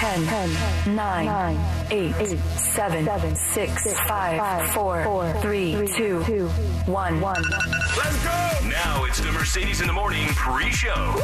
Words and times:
10, 0.00 0.24
10 0.24 0.96
9, 0.96 1.26
9 1.26 1.86
8, 1.90 2.14
8 2.20 2.38
7, 2.38 3.04
7 3.04 3.36
6, 3.36 3.92
5 4.08 4.70
4 4.72 5.34
3 5.42 5.88
2 5.94 6.48
1 6.48 7.20
1 7.20 7.42
Let's 7.98 8.24
go! 8.24 8.68
Now 8.70 9.04
it's 9.04 9.20
the 9.20 9.30
Mercedes 9.30 9.82
in 9.82 9.88
the 9.88 9.92
Morning 9.92 10.26
pre-show. 10.28 11.20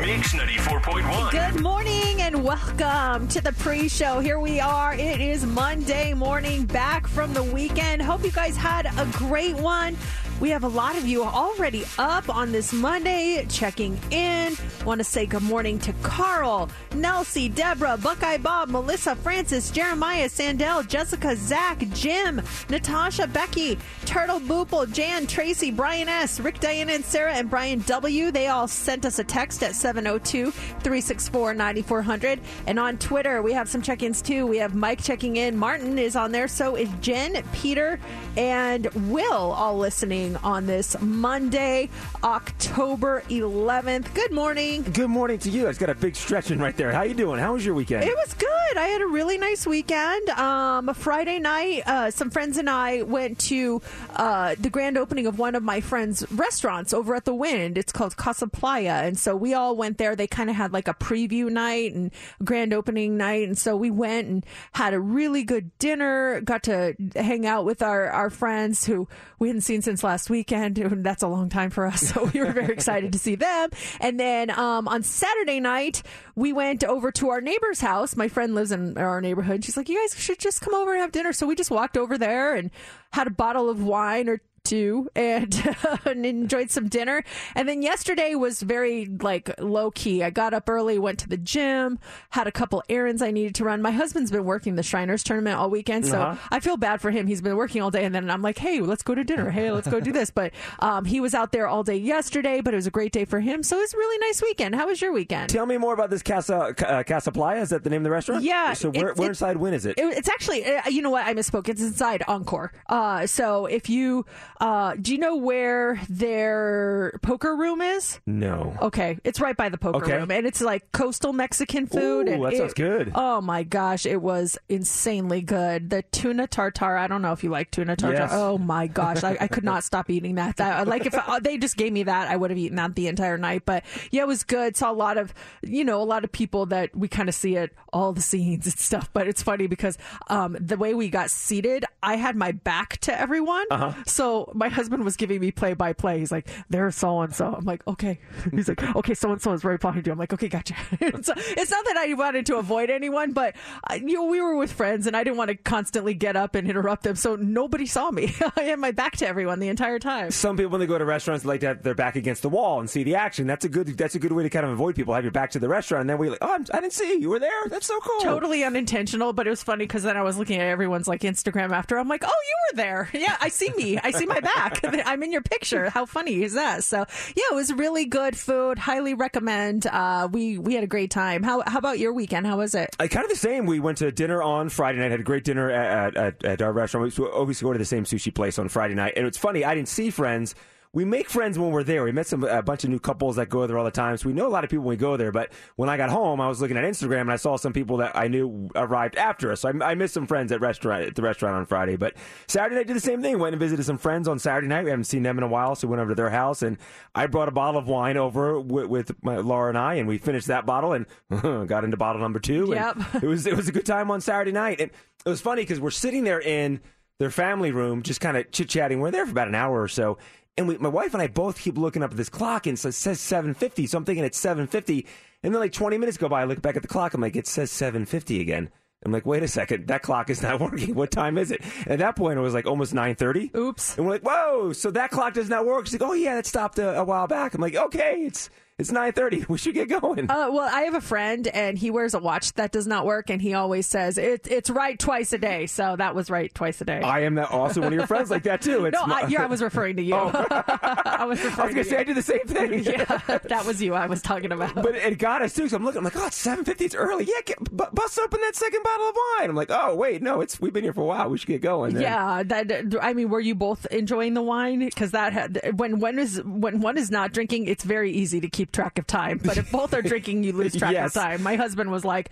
Mix 0.00 0.32
94.1. 0.34 1.30
Good 1.30 1.62
morning 1.62 2.20
and 2.20 2.42
welcome 2.42 3.28
to 3.28 3.40
the 3.40 3.52
pre 3.52 3.88
show. 3.88 4.18
Here 4.18 4.40
we 4.40 4.58
are. 4.58 4.94
It 4.94 5.20
is 5.20 5.46
Monday 5.46 6.12
morning, 6.12 6.64
back 6.64 7.06
from 7.06 7.32
the 7.32 7.44
weekend. 7.44 8.02
Hope 8.02 8.24
you 8.24 8.32
guys 8.32 8.56
had 8.56 8.86
a 8.98 9.06
great 9.12 9.54
one. 9.54 9.96
We 10.40 10.50
have 10.50 10.62
a 10.62 10.68
lot 10.68 10.96
of 10.96 11.04
you 11.04 11.24
already 11.24 11.84
up 11.98 12.32
on 12.32 12.52
this 12.52 12.72
Monday 12.72 13.44
checking 13.48 13.98
in. 14.12 14.54
Want 14.84 15.00
to 15.00 15.04
say 15.04 15.26
good 15.26 15.42
morning 15.42 15.80
to 15.80 15.92
Carl, 15.94 16.70
Nelsie, 16.90 17.52
Deborah, 17.52 17.96
Buckeye 17.96 18.36
Bob, 18.36 18.68
Melissa, 18.68 19.16
Francis, 19.16 19.72
Jeremiah, 19.72 20.28
Sandell, 20.28 20.86
Jessica, 20.86 21.34
Zach, 21.34 21.80
Jim, 21.92 22.40
Natasha, 22.70 23.26
Becky, 23.26 23.78
Turtle, 24.04 24.38
Boople, 24.38 24.90
Jan, 24.92 25.26
Tracy, 25.26 25.72
Brian 25.72 26.08
S., 26.08 26.38
Rick, 26.38 26.60
Diana, 26.60 26.92
and 26.92 27.04
Sarah, 27.04 27.32
and 27.34 27.50
Brian 27.50 27.80
W. 27.80 28.30
They 28.30 28.46
all 28.46 28.68
sent 28.68 29.04
us 29.06 29.18
a 29.18 29.24
text 29.24 29.64
at 29.64 29.74
702 29.74 30.52
364 30.52 31.54
9400. 31.54 32.40
And 32.68 32.78
on 32.78 32.96
Twitter, 32.98 33.42
we 33.42 33.52
have 33.54 33.68
some 33.68 33.82
check 33.82 34.04
ins 34.04 34.22
too. 34.22 34.46
We 34.46 34.58
have 34.58 34.76
Mike 34.76 35.02
checking 35.02 35.34
in. 35.34 35.56
Martin 35.56 35.98
is 35.98 36.14
on 36.14 36.30
there. 36.30 36.46
So 36.46 36.76
is 36.76 36.88
Jen, 37.00 37.42
Peter, 37.52 37.98
and 38.36 38.86
Will 39.10 39.32
all 39.32 39.76
listening 39.76 40.27
on 40.36 40.66
this 40.66 40.96
Monday, 41.00 41.88
October 42.22 43.22
11th. 43.28 44.14
Good 44.14 44.32
morning. 44.32 44.82
Good 44.82 45.10
morning 45.10 45.38
to 45.40 45.50
you. 45.50 45.66
It's 45.66 45.78
got 45.78 45.90
a 45.90 45.94
big 45.94 46.16
stretch 46.16 46.50
in 46.50 46.58
right 46.58 46.76
there. 46.76 46.92
How 46.92 47.02
you 47.02 47.14
doing? 47.14 47.38
How 47.38 47.52
was 47.54 47.64
your 47.64 47.74
weekend? 47.74 48.04
It 48.04 48.16
was 48.16 48.34
good. 48.34 48.76
I 48.76 48.88
had 48.88 49.00
a 49.00 49.06
really 49.06 49.38
nice 49.38 49.66
weekend. 49.66 50.28
Um, 50.30 50.92
Friday 50.94 51.38
night, 51.38 51.82
uh, 51.86 52.10
some 52.10 52.30
friends 52.30 52.56
and 52.56 52.68
I 52.68 53.02
went 53.02 53.38
to 53.40 53.80
uh, 54.16 54.56
the 54.58 54.70
grand 54.70 54.98
opening 54.98 55.26
of 55.26 55.38
one 55.38 55.54
of 55.54 55.62
my 55.62 55.80
friends' 55.80 56.24
restaurants 56.30 56.92
over 56.92 57.14
at 57.14 57.24
the 57.24 57.34
Wynn. 57.34 57.76
It's 57.76 57.92
called 57.92 58.16
Casa 58.16 58.46
Playa, 58.46 59.02
and 59.04 59.18
so 59.18 59.36
we 59.36 59.54
all 59.54 59.76
went 59.76 59.98
there. 59.98 60.16
They 60.16 60.26
kind 60.26 60.50
of 60.50 60.56
had 60.56 60.72
like 60.72 60.88
a 60.88 60.94
preview 60.94 61.50
night 61.50 61.94
and 61.94 62.10
grand 62.44 62.72
opening 62.72 63.16
night, 63.16 63.46
and 63.46 63.56
so 63.56 63.76
we 63.76 63.90
went 63.90 64.28
and 64.28 64.46
had 64.72 64.94
a 64.94 65.00
really 65.00 65.44
good 65.44 65.76
dinner. 65.78 66.40
Got 66.40 66.64
to 66.64 66.94
hang 67.14 67.46
out 67.46 67.64
with 67.64 67.82
our 67.82 68.08
our 68.10 68.30
friends 68.30 68.84
who 68.84 69.08
we 69.38 69.48
hadn't 69.48 69.62
seen 69.62 69.82
since 69.82 70.02
last 70.02 70.17
weekend. 70.30 70.78
And 70.78 71.04
that's 71.04 71.22
a 71.22 71.28
long 71.28 71.48
time 71.48 71.70
for 71.70 71.86
us, 71.86 72.00
so 72.00 72.30
we 72.32 72.40
were 72.40 72.52
very 72.52 72.72
excited 72.72 73.12
to 73.12 73.18
see 73.18 73.34
them. 73.34 73.70
And 74.00 74.18
then 74.18 74.50
um, 74.50 74.88
on 74.88 75.02
Saturday 75.02 75.60
night, 75.60 76.02
we 76.34 76.52
went 76.52 76.84
over 76.84 77.12
to 77.12 77.28
our 77.30 77.40
neighbor's 77.40 77.80
house. 77.80 78.16
My 78.16 78.28
friend 78.28 78.54
lives 78.54 78.72
in 78.72 78.96
our 78.96 79.20
neighborhood. 79.20 79.64
She's 79.64 79.76
like, 79.76 79.88
"You 79.88 80.00
guys 80.00 80.18
should 80.18 80.38
just 80.38 80.60
come 80.60 80.74
over 80.74 80.92
and 80.92 81.00
have 81.00 81.12
dinner." 81.12 81.32
So 81.32 81.46
we 81.46 81.54
just 81.54 81.70
walked 81.70 81.96
over 81.96 82.16
there 82.16 82.54
and 82.54 82.70
had 83.12 83.26
a 83.26 83.30
bottle 83.30 83.68
of 83.68 83.82
wine 83.82 84.28
or 84.28 84.40
and, 84.72 85.76
and 86.04 86.24
enjoyed 86.26 86.70
some 86.70 86.88
dinner. 86.88 87.24
And 87.54 87.68
then 87.68 87.82
yesterday 87.82 88.34
was 88.34 88.60
very 88.62 89.06
like 89.06 89.50
low 89.60 89.90
key. 89.90 90.22
I 90.22 90.30
got 90.30 90.54
up 90.54 90.68
early, 90.68 90.98
went 90.98 91.18
to 91.20 91.28
the 91.28 91.36
gym, 91.36 91.98
had 92.30 92.46
a 92.46 92.52
couple 92.52 92.82
errands 92.88 93.22
I 93.22 93.30
needed 93.30 93.54
to 93.56 93.64
run. 93.64 93.82
My 93.82 93.90
husband's 93.90 94.30
been 94.30 94.44
working 94.44 94.74
the 94.76 94.82
Shriners 94.82 95.22
tournament 95.22 95.56
all 95.58 95.70
weekend, 95.70 96.06
so 96.06 96.20
Uh-huh. 96.20 96.48
I 96.50 96.60
feel 96.60 96.76
bad 96.76 97.00
for 97.00 97.10
him. 97.10 97.26
He's 97.26 97.40
been 97.40 97.56
working 97.56 97.82
all 97.82 97.90
day, 97.90 98.04
and 98.04 98.14
then 98.14 98.30
I'm 98.30 98.42
like, 98.42 98.58
hey, 98.58 98.80
let's 98.80 99.02
go 99.02 99.14
to 99.14 99.24
dinner. 99.24 99.50
Hey, 99.50 99.70
let's 99.72 99.88
go 99.88 100.00
do 100.00 100.12
this. 100.12 100.30
But 100.30 100.52
um, 100.80 101.04
he 101.04 101.20
was 101.20 101.34
out 101.34 101.52
there 101.52 101.66
all 101.66 101.82
day 101.82 101.96
yesterday, 101.96 102.60
but 102.60 102.74
it 102.74 102.76
was 102.76 102.86
a 102.86 102.90
great 102.90 103.12
day 103.12 103.24
for 103.24 103.40
him. 103.40 103.62
So 103.62 103.76
it 103.78 103.80
was 103.80 103.94
a 103.94 103.96
really 103.96 104.18
nice 104.26 104.42
weekend. 104.42 104.74
How 104.74 104.86
was 104.86 105.00
your 105.00 105.12
weekend? 105.12 105.50
Tell 105.50 105.66
me 105.66 105.76
more 105.78 105.94
about 105.94 106.10
this 106.10 106.22
Casa 106.22 106.74
uh, 106.86 107.02
Casa 107.04 107.32
Playa. 107.32 107.60
Is 107.62 107.70
that 107.70 107.84
the 107.84 107.90
name 107.90 108.00
of 108.02 108.04
the 108.04 108.10
restaurant? 108.10 108.42
Yeah, 108.44 108.72
So 108.74 108.90
where, 108.90 109.08
it's- 109.10 109.18
where 109.18 109.30
it's- 109.30 109.40
inside 109.40 109.56
Wynn 109.56 109.74
is 109.74 109.86
it? 109.86 109.98
It, 109.98 110.04
it's 110.16 110.28
actually, 110.28 110.64
uh, 110.66 110.88
you 110.88 111.02
know 111.02 111.10
what? 111.10 111.24
I 111.26 111.34
misspoke. 111.34 111.68
It's 111.68 111.80
inside 111.82 112.22
Encore. 112.28 112.72
Uh, 112.88 113.26
so 113.26 113.66
if 113.66 113.88
you, 113.88 114.24
uh, 114.60 114.94
do 115.00 115.12
you 115.12 115.18
know 115.18 115.36
where 115.36 116.00
their 116.08 117.18
poker 117.22 117.54
room 117.56 117.80
is? 117.80 118.20
no. 118.26 118.76
Okay, 118.80 119.18
it's 119.24 119.40
right 119.40 119.56
by 119.56 119.68
the 119.68 119.78
poker 119.78 119.98
Okay. 120.04 120.16
room, 120.16 120.30
and 120.30 120.46
it's 120.46 120.60
like 120.60 120.90
coastal 120.92 121.32
Mexican 121.32 121.86
food. 121.86 122.28
Ooh, 122.28 122.32
and 122.32 122.44
that 122.44 122.52
it- 122.54 122.58
sounds 122.58 122.74
good. 122.74 123.12
Oh 123.14 123.40
my 123.40 123.62
gosh, 123.62 124.06
it 124.06 124.20
was 124.22 124.58
insanely 124.68 125.40
good. 125.42 125.90
The 125.90 126.02
tuna 126.12 126.46
tartare. 126.46 126.96
I 126.98 127.06
don't 127.06 127.22
know 127.22 127.32
if 127.32 127.42
you 127.44 127.50
like 127.50 127.70
tuna 127.70 127.96
tartare. 127.96 128.20
Yes. 128.22 128.30
Oh 128.32 128.58
my 128.58 128.86
gosh, 128.86 129.24
I, 129.24 129.36
I 129.40 129.48
could 129.48 129.64
not 129.64 129.84
stop 129.90 130.10
eating 130.10 130.36
that. 130.36 130.56
That 130.56 130.86
like 130.88 131.06
if 131.06 131.14
uh, 131.14 131.38
they 131.40 131.58
just 131.58 131.76
gave 131.76 131.92
me 131.92 132.04
that, 132.04 132.28
I 132.28 132.36
would 132.36 132.50
have 132.50 132.58
eaten 132.58 132.76
that 132.76 132.94
the 132.94 133.08
entire 133.08 133.38
night. 133.38 133.62
But 133.64 133.84
yeah, 134.10 134.22
it 134.22 134.28
was 134.28 134.44
good. 134.44 134.76
Saw 134.76 134.90
a 134.90 134.92
lot 134.92 135.18
of 135.18 135.32
you 135.62 135.84
know 135.84 136.00
a 136.02 136.04
lot 136.04 136.24
of 136.24 136.32
people 136.32 136.66
that 136.66 136.94
we 136.96 137.08
kind 137.08 137.28
of 137.28 137.34
see 137.34 137.56
at 137.56 137.70
all 137.92 138.12
the 138.12 138.22
scenes 138.22 138.66
and 138.66 138.78
stuff. 138.78 139.10
But 139.12 139.28
it's 139.28 139.42
funny 139.42 139.66
because 139.66 139.98
um, 140.28 140.56
the 140.60 140.76
way 140.76 140.94
we 140.94 141.08
got 141.08 141.30
seated, 141.30 141.84
I 142.02 142.16
had 142.16 142.36
my 142.36 142.52
back 142.52 142.98
to 143.02 143.18
everyone, 143.18 143.64
Uh-huh. 143.70 143.92
so 144.06 144.47
my 144.54 144.68
husband 144.68 145.04
was 145.04 145.16
giving 145.16 145.40
me 145.40 145.50
play 145.50 145.74
by 145.74 145.92
play. 145.92 146.18
He's 146.18 146.32
like, 146.32 146.48
"There's 146.68 146.96
so 146.96 147.20
and 147.20 147.34
so." 147.34 147.54
I'm 147.54 147.64
like, 147.64 147.86
"Okay." 147.86 148.18
He's 148.50 148.68
like, 148.68 148.82
"Okay, 148.96 149.14
so 149.14 149.32
and 149.32 149.40
so 149.40 149.52
is 149.52 149.64
right 149.64 149.80
behind 149.80 150.06
you." 150.06 150.12
I'm 150.12 150.18
like, 150.18 150.32
"Okay, 150.32 150.48
gotcha." 150.48 150.74
so 151.22 151.34
it's 151.36 151.70
not 151.70 151.84
that 151.84 151.96
I 151.96 152.14
wanted 152.14 152.46
to 152.46 152.56
avoid 152.56 152.90
anyone, 152.90 153.32
but 153.32 153.54
uh, 153.90 153.94
you 153.94 154.14
know, 154.14 154.24
we 154.24 154.40
were 154.40 154.56
with 154.56 154.72
friends, 154.72 155.06
and 155.06 155.16
I 155.16 155.24
didn't 155.24 155.36
want 155.36 155.48
to 155.48 155.56
constantly 155.56 156.14
get 156.14 156.36
up 156.36 156.54
and 156.54 156.68
interrupt 156.68 157.02
them, 157.02 157.16
so 157.16 157.36
nobody 157.36 157.86
saw 157.86 158.10
me. 158.10 158.34
I 158.56 158.62
had 158.62 158.78
my 158.78 158.90
back 158.90 159.16
to 159.18 159.28
everyone 159.28 159.60
the 159.60 159.68
entire 159.68 159.98
time. 159.98 160.30
Some 160.30 160.56
people 160.56 160.70
when 160.72 160.80
they 160.80 160.86
go 160.86 160.98
to 160.98 161.04
restaurants 161.04 161.44
like 161.44 161.60
to 161.60 161.68
have 161.68 161.82
their 161.82 161.94
back 161.94 162.16
against 162.16 162.42
the 162.42 162.48
wall 162.48 162.80
and 162.80 162.88
see 162.88 163.02
the 163.02 163.14
action. 163.14 163.46
That's 163.46 163.64
a 163.64 163.68
good. 163.68 163.88
That's 163.96 164.14
a 164.14 164.18
good 164.18 164.32
way 164.32 164.42
to 164.42 164.50
kind 164.50 164.66
of 164.66 164.72
avoid 164.72 164.94
people. 164.94 165.14
Have 165.14 165.24
your 165.24 165.32
back 165.32 165.50
to 165.52 165.58
the 165.58 165.68
restaurant, 165.68 166.02
and 166.02 166.10
then 166.10 166.18
we 166.18 166.30
like, 166.30 166.38
oh, 166.42 166.54
I'm, 166.54 166.66
I 166.72 166.80
didn't 166.80 166.92
see 166.92 167.12
you. 167.12 167.18
You 167.20 167.30
were 167.30 167.38
there. 167.40 167.68
That's 167.68 167.86
so 167.86 167.98
cool. 168.00 168.20
Totally 168.20 168.64
unintentional, 168.64 169.32
but 169.32 169.46
it 169.46 169.50
was 169.50 169.62
funny 169.62 169.84
because 169.84 170.02
then 170.02 170.16
I 170.16 170.22
was 170.22 170.38
looking 170.38 170.60
at 170.60 170.66
everyone's 170.66 171.08
like 171.08 171.22
Instagram 171.22 171.72
after. 171.72 171.98
I'm 171.98 172.08
like, 172.08 172.24
oh, 172.24 172.28
you 172.28 172.56
were 172.70 172.76
there. 172.76 173.10
Yeah, 173.12 173.36
I 173.40 173.48
see 173.48 173.70
me. 173.76 173.98
I 173.98 174.10
see 174.12 174.26
my 174.26 174.37
back. 174.42 174.80
I'm 175.06 175.22
in 175.22 175.32
your 175.32 175.42
picture. 175.42 175.90
How 175.90 176.06
funny 176.06 176.42
is 176.42 176.54
that? 176.54 176.84
So 176.84 176.98
yeah, 176.98 177.44
it 177.50 177.54
was 177.54 177.72
really 177.72 178.04
good 178.04 178.36
food. 178.36 178.78
Highly 178.78 179.14
recommend. 179.14 179.86
Uh, 179.86 180.28
we 180.30 180.58
we 180.58 180.74
had 180.74 180.84
a 180.84 180.88
great 180.88 181.10
time. 181.10 181.42
How 181.42 181.62
how 181.66 181.78
about 181.78 181.98
your 181.98 182.12
weekend? 182.12 182.46
How 182.46 182.58
was 182.58 182.74
it? 182.74 182.94
I 182.98 183.08
kind 183.08 183.24
of 183.24 183.30
the 183.30 183.36
same. 183.36 183.66
We 183.66 183.80
went 183.80 183.98
to 183.98 184.10
dinner 184.12 184.42
on 184.42 184.68
Friday 184.68 184.98
night. 184.98 185.10
Had 185.10 185.20
a 185.20 185.24
great 185.24 185.44
dinner 185.44 185.70
at, 185.70 186.16
at, 186.16 186.44
at 186.44 186.62
our 186.62 186.72
restaurant. 186.72 187.16
We 187.18 187.26
always 187.26 187.60
go 187.60 187.72
to 187.72 187.78
the 187.78 187.84
same 187.84 188.04
sushi 188.04 188.34
place 188.34 188.58
on 188.58 188.68
Friday 188.68 188.94
night. 188.94 189.14
And 189.16 189.26
it's 189.26 189.38
funny. 189.38 189.64
I 189.64 189.74
didn't 189.74 189.88
see 189.88 190.10
friends. 190.10 190.54
We 190.92 191.04
make 191.04 191.28
friends 191.28 191.58
when 191.58 191.70
we're 191.70 191.82
there. 191.82 192.02
We 192.04 192.12
met 192.12 192.26
some 192.26 192.44
a 192.44 192.62
bunch 192.62 192.84
of 192.84 192.90
new 192.90 192.98
couples 192.98 193.36
that 193.36 193.48
go 193.48 193.66
there 193.66 193.76
all 193.78 193.84
the 193.84 193.90
time, 193.90 194.16
so 194.16 194.28
we 194.28 194.34
know 194.34 194.46
a 194.46 194.48
lot 194.48 194.64
of 194.64 194.70
people 194.70 194.84
when 194.84 194.94
we 194.94 194.96
go 194.96 195.16
there. 195.16 195.30
But 195.30 195.52
when 195.76 195.88
I 195.88 195.96
got 195.96 196.10
home, 196.10 196.40
I 196.40 196.48
was 196.48 196.60
looking 196.60 196.76
at 196.76 196.84
Instagram 196.84 197.22
and 197.22 197.32
I 197.32 197.36
saw 197.36 197.56
some 197.56 197.72
people 197.72 197.98
that 197.98 198.16
I 198.16 198.28
knew 198.28 198.70
arrived 198.74 199.16
after 199.16 199.52
us. 199.52 199.60
So 199.60 199.68
I, 199.68 199.90
I 199.90 199.94
missed 199.94 200.14
some 200.14 200.26
friends 200.26 200.50
at 200.50 200.60
restaurant 200.60 201.04
at 201.04 201.14
the 201.14 201.22
restaurant 201.22 201.56
on 201.56 201.66
Friday. 201.66 201.96
But 201.96 202.14
Saturday 202.46 202.76
night 202.76 202.86
did 202.86 202.96
the 202.96 203.00
same 203.00 203.20
thing. 203.20 203.38
Went 203.38 203.54
and 203.54 203.60
visited 203.60 203.84
some 203.84 203.98
friends 203.98 204.28
on 204.28 204.38
Saturday 204.38 204.68
night. 204.68 204.84
We 204.84 204.90
haven't 204.90 205.04
seen 205.04 205.22
them 205.22 205.36
in 205.38 205.44
a 205.44 205.48
while, 205.48 205.74
so 205.74 205.86
we 205.86 205.90
went 205.90 206.00
over 206.00 206.10
to 206.10 206.14
their 206.14 206.30
house 206.30 206.62
and 206.62 206.78
I 207.14 207.26
brought 207.26 207.48
a 207.48 207.52
bottle 207.52 207.78
of 207.78 207.86
wine 207.86 208.16
over 208.16 208.58
with, 208.60 208.86
with 208.86 209.24
my, 209.24 209.36
Laura 209.36 209.68
and 209.68 209.78
I, 209.78 209.94
and 209.94 210.08
we 210.08 210.18
finished 210.18 210.46
that 210.46 210.66
bottle 210.66 210.92
and 210.92 211.06
got 211.68 211.84
into 211.84 211.96
bottle 211.96 212.20
number 212.20 212.38
two. 212.38 212.72
Yep. 212.74 212.96
it 213.22 213.26
was 213.26 213.46
it 213.46 213.56
was 213.56 213.68
a 213.68 213.72
good 213.72 213.86
time 213.86 214.10
on 214.10 214.20
Saturday 214.20 214.52
night, 214.52 214.80
and 214.80 214.90
it 215.24 215.28
was 215.28 215.40
funny 215.40 215.62
because 215.62 215.80
we're 215.80 215.90
sitting 215.90 216.24
there 216.24 216.40
in 216.40 216.80
their 217.18 217.30
family 217.30 217.72
room, 217.72 218.02
just 218.02 218.20
kind 218.20 218.36
of 218.36 218.50
chit 218.52 218.68
chatting. 218.68 219.00
We're 219.00 219.10
there 219.10 219.26
for 219.26 219.32
about 219.32 219.48
an 219.48 219.54
hour 219.54 219.82
or 219.82 219.88
so, 219.88 220.18
And 220.58 220.68
we, 220.68 220.76
my 220.76 220.88
wife 220.88 221.14
and 221.14 221.22
I 221.22 221.28
both 221.28 221.58
keep 221.60 221.78
looking 221.78 222.02
up 222.02 222.10
at 222.10 222.16
this 222.16 222.28
clock 222.28 222.66
and 222.66 222.78
so 222.78 222.88
it 222.88 222.92
says 222.92 223.20
750. 223.20 223.86
So 223.86 223.96
I'm 223.96 224.04
thinking 224.04 224.24
it's 224.24 224.38
750. 224.38 225.06
And 225.42 225.54
then 225.54 225.60
like 225.60 225.72
20 225.72 225.96
minutes 225.98 226.18
go 226.18 226.28
by, 226.28 226.42
I 226.42 226.44
look 226.44 226.60
back 226.60 226.76
at 226.76 226.82
the 226.82 226.88
clock. 226.88 227.14
I'm 227.14 227.20
like, 227.20 227.36
it 227.36 227.46
says 227.46 227.70
750 227.70 228.40
again. 228.40 228.68
I'm 229.04 229.12
like, 229.12 229.24
wait 229.24 229.44
a 229.44 229.48
second, 229.48 229.86
that 229.86 230.02
clock 230.02 230.28
is 230.28 230.42
not 230.42 230.60
working. 230.60 230.94
What 230.96 231.12
time 231.12 231.38
is 231.38 231.52
it? 231.52 231.62
And 231.82 231.92
at 231.92 231.98
that 232.00 232.16
point, 232.16 232.38
it 232.38 232.42
was 232.42 232.54
like 232.54 232.66
almost 232.66 232.92
9:30. 232.92 233.54
Oops. 233.54 233.96
And 233.96 234.04
we're 234.04 234.12
like, 234.12 234.22
whoa, 234.22 234.72
so 234.72 234.90
that 234.90 235.10
clock 235.10 235.34
does 235.34 235.48
not 235.48 235.64
work. 235.64 235.86
She's 235.86 236.00
like, 236.00 236.10
oh 236.10 236.14
yeah, 236.14 236.34
that 236.34 236.46
stopped 236.46 236.78
a, 236.80 236.98
a 236.98 237.04
while 237.04 237.28
back. 237.28 237.54
I'm 237.54 237.60
like, 237.60 237.76
okay, 237.76 238.24
it's 238.26 238.50
it's 238.78 238.90
9:30. 238.92 239.48
We 239.48 239.58
should 239.58 239.74
get 239.74 239.88
going. 239.88 240.30
Uh, 240.30 240.50
well, 240.52 240.68
I 240.72 240.82
have 240.82 240.94
a 240.94 241.00
friend, 241.00 241.46
and 241.48 241.76
he 241.78 241.90
wears 241.90 242.14
a 242.14 242.18
watch 242.18 242.52
that 242.54 242.70
does 242.70 242.86
not 242.86 243.04
work, 243.06 243.28
and 243.30 243.40
he 243.42 243.54
always 243.54 243.86
says 243.86 244.18
it, 244.18 244.46
it's 244.50 244.70
right 244.70 244.98
twice 244.98 245.32
a 245.32 245.38
day. 245.38 245.66
So 245.66 245.96
that 245.96 246.14
was 246.14 246.30
right 246.30 246.52
twice 246.54 246.80
a 246.80 246.84
day. 246.84 247.00
I 247.00 247.20
am 247.20 247.34
that 247.36 247.50
also 247.50 247.80
one 247.80 247.92
of 247.92 247.98
your 247.98 248.06
friends 248.14 248.30
like 248.30 248.44
that 248.44 248.62
too. 248.62 248.84
It's 248.84 248.94
no, 248.94 249.12
I, 249.12 249.26
yeah, 249.28 249.42
I 249.42 249.46
was 249.46 249.62
referring 249.62 249.96
to 249.96 250.02
you. 250.02 250.14
I 250.14 251.24
was 251.26 251.42
referring 251.42 251.60
I 251.60 251.64
was 251.64 251.74
gonna 251.74 251.84
to 251.84 251.84
say 251.84 251.96
I 251.96 252.00
you. 252.00 252.04
do 252.06 252.14
the 252.14 252.22
same 252.22 252.46
thing. 252.46 252.84
Yeah, 252.84 253.38
that 253.48 253.64
was 253.66 253.82
you 253.82 253.94
I 253.94 254.06
was 254.06 254.22
talking 254.22 254.52
about. 254.52 254.74
But 254.74 254.94
it 254.94 255.18
got 255.18 255.42
us 255.42 255.54
too. 255.54 255.68
So 255.68 255.76
I'm 255.76 255.84
looking. 255.84 255.98
I'm 255.98 256.04
like, 256.04 256.16
oh, 256.16 256.26
it's 256.26 256.44
7:50. 256.46 256.80
It's 256.82 256.94
early. 256.94 257.24
Yeah, 257.24 257.40
get, 257.44 257.58
bu- 257.58 257.90
bust 257.92 258.18
open 258.18 258.40
that 258.42 258.54
second 258.54 258.82
bottle 258.84 259.08
of 259.08 259.14
wine. 259.38 259.50
I'm 259.50 259.56
like, 259.56 259.70
oh 259.70 259.94
wait, 259.96 260.22
no, 260.22 260.40
it's 260.40 260.60
we've 260.60 260.72
been 260.72 260.84
here 260.84 260.92
for 260.92 261.02
a 261.02 261.06
while. 261.06 261.28
We 261.28 261.38
should 261.38 261.48
get 261.48 261.62
going. 261.62 261.92
And- 261.94 262.02
Yeah, 262.02 262.42
that. 262.44 262.94
I 263.02 263.12
mean, 263.12 263.28
were 263.28 263.40
you 263.40 263.54
both 263.56 263.86
enjoying 263.86 264.34
the 264.34 264.42
wine? 264.42 264.80
Because 264.80 265.10
that 265.12 265.32
had, 265.32 265.78
when 265.78 265.98
one 265.98 266.18
is 266.18 266.40
when 266.44 266.80
one 266.80 266.96
is 266.96 267.10
not 267.10 267.32
drinking, 267.32 267.66
it's 267.66 267.82
very 267.84 268.12
easy 268.12 268.40
to 268.40 268.48
keep 268.48 268.67
track 268.72 268.98
of 268.98 269.06
time. 269.06 269.40
But 269.42 269.56
if 269.58 269.70
both 269.70 269.94
are 269.94 270.02
drinking, 270.02 270.44
you 270.44 270.52
lose 270.52 270.74
track 270.76 270.92
Yes. 270.92 271.16
of 271.16 271.22
time. 271.22 271.42
My 271.42 271.56
husband 271.56 271.90
was 271.90 272.04
like, 272.04 272.30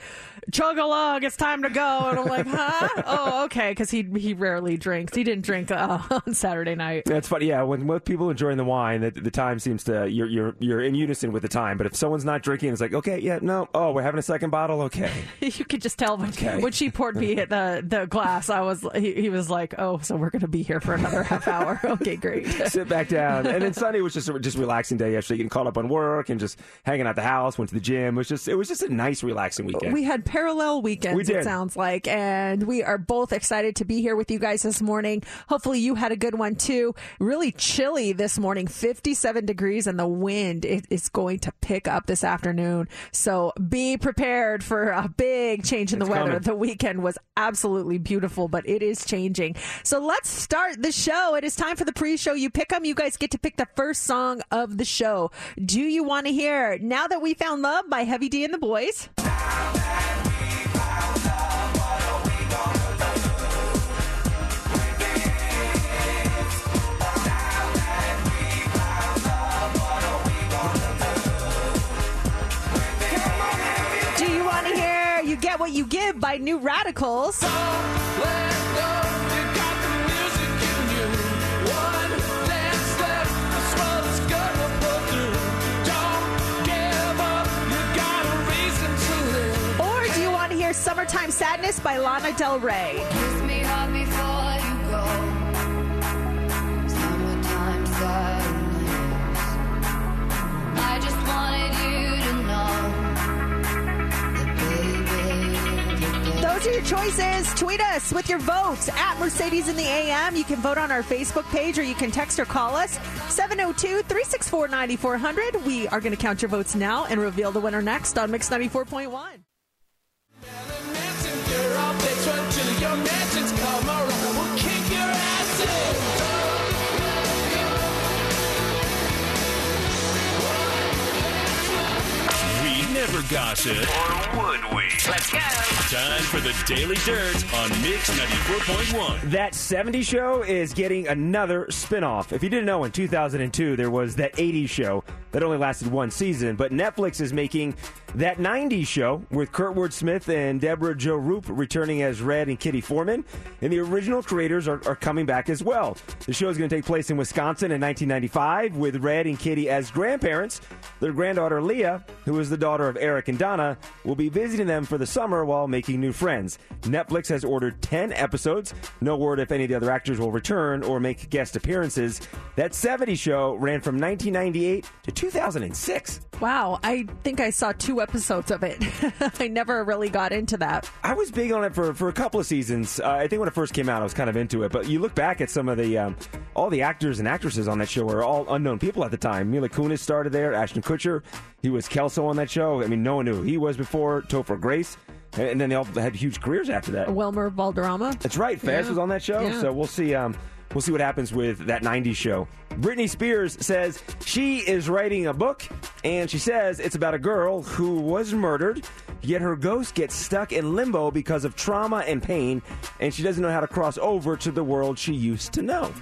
"Chug 0.52 0.78
along, 0.78 1.22
it's 1.24 1.36
time 1.36 1.62
to 1.62 1.70
go," 1.70 2.08
and 2.10 2.18
I'm 2.18 2.26
like, 2.26 2.46
"Huh? 2.46 2.88
Oh, 3.06 3.44
okay." 3.44 3.70
Because 3.70 3.90
he 3.90 4.02
he 4.16 4.34
rarely 4.34 4.76
drinks. 4.76 5.14
He 5.14 5.24
didn't 5.24 5.44
drink 5.44 5.70
uh, 5.70 5.98
on 6.26 6.34
Saturday 6.34 6.74
night. 6.74 7.04
That's 7.06 7.28
funny. 7.28 7.46
Yeah, 7.46 7.62
when 7.62 7.86
with 7.86 8.04
people 8.04 8.30
enjoying 8.30 8.56
the 8.56 8.64
wine, 8.64 9.00
the, 9.00 9.10
the 9.10 9.30
time 9.30 9.58
seems 9.58 9.84
to 9.84 10.08
you're 10.08 10.26
you're 10.28 10.54
you're 10.58 10.80
in 10.82 10.94
unison 10.94 11.32
with 11.32 11.42
the 11.42 11.48
time. 11.48 11.76
But 11.78 11.86
if 11.86 11.96
someone's 11.96 12.24
not 12.24 12.42
drinking, 12.42 12.72
it's 12.72 12.80
like, 12.80 12.94
okay, 12.94 13.18
yeah, 13.18 13.38
no, 13.42 13.68
oh, 13.74 13.92
we're 13.92 14.02
having 14.02 14.18
a 14.18 14.22
second 14.22 14.50
bottle. 14.50 14.82
Okay, 14.82 15.10
you 15.40 15.64
could 15.64 15.82
just 15.82 15.98
tell 15.98 16.16
when, 16.16 16.30
Okay. 16.30 16.58
when 16.60 16.72
she 16.72 16.90
poured 16.90 17.16
me 17.16 17.34
the 17.36 17.82
the 17.86 18.06
glass. 18.06 18.50
I 18.50 18.60
was 18.60 18.86
he, 18.94 19.14
he 19.14 19.28
was 19.30 19.48
like, 19.50 19.74
"Oh, 19.78 19.98
so 19.98 20.16
we're 20.16 20.30
gonna 20.30 20.48
be 20.48 20.62
here 20.62 20.80
for 20.80 20.94
another 20.94 21.22
half 21.22 21.48
hour." 21.48 21.80
Okay, 21.96 22.16
great. 22.16 22.46
sit 22.68 22.88
back 22.88 23.08
down. 23.08 23.46
And 23.46 23.62
then 23.62 23.72
Sunday 23.72 24.00
was 24.00 24.12
just 24.12 24.28
a 24.28 24.38
just 24.38 24.58
relaxing 24.58 24.98
day. 24.98 25.12
Yesterday, 25.12 25.38
getting 25.38 25.48
caught 25.50 25.66
up 25.66 25.78
on 25.78 25.88
work 25.88 26.25
and 26.28 26.40
just 26.40 26.58
hanging 26.84 27.06
out 27.06 27.16
the 27.16 27.22
house. 27.22 27.58
Went 27.58 27.68
to 27.70 27.74
the 27.74 27.80
gym. 27.80 28.14
It 28.14 28.18
was 28.18 28.28
just 28.28 28.48
it 28.48 28.54
was 28.54 28.68
just 28.68 28.82
a 28.82 28.92
nice 28.92 29.22
relaxing 29.22 29.66
weekend. 29.66 29.92
We 29.92 30.04
had 30.04 30.24
parallel 30.24 30.82
weekends, 30.82 31.16
We 31.16 31.22
did. 31.24 31.36
it 31.36 31.44
sounds 31.44 31.76
like, 31.76 32.06
and 32.08 32.62
we 32.64 32.82
are 32.82 32.98
both 32.98 33.32
excited 33.32 33.76
to 33.76 33.84
be 33.84 34.00
here 34.00 34.16
with 34.16 34.30
you 34.30 34.38
guys 34.38 34.62
this 34.62 34.80
morning. 34.82 35.22
Hopefully, 35.48 35.78
you 35.80 35.94
had 35.94 36.12
a 36.12 36.16
good 36.16 36.38
one 36.38 36.54
too. 36.56 36.94
Really 37.20 37.52
chilly 37.52 38.12
this 38.12 38.38
morning, 38.38 38.66
57 38.66 39.44
degrees, 39.44 39.86
and 39.86 39.98
the 39.98 40.06
wind 40.08 40.64
it 40.64 40.86
is 40.90 41.08
going 41.08 41.38
to 41.40 41.52
pick 41.60 41.86
up 41.88 42.06
this 42.06 42.24
afternoon. 42.24 42.88
So 43.12 43.52
be 43.68 43.96
prepared 43.96 44.64
for 44.64 44.90
a 44.90 45.08
big 45.08 45.64
change 45.64 45.92
in 45.92 45.98
the 45.98 46.06
weather. 46.06 46.26
coming. 46.26 46.42
The 46.42 46.54
weekend 46.54 47.02
was 47.02 47.18
absolutely 47.36 47.98
beautiful, 47.98 48.48
but 48.48 48.66
it 48.68 48.82
is 48.82 49.04
changing. 49.04 49.56
So 49.82 49.98
let's 49.98 50.28
start 50.30 50.80
the 50.82 50.92
show. 50.92 51.34
It 51.34 51.44
is 51.44 51.54
time 51.54 51.76
for 51.76 51.84
the 51.84 51.92
pre 51.92 52.16
show. 52.16 52.32
You 52.32 52.48
pick 52.50 52.70
them, 52.70 52.84
you 52.84 52.94
guys 52.94 53.16
get 53.16 53.30
to 53.32 53.38
pick 53.38 53.56
the 53.56 53.66
first 53.76 54.04
song 54.04 54.40
of 54.50 54.78
the 54.78 54.84
show. 54.86 55.30
Do 55.62 55.80
you 55.80 56.02
want 56.02 56.15
to 56.24 56.32
hear 56.32 56.78
Now 56.78 57.06
That 57.06 57.20
We 57.20 57.34
Found 57.34 57.60
Love 57.60 57.90
by 57.90 58.04
Heavy 58.04 58.30
D 58.30 58.42
and 58.44 58.54
the 58.54 58.58
Boys? 58.58 59.10
Do 74.16 74.32
you 74.32 74.44
want 74.44 74.66
to 74.68 74.74
hear 74.74 75.20
You 75.22 75.36
Get 75.36 75.60
What 75.60 75.72
You 75.72 75.84
Give 75.84 76.18
by 76.18 76.38
New 76.38 76.58
Radicals? 76.58 77.44
Or 77.44 78.55
Summertime 90.76 91.30
Sadness 91.30 91.80
by 91.80 91.96
Lana 91.98 92.32
Del 92.36 92.60
Rey? 92.60 93.04
Kiss 93.10 93.42
me 93.42 93.60
hard 93.60 93.92
before 93.92 94.56
you 94.62 94.74
go. 94.90 95.04
Summertime 96.88 97.86
sadness. 97.86 98.76
I 100.78 100.98
just 101.02 101.16
wanted 101.26 101.72
you 101.82 101.98
to 102.22 102.32
know 102.46 102.70
that, 104.36 104.48
baby, 104.58 105.56
every 105.90 106.30
day. 106.30 106.40
Those 106.42 106.66
are 106.66 106.72
your 106.72 106.82
choices. 106.82 107.54
Tweet 107.58 107.80
us 107.80 108.12
with 108.12 108.28
your 108.28 108.38
votes 108.38 108.88
at 108.90 109.18
Mercedes 109.18 109.68
in 109.68 109.76
the 109.76 109.82
AM. 109.82 110.36
You 110.36 110.44
can 110.44 110.60
vote 110.60 110.78
on 110.78 110.92
our 110.92 111.02
Facebook 111.02 111.50
page 111.50 111.78
or 111.78 111.82
you 111.82 111.94
can 111.94 112.10
text 112.10 112.38
or 112.38 112.44
call 112.44 112.76
us 112.76 112.92
702 113.28 114.02
364 114.02 114.68
9400. 114.68 115.64
We 115.64 115.88
are 115.88 116.00
going 116.00 116.14
to 116.14 116.18
count 116.18 116.42
your 116.42 116.50
votes 116.50 116.74
now 116.74 117.06
and 117.06 117.20
reveal 117.20 117.50
the 117.50 117.60
winner 117.60 117.82
next 117.82 118.18
on 118.18 118.30
Mix 118.30 118.50
94.1. 118.50 119.45
gossip. 133.28 133.76
Or 133.76 134.44
would 134.44 134.60
we? 134.74 134.84
Let's 135.08 135.30
go. 135.30 135.38
Time 135.38 136.22
for 136.22 136.40
the 136.40 136.54
Daily 136.66 136.96
Dirt 137.04 137.36
on 137.54 137.70
Mix 137.82 138.10
94.1. 138.10 139.30
That 139.30 139.54
70 139.54 140.02
show 140.02 140.42
is 140.42 140.72
getting 140.72 141.08
another 141.08 141.66
spin-off. 141.70 142.32
If 142.32 142.42
you 142.42 142.48
didn't 142.48 142.66
know, 142.66 142.84
in 142.84 142.92
2002 142.92 143.76
there 143.76 143.90
was 143.90 144.16
that 144.16 144.32
80s 144.34 144.68
show 144.68 145.04
that 145.36 145.42
only 145.42 145.58
lasted 145.58 145.88
one 145.88 146.10
season, 146.10 146.56
but 146.56 146.72
Netflix 146.72 147.20
is 147.20 147.30
making 147.30 147.74
that 148.14 148.38
90s 148.38 148.86
show 148.86 149.22
with 149.30 149.52
Kurtwood 149.52 149.92
Smith 149.92 150.30
and 150.30 150.58
Debra 150.58 150.96
Jo 150.96 151.16
Rupp 151.16 151.44
returning 151.48 152.00
as 152.00 152.22
Red 152.22 152.48
and 152.48 152.58
Kitty 152.58 152.80
Forman, 152.80 153.22
and 153.60 153.70
the 153.70 153.78
original 153.80 154.22
creators 154.22 154.66
are, 154.66 154.80
are 154.88 154.96
coming 154.96 155.26
back 155.26 155.50
as 155.50 155.62
well. 155.62 155.98
The 156.24 156.32
show 156.32 156.48
is 156.48 156.56
going 156.56 156.70
to 156.70 156.76
take 156.76 156.86
place 156.86 157.10
in 157.10 157.18
Wisconsin 157.18 157.70
in 157.70 157.82
1995 157.82 158.76
with 158.78 158.96
Red 158.96 159.26
and 159.26 159.38
Kitty 159.38 159.68
as 159.68 159.90
grandparents. 159.90 160.62
Their 161.00 161.12
granddaughter 161.12 161.60
Leah, 161.60 162.02
who 162.24 162.40
is 162.40 162.48
the 162.48 162.56
daughter 162.56 162.88
of 162.88 162.96
Eric 162.98 163.28
and 163.28 163.38
Donna, 163.38 163.76
will 164.06 164.16
be 164.16 164.30
visiting 164.30 164.66
them 164.66 164.86
for 164.86 164.96
the 164.96 165.06
summer 165.06 165.44
while 165.44 165.68
making 165.68 166.00
new 166.00 166.14
friends. 166.14 166.58
Netflix 166.80 167.28
has 167.28 167.44
ordered 167.44 167.82
10 167.82 168.14
episodes. 168.14 168.72
No 169.02 169.18
word 169.18 169.38
if 169.38 169.52
any 169.52 169.64
of 169.64 169.68
the 169.68 169.76
other 169.76 169.90
actors 169.90 170.18
will 170.18 170.32
return 170.32 170.82
or 170.82 170.98
make 170.98 171.28
guest 171.28 171.56
appearances. 171.56 172.22
That 172.54 172.74
70 172.74 173.14
show 173.16 173.52
ran 173.56 173.82
from 173.82 173.98
1998 173.98 174.86
to 175.02 175.12
2006. 175.30 176.20
Wow, 176.40 176.78
I 176.82 177.06
think 177.24 177.40
I 177.40 177.50
saw 177.50 177.72
two 177.72 178.00
episodes 178.00 178.50
of 178.50 178.62
it. 178.62 178.82
I 179.40 179.48
never 179.48 179.82
really 179.84 180.08
got 180.08 180.32
into 180.32 180.56
that. 180.58 180.90
I 181.02 181.14
was 181.14 181.30
big 181.30 181.50
on 181.52 181.64
it 181.64 181.74
for, 181.74 181.92
for 181.94 182.08
a 182.08 182.12
couple 182.12 182.38
of 182.38 182.46
seasons. 182.46 183.00
Uh, 183.00 183.08
I 183.10 183.26
think 183.26 183.40
when 183.40 183.48
it 183.48 183.54
first 183.54 183.72
came 183.72 183.88
out, 183.88 184.00
I 184.00 184.04
was 184.04 184.14
kind 184.14 184.28
of 184.30 184.36
into 184.36 184.62
it. 184.62 184.72
But 184.72 184.86
you 184.88 184.98
look 185.00 185.14
back 185.14 185.40
at 185.40 185.50
some 185.50 185.68
of 185.68 185.78
the 185.78 185.98
um, 185.98 186.16
all 186.54 186.70
the 186.70 186.82
actors 186.82 187.18
and 187.18 187.26
actresses 187.26 187.68
on 187.68 187.78
that 187.78 187.88
show 187.88 188.04
were 188.04 188.22
all 188.22 188.52
unknown 188.54 188.78
people 188.78 189.04
at 189.04 189.10
the 189.10 189.16
time. 189.16 189.50
Mila 189.50 189.68
Kunis 189.68 189.98
started 190.00 190.32
there. 190.32 190.54
Ashton 190.54 190.82
Kutcher, 190.82 191.22
he 191.62 191.70
was 191.70 191.88
Kelso 191.88 192.26
on 192.26 192.36
that 192.36 192.50
show. 192.50 192.82
I 192.82 192.86
mean, 192.86 193.02
no 193.02 193.16
one 193.16 193.24
knew 193.24 193.34
who 193.36 193.42
he 193.42 193.56
was 193.56 193.76
before. 193.76 194.22
Topher 194.22 194.60
Grace, 194.60 194.96
and, 195.38 195.60
then 195.60 195.70
they 195.70 195.74
all 195.74 195.84
had 195.84 196.14
huge 196.14 196.40
careers 196.40 196.68
after 196.70 196.92
that. 196.92 197.12
Wilmer 197.12 197.50
Valderrama. 197.50 198.14
That's 198.20 198.36
right. 198.36 198.60
Fez 198.60 198.84
Yeah. 198.84 198.90
was 198.90 198.98
on 198.98 199.08
that 199.08 199.22
show. 199.22 199.40
Yeah. 199.40 199.60
So 199.60 199.72
we'll 199.72 199.86
see. 199.86 200.14
Um, 200.14 200.36
we'll 200.74 200.82
see 200.82 200.92
what 200.92 201.00
happens 201.00 201.32
with 201.32 201.66
that 201.66 201.82
'90s 201.82 202.16
show. 202.16 202.48
Britney 202.80 203.08
Spears 203.08 203.56
says 203.64 204.02
she 204.24 204.58
is 204.58 204.88
writing 204.88 205.26
a 205.26 205.32
book, 205.32 205.66
and 206.04 206.30
she 206.30 206.38
says 206.38 206.78
it's 206.78 206.94
about 206.94 207.14
a 207.14 207.18
girl 207.18 207.62
who 207.62 208.00
was 208.00 208.34
murdered, 208.34 208.86
yet 209.22 209.40
her 209.40 209.56
ghost 209.56 209.94
gets 209.94 210.14
stuck 210.14 210.52
in 210.52 210.74
limbo 210.74 211.10
because 211.10 211.44
of 211.44 211.56
trauma 211.56 212.04
and 212.06 212.22
pain, 212.22 212.60
and 213.00 213.14
she 213.14 213.22
doesn't 213.22 213.42
know 213.42 213.50
how 213.50 213.60
to 213.60 213.68
cross 213.68 213.96
over 213.98 214.36
to 214.36 214.50
the 214.50 214.62
world 214.62 214.98
she 214.98 215.14
used 215.14 215.52
to 215.54 215.62
know. 215.62 215.92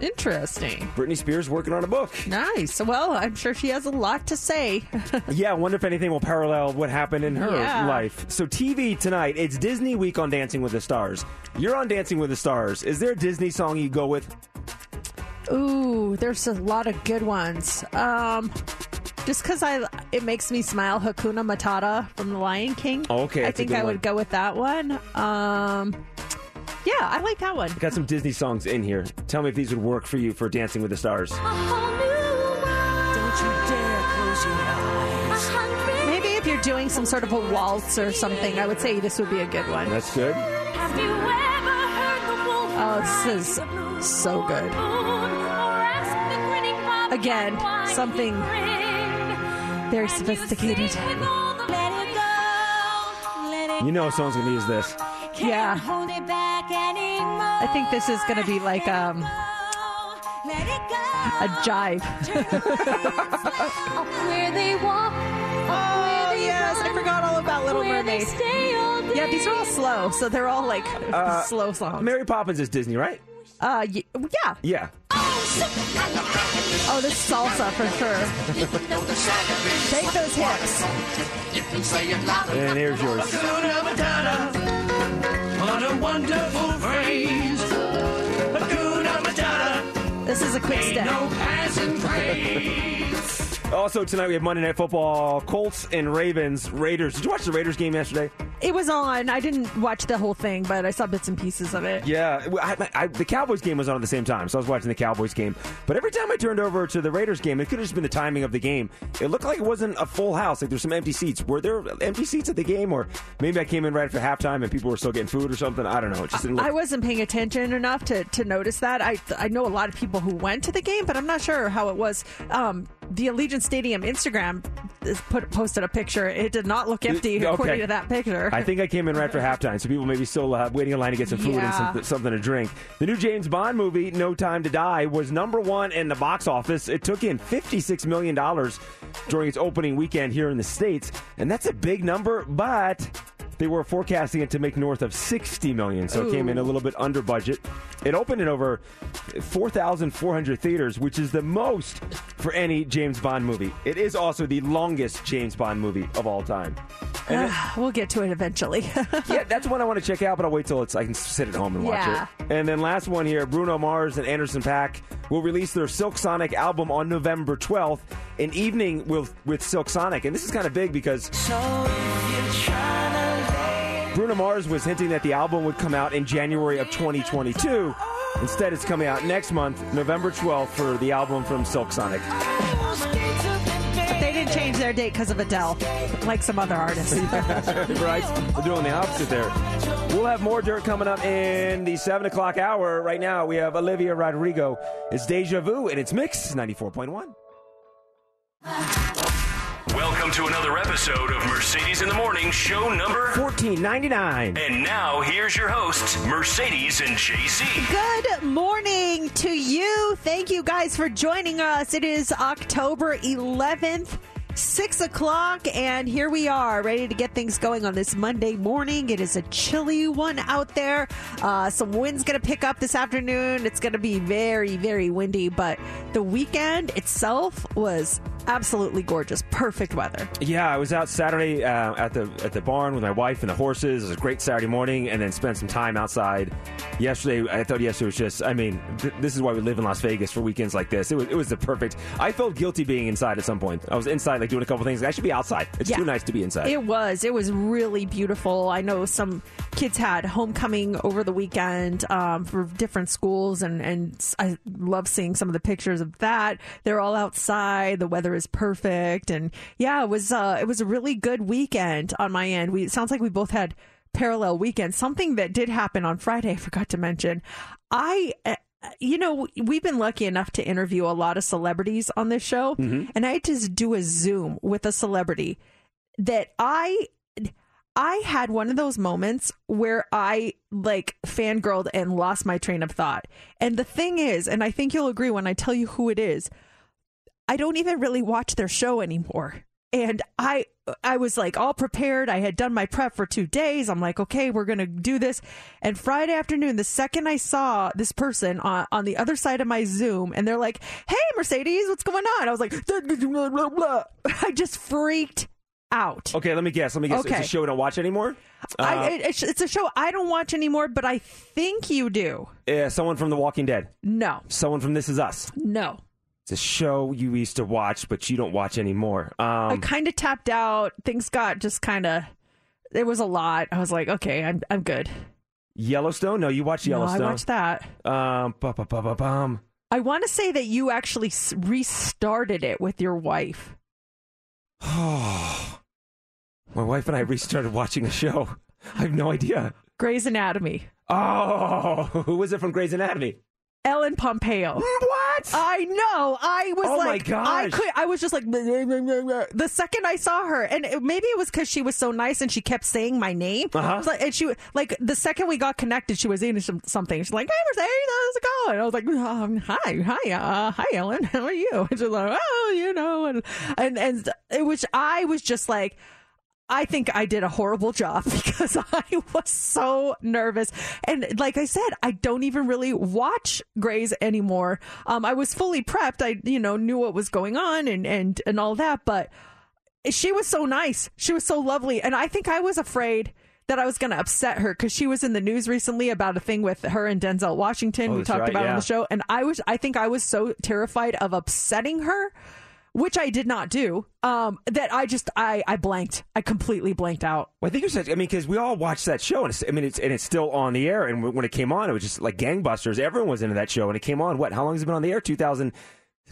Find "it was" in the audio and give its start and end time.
98.60-98.88, 121.88-122.24, 234.04-234.16, 241.10-241.24, 241.28-241.48, 246.68-247.24, 247.24-247.50, 260.02-260.32, 260.60-260.80, 322.92-323.18, 351.26-351.50, 364.50-364.84, 401.90-402.02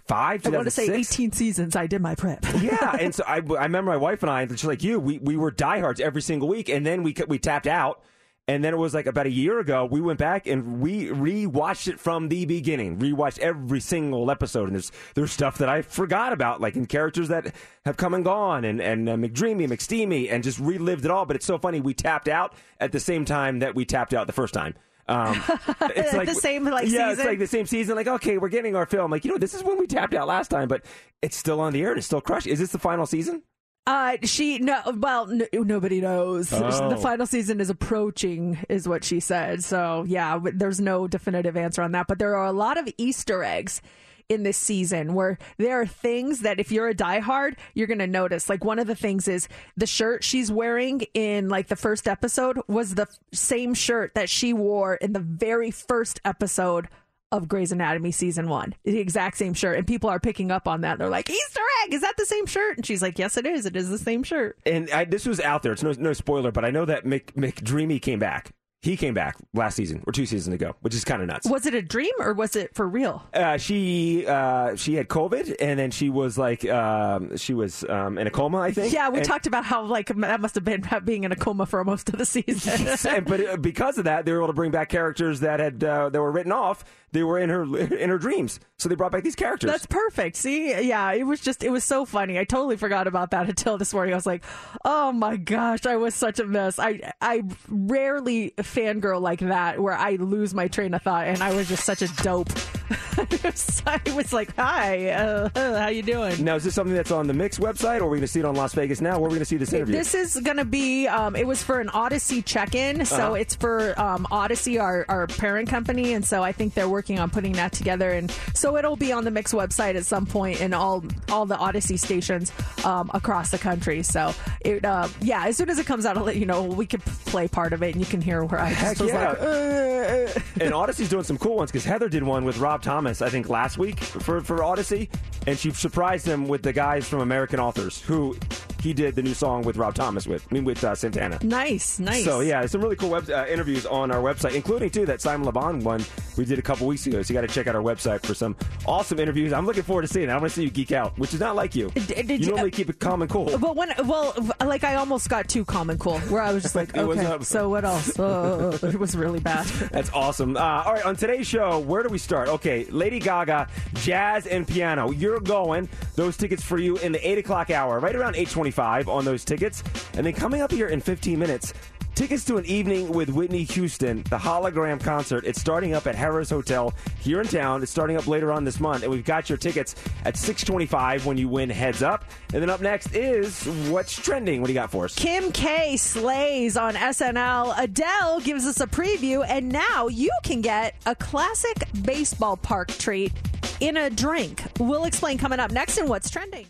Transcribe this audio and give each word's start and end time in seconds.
five. 0.06 0.46
I 0.46 0.50
want 0.50 0.64
to 0.64 0.70
say 0.70 0.88
18 0.92 1.32
seasons. 1.32 1.76
I 1.76 1.86
did 1.86 2.00
my 2.00 2.14
prep. 2.14 2.44
yeah, 2.60 2.96
and 2.98 3.14
so 3.14 3.24
I, 3.26 3.36
I 3.36 3.64
remember 3.64 3.90
my 3.90 3.96
wife 3.96 4.22
and 4.22 4.30
I, 4.30 4.46
just 4.46 4.64
like 4.64 4.82
you, 4.82 4.98
we, 4.98 5.18
we 5.18 5.36
were 5.36 5.50
diehards 5.50 6.00
every 6.00 6.22
single 6.22 6.48
week, 6.48 6.68
and 6.68 6.84
then 6.86 7.02
we 7.02 7.14
we 7.28 7.38
tapped 7.38 7.66
out, 7.66 8.02
and 8.48 8.64
then 8.64 8.74
it 8.74 8.76
was 8.76 8.92
like 8.92 9.06
about 9.06 9.26
a 9.26 9.30
year 9.30 9.60
ago, 9.60 9.84
we 9.84 10.00
went 10.00 10.18
back 10.18 10.46
and 10.46 10.80
we 10.80 11.06
rewatched 11.06 11.86
it 11.86 12.00
from 12.00 12.28
the 12.28 12.44
beginning, 12.44 12.98
rewatched 12.98 13.38
every 13.38 13.78
single 13.80 14.30
episode, 14.30 14.64
and 14.64 14.74
there's 14.74 14.90
there's 15.14 15.30
stuff 15.30 15.58
that 15.58 15.68
I 15.68 15.82
forgot 15.82 16.32
about, 16.32 16.60
like 16.60 16.74
in 16.74 16.86
characters 16.86 17.28
that 17.28 17.54
have 17.84 17.96
come 17.96 18.14
and 18.14 18.24
gone, 18.24 18.64
and 18.64 18.80
and 18.80 19.08
uh, 19.08 19.14
McDreamy, 19.14 19.68
McSteamy, 19.68 20.30
and 20.30 20.42
just 20.42 20.58
relived 20.58 21.04
it 21.04 21.10
all. 21.10 21.24
But 21.24 21.36
it's 21.36 21.46
so 21.46 21.56
funny, 21.56 21.80
we 21.80 21.94
tapped 21.94 22.28
out 22.28 22.54
at 22.80 22.90
the 22.90 23.00
same 23.00 23.24
time 23.24 23.60
that 23.60 23.74
we 23.74 23.84
tapped 23.84 24.12
out 24.12 24.26
the 24.26 24.32
first 24.32 24.54
time. 24.54 24.74
Um, 25.08 25.42
it's 25.96 26.14
At 26.14 26.26
the 26.26 26.34
same, 26.34 26.64
like, 26.64 26.88
yeah, 26.88 27.12
it's 27.12 27.24
like 27.24 27.38
the 27.38 27.46
same 27.46 27.66
season. 27.66 27.96
Like, 27.96 28.06
okay, 28.06 28.38
we're 28.38 28.48
getting 28.48 28.76
our 28.76 28.86
film. 28.86 29.10
Like, 29.10 29.24
you 29.24 29.30
know, 29.30 29.38
this 29.38 29.54
is 29.54 29.62
when 29.62 29.78
we 29.78 29.86
tapped 29.86 30.14
out 30.14 30.26
last 30.28 30.48
time, 30.48 30.68
but 30.68 30.84
it's 31.20 31.36
still 31.36 31.60
on 31.60 31.72
the 31.72 31.82
air 31.82 31.90
and 31.90 31.98
it's 31.98 32.06
still 32.06 32.20
crushing. 32.20 32.52
Is 32.52 32.58
this 32.58 32.72
the 32.72 32.78
final 32.78 33.06
season? 33.06 33.42
Uh, 33.86 34.16
she 34.22 34.58
no. 34.58 34.80
Well, 34.96 35.28
n- 35.30 35.48
nobody 35.52 36.00
knows. 36.00 36.52
Oh. 36.52 36.88
The 36.88 36.96
final 36.96 37.26
season 37.26 37.60
is 37.60 37.68
approaching, 37.68 38.58
is 38.68 38.88
what 38.88 39.02
she 39.02 39.18
said. 39.18 39.64
So 39.64 40.04
yeah, 40.06 40.38
there's 40.54 40.80
no 40.80 41.08
definitive 41.08 41.56
answer 41.56 41.82
on 41.82 41.92
that. 41.92 42.06
But 42.06 42.18
there 42.18 42.36
are 42.36 42.46
a 42.46 42.52
lot 42.52 42.78
of 42.78 42.88
Easter 42.96 43.42
eggs 43.42 43.82
in 44.28 44.44
this 44.44 44.56
season 44.56 45.14
where 45.14 45.36
there 45.58 45.80
are 45.80 45.86
things 45.86 46.40
that 46.40 46.60
if 46.60 46.70
you're 46.70 46.88
a 46.88 46.94
diehard, 46.94 47.56
you're 47.74 47.88
gonna 47.88 48.06
notice. 48.06 48.48
Like 48.48 48.64
one 48.64 48.78
of 48.78 48.86
the 48.86 48.94
things 48.94 49.26
is 49.26 49.48
the 49.76 49.86
shirt 49.86 50.22
she's 50.22 50.50
wearing 50.50 51.00
in 51.12 51.48
like 51.48 51.66
the 51.66 51.76
first 51.76 52.06
episode 52.06 52.60
was 52.68 52.94
the 52.94 53.08
same 53.32 53.74
shirt 53.74 54.14
that 54.14 54.30
she 54.30 54.52
wore 54.52 54.94
in 54.94 55.12
the 55.12 55.20
very 55.20 55.72
first 55.72 56.20
episode 56.24 56.88
of 57.32 57.48
Grey's 57.48 57.72
Anatomy 57.72 58.12
season 58.12 58.48
one. 58.48 58.74
The 58.84 58.98
exact 58.98 59.36
same 59.38 59.54
shirt. 59.54 59.76
And 59.78 59.86
people 59.86 60.08
are 60.10 60.20
picking 60.20 60.50
up 60.52 60.68
on 60.68 60.82
that. 60.82 60.98
They're 60.98 61.08
like, 61.08 61.28
Easter 61.28 61.60
egg, 61.84 61.94
is 61.94 62.02
that 62.02 62.14
the 62.16 62.26
same 62.26 62.46
shirt? 62.46 62.76
And 62.76 62.86
she's 62.86 63.02
like, 63.02 63.18
Yes, 63.18 63.36
it 63.36 63.46
is. 63.46 63.66
It 63.66 63.74
is 63.74 63.88
the 63.90 63.98
same 63.98 64.22
shirt. 64.22 64.58
And 64.66 64.88
I, 64.90 65.04
this 65.06 65.26
was 65.26 65.40
out 65.40 65.62
there. 65.64 65.72
It's 65.72 65.82
no, 65.82 65.92
no 65.98 66.12
spoiler, 66.12 66.52
but 66.52 66.64
I 66.64 66.70
know 66.70 66.84
that 66.84 67.04
Mc, 67.04 67.34
McDreamy 67.34 68.00
came 68.00 68.18
back. 68.20 68.52
He 68.82 68.96
came 68.96 69.14
back 69.14 69.36
last 69.54 69.76
season 69.76 70.02
or 70.08 70.12
two 70.12 70.26
seasons 70.26 70.52
ago, 70.56 70.74
which 70.80 70.92
is 70.92 71.04
kind 71.04 71.22
of 71.22 71.28
nuts. 71.28 71.48
Was 71.48 71.66
it 71.66 71.74
a 71.74 71.82
dream 71.82 72.10
or 72.18 72.34
was 72.34 72.56
it 72.56 72.74
for 72.74 72.88
real? 72.88 73.22
Uh, 73.32 73.56
she 73.56 74.26
uh, 74.26 74.74
she 74.74 74.94
had 74.96 75.06
COVID, 75.06 75.54
and 75.60 75.78
then 75.78 75.92
she 75.92 76.10
was 76.10 76.36
like 76.36 76.68
um, 76.68 77.36
she 77.36 77.54
was 77.54 77.84
um, 77.88 78.18
in 78.18 78.26
a 78.26 78.30
coma, 78.32 78.58
I 78.58 78.72
think. 78.72 78.92
Yeah, 78.92 79.08
we 79.10 79.18
And- 79.18 79.24
talked 79.24 79.46
about 79.46 79.64
how 79.64 79.84
like 79.84 80.08
that 80.08 80.40
must 80.40 80.56
have 80.56 80.64
been 80.64 80.84
being 81.04 81.22
in 81.22 81.30
a 81.30 81.36
coma 81.36 81.64
for 81.64 81.84
most 81.84 82.08
of 82.08 82.18
the 82.18 82.26
season. 82.26 82.88
and, 83.08 83.24
but 83.24 83.46
uh, 83.46 83.56
because 83.56 83.98
of 83.98 84.04
that, 84.06 84.24
they 84.24 84.32
were 84.32 84.38
able 84.38 84.48
to 84.48 84.52
bring 84.52 84.72
back 84.72 84.88
characters 84.88 85.38
that 85.40 85.60
had 85.60 85.84
uh, 85.84 86.08
that 86.08 86.20
were 86.20 86.32
written 86.32 86.50
off. 86.50 86.84
They 87.12 87.22
were 87.22 87.38
in 87.38 87.50
her 87.50 87.62
in 87.62 88.08
her 88.08 88.18
dreams, 88.18 88.58
so 88.78 88.88
they 88.88 88.94
brought 88.94 89.12
back 89.12 89.22
these 89.22 89.36
characters. 89.36 89.70
That's 89.70 89.84
perfect. 89.84 90.36
See, 90.36 90.70
yeah, 90.88 91.12
it 91.12 91.24
was 91.24 91.40
just 91.40 91.62
it 91.62 91.70
was 91.70 91.84
so 91.84 92.06
funny. 92.06 92.38
I 92.38 92.44
totally 92.44 92.76
forgot 92.76 93.06
about 93.06 93.32
that 93.32 93.48
until 93.50 93.76
this 93.76 93.92
morning. 93.92 94.14
I 94.14 94.16
was 94.16 94.26
like, 94.26 94.44
oh 94.84 95.12
my 95.12 95.36
gosh, 95.36 95.84
I 95.84 95.96
was 95.96 96.14
such 96.14 96.38
a 96.38 96.46
mess. 96.46 96.78
I 96.78 97.12
I 97.20 97.44
rarely 97.68 98.54
fangirl 98.58 99.20
like 99.20 99.40
that 99.40 99.78
where 99.78 99.94
I 99.94 100.16
lose 100.16 100.54
my 100.54 100.68
train 100.68 100.94
of 100.94 101.02
thought, 101.02 101.26
and 101.26 101.42
I 101.42 101.54
was 101.54 101.68
just 101.68 101.84
such 101.84 102.00
a 102.00 102.08
dope. 102.22 102.48
I 103.86 104.00
was 104.14 104.32
like, 104.32 104.54
hi, 104.56 105.08
uh, 105.10 105.48
how 105.54 105.88
you 105.88 106.02
doing? 106.02 106.44
now, 106.44 106.56
is 106.56 106.64
this 106.64 106.74
something 106.74 106.94
that's 106.94 107.10
on 107.10 107.26
the 107.26 107.34
Mix 107.34 107.58
website, 107.58 108.00
or 108.00 108.04
are 108.04 108.08
we 108.08 108.16
going 108.18 108.20
to 108.22 108.26
see 108.28 108.40
it 108.40 108.44
on 108.44 108.54
Las 108.54 108.74
Vegas 108.74 109.00
now? 109.00 109.18
Where 109.18 109.26
are 109.26 109.30
we 109.30 109.34
going 109.36 109.38
to 109.40 109.44
see 109.44 109.56
this 109.56 109.72
interview? 109.72 109.94
This 109.96 110.14
is 110.14 110.36
going 110.40 110.56
to 110.56 110.64
be, 110.64 111.06
um, 111.08 111.36
it 111.36 111.46
was 111.46 111.62
for 111.62 111.80
an 111.80 111.88
Audacy 111.88 112.44
check 112.44 112.74
in. 112.74 113.04
So 113.04 113.16
Uh-huh. 113.16 113.34
it's 113.34 113.54
for 113.54 113.98
um, 114.00 114.26
Audacy, 114.30 114.80
our, 114.80 115.04
our 115.08 115.26
parent 115.26 115.68
company. 115.68 116.12
And 116.14 116.24
so 116.24 116.42
I 116.42 116.52
think 116.52 116.74
they're 116.74 116.88
working 116.88 117.18
on 117.18 117.30
putting 117.30 117.52
that 117.52 117.72
together. 117.72 118.10
And 118.10 118.30
so 118.54 118.76
it'll 118.76 118.96
be 118.96 119.12
on 119.12 119.24
the 119.24 119.30
Mix 119.30 119.52
website 119.52 119.94
at 119.96 120.04
some 120.04 120.26
point 120.26 120.60
and 120.60 120.74
all 120.74 121.04
all 121.30 121.46
the 121.46 121.56
Audacy 121.56 121.98
stations 121.98 122.52
um, 122.84 123.10
across 123.14 123.50
the 123.50 123.58
country. 123.58 124.02
So, 124.02 124.34
it, 124.60 124.84
uh, 124.84 125.08
yeah, 125.20 125.46
as 125.46 125.56
soon 125.56 125.70
as 125.70 125.78
it 125.78 125.86
comes 125.86 126.04
out, 126.06 126.16
I'll 126.16 126.24
let 126.24 126.36
you 126.36 126.46
know. 126.46 126.62
We 126.62 126.86
could 126.86 127.02
play 127.04 127.48
part 127.48 127.72
of 127.72 127.82
it 127.82 127.94
and 127.94 128.00
you 128.00 128.06
can 128.06 128.20
hear 128.20 128.44
where 128.44 128.60
I 128.60 128.68
Heck 128.68 128.98
was 128.98 129.08
yeah. 129.08 129.28
like, 129.30 129.40
uh, 129.40 130.40
and 130.60 130.72
Audacy's 130.74 131.08
doing 131.08 131.24
some 131.24 131.38
cool 131.38 131.56
ones 131.56 131.70
because 131.70 131.84
Heather 131.84 132.08
did 132.08 132.22
one 132.22 132.44
with 132.44 132.58
Rob 132.58 132.81
Thomas, 132.82 133.22
I 133.22 133.28
think, 133.30 133.48
last 133.48 133.78
week 133.78 133.98
for, 134.00 134.40
for 134.40 134.58
Audacy, 134.58 135.08
and 135.46 135.58
she 135.58 135.70
surprised 135.70 136.26
him 136.26 136.48
with 136.48 136.62
the 136.62 136.72
guys 136.72 137.08
from 137.08 137.20
American 137.20 137.60
Authors 137.60 138.02
who 138.02 138.36
he 138.82 138.92
did 138.92 139.14
the 139.14 139.22
new 139.22 139.34
song 139.34 139.62
with 139.62 139.76
Rob 139.76 139.94
Thomas 139.94 140.26
with, 140.26 140.46
I 140.50 140.54
mean, 140.54 140.64
with 140.64 140.82
uh, 140.82 140.94
Santana. 140.94 141.38
nice, 141.42 142.00
nice. 142.00 142.24
So 142.24 142.40
yeah, 142.40 142.66
some 142.66 142.80
really 142.80 142.96
cool 142.96 143.10
web, 143.10 143.30
uh, 143.30 143.46
interviews 143.48 143.86
on 143.86 144.10
our 144.10 144.20
website, 144.20 144.54
including 144.54 144.90
too 144.90 145.06
that 145.06 145.20
Simon 145.20 145.46
Le 145.46 145.52
Bon 145.52 145.78
one 145.80 146.04
we 146.36 146.44
did 146.44 146.58
a 146.58 146.62
couple 146.62 146.86
weeks 146.86 147.06
ago. 147.06 147.22
So 147.22 147.32
you 147.32 147.40
got 147.40 147.46
to 147.46 147.52
check 147.52 147.66
out 147.66 147.76
our 147.76 147.82
website 147.82 148.24
for 148.24 148.34
some 148.34 148.56
awesome 148.86 149.18
interviews. 149.18 149.52
I'm 149.52 149.66
looking 149.66 149.82
forward 149.82 150.02
to 150.02 150.08
seeing 150.08 150.26
that. 150.26 150.36
I 150.36 150.38
want 150.38 150.50
to 150.50 150.56
see 150.56 150.64
you 150.64 150.70
geek 150.70 150.92
out, 150.92 151.16
which 151.18 151.34
is 151.34 151.40
not 151.40 151.56
like 151.56 151.74
you. 151.74 151.90
D- 151.90 152.22
did 152.22 152.44
you 152.44 152.48
normally 152.48 152.70
keep 152.70 152.88
it 152.88 152.98
calm 152.98 153.22
and 153.22 153.30
cool. 153.30 153.56
But 153.58 153.76
when, 153.76 153.92
well, 154.04 154.34
like 154.64 154.84
I 154.84 154.96
almost 154.96 155.28
got 155.28 155.48
too 155.48 155.64
calm 155.64 155.90
and 155.90 156.00
cool, 156.00 156.18
where 156.20 156.42
I 156.42 156.52
was 156.52 156.62
just 156.62 156.74
like, 156.74 156.96
okay, 156.96 157.38
so 157.44 157.68
what 157.68 157.84
else? 157.84 158.18
Uh, 158.18 158.78
it 158.82 158.98
was 158.98 159.16
really 159.16 159.40
bad. 159.40 159.66
That's 159.92 160.10
awesome. 160.12 160.56
Uh, 160.56 160.60
all 160.60 160.94
right, 160.94 161.04
on 161.04 161.16
today's 161.16 161.46
show, 161.46 161.78
where 161.80 162.02
do 162.02 162.08
we 162.08 162.18
start? 162.18 162.48
Okay, 162.48 162.84
Lady 162.86 163.18
Gaga, 163.18 163.68
jazz 163.94 164.46
and 164.46 164.66
piano. 164.66 165.10
You're 165.10 165.40
going. 165.40 165.88
Those 166.14 166.36
tickets 166.36 166.62
for 166.62 166.78
you 166.78 166.96
in 166.98 167.12
the 167.12 167.28
eight 167.28 167.38
o'clock 167.38 167.70
hour, 167.70 167.98
right 168.00 168.14
around 168.14 168.36
eight 168.36 168.48
twenty-five 168.72 169.08
on 169.08 169.24
those 169.24 169.44
tickets. 169.44 169.82
And 170.14 170.26
then 170.26 170.32
coming 170.32 170.62
up 170.62 170.70
here 170.70 170.88
in 170.88 171.00
fifteen 171.00 171.38
minutes. 171.38 171.72
Tickets 172.14 172.44
to 172.44 172.58
an 172.58 172.66
evening 172.66 173.10
with 173.10 173.30
Whitney 173.30 173.62
Houston, 173.62 174.18
the 174.24 174.36
hologram 174.36 175.00
concert. 175.00 175.46
It's 175.46 175.58
starting 175.58 175.94
up 175.94 176.06
at 176.06 176.14
Harrah's 176.14 176.50
Hotel 176.50 176.92
here 177.20 177.40
in 177.40 177.46
town. 177.48 177.82
It's 177.82 177.90
starting 177.90 178.18
up 178.18 178.26
later 178.26 178.52
on 178.52 178.64
this 178.64 178.80
month, 178.80 179.02
and 179.02 179.10
we've 179.10 179.24
got 179.24 179.48
your 179.48 179.56
tickets 179.56 179.94
at 180.26 180.36
625 180.36 181.24
when 181.24 181.38
you 181.38 181.48
win 181.48 181.70
Heads 181.70 182.02
Up. 182.02 182.26
And 182.52 182.60
then 182.60 182.68
up 182.68 182.82
next 182.82 183.14
is 183.14 183.64
What's 183.88 184.14
Trending. 184.14 184.60
What 184.60 184.66
do 184.66 184.74
you 184.74 184.78
got 184.78 184.90
for 184.90 185.06
us? 185.06 185.14
Kim 185.14 185.52
K 185.52 185.96
slays 185.96 186.76
on 186.76 186.96
SNL. 186.96 187.74
Adele 187.78 188.40
gives 188.40 188.66
us 188.66 188.80
a 188.80 188.86
preview, 188.86 189.42
and 189.48 189.70
now 189.70 190.08
you 190.08 190.30
can 190.42 190.60
get 190.60 190.96
a 191.06 191.14
classic 191.14 191.88
baseball 192.02 192.58
park 192.58 192.88
treat 192.88 193.32
in 193.80 193.96
a 193.96 194.10
drink. 194.10 194.62
We'll 194.78 195.04
explain 195.04 195.38
coming 195.38 195.60
up 195.60 195.70
next 195.70 195.96
in 195.96 196.08
What's 196.08 196.28
Trending. 196.28 196.66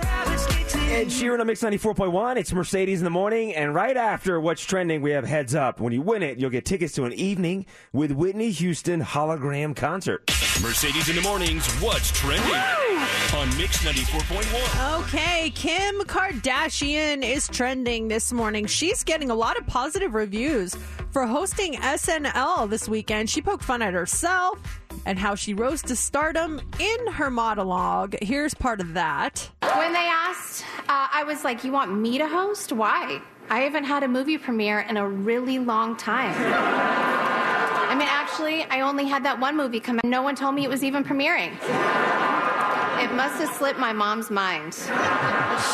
Ed 0.00 1.08
Sheeran 1.08 1.38
on 1.40 1.46
Mix 1.46 1.62
94.1. 1.62 2.36
It's 2.36 2.52
Mercedes 2.52 3.00
in 3.00 3.04
the 3.04 3.10
morning. 3.10 3.54
And 3.54 3.74
right 3.74 3.96
after 3.96 4.40
What's 4.40 4.64
Trending, 4.64 5.00
we 5.00 5.12
have 5.12 5.24
Heads 5.24 5.54
Up. 5.54 5.80
When 5.80 5.92
you 5.92 6.02
win 6.02 6.22
it, 6.22 6.38
you'll 6.38 6.50
get 6.50 6.64
tickets 6.64 6.94
to 6.94 7.04
an 7.04 7.12
evening 7.12 7.66
with 7.92 8.10
Whitney 8.10 8.50
Houston 8.50 9.00
hologram 9.02 9.76
concert. 9.76 10.22
Mercedes 10.60 11.08
in 11.08 11.16
the 11.16 11.22
mornings. 11.22 11.72
What's 11.74 12.10
trending? 12.10 12.88
on 13.34 13.48
Mix 13.56 13.84
94.1. 13.84 15.00
Okay, 15.00 15.50
Kim 15.54 16.00
Kardashian 16.00 17.22
is 17.22 17.46
trending 17.46 18.08
this 18.08 18.32
morning. 18.32 18.66
She's 18.66 19.04
getting 19.04 19.30
a 19.30 19.34
lot 19.34 19.56
of 19.58 19.66
positive 19.66 20.14
reviews 20.14 20.74
for 21.10 21.26
hosting 21.26 21.74
SNL 21.74 22.68
this 22.68 22.88
weekend. 22.88 23.30
She 23.30 23.40
poked 23.40 23.62
fun 23.62 23.82
at 23.82 23.94
herself 23.94 24.58
and 25.06 25.18
how 25.18 25.34
she 25.34 25.54
rose 25.54 25.82
to 25.82 25.96
stardom 25.96 26.60
in 26.78 27.06
her 27.12 27.30
monologue. 27.30 28.16
Here's 28.22 28.54
part 28.54 28.80
of 28.80 28.94
that. 28.94 29.50
When 29.62 29.92
they 29.92 30.08
asked, 30.10 30.64
uh, 30.88 31.08
I 31.12 31.24
was 31.24 31.44
like, 31.44 31.64
You 31.64 31.72
want 31.72 31.92
me 31.96 32.18
to 32.18 32.26
host? 32.28 32.72
Why? 32.72 33.20
I 33.50 33.60
haven't 33.60 33.84
had 33.84 34.02
a 34.02 34.08
movie 34.08 34.36
premiere 34.36 34.80
in 34.80 34.96
a 34.96 35.08
really 35.08 35.58
long 35.58 35.96
time. 35.96 36.34
I 36.36 37.94
mean, 37.94 38.08
actually, 38.08 38.64
I 38.64 38.82
only 38.82 39.06
had 39.06 39.24
that 39.24 39.40
one 39.40 39.56
movie 39.56 39.80
come 39.80 39.96
out. 39.98 40.04
No 40.04 40.20
one 40.20 40.34
told 40.34 40.54
me 40.54 40.64
it 40.64 40.68
was 40.68 40.84
even 40.84 41.02
premiering. 41.02 41.56
It 43.00 43.12
must 43.12 43.40
have 43.40 43.54
slipped 43.54 43.78
my 43.78 43.92
mom's 43.92 44.30
mind. 44.30 44.74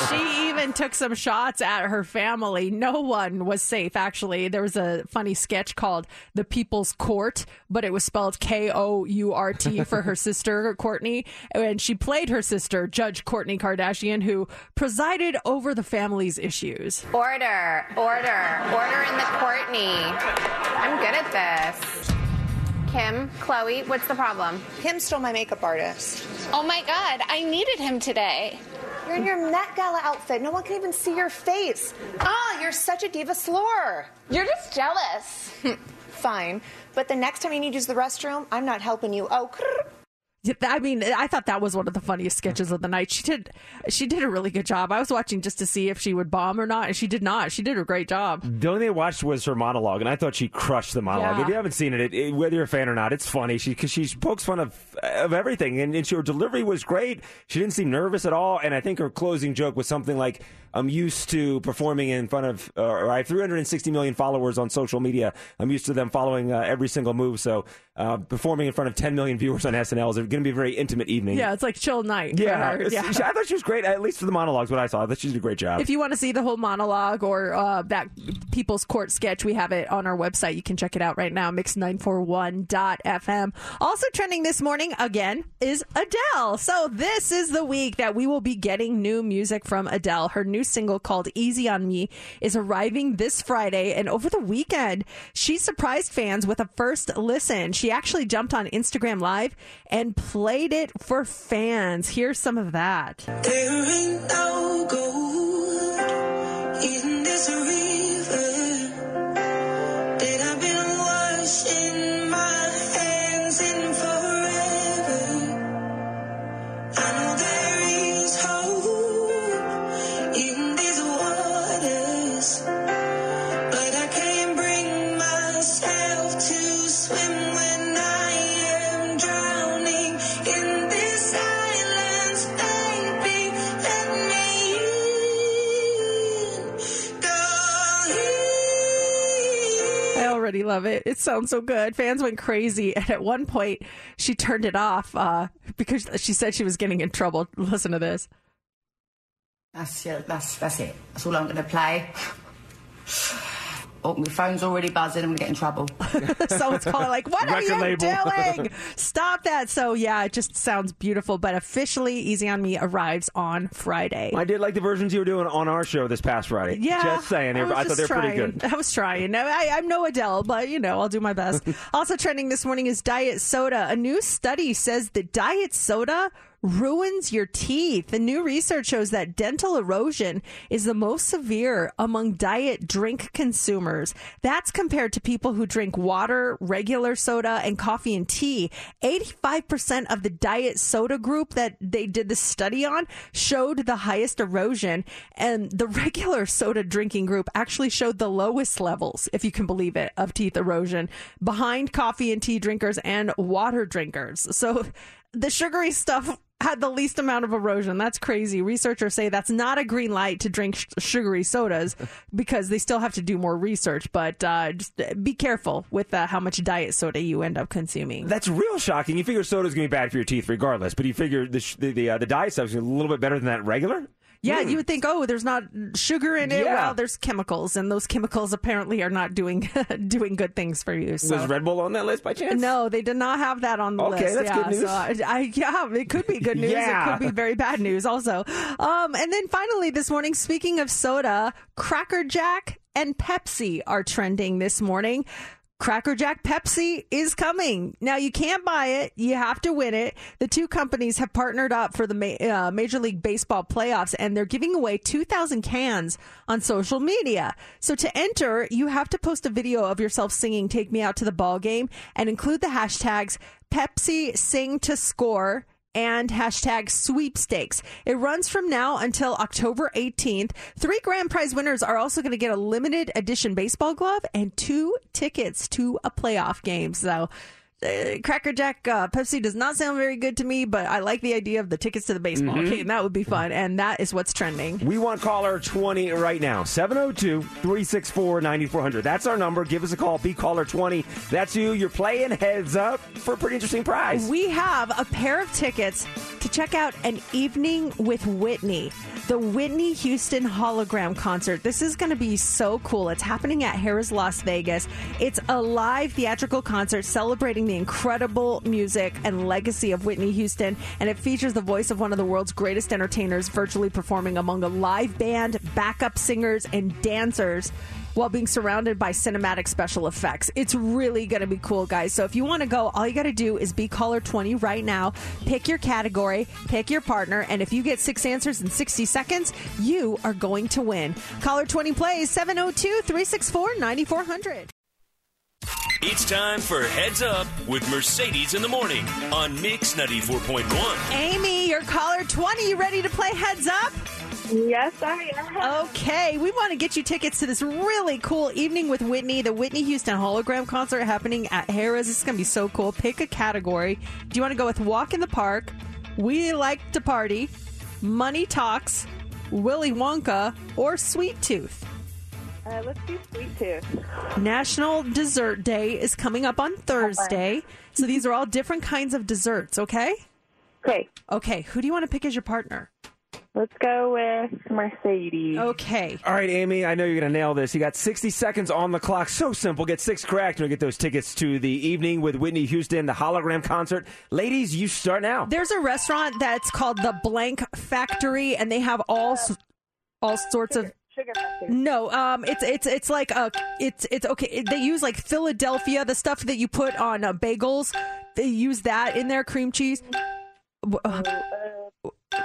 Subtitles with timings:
[0.08, 2.70] She even took some shots at her family.
[2.70, 4.48] No one was safe, actually.
[4.48, 9.04] There was a funny sketch called The People's Court, but it was spelled K O
[9.04, 11.24] U R T for her sister, Kourtney.
[11.52, 17.04] And she played her sister, Judge Kourtney Kardashian, who presided over the family's issues.
[17.12, 19.94] Order, order, order in the Courtney.
[20.76, 22.13] I'm good at this.
[22.94, 24.62] Kim, Khloé, what's the problem?
[24.80, 26.24] Kim stole my makeup artist.
[26.52, 28.56] Oh my god, I needed him today.
[29.08, 30.40] You're in your Met Gala outfit.
[30.40, 31.92] No one can even see your face.
[32.20, 34.06] Ah, you're such a diva slore.
[34.30, 35.50] You're just jealous.
[36.10, 36.60] Fine,
[36.94, 39.26] but the next time you need to use the restroom, I'm not helping you.
[39.28, 39.50] Oh,
[40.62, 43.10] I mean, I thought that was one of the funniest sketches of the night.
[43.10, 43.50] She did,
[43.88, 44.92] she did a really good job.
[44.92, 47.22] I was watching just to see if she would bomb or not, and she did
[47.22, 47.50] not.
[47.50, 48.42] She did a great job.
[48.42, 51.36] The only thing I watched was her monologue, and I thought she crushed the monologue.
[51.36, 51.42] Yeah.
[51.42, 53.58] If you haven't seen it, it, it whether you're a fan or not, it's funny.
[53.58, 57.20] She because she pokes fun of of everything, and, and she, her delivery was great.
[57.46, 60.42] She didn't seem nervous at all, and I think her closing joke was something like,
[60.74, 64.68] "I'm used to performing in front of, uh, or I have 360 million followers on
[64.68, 65.32] social media.
[65.58, 67.40] I'm used to them following uh, every single move.
[67.40, 67.64] So
[67.96, 70.54] uh, performing in front of 10 million viewers on SNL is going to be a
[70.54, 72.36] very intimate evening." Yeah, it's like chill night.
[72.36, 72.42] for
[72.90, 73.84] Yeah, I thought she was great.
[73.84, 75.80] At least for the monologues, what I saw, I thought she did a great job.
[75.80, 78.08] If you want to see the whole monologue or uh, that
[78.52, 80.56] People's Court sketch, we have it on our website.
[80.56, 83.54] You can check it out right now, mix941.fm.
[83.80, 86.58] Also trending this morning, again, is Adele.
[86.58, 90.30] So this is the week that we will be getting new music from Adele.
[90.30, 92.08] Her new single called Easy on Me
[92.40, 93.92] is arriving this Friday.
[93.92, 97.72] And over the weekend, she surprised fans with a first listen.
[97.72, 99.54] She actually jumped on Instagram Live
[99.86, 102.08] and played it for fans.
[102.08, 103.24] Here's some of that.
[103.42, 104.64] There ain't no
[140.54, 141.02] already love it.
[141.04, 141.96] It sounds so good.
[141.96, 143.82] Fans went crazy, and at one point,
[144.16, 147.48] she turned it off uh, because she said she was getting in trouble.
[147.56, 148.28] Listen to this.
[149.72, 150.94] That's that's that's it.
[151.12, 152.10] That's all I'm going to play.
[154.04, 155.22] Oh, my phone's already buzzing.
[155.24, 155.88] I'm going to get in trouble.
[156.48, 158.06] Someone's calling like, "What are you label.
[158.06, 158.70] doing?
[158.96, 161.38] Stop that!" So yeah, it just sounds beautiful.
[161.38, 164.30] But officially, Easy on Me arrives on Friday.
[164.34, 166.78] I did like the versions you were doing on our show this past Friday.
[166.80, 167.54] Yeah, just saying.
[167.54, 168.64] They were- was I, thought they were pretty good.
[168.64, 169.34] I was trying.
[169.34, 171.62] I, I'm no Adele, but you know, I'll do my best.
[171.94, 173.86] also trending this morning is diet soda.
[173.88, 176.30] A new study says that diet soda
[176.64, 178.08] ruins your teeth.
[178.08, 184.14] The new research shows that dental erosion is the most severe among diet drink consumers.
[184.40, 188.70] That's compared to people who drink water, regular soda, and coffee and tea.
[189.02, 194.40] 85% of the diet soda group that they did the study on showed the highest
[194.40, 195.04] erosion,
[195.36, 199.96] and the regular soda drinking group actually showed the lowest levels, if you can believe
[199.96, 201.10] it, of teeth erosion
[201.42, 204.48] behind coffee and tea drinkers and water drinkers.
[204.56, 204.86] So
[205.34, 207.98] the sugary stuff had the least amount of erosion.
[207.98, 208.62] That's crazy.
[208.62, 211.94] Researchers say that's not a green light to drink sh- sugary sodas
[212.34, 214.10] because they still have to do more research.
[214.12, 218.26] But uh, just be careful with uh, how much diet soda you end up consuming.
[218.26, 219.18] That's real shocking.
[219.18, 221.60] You figure soda's going to be bad for your teeth regardless, but you figure the
[221.60, 224.08] sh- the, the, uh, the diet stuff's a little bit better than that regular?
[224.44, 224.68] Yeah, Hmm.
[224.68, 225.64] you would think, oh, there's not
[225.96, 226.64] sugar in it.
[226.64, 226.74] Yeah.
[226.74, 229.68] Well, there's chemicals, and those chemicals apparently are not doing
[230.08, 231.16] doing good things for you.
[231.18, 231.36] So.
[231.36, 232.60] Was Red Bull on that list by chance?
[232.60, 234.34] No, they did not have that on the Okay, list.
[234.36, 234.80] that's yeah, good news.
[234.80, 236.72] So I, I, yeah, it could be good news.
[236.72, 237.14] Yeah.
[237.14, 238.44] It could be very bad news also.
[238.78, 244.58] Um, and then finally this morning, speaking of soda, Cracker Jack and Pepsi are trending
[244.58, 245.24] this morning.
[245.80, 247.96] Cracker Jack Pepsi is coming.
[248.00, 249.12] Now you can't buy it.
[249.16, 250.16] You have to win it.
[250.38, 254.36] The two companies have partnered up for the Ma- uh, Major League Baseball playoffs and
[254.36, 256.16] they're giving away 2,000 cans
[256.48, 257.54] on social media.
[257.80, 261.16] So to enter, you have to post a video of yourself singing Take Me Out
[261.16, 263.36] to the Ball Game and include the hashtags
[263.70, 267.82] Pepsi Sing to Score and hashtag sweepstakes.
[268.04, 270.50] It runs from now until October 18th.
[270.78, 274.56] Three grand prize winners are also going to get a limited edition baseball glove and
[274.56, 276.94] two tickets to a playoff game.
[276.94, 277.28] So,
[277.82, 281.20] uh, Cracker Jack uh, Pepsi does not sound very good to me, but I like
[281.20, 282.70] the idea of the tickets to the baseball Mhm.
[282.70, 282.86] game.
[282.86, 284.78] That would be fun, and that is what's trending.
[284.78, 286.64] We want caller 20 right now.
[286.64, 289.02] 702 364 9400.
[289.04, 289.64] That's our number.
[289.64, 290.18] Give us a call.
[290.18, 291.04] Be caller 20.
[291.30, 291.72] That's you.
[291.72, 294.28] You're playing heads up for a pretty interesting prize.
[294.28, 296.06] We have a pair of tickets
[296.40, 298.92] to check out an evening with Whitney,
[299.28, 301.62] the Whitney Houston hologram concert.
[301.62, 303.08] This is going to be so cool.
[303.08, 304.86] It's happening at Harrah's Las Vegas.
[305.20, 311.08] It's a live theatrical concert celebrating the incredible music and legacy of Whitney Houston, and
[311.08, 314.68] it features the voice of one of the world's greatest entertainers virtually performing among a
[314.68, 317.72] live band, backup singers, and dancers
[318.14, 320.50] while being surrounded by cinematic special effects.
[320.54, 322.12] It's really going to be cool, guys.
[322.12, 324.54] So if you want to go, all you got to do is be caller 20
[324.56, 325.12] right now.
[325.44, 329.52] Pick your category, pick your partner, and if you get six answers in 60 seconds,
[329.80, 331.14] you are going to win.
[331.40, 334.70] Caller 20 plays 702 364 9400.
[336.02, 341.12] It's time for Heads Up with Mercedes in the Morning on Mix 94.1.
[341.12, 342.68] Amy, you're caller 20.
[342.68, 343.92] You ready to play Heads Up?
[344.52, 345.84] Yes, I am.
[345.86, 349.52] Okay, we want to get you tickets to this really cool evening with Whitney, the
[349.54, 352.06] Whitney Houston hologram concert happening at Harrah's.
[352.06, 352.92] This is going to be so cool.
[352.92, 353.98] Pick a category.
[354.28, 355.72] Do you want to go with Walk in the Park,
[356.18, 357.48] We Like to Party,
[358.02, 359.06] Money Talks,
[359.50, 361.86] Willy Wonka, or Sweet Tooth?
[362.66, 364.38] Uh, let's do Sweet Tooth.
[364.38, 367.62] National Dessert Day is coming up on Thursday.
[367.92, 370.14] So these are all different kinds of desserts, okay?
[370.86, 371.08] Okay.
[371.30, 372.90] Okay, who do you want to pick as your partner?
[373.54, 375.58] Let's go with Mercedes.
[375.58, 376.18] Okay.
[376.26, 377.72] All right, Amy, I know you're going to nail this.
[377.72, 379.28] You got 60 seconds on the clock.
[379.28, 379.84] So simple.
[379.84, 383.12] Get six cracked and you'll get those tickets to the evening with Whitney Houston, the
[383.12, 384.06] hologram concert.
[384.30, 385.44] Ladies, you start now.
[385.44, 389.56] There's a restaurant that's called the Blank Factory, and they have all s-
[390.20, 390.90] all sorts of.
[391.14, 391.32] Sugar.
[391.68, 393.50] No, um, it's it's it's like a
[393.80, 394.64] it's it's okay.
[394.68, 397.94] They use like Philadelphia, the stuff that you put on uh, bagels.
[398.34, 400.02] They use that in their cream cheese.
[401.04, 401.22] Uh,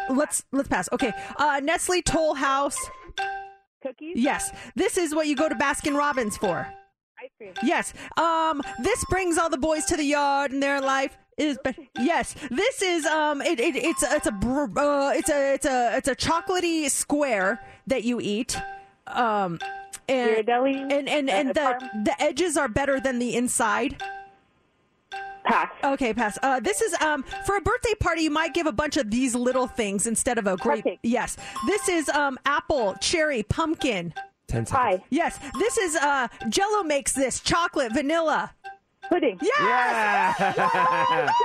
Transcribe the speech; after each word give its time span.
let's 0.09 0.43
let's 0.51 0.69
pass. 0.69 0.87
Okay, 0.91 1.11
uh, 1.37 1.61
Nestle 1.63 2.01
Toll 2.01 2.35
House. 2.35 2.77
Cookies. 3.81 4.13
Yes, 4.15 4.51
this 4.75 4.97
is 4.97 5.15
what 5.15 5.27
you 5.27 5.35
go 5.35 5.49
to 5.49 5.55
Baskin 5.55 5.95
Robbins 5.95 6.37
for. 6.37 6.67
Ice 7.21 7.29
cream. 7.37 7.53
Yes. 7.63 7.93
Um. 8.17 8.61
This 8.83 9.03
brings 9.09 9.37
all 9.37 9.49
the 9.49 9.57
boys 9.57 9.85
to 9.85 9.97
the 9.97 10.03
yard, 10.03 10.51
and 10.51 10.61
their 10.61 10.79
life 10.79 11.17
is. 11.37 11.57
Yes. 11.97 12.35
This 12.49 12.81
is. 12.81 13.05
Um. 13.05 13.41
It, 13.41 13.59
it, 13.59 13.75
it's. 13.75 14.03
It's 14.03 14.27
a. 14.27 14.33
Uh, 14.33 15.11
it's 15.15 15.29
a. 15.29 15.53
It's 15.53 15.65
a. 15.65 15.97
It's 15.97 16.07
a 16.07 16.15
chocolatey 16.15 16.89
square 16.89 17.59
that 17.89 18.03
you 18.03 18.19
eat. 18.21 18.57
Um. 19.07 19.59
And 20.07 20.47
Ghirardelli? 20.47 20.91
and 20.91 21.07
and, 21.09 21.29
and 21.29 21.49
Uh, 21.49 21.53
the 21.53 21.59
Parm- 21.85 22.05
the 22.05 22.21
edges 22.21 22.57
are 22.57 22.67
better 22.67 22.99
than 22.99 23.19
the 23.19 23.35
inside. 23.35 24.01
Pass. 25.45 25.69
Okay, 25.83 26.13
pass. 26.13 26.37
Uh, 26.43 26.59
this 26.59 26.81
is 26.81 26.93
um 27.01 27.23
for 27.45 27.55
a 27.57 27.61
birthday 27.61 27.93
party. 27.99 28.21
You 28.23 28.31
might 28.31 28.53
give 28.53 28.67
a 28.67 28.71
bunch 28.71 28.97
of 28.97 29.09
these 29.09 29.33
little 29.35 29.67
things 29.67 30.05
instead 30.07 30.37
of 30.37 30.47
a 30.47 30.57
grape. 30.57 30.85
Cupcake. 30.85 30.99
Yes, 31.03 31.37
this 31.67 31.89
is 31.89 32.09
um 32.09 32.37
apple, 32.45 32.95
cherry, 33.01 33.43
pumpkin. 33.43 34.13
10 34.47 34.65
seconds. 34.65 34.71
Pie. 34.71 35.03
Yes, 35.11 35.39
this 35.59 35.77
is 35.77 35.95
uh 35.95 36.27
Jello 36.49 36.83
makes 36.83 37.13
this 37.13 37.39
chocolate, 37.39 37.93
vanilla. 37.93 38.51
Pudding. 39.09 39.39
Yes! 39.41 40.35
Yeah. 40.39 41.29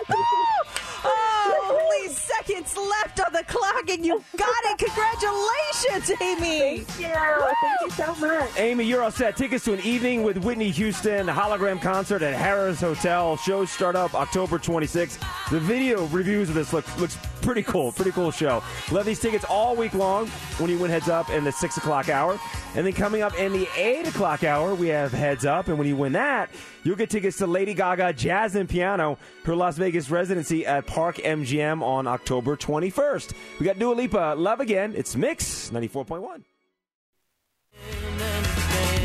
Oh, 1.07 1.81
only 1.83 2.09
seconds 2.47 2.77
left 2.77 3.21
on 3.21 3.33
the 3.33 3.43
clock, 3.45 3.89
and 3.89 4.05
you 4.05 4.23
got 4.37 4.49
it. 4.65 4.79
Congratulations, 4.79 6.21
Amy. 6.21 6.85
Thank 6.85 7.01
you. 7.01 7.15
Thank 7.15 7.81
you 7.83 7.91
so 7.91 8.15
much. 8.17 8.51
Amy, 8.59 8.85
you're 8.85 9.03
all 9.03 9.11
set. 9.11 9.37
Tickets 9.37 9.65
to 9.65 9.73
an 9.73 9.81
evening 9.81 10.23
with 10.23 10.39
Whitney 10.39 10.71
Houston, 10.71 11.27
hologram 11.27 11.81
concert 11.81 12.23
at 12.23 12.35
Harrah's 12.35 12.81
Hotel. 12.81 13.37
Shows 13.37 13.71
start 13.71 13.97
up 13.97 14.15
October 14.15 14.59
26th. 14.59 15.51
The 15.51 15.61
video 15.61 16.07
reviews 16.07 16.49
of 16.49 16.55
this 16.55 16.73
look 16.73 16.85
looks 16.99 17.17
pretty 17.43 17.63
cool. 17.63 17.93
Pretty 17.93 18.13
cool 18.13 18.31
show. 18.31 18.63
We'll 18.91 19.05
these 19.05 19.21
tickets 19.21 19.45
all 19.45 19.77
week 19.77 19.95
long 19.95 20.29
when 20.59 20.71
you 20.71 20.79
win 20.79 20.91
Heads 20.91 21.09
Up 21.09 21.31
in 21.31 21.45
the 21.45 21.53
6 21.53 21.77
o'clock 21.77 22.09
hour. 22.09 22.39
And 22.75 22.87
then 22.87 22.93
coming 22.93 23.23
up 23.23 23.39
in 23.39 23.53
the 23.53 23.69
8 23.77 24.09
o'clock 24.09 24.43
hour, 24.45 24.75
we 24.75 24.89
have 24.89 25.13
Heads 25.13 25.45
Up. 25.45 25.69
And 25.69 25.79
when 25.79 25.87
you 25.87 25.97
win 25.97 26.13
that, 26.13 26.51
you'll 26.83 26.97
get 26.97 27.11
tickets 27.11 27.37
to 27.39 27.47
Lady 27.47 27.75
Gaga 27.75 28.15
Jazz 28.15 28.57
and 28.57 28.69
Piano, 28.69 29.19
her 29.45 29.55
Las 29.55 29.77
Vegas 29.77 30.11
residency 30.11 30.67
at 30.67 30.87
Park 30.87 31.17
MGM 31.17 31.83
on 31.83 32.07
October 32.07 32.34
21st. 32.43 33.33
We 33.59 33.67
got 33.67 33.79
Dua 33.79 33.95
Lipa, 33.95 34.35
Love 34.37 34.61
Again. 34.61 34.95
It's 34.97 35.17
Mix 35.17 35.71
94.1. 35.71 36.43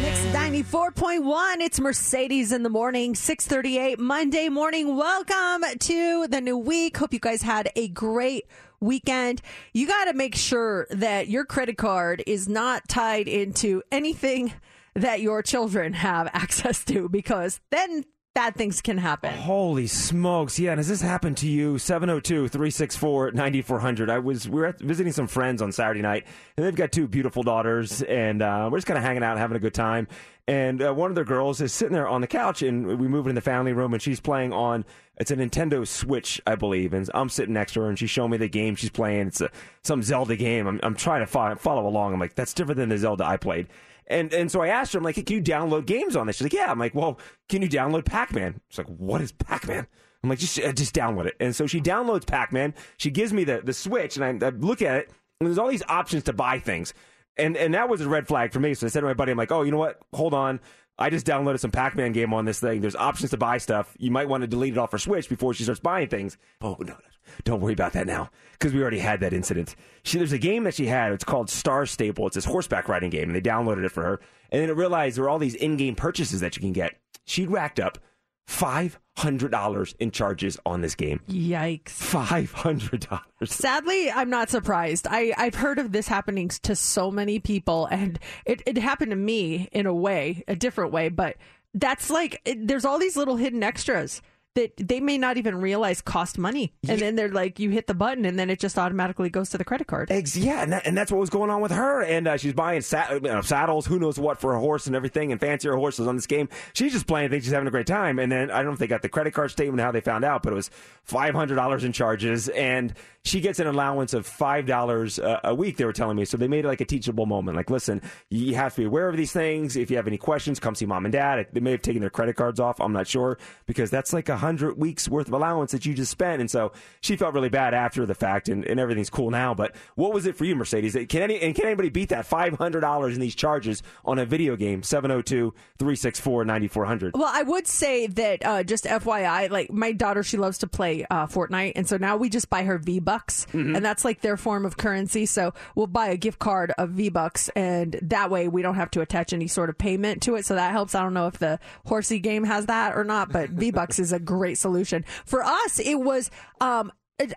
Mix 0.01 0.19
94.1. 0.35 1.55
It's 1.57 1.79
Mercedes 1.79 2.51
in 2.51 2.63
the 2.63 2.69
morning, 2.69 3.15
638 3.15 3.99
Monday 3.99 4.49
morning. 4.49 4.95
Welcome 4.95 5.63
to 5.79 6.27
the 6.27 6.41
new 6.41 6.57
week. 6.57 6.97
Hope 6.97 7.13
you 7.13 7.19
guys 7.19 7.41
had 7.41 7.71
a 7.75 7.87
great 7.89 8.45
weekend. 8.79 9.41
You 9.73 9.87
got 9.87 10.05
to 10.05 10.13
make 10.13 10.35
sure 10.35 10.87
that 10.89 11.27
your 11.27 11.45
credit 11.45 11.77
card 11.77 12.23
is 12.25 12.47
not 12.47 12.87
tied 12.87 13.27
into 13.27 13.83
anything 13.91 14.53
that 14.95 15.21
your 15.21 15.41
children 15.41 15.93
have 15.93 16.27
access 16.33 16.83
to 16.85 17.09
because 17.09 17.59
then 17.71 18.05
bad 18.33 18.55
things 18.55 18.81
can 18.81 18.97
happen. 18.97 19.33
Holy 19.33 19.87
smokes. 19.87 20.57
Yeah, 20.59 20.71
and 20.71 20.79
has 20.79 20.87
this 20.87 21.01
happened 21.01 21.37
to 21.37 21.47
you? 21.47 21.75
702-364-9400. 21.75 24.09
I 24.09 24.19
was 24.19 24.47
we 24.47 24.61
were 24.61 24.67
at, 24.67 24.79
visiting 24.79 25.11
some 25.11 25.27
friends 25.27 25.61
on 25.61 25.71
Saturday 25.71 26.01
night, 26.01 26.25
and 26.57 26.65
they've 26.65 26.75
got 26.75 26.91
two 26.91 27.07
beautiful 27.07 27.43
daughters, 27.43 28.01
and 28.03 28.41
uh, 28.41 28.69
we're 28.71 28.77
just 28.77 28.87
kind 28.87 28.97
of 28.97 29.03
hanging 29.03 29.23
out 29.23 29.37
having 29.37 29.57
a 29.57 29.59
good 29.59 29.73
time. 29.73 30.07
And 30.47 30.81
uh, 30.81 30.93
one 30.93 31.11
of 31.11 31.15
their 31.15 31.25
girls 31.25 31.61
is 31.61 31.71
sitting 31.71 31.93
there 31.93 32.07
on 32.07 32.21
the 32.21 32.27
couch, 32.27 32.63
and 32.63 32.99
we 32.99 33.07
move 33.07 33.27
in 33.27 33.35
the 33.35 33.41
family 33.41 33.73
room, 33.73 33.93
and 33.93 34.01
she's 34.01 34.19
playing 34.19 34.51
on 34.51 34.83
it's 35.19 35.31
a 35.31 35.35
Nintendo 35.35 35.85
Switch, 35.85 36.41
I 36.47 36.55
believe, 36.55 36.93
and 36.93 37.07
I'm 37.13 37.29
sitting 37.29 37.53
next 37.53 37.73
to 37.73 37.81
her, 37.81 37.89
and 37.89 37.99
she's 37.99 38.09
showing 38.09 38.31
me 38.31 38.37
the 38.37 38.47
game 38.47 38.75
she's 38.75 38.89
playing. 38.89 39.27
It's 39.27 39.41
a 39.41 39.51
some 39.83 40.01
Zelda 40.01 40.37
game. 40.37 40.65
I'm, 40.65 40.79
I'm 40.81 40.95
trying 40.95 41.19
to 41.19 41.27
follow, 41.27 41.55
follow 41.55 41.85
along. 41.85 42.13
I'm 42.13 42.19
like, 42.19 42.35
that's 42.35 42.53
different 42.53 42.77
than 42.77 42.89
the 42.89 42.97
Zelda 42.97 43.25
I 43.25 43.37
played. 43.37 43.67
And 44.09 44.33
and 44.33 44.51
so 44.51 44.61
I 44.61 44.69
asked 44.69 44.93
her, 44.93 44.97
I'm 44.97 45.03
like, 45.03 45.15
hey, 45.15 45.23
can 45.23 45.35
you 45.35 45.43
download 45.43 45.85
games 45.85 46.15
on 46.15 46.27
this? 46.27 46.37
She's 46.37 46.45
like, 46.45 46.53
yeah. 46.53 46.71
I'm 46.71 46.79
like, 46.79 46.95
well, 46.95 47.19
can 47.47 47.61
you 47.61 47.69
download 47.69 48.05
Pac 48.05 48.33
Man? 48.33 48.59
She's 48.69 48.79
like, 48.79 48.87
what 48.87 49.21
is 49.21 49.31
Pac 49.31 49.67
Man? 49.67 49.87
I'm 50.23 50.29
like, 50.29 50.39
just 50.39 50.59
uh, 50.59 50.71
just 50.73 50.95
download 50.95 51.27
it. 51.27 51.35
And 51.39 51.55
so 51.55 51.67
she 51.67 51.79
downloads 51.79 52.25
Pac 52.25 52.51
Man. 52.51 52.73
She 52.97 53.11
gives 53.11 53.31
me 53.31 53.43
the 53.43 53.61
the 53.63 53.73
Switch, 53.73 54.17
and 54.17 54.43
I, 54.43 54.47
I 54.47 54.49
look 54.49 54.81
at 54.81 54.97
it, 54.97 55.11
and 55.39 55.47
there's 55.47 55.57
all 55.57 55.69
these 55.69 55.83
options 55.87 56.23
to 56.23 56.33
buy 56.33 56.59
things, 56.59 56.93
and 57.37 57.55
and 57.55 57.73
that 57.73 57.87
was 57.87 58.01
a 58.01 58.09
red 58.09 58.27
flag 58.27 58.51
for 58.51 58.59
me. 58.59 58.73
So 58.73 58.87
I 58.87 58.89
said 58.89 59.01
to 59.01 59.05
my 59.05 59.13
buddy, 59.13 59.31
I'm 59.31 59.37
like, 59.37 59.51
oh, 59.51 59.61
you 59.61 59.71
know 59.71 59.77
what? 59.77 59.99
Hold 60.13 60.33
on. 60.33 60.59
I 60.99 61.09
just 61.09 61.25
downloaded 61.25 61.62
some 61.62 61.71
Pac 61.71 61.95
Man 61.95 62.12
game 62.12 62.33
on 62.33 62.43
this 62.43 62.59
thing. 62.59 62.81
There's 62.81 62.95
options 62.95 63.31
to 63.31 63.38
buy 63.38 63.57
stuff. 63.57 63.95
You 63.97 64.12
might 64.12 64.27
want 64.27 64.41
to 64.41 64.47
delete 64.47 64.73
it 64.73 64.77
off 64.77 64.91
her 64.91 64.97
Switch 64.97 65.29
before 65.29 65.53
she 65.53 65.63
starts 65.63 65.79
buying 65.79 66.09
things. 66.09 66.38
Oh, 66.62 66.75
no, 66.79 66.93
no. 66.93 66.99
Don't 67.45 67.62
worry 67.62 67.73
about 67.73 67.93
that 67.93 68.05
now 68.07 68.29
because 68.53 68.73
we 68.73 68.81
already 68.81 68.99
had 68.99 69.21
that 69.21 69.33
incident. 69.33 69.75
She, 70.03 70.17
there's 70.17 70.33
a 70.33 70.38
game 70.38 70.65
that 70.65 70.73
she 70.73 70.88
had. 70.88 71.13
It's 71.13 71.23
called 71.23 71.49
Star 71.49 71.85
Stable. 71.85 72.27
It's 72.27 72.35
this 72.35 72.45
horseback 72.45 72.89
riding 72.89 73.12
game, 73.12 73.29
and 73.29 73.35
they 73.35 73.41
downloaded 73.41 73.85
it 73.85 73.91
for 73.91 74.03
her. 74.03 74.19
And 74.51 74.62
then 74.62 74.69
it 74.69 74.75
realized 74.75 75.15
there 75.15 75.23
were 75.23 75.29
all 75.29 75.39
these 75.39 75.55
in 75.55 75.77
game 75.77 75.95
purchases 75.95 76.41
that 76.41 76.55
you 76.55 76.62
can 76.62 76.73
get. 76.73 76.99
She'd 77.25 77.51
racked 77.51 77.79
up 77.79 77.97
five 78.49 78.99
hundred 79.15 79.51
dollars 79.51 79.93
in 79.99 80.09
charges 80.09 80.57
on 80.65 80.81
this 80.81 80.95
game. 80.95 81.21
Yikes. 81.29 81.89
Five 81.89 82.51
hundred 82.51 83.07
dollars. 83.07 83.23
Sadly, 83.45 84.09
I'm 84.09 84.31
not 84.31 84.49
surprised. 84.49 85.05
I, 85.07 85.33
I've 85.38 85.53
heard 85.53 85.77
of 85.77 85.91
this 85.91 86.07
happening 86.07 86.49
to 86.63 86.75
so 86.75 87.12
many 87.12 87.39
people, 87.39 87.85
and 87.85 88.17
it, 88.45 88.63
it 88.65 88.77
happened 88.79 89.12
to 89.12 89.15
me 89.15 89.69
in 89.71 89.85
a 89.85 89.93
way, 89.93 90.43
a 90.47 90.55
different 90.55 90.91
way, 90.91 91.09
but 91.09 91.38
that's 91.75 92.09
like, 92.09 92.41
it, 92.43 92.67
there's 92.67 92.85
all 92.85 92.97
these 92.97 93.15
little 93.15 93.35
hidden 93.35 93.62
extras 93.62 94.23
that 94.59 94.87
they 94.87 94.99
may 94.99 95.17
not 95.17 95.37
even 95.37 95.59
realize 95.59 96.01
cost 96.01 96.37
money. 96.37 96.73
And 96.87 96.99
then 96.99 97.15
they're 97.15 97.29
like, 97.29 97.59
you 97.59 97.69
hit 97.69 97.87
the 97.87 97.93
button, 97.93 98.25
and 98.25 98.37
then 98.37 98.49
it 98.49 98.59
just 98.59 98.77
automatically 98.77 99.29
goes 99.29 99.49
to 99.51 99.57
the 99.57 99.63
credit 99.63 99.87
card. 99.87 100.11
Eggs, 100.11 100.37
yeah, 100.37 100.61
and, 100.61 100.73
that, 100.73 100.85
and 100.85 100.97
that's 100.97 101.11
what 101.11 101.19
was 101.19 101.29
going 101.29 101.49
on 101.49 101.61
with 101.61 101.71
her. 101.71 102.01
And 102.01 102.27
uh, 102.27 102.37
she's 102.37 102.53
buying 102.53 102.81
sa- 102.81 103.13
you 103.13 103.19
know, 103.21 103.41
saddles, 103.41 103.85
who 103.85 103.99
knows 103.99 104.19
what 104.19 104.39
for 104.39 104.55
a 104.55 104.59
horse 104.59 104.87
and 104.87 104.95
everything, 104.95 105.31
and 105.31 105.39
fancier 105.39 105.75
horses 105.75 106.07
on 106.07 106.15
this 106.15 106.27
game. 106.27 106.49
She's 106.73 106.93
just 106.93 107.07
playing, 107.07 107.29
thinks 107.29 107.45
she's 107.45 107.53
having 107.53 107.67
a 107.67 107.71
great 107.71 107.87
time. 107.87 108.19
And 108.19 108.31
then 108.31 108.51
I 108.51 108.57
don't 108.57 108.67
know 108.67 108.73
if 108.73 108.79
they 108.79 108.87
got 108.87 109.01
the 109.01 109.09
credit 109.09 109.33
card 109.33 109.51
statement 109.51 109.81
how 109.81 109.91
they 109.91 110.01
found 110.01 110.25
out, 110.25 110.43
but 110.43 110.53
it 110.53 110.55
was 110.55 110.69
five 111.03 111.33
hundred 111.33 111.55
dollars 111.55 111.83
in 111.83 111.91
charges, 111.91 112.49
and 112.49 112.93
she 113.23 113.41
gets 113.41 113.60
an 113.60 113.67
allowance 113.67 114.13
of 114.13 114.25
five 114.25 114.65
dollars 114.65 115.19
a 115.21 115.53
week. 115.53 115.77
They 115.77 115.86
were 115.86 115.93
telling 115.93 116.17
me, 116.17 116.25
so 116.25 116.38
they 116.38 116.47
made 116.47 116.65
it 116.65 116.67
like 116.67 116.82
a 116.82 116.86
teachable 116.86 117.25
moment. 117.25 117.58
Like, 117.58 117.69
listen, 117.69 118.01
you 118.29 118.55
have 118.55 118.73
to 118.75 118.82
be 118.82 118.86
aware 118.86 119.10
of 119.10 119.17
these 119.17 119.32
things. 119.32 119.75
If 119.75 119.91
you 119.91 119.97
have 119.97 120.08
any 120.08 120.17
questions, 120.17 120.60
come 120.60 120.75
see 120.75 120.86
mom 120.86 121.05
and 121.05 121.12
dad. 121.12 121.47
They 121.51 121.60
may 121.60 121.71
have 121.71 121.82
taken 121.82 122.01
their 122.01 122.10
credit 122.10 122.36
cards 122.36 122.60
off. 122.60 122.79
I'm 122.79 122.93
not 122.93 123.08
sure 123.08 123.38
because 123.65 123.89
that's 123.89 124.13
like 124.13 124.29
a 124.29 124.38
hundred 124.38 124.77
weeks 124.77 125.08
worth 125.08 125.27
of 125.27 125.34
allowance 125.34 125.71
that 125.71 125.86
you 125.86 125.93
just 125.93 126.12
spent. 126.12 126.41
And 126.41 126.49
so 126.49 126.71
she 127.01 127.15
felt 127.15 127.34
really 127.34 127.49
bad 127.49 127.73
after 127.73 128.05
the 128.05 128.15
fact, 128.15 128.49
and, 128.49 128.65
and 128.65 128.79
everything's 128.79 129.10
cool 129.10 129.32
now. 129.32 129.53
But 129.53 129.75
what 129.95 130.13
was 130.13 130.25
it 130.25 130.36
for 130.36 130.45
you, 130.45 130.55
Mercedes? 130.55 130.97
Can 131.10 131.21
any 131.21 131.39
and 131.39 131.53
can 131.53 131.65
anybody 131.65 131.89
beat 131.89 132.10
that 132.10 132.25
five 132.25 132.58
hundred 132.58 132.82
dollars 132.82 133.15
in 133.15 133.21
these 133.21 133.36
charges 133.36 133.84
on 134.05 134.19
a 134.19 134.25
video 134.25 134.55
game? 134.55 134.82
702-364-9400. 134.82 137.12
Well, 137.13 137.32
I 137.32 137.43
would 137.43 137.67
say 137.67 138.08
that 138.08 138.45
uh, 138.45 138.63
just 138.63 138.86
FYI, 138.86 139.49
like 139.49 139.71
my 139.71 139.91
daughter, 139.91 140.23
she 140.23 140.38
loves 140.38 140.60
to 140.60 140.67
play 140.67 141.05
uh, 141.10 141.27
Fortnite, 141.27 141.73
and 141.75 141.88
so 141.88 141.97
now 141.97 142.17
we 142.17 142.29
just 142.29 142.49
buy 142.49 142.63
her 142.63 142.77
V 142.77 142.99
Bucks, 143.09 143.45
Mm-hmm. 143.53 143.75
and 143.75 143.83
that's 143.85 144.05
like 144.05 144.21
their 144.21 144.37
form 144.37 144.65
of 144.65 144.77
currency. 144.77 145.25
So 145.25 145.53
we'll 145.75 145.87
buy 145.87 146.07
a 146.09 146.17
gift 146.17 146.39
card 146.39 146.71
of 146.77 146.89
V 146.91 147.09
Bucks, 147.09 147.49
and 147.55 147.97
that 148.03 148.29
way 148.29 148.47
we 148.47 148.61
don't 148.61 148.75
have 148.75 148.91
to 148.91 149.01
attach 149.01 149.33
any 149.33 149.47
sort 149.47 149.69
of 149.69 149.77
payment 149.77 150.21
to 150.23 150.35
it. 150.35 150.45
So 150.45 150.53
that 150.55 150.71
helps. 150.71 150.93
I 150.95 151.01
don't 151.01 151.13
know 151.15 151.27
if 151.27 151.37
the 151.39 151.59
horsey 151.85 152.19
game 152.19 152.43
has 152.43 152.67
that 152.67 152.95
or 152.95 153.03
not, 153.03 153.31
but 153.31 153.49
V 153.61 153.71
Bucks 153.71 153.97
is 153.99 154.13
a 154.13 154.19
great 154.19 154.57
solution 154.57 155.03
for 155.25 155.43
us. 155.43 155.79
It 155.79 155.95
was. 155.99 156.29
Um, 156.61 156.91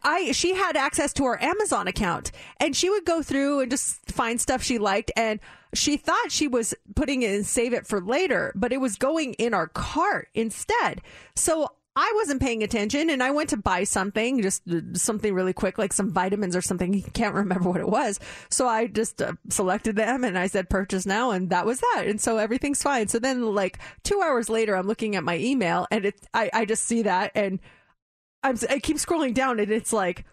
I 0.04 0.30
she 0.30 0.54
had 0.54 0.76
access 0.76 1.12
to 1.14 1.24
our 1.24 1.42
Amazon 1.42 1.88
account 1.88 2.30
and 2.60 2.76
she 2.76 2.88
would 2.88 3.04
go 3.04 3.20
through 3.20 3.60
and 3.62 3.68
just 3.70 3.98
find 4.12 4.40
stuff 4.40 4.62
she 4.62 4.78
liked 4.78 5.10
and 5.16 5.40
she 5.74 5.96
thought 5.96 6.30
she 6.30 6.46
was 6.46 6.72
putting 6.94 7.22
it 7.22 7.34
and 7.34 7.44
save 7.44 7.72
it 7.72 7.84
for 7.84 8.00
later, 8.00 8.52
but 8.54 8.72
it 8.72 8.76
was 8.80 8.94
going 8.94 9.34
in 9.34 9.54
our 9.54 9.66
cart 9.66 10.28
instead. 10.34 11.00
So 11.34 11.66
I 11.94 12.10
wasn't 12.16 12.40
paying 12.40 12.62
attention 12.62 13.10
and 13.10 13.22
I 13.22 13.32
went 13.32 13.50
to 13.50 13.58
buy 13.58 13.84
something, 13.84 14.40
just 14.40 14.62
uh, 14.70 14.80
something 14.94 15.34
really 15.34 15.52
quick, 15.52 15.76
like 15.76 15.92
some 15.92 16.10
vitamins 16.10 16.56
or 16.56 16.62
something. 16.62 17.02
Can't 17.12 17.34
remember 17.34 17.68
what 17.68 17.80
it 17.80 17.88
was. 17.88 18.18
So 18.48 18.66
I 18.66 18.86
just 18.86 19.20
uh, 19.20 19.34
selected 19.50 19.96
them 19.96 20.24
and 20.24 20.38
I 20.38 20.46
said 20.46 20.70
purchase 20.70 21.04
now 21.04 21.32
and 21.32 21.50
that 21.50 21.66
was 21.66 21.80
that. 21.80 22.04
And 22.06 22.18
so 22.18 22.38
everything's 22.38 22.82
fine. 22.82 23.08
So 23.08 23.18
then 23.18 23.42
like 23.54 23.78
two 24.04 24.22
hours 24.22 24.48
later, 24.48 24.74
I'm 24.74 24.86
looking 24.86 25.16
at 25.16 25.24
my 25.24 25.36
email 25.36 25.86
and 25.90 26.06
it, 26.06 26.26
I, 26.32 26.50
I 26.54 26.64
just 26.64 26.84
see 26.84 27.02
that 27.02 27.32
and 27.34 27.60
I'm, 28.42 28.56
I 28.70 28.78
keep 28.78 28.96
scrolling 28.96 29.34
down 29.34 29.60
and 29.60 29.70
it's 29.70 29.92
like 29.92 30.24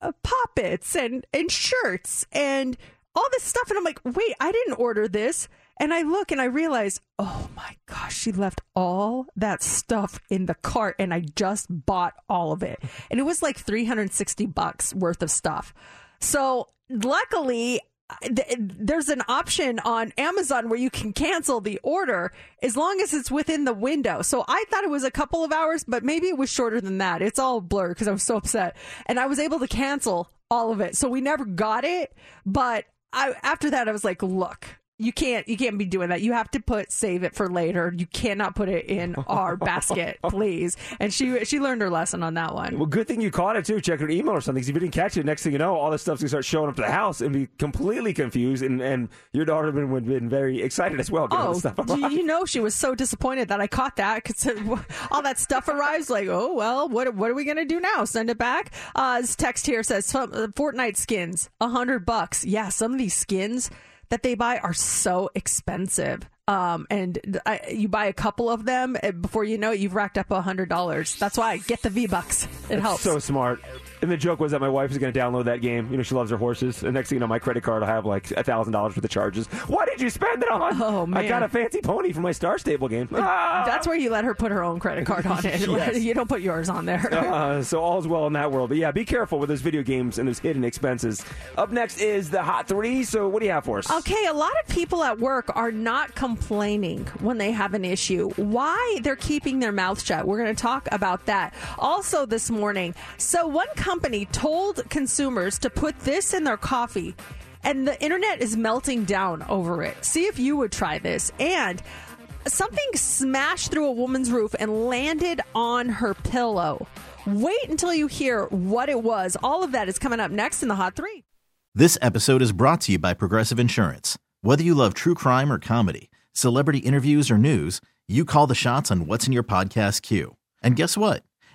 uh, 0.00 0.10
poppets 0.24 0.96
and, 0.96 1.24
and 1.32 1.48
shirts 1.48 2.26
and 2.32 2.76
all 3.14 3.26
this 3.30 3.44
stuff. 3.44 3.70
And 3.70 3.78
I'm 3.78 3.84
like, 3.84 4.00
wait, 4.04 4.34
I 4.40 4.50
didn't 4.50 4.74
order 4.74 5.06
this. 5.06 5.48
And 5.80 5.92
I 5.92 6.02
look 6.02 6.30
and 6.30 6.40
I 6.40 6.44
realize, 6.44 7.00
oh 7.18 7.48
my 7.56 7.76
gosh, 7.86 8.16
she 8.16 8.32
left 8.32 8.60
all 8.76 9.26
that 9.36 9.62
stuff 9.62 10.20
in 10.30 10.46
the 10.46 10.54
cart 10.54 10.96
and 10.98 11.12
I 11.12 11.20
just 11.20 11.66
bought 11.68 12.14
all 12.28 12.52
of 12.52 12.62
it. 12.62 12.82
And 13.10 13.20
it 13.20 13.24
was 13.24 13.42
like 13.42 13.58
360 13.58 14.46
bucks 14.46 14.94
worth 14.94 15.22
of 15.22 15.30
stuff. 15.30 15.74
So 16.20 16.68
luckily, 16.88 17.80
th- 18.22 18.56
there's 18.58 19.08
an 19.08 19.22
option 19.28 19.78
on 19.80 20.12
Amazon 20.16 20.68
where 20.68 20.78
you 20.78 20.90
can 20.90 21.12
cancel 21.12 21.60
the 21.60 21.78
order 21.82 22.32
as 22.62 22.76
long 22.76 23.00
as 23.00 23.12
it's 23.12 23.30
within 23.30 23.64
the 23.64 23.74
window. 23.74 24.22
So 24.22 24.44
I 24.48 24.64
thought 24.70 24.84
it 24.84 24.90
was 24.90 25.04
a 25.04 25.10
couple 25.10 25.44
of 25.44 25.52
hours, 25.52 25.84
but 25.84 26.04
maybe 26.04 26.28
it 26.28 26.38
was 26.38 26.50
shorter 26.50 26.80
than 26.80 26.98
that. 26.98 27.22
It's 27.22 27.38
all 27.38 27.60
blurred 27.60 27.90
because 27.90 28.08
I 28.08 28.12
was 28.12 28.22
so 28.22 28.36
upset. 28.36 28.76
And 29.06 29.18
I 29.18 29.26
was 29.26 29.38
able 29.38 29.58
to 29.60 29.68
cancel 29.68 30.30
all 30.50 30.72
of 30.72 30.80
it. 30.80 30.96
So 30.96 31.08
we 31.08 31.20
never 31.20 31.44
got 31.44 31.84
it. 31.84 32.14
But 32.46 32.86
I, 33.12 33.34
after 33.42 33.70
that, 33.70 33.88
I 33.88 33.92
was 33.92 34.04
like, 34.04 34.22
look, 34.22 34.66
you 35.02 35.12
can't 35.12 35.46
you 35.48 35.56
can't 35.56 35.78
be 35.78 35.84
doing 35.84 36.08
that. 36.10 36.20
You 36.22 36.32
have 36.32 36.50
to 36.52 36.60
put 36.60 36.92
save 36.92 37.22
it 37.22 37.34
for 37.34 37.48
later. 37.50 37.92
You 37.96 38.06
cannot 38.06 38.54
put 38.54 38.68
it 38.68 38.86
in 38.86 39.14
our 39.26 39.56
basket, 39.56 40.18
please. 40.28 40.76
And 41.00 41.12
she 41.12 41.44
she 41.44 41.60
learned 41.60 41.82
her 41.82 41.90
lesson 41.90 42.22
on 42.22 42.34
that 42.34 42.54
one. 42.54 42.76
Well, 42.78 42.86
good 42.86 43.08
thing 43.08 43.20
you 43.20 43.30
caught 43.30 43.56
it 43.56 43.64
too. 43.64 43.80
Check 43.80 44.00
her 44.00 44.08
email 44.08 44.34
or 44.34 44.40
something. 44.40 44.60
if 44.62 44.68
you 44.68 44.74
didn't 44.74 44.90
catch 44.92 45.16
it, 45.16 45.26
next 45.26 45.42
thing 45.42 45.52
you 45.52 45.58
know, 45.58 45.74
all 45.76 45.90
this 45.90 46.02
stuff's 46.02 46.20
gonna 46.22 46.28
start 46.28 46.44
showing 46.44 46.68
up 46.68 46.76
to 46.76 46.82
the 46.82 46.90
house 46.90 47.20
and 47.20 47.32
be 47.32 47.48
completely 47.58 48.12
confused. 48.14 48.62
And, 48.62 48.80
and 48.80 49.08
your 49.32 49.44
daughter 49.44 49.70
would 49.70 50.04
have 50.04 50.06
been 50.08 50.28
very 50.28 50.62
excited 50.62 51.00
as 51.00 51.10
well. 51.10 51.26
getting 51.28 51.42
all 51.44 51.50
Oh, 51.50 51.52
this 51.54 51.60
stuff 51.60 51.76
do 51.86 51.94
arrived. 51.94 52.14
you 52.14 52.24
know 52.24 52.44
she 52.44 52.60
was 52.60 52.74
so 52.74 52.94
disappointed 52.94 53.48
that 53.48 53.60
I 53.60 53.66
caught 53.66 53.96
that 53.96 54.22
because 54.24 54.46
all 55.10 55.22
that 55.22 55.38
stuff 55.38 55.68
arrives. 55.68 56.08
Like, 56.10 56.28
oh 56.28 56.54
well, 56.54 56.88
what 56.88 57.14
what 57.14 57.30
are 57.30 57.34
we 57.34 57.44
gonna 57.44 57.64
do 57.64 57.80
now? 57.80 58.04
Send 58.04 58.30
it 58.30 58.38
back? 58.38 58.72
Uh, 58.94 59.20
this 59.20 59.36
text 59.36 59.66
here 59.66 59.82
says 59.82 60.14
uh, 60.14 60.26
Fortnite 60.54 60.96
skins, 60.96 61.50
a 61.60 61.68
hundred 61.68 62.06
bucks. 62.06 62.44
Yeah, 62.44 62.68
some 62.68 62.92
of 62.92 62.98
these 62.98 63.14
skins 63.14 63.70
that 64.12 64.22
they 64.22 64.34
buy 64.34 64.58
are 64.58 64.74
so 64.74 65.30
expensive. 65.34 66.28
Um, 66.46 66.86
and 66.90 67.40
I, 67.46 67.60
you 67.72 67.88
buy 67.88 68.06
a 68.06 68.12
couple 68.12 68.50
of 68.50 68.66
them 68.66 68.94
and 69.02 69.22
before 69.22 69.42
you 69.42 69.56
know 69.56 69.72
it, 69.72 69.80
you've 69.80 69.94
racked 69.94 70.18
up 70.18 70.30
a 70.30 70.42
hundred 70.42 70.68
dollars. 70.68 71.16
That's 71.16 71.38
why 71.38 71.52
I 71.52 71.56
get 71.56 71.80
the 71.80 71.88
V 71.88 72.08
bucks. 72.08 72.44
It 72.68 72.74
It's 72.74 72.82
helps. 72.82 73.02
So 73.04 73.18
smart. 73.18 73.62
And 74.02 74.10
the 74.10 74.16
joke 74.16 74.40
was 74.40 74.50
that 74.52 74.60
my 74.60 74.68
wife 74.68 74.90
is 74.90 74.98
going 74.98 75.12
to 75.12 75.18
download 75.18 75.44
that 75.44 75.60
game. 75.60 75.88
You 75.90 75.96
know, 75.96 76.02
she 76.02 76.14
loves 76.14 76.30
her 76.32 76.36
horses. 76.36 76.82
And 76.82 76.92
next 76.92 77.08
thing 77.08 77.16
you 77.16 77.20
know, 77.20 77.26
my 77.28 77.38
credit 77.38 77.62
card 77.62 77.80
will 77.80 77.86
have 77.86 78.04
like 78.04 78.30
a 78.32 78.42
thousand 78.42 78.72
dollars 78.72 78.96
worth 78.96 79.04
of 79.04 79.10
charges. 79.10 79.46
What 79.68 79.88
did 79.88 80.00
you 80.00 80.10
spend 80.10 80.42
it 80.42 80.50
on? 80.50 80.82
Oh, 80.82 81.06
man, 81.06 81.24
I 81.24 81.28
got 81.28 81.44
a 81.44 81.48
fancy 81.48 81.80
pony 81.80 82.12
for 82.12 82.20
my 82.20 82.32
Star 82.32 82.58
Stable 82.58 82.88
game. 82.88 83.08
Ah! 83.14 83.62
That's 83.64 83.86
where 83.86 83.96
you 83.96 84.10
let 84.10 84.24
her 84.24 84.34
put 84.34 84.50
her 84.50 84.64
own 84.64 84.80
credit 84.80 85.06
card 85.06 85.26
on 85.26 85.44
it. 85.46 85.52
Yes. 85.72 85.98
You 86.02 86.14
don't 86.14 86.28
put 86.28 86.40
yours 86.42 86.68
on 86.68 86.84
there. 86.84 87.08
Uh, 87.14 87.62
so 87.62 87.80
all's 87.80 88.06
well 88.08 88.26
in 88.26 88.32
that 88.32 88.50
world. 88.50 88.68
But 88.70 88.78
yeah, 88.78 88.90
be 88.90 89.04
careful 89.04 89.38
with 89.38 89.48
those 89.48 89.60
video 89.60 89.82
games 89.82 90.18
and 90.18 90.28
those 90.28 90.40
hidden 90.40 90.64
expenses. 90.64 91.24
Up 91.56 91.70
next 91.70 92.00
is 92.00 92.28
the 92.28 92.42
Hot 92.42 92.66
Three. 92.66 93.04
So 93.04 93.28
what 93.28 93.38
do 93.40 93.46
you 93.46 93.52
have 93.52 93.64
for 93.64 93.78
us? 93.78 93.90
Okay, 93.90 94.26
a 94.26 94.32
lot 94.32 94.52
of 94.62 94.68
people 94.68 95.04
at 95.04 95.18
work 95.20 95.50
are 95.54 95.70
not 95.70 96.14
complaining 96.16 97.06
when 97.20 97.38
they 97.38 97.52
have 97.52 97.74
an 97.74 97.84
issue. 97.84 98.30
Why 98.36 98.98
they're 99.02 99.16
keeping 99.16 99.60
their 99.60 99.72
mouth 99.72 100.02
shut. 100.02 100.26
We're 100.26 100.42
going 100.42 100.54
to 100.54 100.60
talk 100.60 100.88
about 100.90 101.26
that. 101.26 101.54
Also, 101.78 102.26
this 102.26 102.50
morning, 102.50 102.94
so 103.16 103.46
one 103.46 103.68
company 103.76 103.91
told 104.32 104.88
consumers 104.90 105.58
to 105.58 105.70
put 105.70 105.98
this 106.00 106.34
in 106.34 106.44
their 106.44 106.56
coffee, 106.56 107.14
and 107.62 107.86
the 107.86 108.00
internet 108.02 108.40
is 108.40 108.56
melting 108.56 109.04
down 109.04 109.42
over 109.48 109.82
it. 109.82 110.04
See 110.04 110.24
if 110.24 110.38
you 110.38 110.56
would 110.56 110.72
try 110.72 110.98
this. 110.98 111.30
And 111.38 111.82
something 112.46 112.90
smashed 112.94 113.70
through 113.70 113.86
a 113.86 113.92
woman's 113.92 114.30
roof 114.30 114.54
and 114.58 114.86
landed 114.86 115.40
on 115.54 115.88
her 115.88 116.14
pillow. 116.14 116.86
Wait 117.26 117.68
until 117.68 117.94
you 117.94 118.06
hear 118.08 118.46
what 118.46 118.88
it 118.88 119.02
was. 119.02 119.36
All 119.42 119.62
of 119.62 119.72
that 119.72 119.88
is 119.88 119.98
coming 119.98 120.20
up 120.20 120.30
next 120.30 120.62
in 120.62 120.68
the 120.68 120.74
Hot 120.74 120.96
Three. 120.96 121.24
This 121.74 121.96
episode 122.02 122.42
is 122.42 122.52
brought 122.52 122.80
to 122.82 122.92
you 122.92 122.98
by 122.98 123.14
Progressive 123.14 123.58
Insurance. 123.58 124.18
Whether 124.40 124.64
you 124.64 124.74
love 124.74 124.94
true 124.94 125.14
crime 125.14 125.52
or 125.52 125.58
comedy, 125.58 126.10
celebrity 126.32 126.80
interviews 126.80 127.30
or 127.30 127.38
news, 127.38 127.80
you 128.08 128.24
call 128.24 128.46
the 128.46 128.54
shots 128.54 128.90
on 128.90 129.06
what's 129.06 129.26
in 129.26 129.32
your 129.32 129.44
podcast 129.44 130.02
queue. 130.02 130.36
And 130.62 130.76
guess 130.76 130.96
what? 130.96 131.22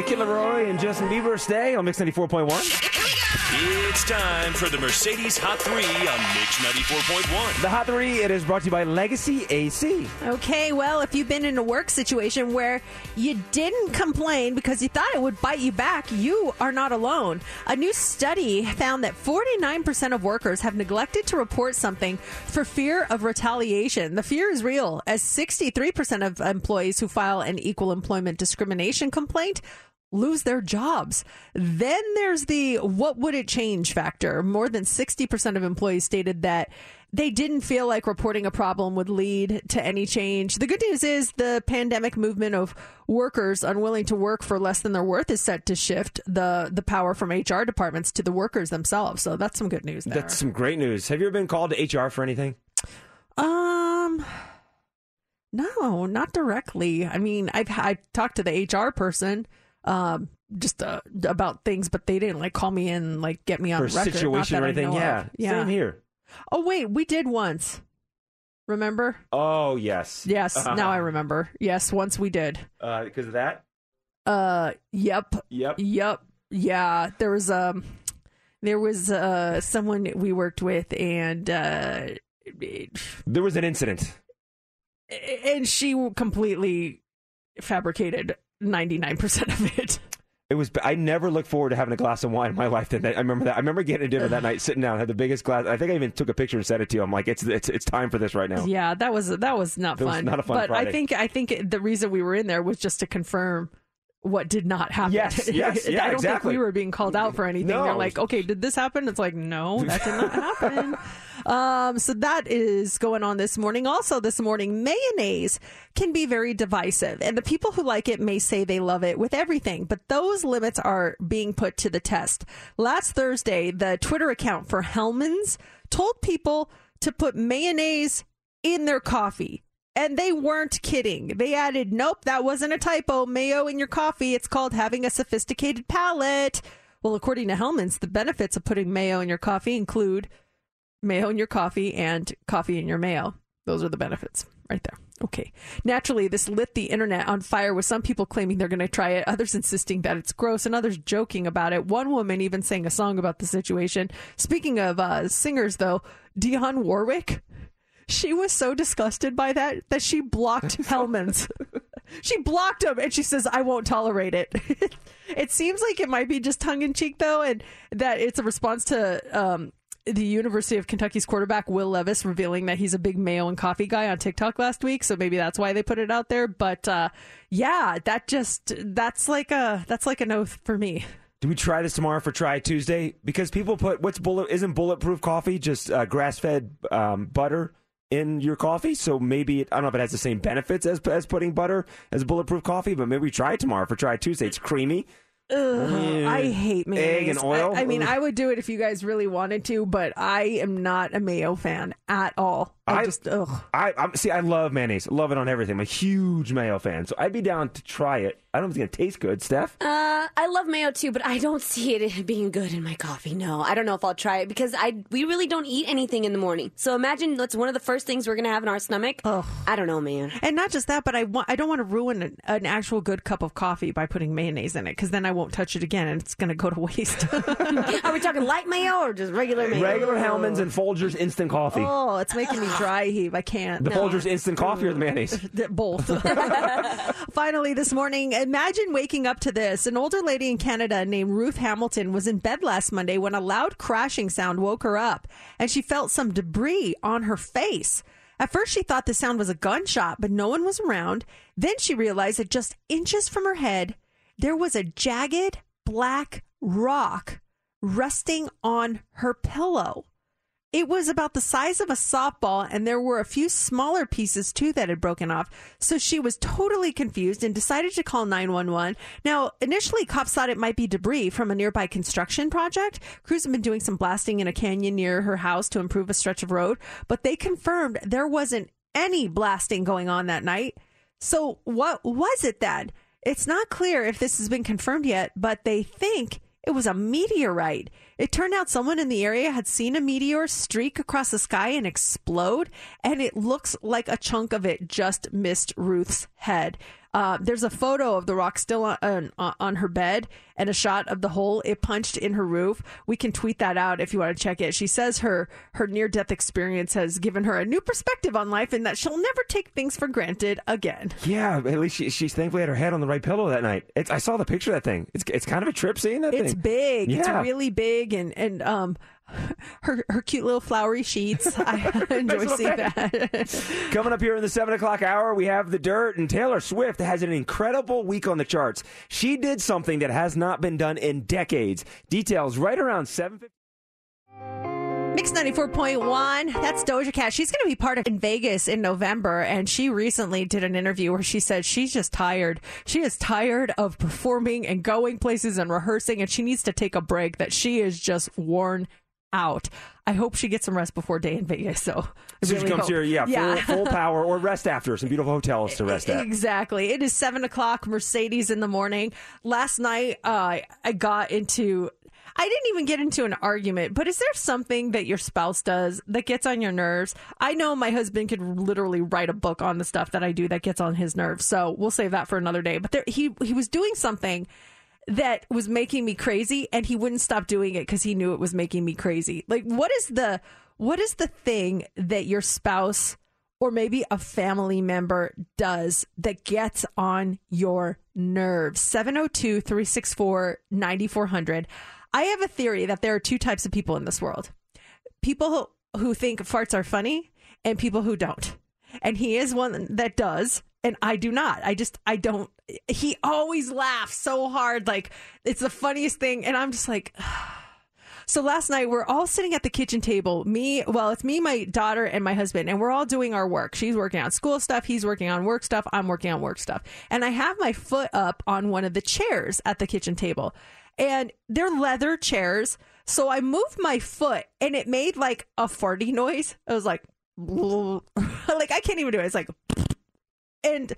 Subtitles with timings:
[0.00, 2.48] The Kid LAROI and Justin Bieber stay on Mix 94.1.
[3.90, 7.60] It's time for the Mercedes Hot 3 on Mix 94.1.
[7.60, 10.06] The Hot 3, it is brought to you by Legacy AC.
[10.22, 12.80] Okay, well, if you've been in a work situation where
[13.14, 17.42] you didn't complain because you thought it would bite you back, you are not alone.
[17.66, 23.06] A new study found that 49% of workers have neglected to report something for fear
[23.10, 24.14] of retaliation.
[24.14, 29.60] The fear is real, as 63% of employees who file an equal employment discrimination complaint
[30.12, 31.24] lose their jobs.
[31.54, 34.42] Then there's the what would it change factor.
[34.42, 36.70] More than 60% of employees stated that
[37.12, 40.56] they didn't feel like reporting a problem would lead to any change.
[40.56, 42.74] The good news is the pandemic movement of
[43.08, 46.82] workers unwilling to work for less than their worth is set to shift the the
[46.82, 49.22] power from HR departments to the workers themselves.
[49.22, 50.20] So that's some good news there.
[50.20, 51.08] That's some great news.
[51.08, 52.54] Have you ever been called to HR for anything?
[53.36, 54.24] Um
[55.52, 57.04] no, not directly.
[57.04, 59.46] I mean, I've I talked to the HR person
[59.84, 60.28] um
[60.58, 63.86] just uh, about things but they didn't like call me in like get me on
[63.88, 64.12] For record.
[64.14, 64.88] Situation or anything?
[64.88, 64.94] of.
[64.94, 65.26] Yeah.
[65.38, 66.02] yeah Same here.
[66.52, 67.80] oh wait we did once
[68.66, 70.26] remember Oh, yes.
[70.28, 73.64] yes now i remember yes once we did Uh, because of that?
[74.26, 75.76] uh yep Yep.
[75.78, 76.20] yep
[76.50, 77.84] yeah there was um
[78.62, 82.08] there was uh someone we worked with and uh
[83.26, 84.12] There was an incident.
[85.44, 87.02] and she completely
[87.60, 89.98] fabricated 99% of it
[90.50, 90.68] It was.
[90.82, 92.88] I never looked forward to having a glass of wine in my life.
[92.88, 93.06] That.
[93.06, 93.54] I remember that.
[93.54, 95.64] I remember getting a dinner that night, sitting down, had the biggest glass.
[95.64, 97.04] I think I even took a picture and sent it to you.
[97.04, 98.64] I'm like, it's it's it's time for this right now.
[98.64, 100.24] Yeah, that was that was not That was fun.
[100.24, 100.88] not a fun but Friday.
[100.88, 103.70] I think I think the reason we were in there was just to confirm
[104.22, 105.12] what did not happen.
[105.12, 106.50] Yes, yes, yeah, I don't exactly.
[106.50, 107.68] think we were being called out for anything.
[107.68, 107.84] No.
[107.84, 109.08] They're like, okay, did this happen?
[109.08, 110.96] It's like, no, that did not happen.
[111.46, 113.86] um, so that is going on this morning.
[113.86, 115.58] Also, this morning, mayonnaise
[115.94, 119.18] can be very divisive, and the people who like it may say they love it
[119.18, 122.44] with everything, but those limits are being put to the test.
[122.76, 125.56] Last Thursday, the Twitter account for Hellmann's
[125.88, 128.24] told people to put mayonnaise
[128.62, 129.64] in their coffee.
[129.96, 131.28] And they weren't kidding.
[131.28, 133.26] They added, nope, that wasn't a typo.
[133.26, 134.34] Mayo in your coffee.
[134.34, 136.62] It's called having a sophisticated palate.
[137.02, 140.28] Well, according to Hellmann's, the benefits of putting mayo in your coffee include
[141.02, 143.34] mayo in your coffee and coffee in your mayo.
[143.66, 144.98] Those are the benefits right there.
[145.22, 145.52] Okay.
[145.84, 149.10] Naturally, this lit the internet on fire with some people claiming they're going to try
[149.10, 151.86] it, others insisting that it's gross, and others joking about it.
[151.86, 154.10] One woman even sang a song about the situation.
[154.36, 156.02] Speaking of uh, singers, though,
[156.38, 157.42] Dionne Warwick,
[158.10, 161.48] she was so disgusted by that that she blocked Hellmann's.
[162.22, 164.54] she blocked him and she says, I won't tolerate it.
[165.28, 168.42] it seems like it might be just tongue in cheek, though, and that it's a
[168.42, 169.72] response to um,
[170.04, 173.86] the University of Kentucky's quarterback, Will Levis, revealing that he's a big mayo and coffee
[173.86, 175.04] guy on TikTok last week.
[175.04, 176.48] So maybe that's why they put it out there.
[176.48, 177.10] But uh,
[177.50, 181.04] yeah, that just, that's like a, that's like an oath for me.
[181.40, 183.14] Do we try this tomorrow for Try Tuesday?
[183.24, 187.72] Because people put what's bullet isn't bulletproof coffee just uh, grass fed um, butter
[188.10, 188.94] in your coffee.
[188.94, 191.52] So maybe it, I don't know if it has the same benefits as as putting
[191.52, 194.46] butter as bulletproof coffee, but maybe we try it tomorrow for Try Tuesday.
[194.46, 195.06] It's creamy.
[195.50, 196.26] Ugh, Mm.
[196.28, 197.22] I hate mayonnaise.
[197.22, 197.74] Egg and oil?
[197.74, 198.08] I, I mean, Ugh.
[198.08, 201.18] I would do it if you guys really wanted to, but I am not a
[201.18, 202.76] mayo fan at all.
[202.96, 203.48] I, just ugh.
[203.72, 204.30] I I'm, see.
[204.30, 205.10] I love mayonnaise.
[205.10, 205.74] Love it on everything.
[205.74, 208.40] I'm a huge mayo fan, so I'd be down to try it.
[208.52, 209.76] I don't know if it's gonna taste good, Steph.
[209.80, 213.34] Uh, I love mayo too, but I don't see it being good in my coffee.
[213.34, 216.24] No, I don't know if I'll try it because I we really don't eat anything
[216.24, 216.72] in the morning.
[216.74, 219.20] So imagine that's one of the first things we're gonna have in our stomach.
[219.24, 220.32] Oh, I don't know, man.
[220.42, 223.00] And not just that, but I want I don't want to ruin an, an actual
[223.00, 225.82] good cup of coffee by putting mayonnaise in it because then I won't touch it
[225.84, 227.26] again and it's going to go to waste.
[228.04, 229.82] Are we talking light mayo or just regular mayo?
[229.82, 231.84] Regular Hellmann's and Folgers instant coffee.
[231.86, 233.34] oh, it's making me dry heave.
[233.34, 233.84] I can't.
[233.84, 235.38] the Folgers instant coffee or the mayonnaise?
[235.70, 236.06] Both.
[237.32, 239.86] Finally, this morning, imagine waking up to this.
[239.86, 243.40] An older lady in Canada named Ruth Hamilton was in bed last Monday when a
[243.40, 245.28] loud crashing sound woke her up
[245.58, 248.02] and she felt some debris on her face.
[248.38, 251.26] At first, she thought the sound was a gunshot, but no one was around.
[251.56, 253.96] Then she realized that just inches from her head,
[254.38, 257.40] there was a jagged black rock
[257.82, 260.06] resting on her pillow.
[260.72, 264.52] It was about the size of a softball, and there were a few smaller pieces
[264.52, 265.50] too that had broken off.
[265.80, 268.96] So she was totally confused and decided to call 911.
[269.24, 273.00] Now, initially, cops thought it might be debris from a nearby construction project.
[273.24, 276.14] Crews have been doing some blasting in a canyon near her house to improve a
[276.14, 280.76] stretch of road, but they confirmed there wasn't any blasting going on that night.
[281.20, 282.92] So, what was it then?
[283.22, 286.94] It's not clear if this has been confirmed yet, but they think it was a
[286.94, 287.90] meteorite.
[288.18, 291.70] It turned out someone in the area had seen a meteor streak across the sky
[291.70, 292.70] and explode,
[293.02, 296.76] and it looks like a chunk of it just missed Ruth's head.
[297.12, 300.74] Uh, there's a photo of the rock still on, on, on her bed and a
[300.74, 302.82] shot of the hole it punched in her roof.
[303.06, 304.74] We can tweet that out if you want to check it.
[304.74, 308.72] She says her her near death experience has given her a new perspective on life
[308.72, 311.12] and that she'll never take things for granted again.
[311.24, 313.90] Yeah, at least she, she's thankfully had her head on the right pillow that night.
[313.96, 315.08] It's, I saw the picture of that thing.
[315.12, 316.44] It's it's kind of a trip seeing that It's thing.
[316.46, 317.10] It's big.
[317.12, 318.96] It's really big, and and um,
[319.82, 321.52] her her cute little flowery sheets.
[321.58, 323.88] I enjoy seeing that.
[323.90, 327.00] Coming up here in the seven o'clock hour, we have the dirt, and Taylor Swift
[327.00, 328.82] has an incredible week on the charts.
[329.08, 331.84] She did something that has not been done in decades.
[332.08, 333.40] Details right around seven.
[335.14, 336.52] Mix 94.1.
[336.52, 337.32] That's Doja Cat.
[337.32, 339.40] She's going to be part of in Vegas in November.
[339.40, 342.60] And she recently did an interview where she said she's just tired.
[342.86, 346.94] She is tired of performing and going places and rehearsing, and she needs to take
[346.94, 348.86] a break, that she is just worn
[349.32, 349.68] out.
[350.06, 351.82] I hope she gets some rest before Day N Vegas.
[351.82, 352.08] So,
[352.42, 352.90] So really she comes hope.
[352.90, 353.26] here, yeah,
[353.56, 356.22] Full, full power, or rest after some beautiful hotels to rest at.
[356.24, 356.90] Exactly.
[356.90, 359.12] It is seven o'clock, Mercedes in the morning.
[359.44, 361.90] Last night, uh, I got into.
[362.36, 366.00] I didn't even get into an argument, but is there something that your spouse does
[366.06, 367.14] that gets on your nerves?
[367.40, 370.46] I know my husband could literally write a book on the stuff that I do
[370.48, 371.44] that gets on his nerves.
[371.44, 372.78] So we'll save that for another day.
[372.78, 374.46] But there, he he was doing something
[375.10, 378.40] that was making me crazy, and he wouldn't stop doing it because he knew it
[378.40, 379.44] was making me crazy.
[379.48, 380.40] Like, what is the
[380.76, 383.18] what is the thing that your spouse
[383.60, 388.80] or maybe a family member does that gets on your nerves.
[388.80, 391.68] 702 364 9400.
[392.12, 394.50] I have a theory that there are two types of people in this world
[395.22, 397.30] people who, think farts are funny
[397.62, 398.56] and people who don't.
[399.02, 400.62] And he is one that does.
[400.82, 401.60] And I do not.
[401.62, 402.48] I just, I don't.
[402.88, 404.86] He always laughs so hard.
[404.86, 405.10] Like,
[405.44, 406.44] it's the funniest thing.
[406.44, 407.16] And I'm just like,
[408.26, 410.44] so last night we're all sitting at the kitchen table.
[410.44, 413.74] Me, well, it's me, my daughter, and my husband, and we're all doing our work.
[413.74, 414.84] She's working on school stuff.
[414.84, 415.86] He's working on work stuff.
[415.92, 416.82] I'm working on work stuff.
[417.10, 420.54] And I have my foot up on one of the chairs at the kitchen table,
[420.98, 422.78] and they're leather chairs.
[423.06, 426.56] So I moved my foot, and it made like a farty noise.
[426.68, 427.02] I was like,
[427.36, 429.24] like I can't even do it.
[429.24, 429.48] It's like,
[430.62, 430.92] and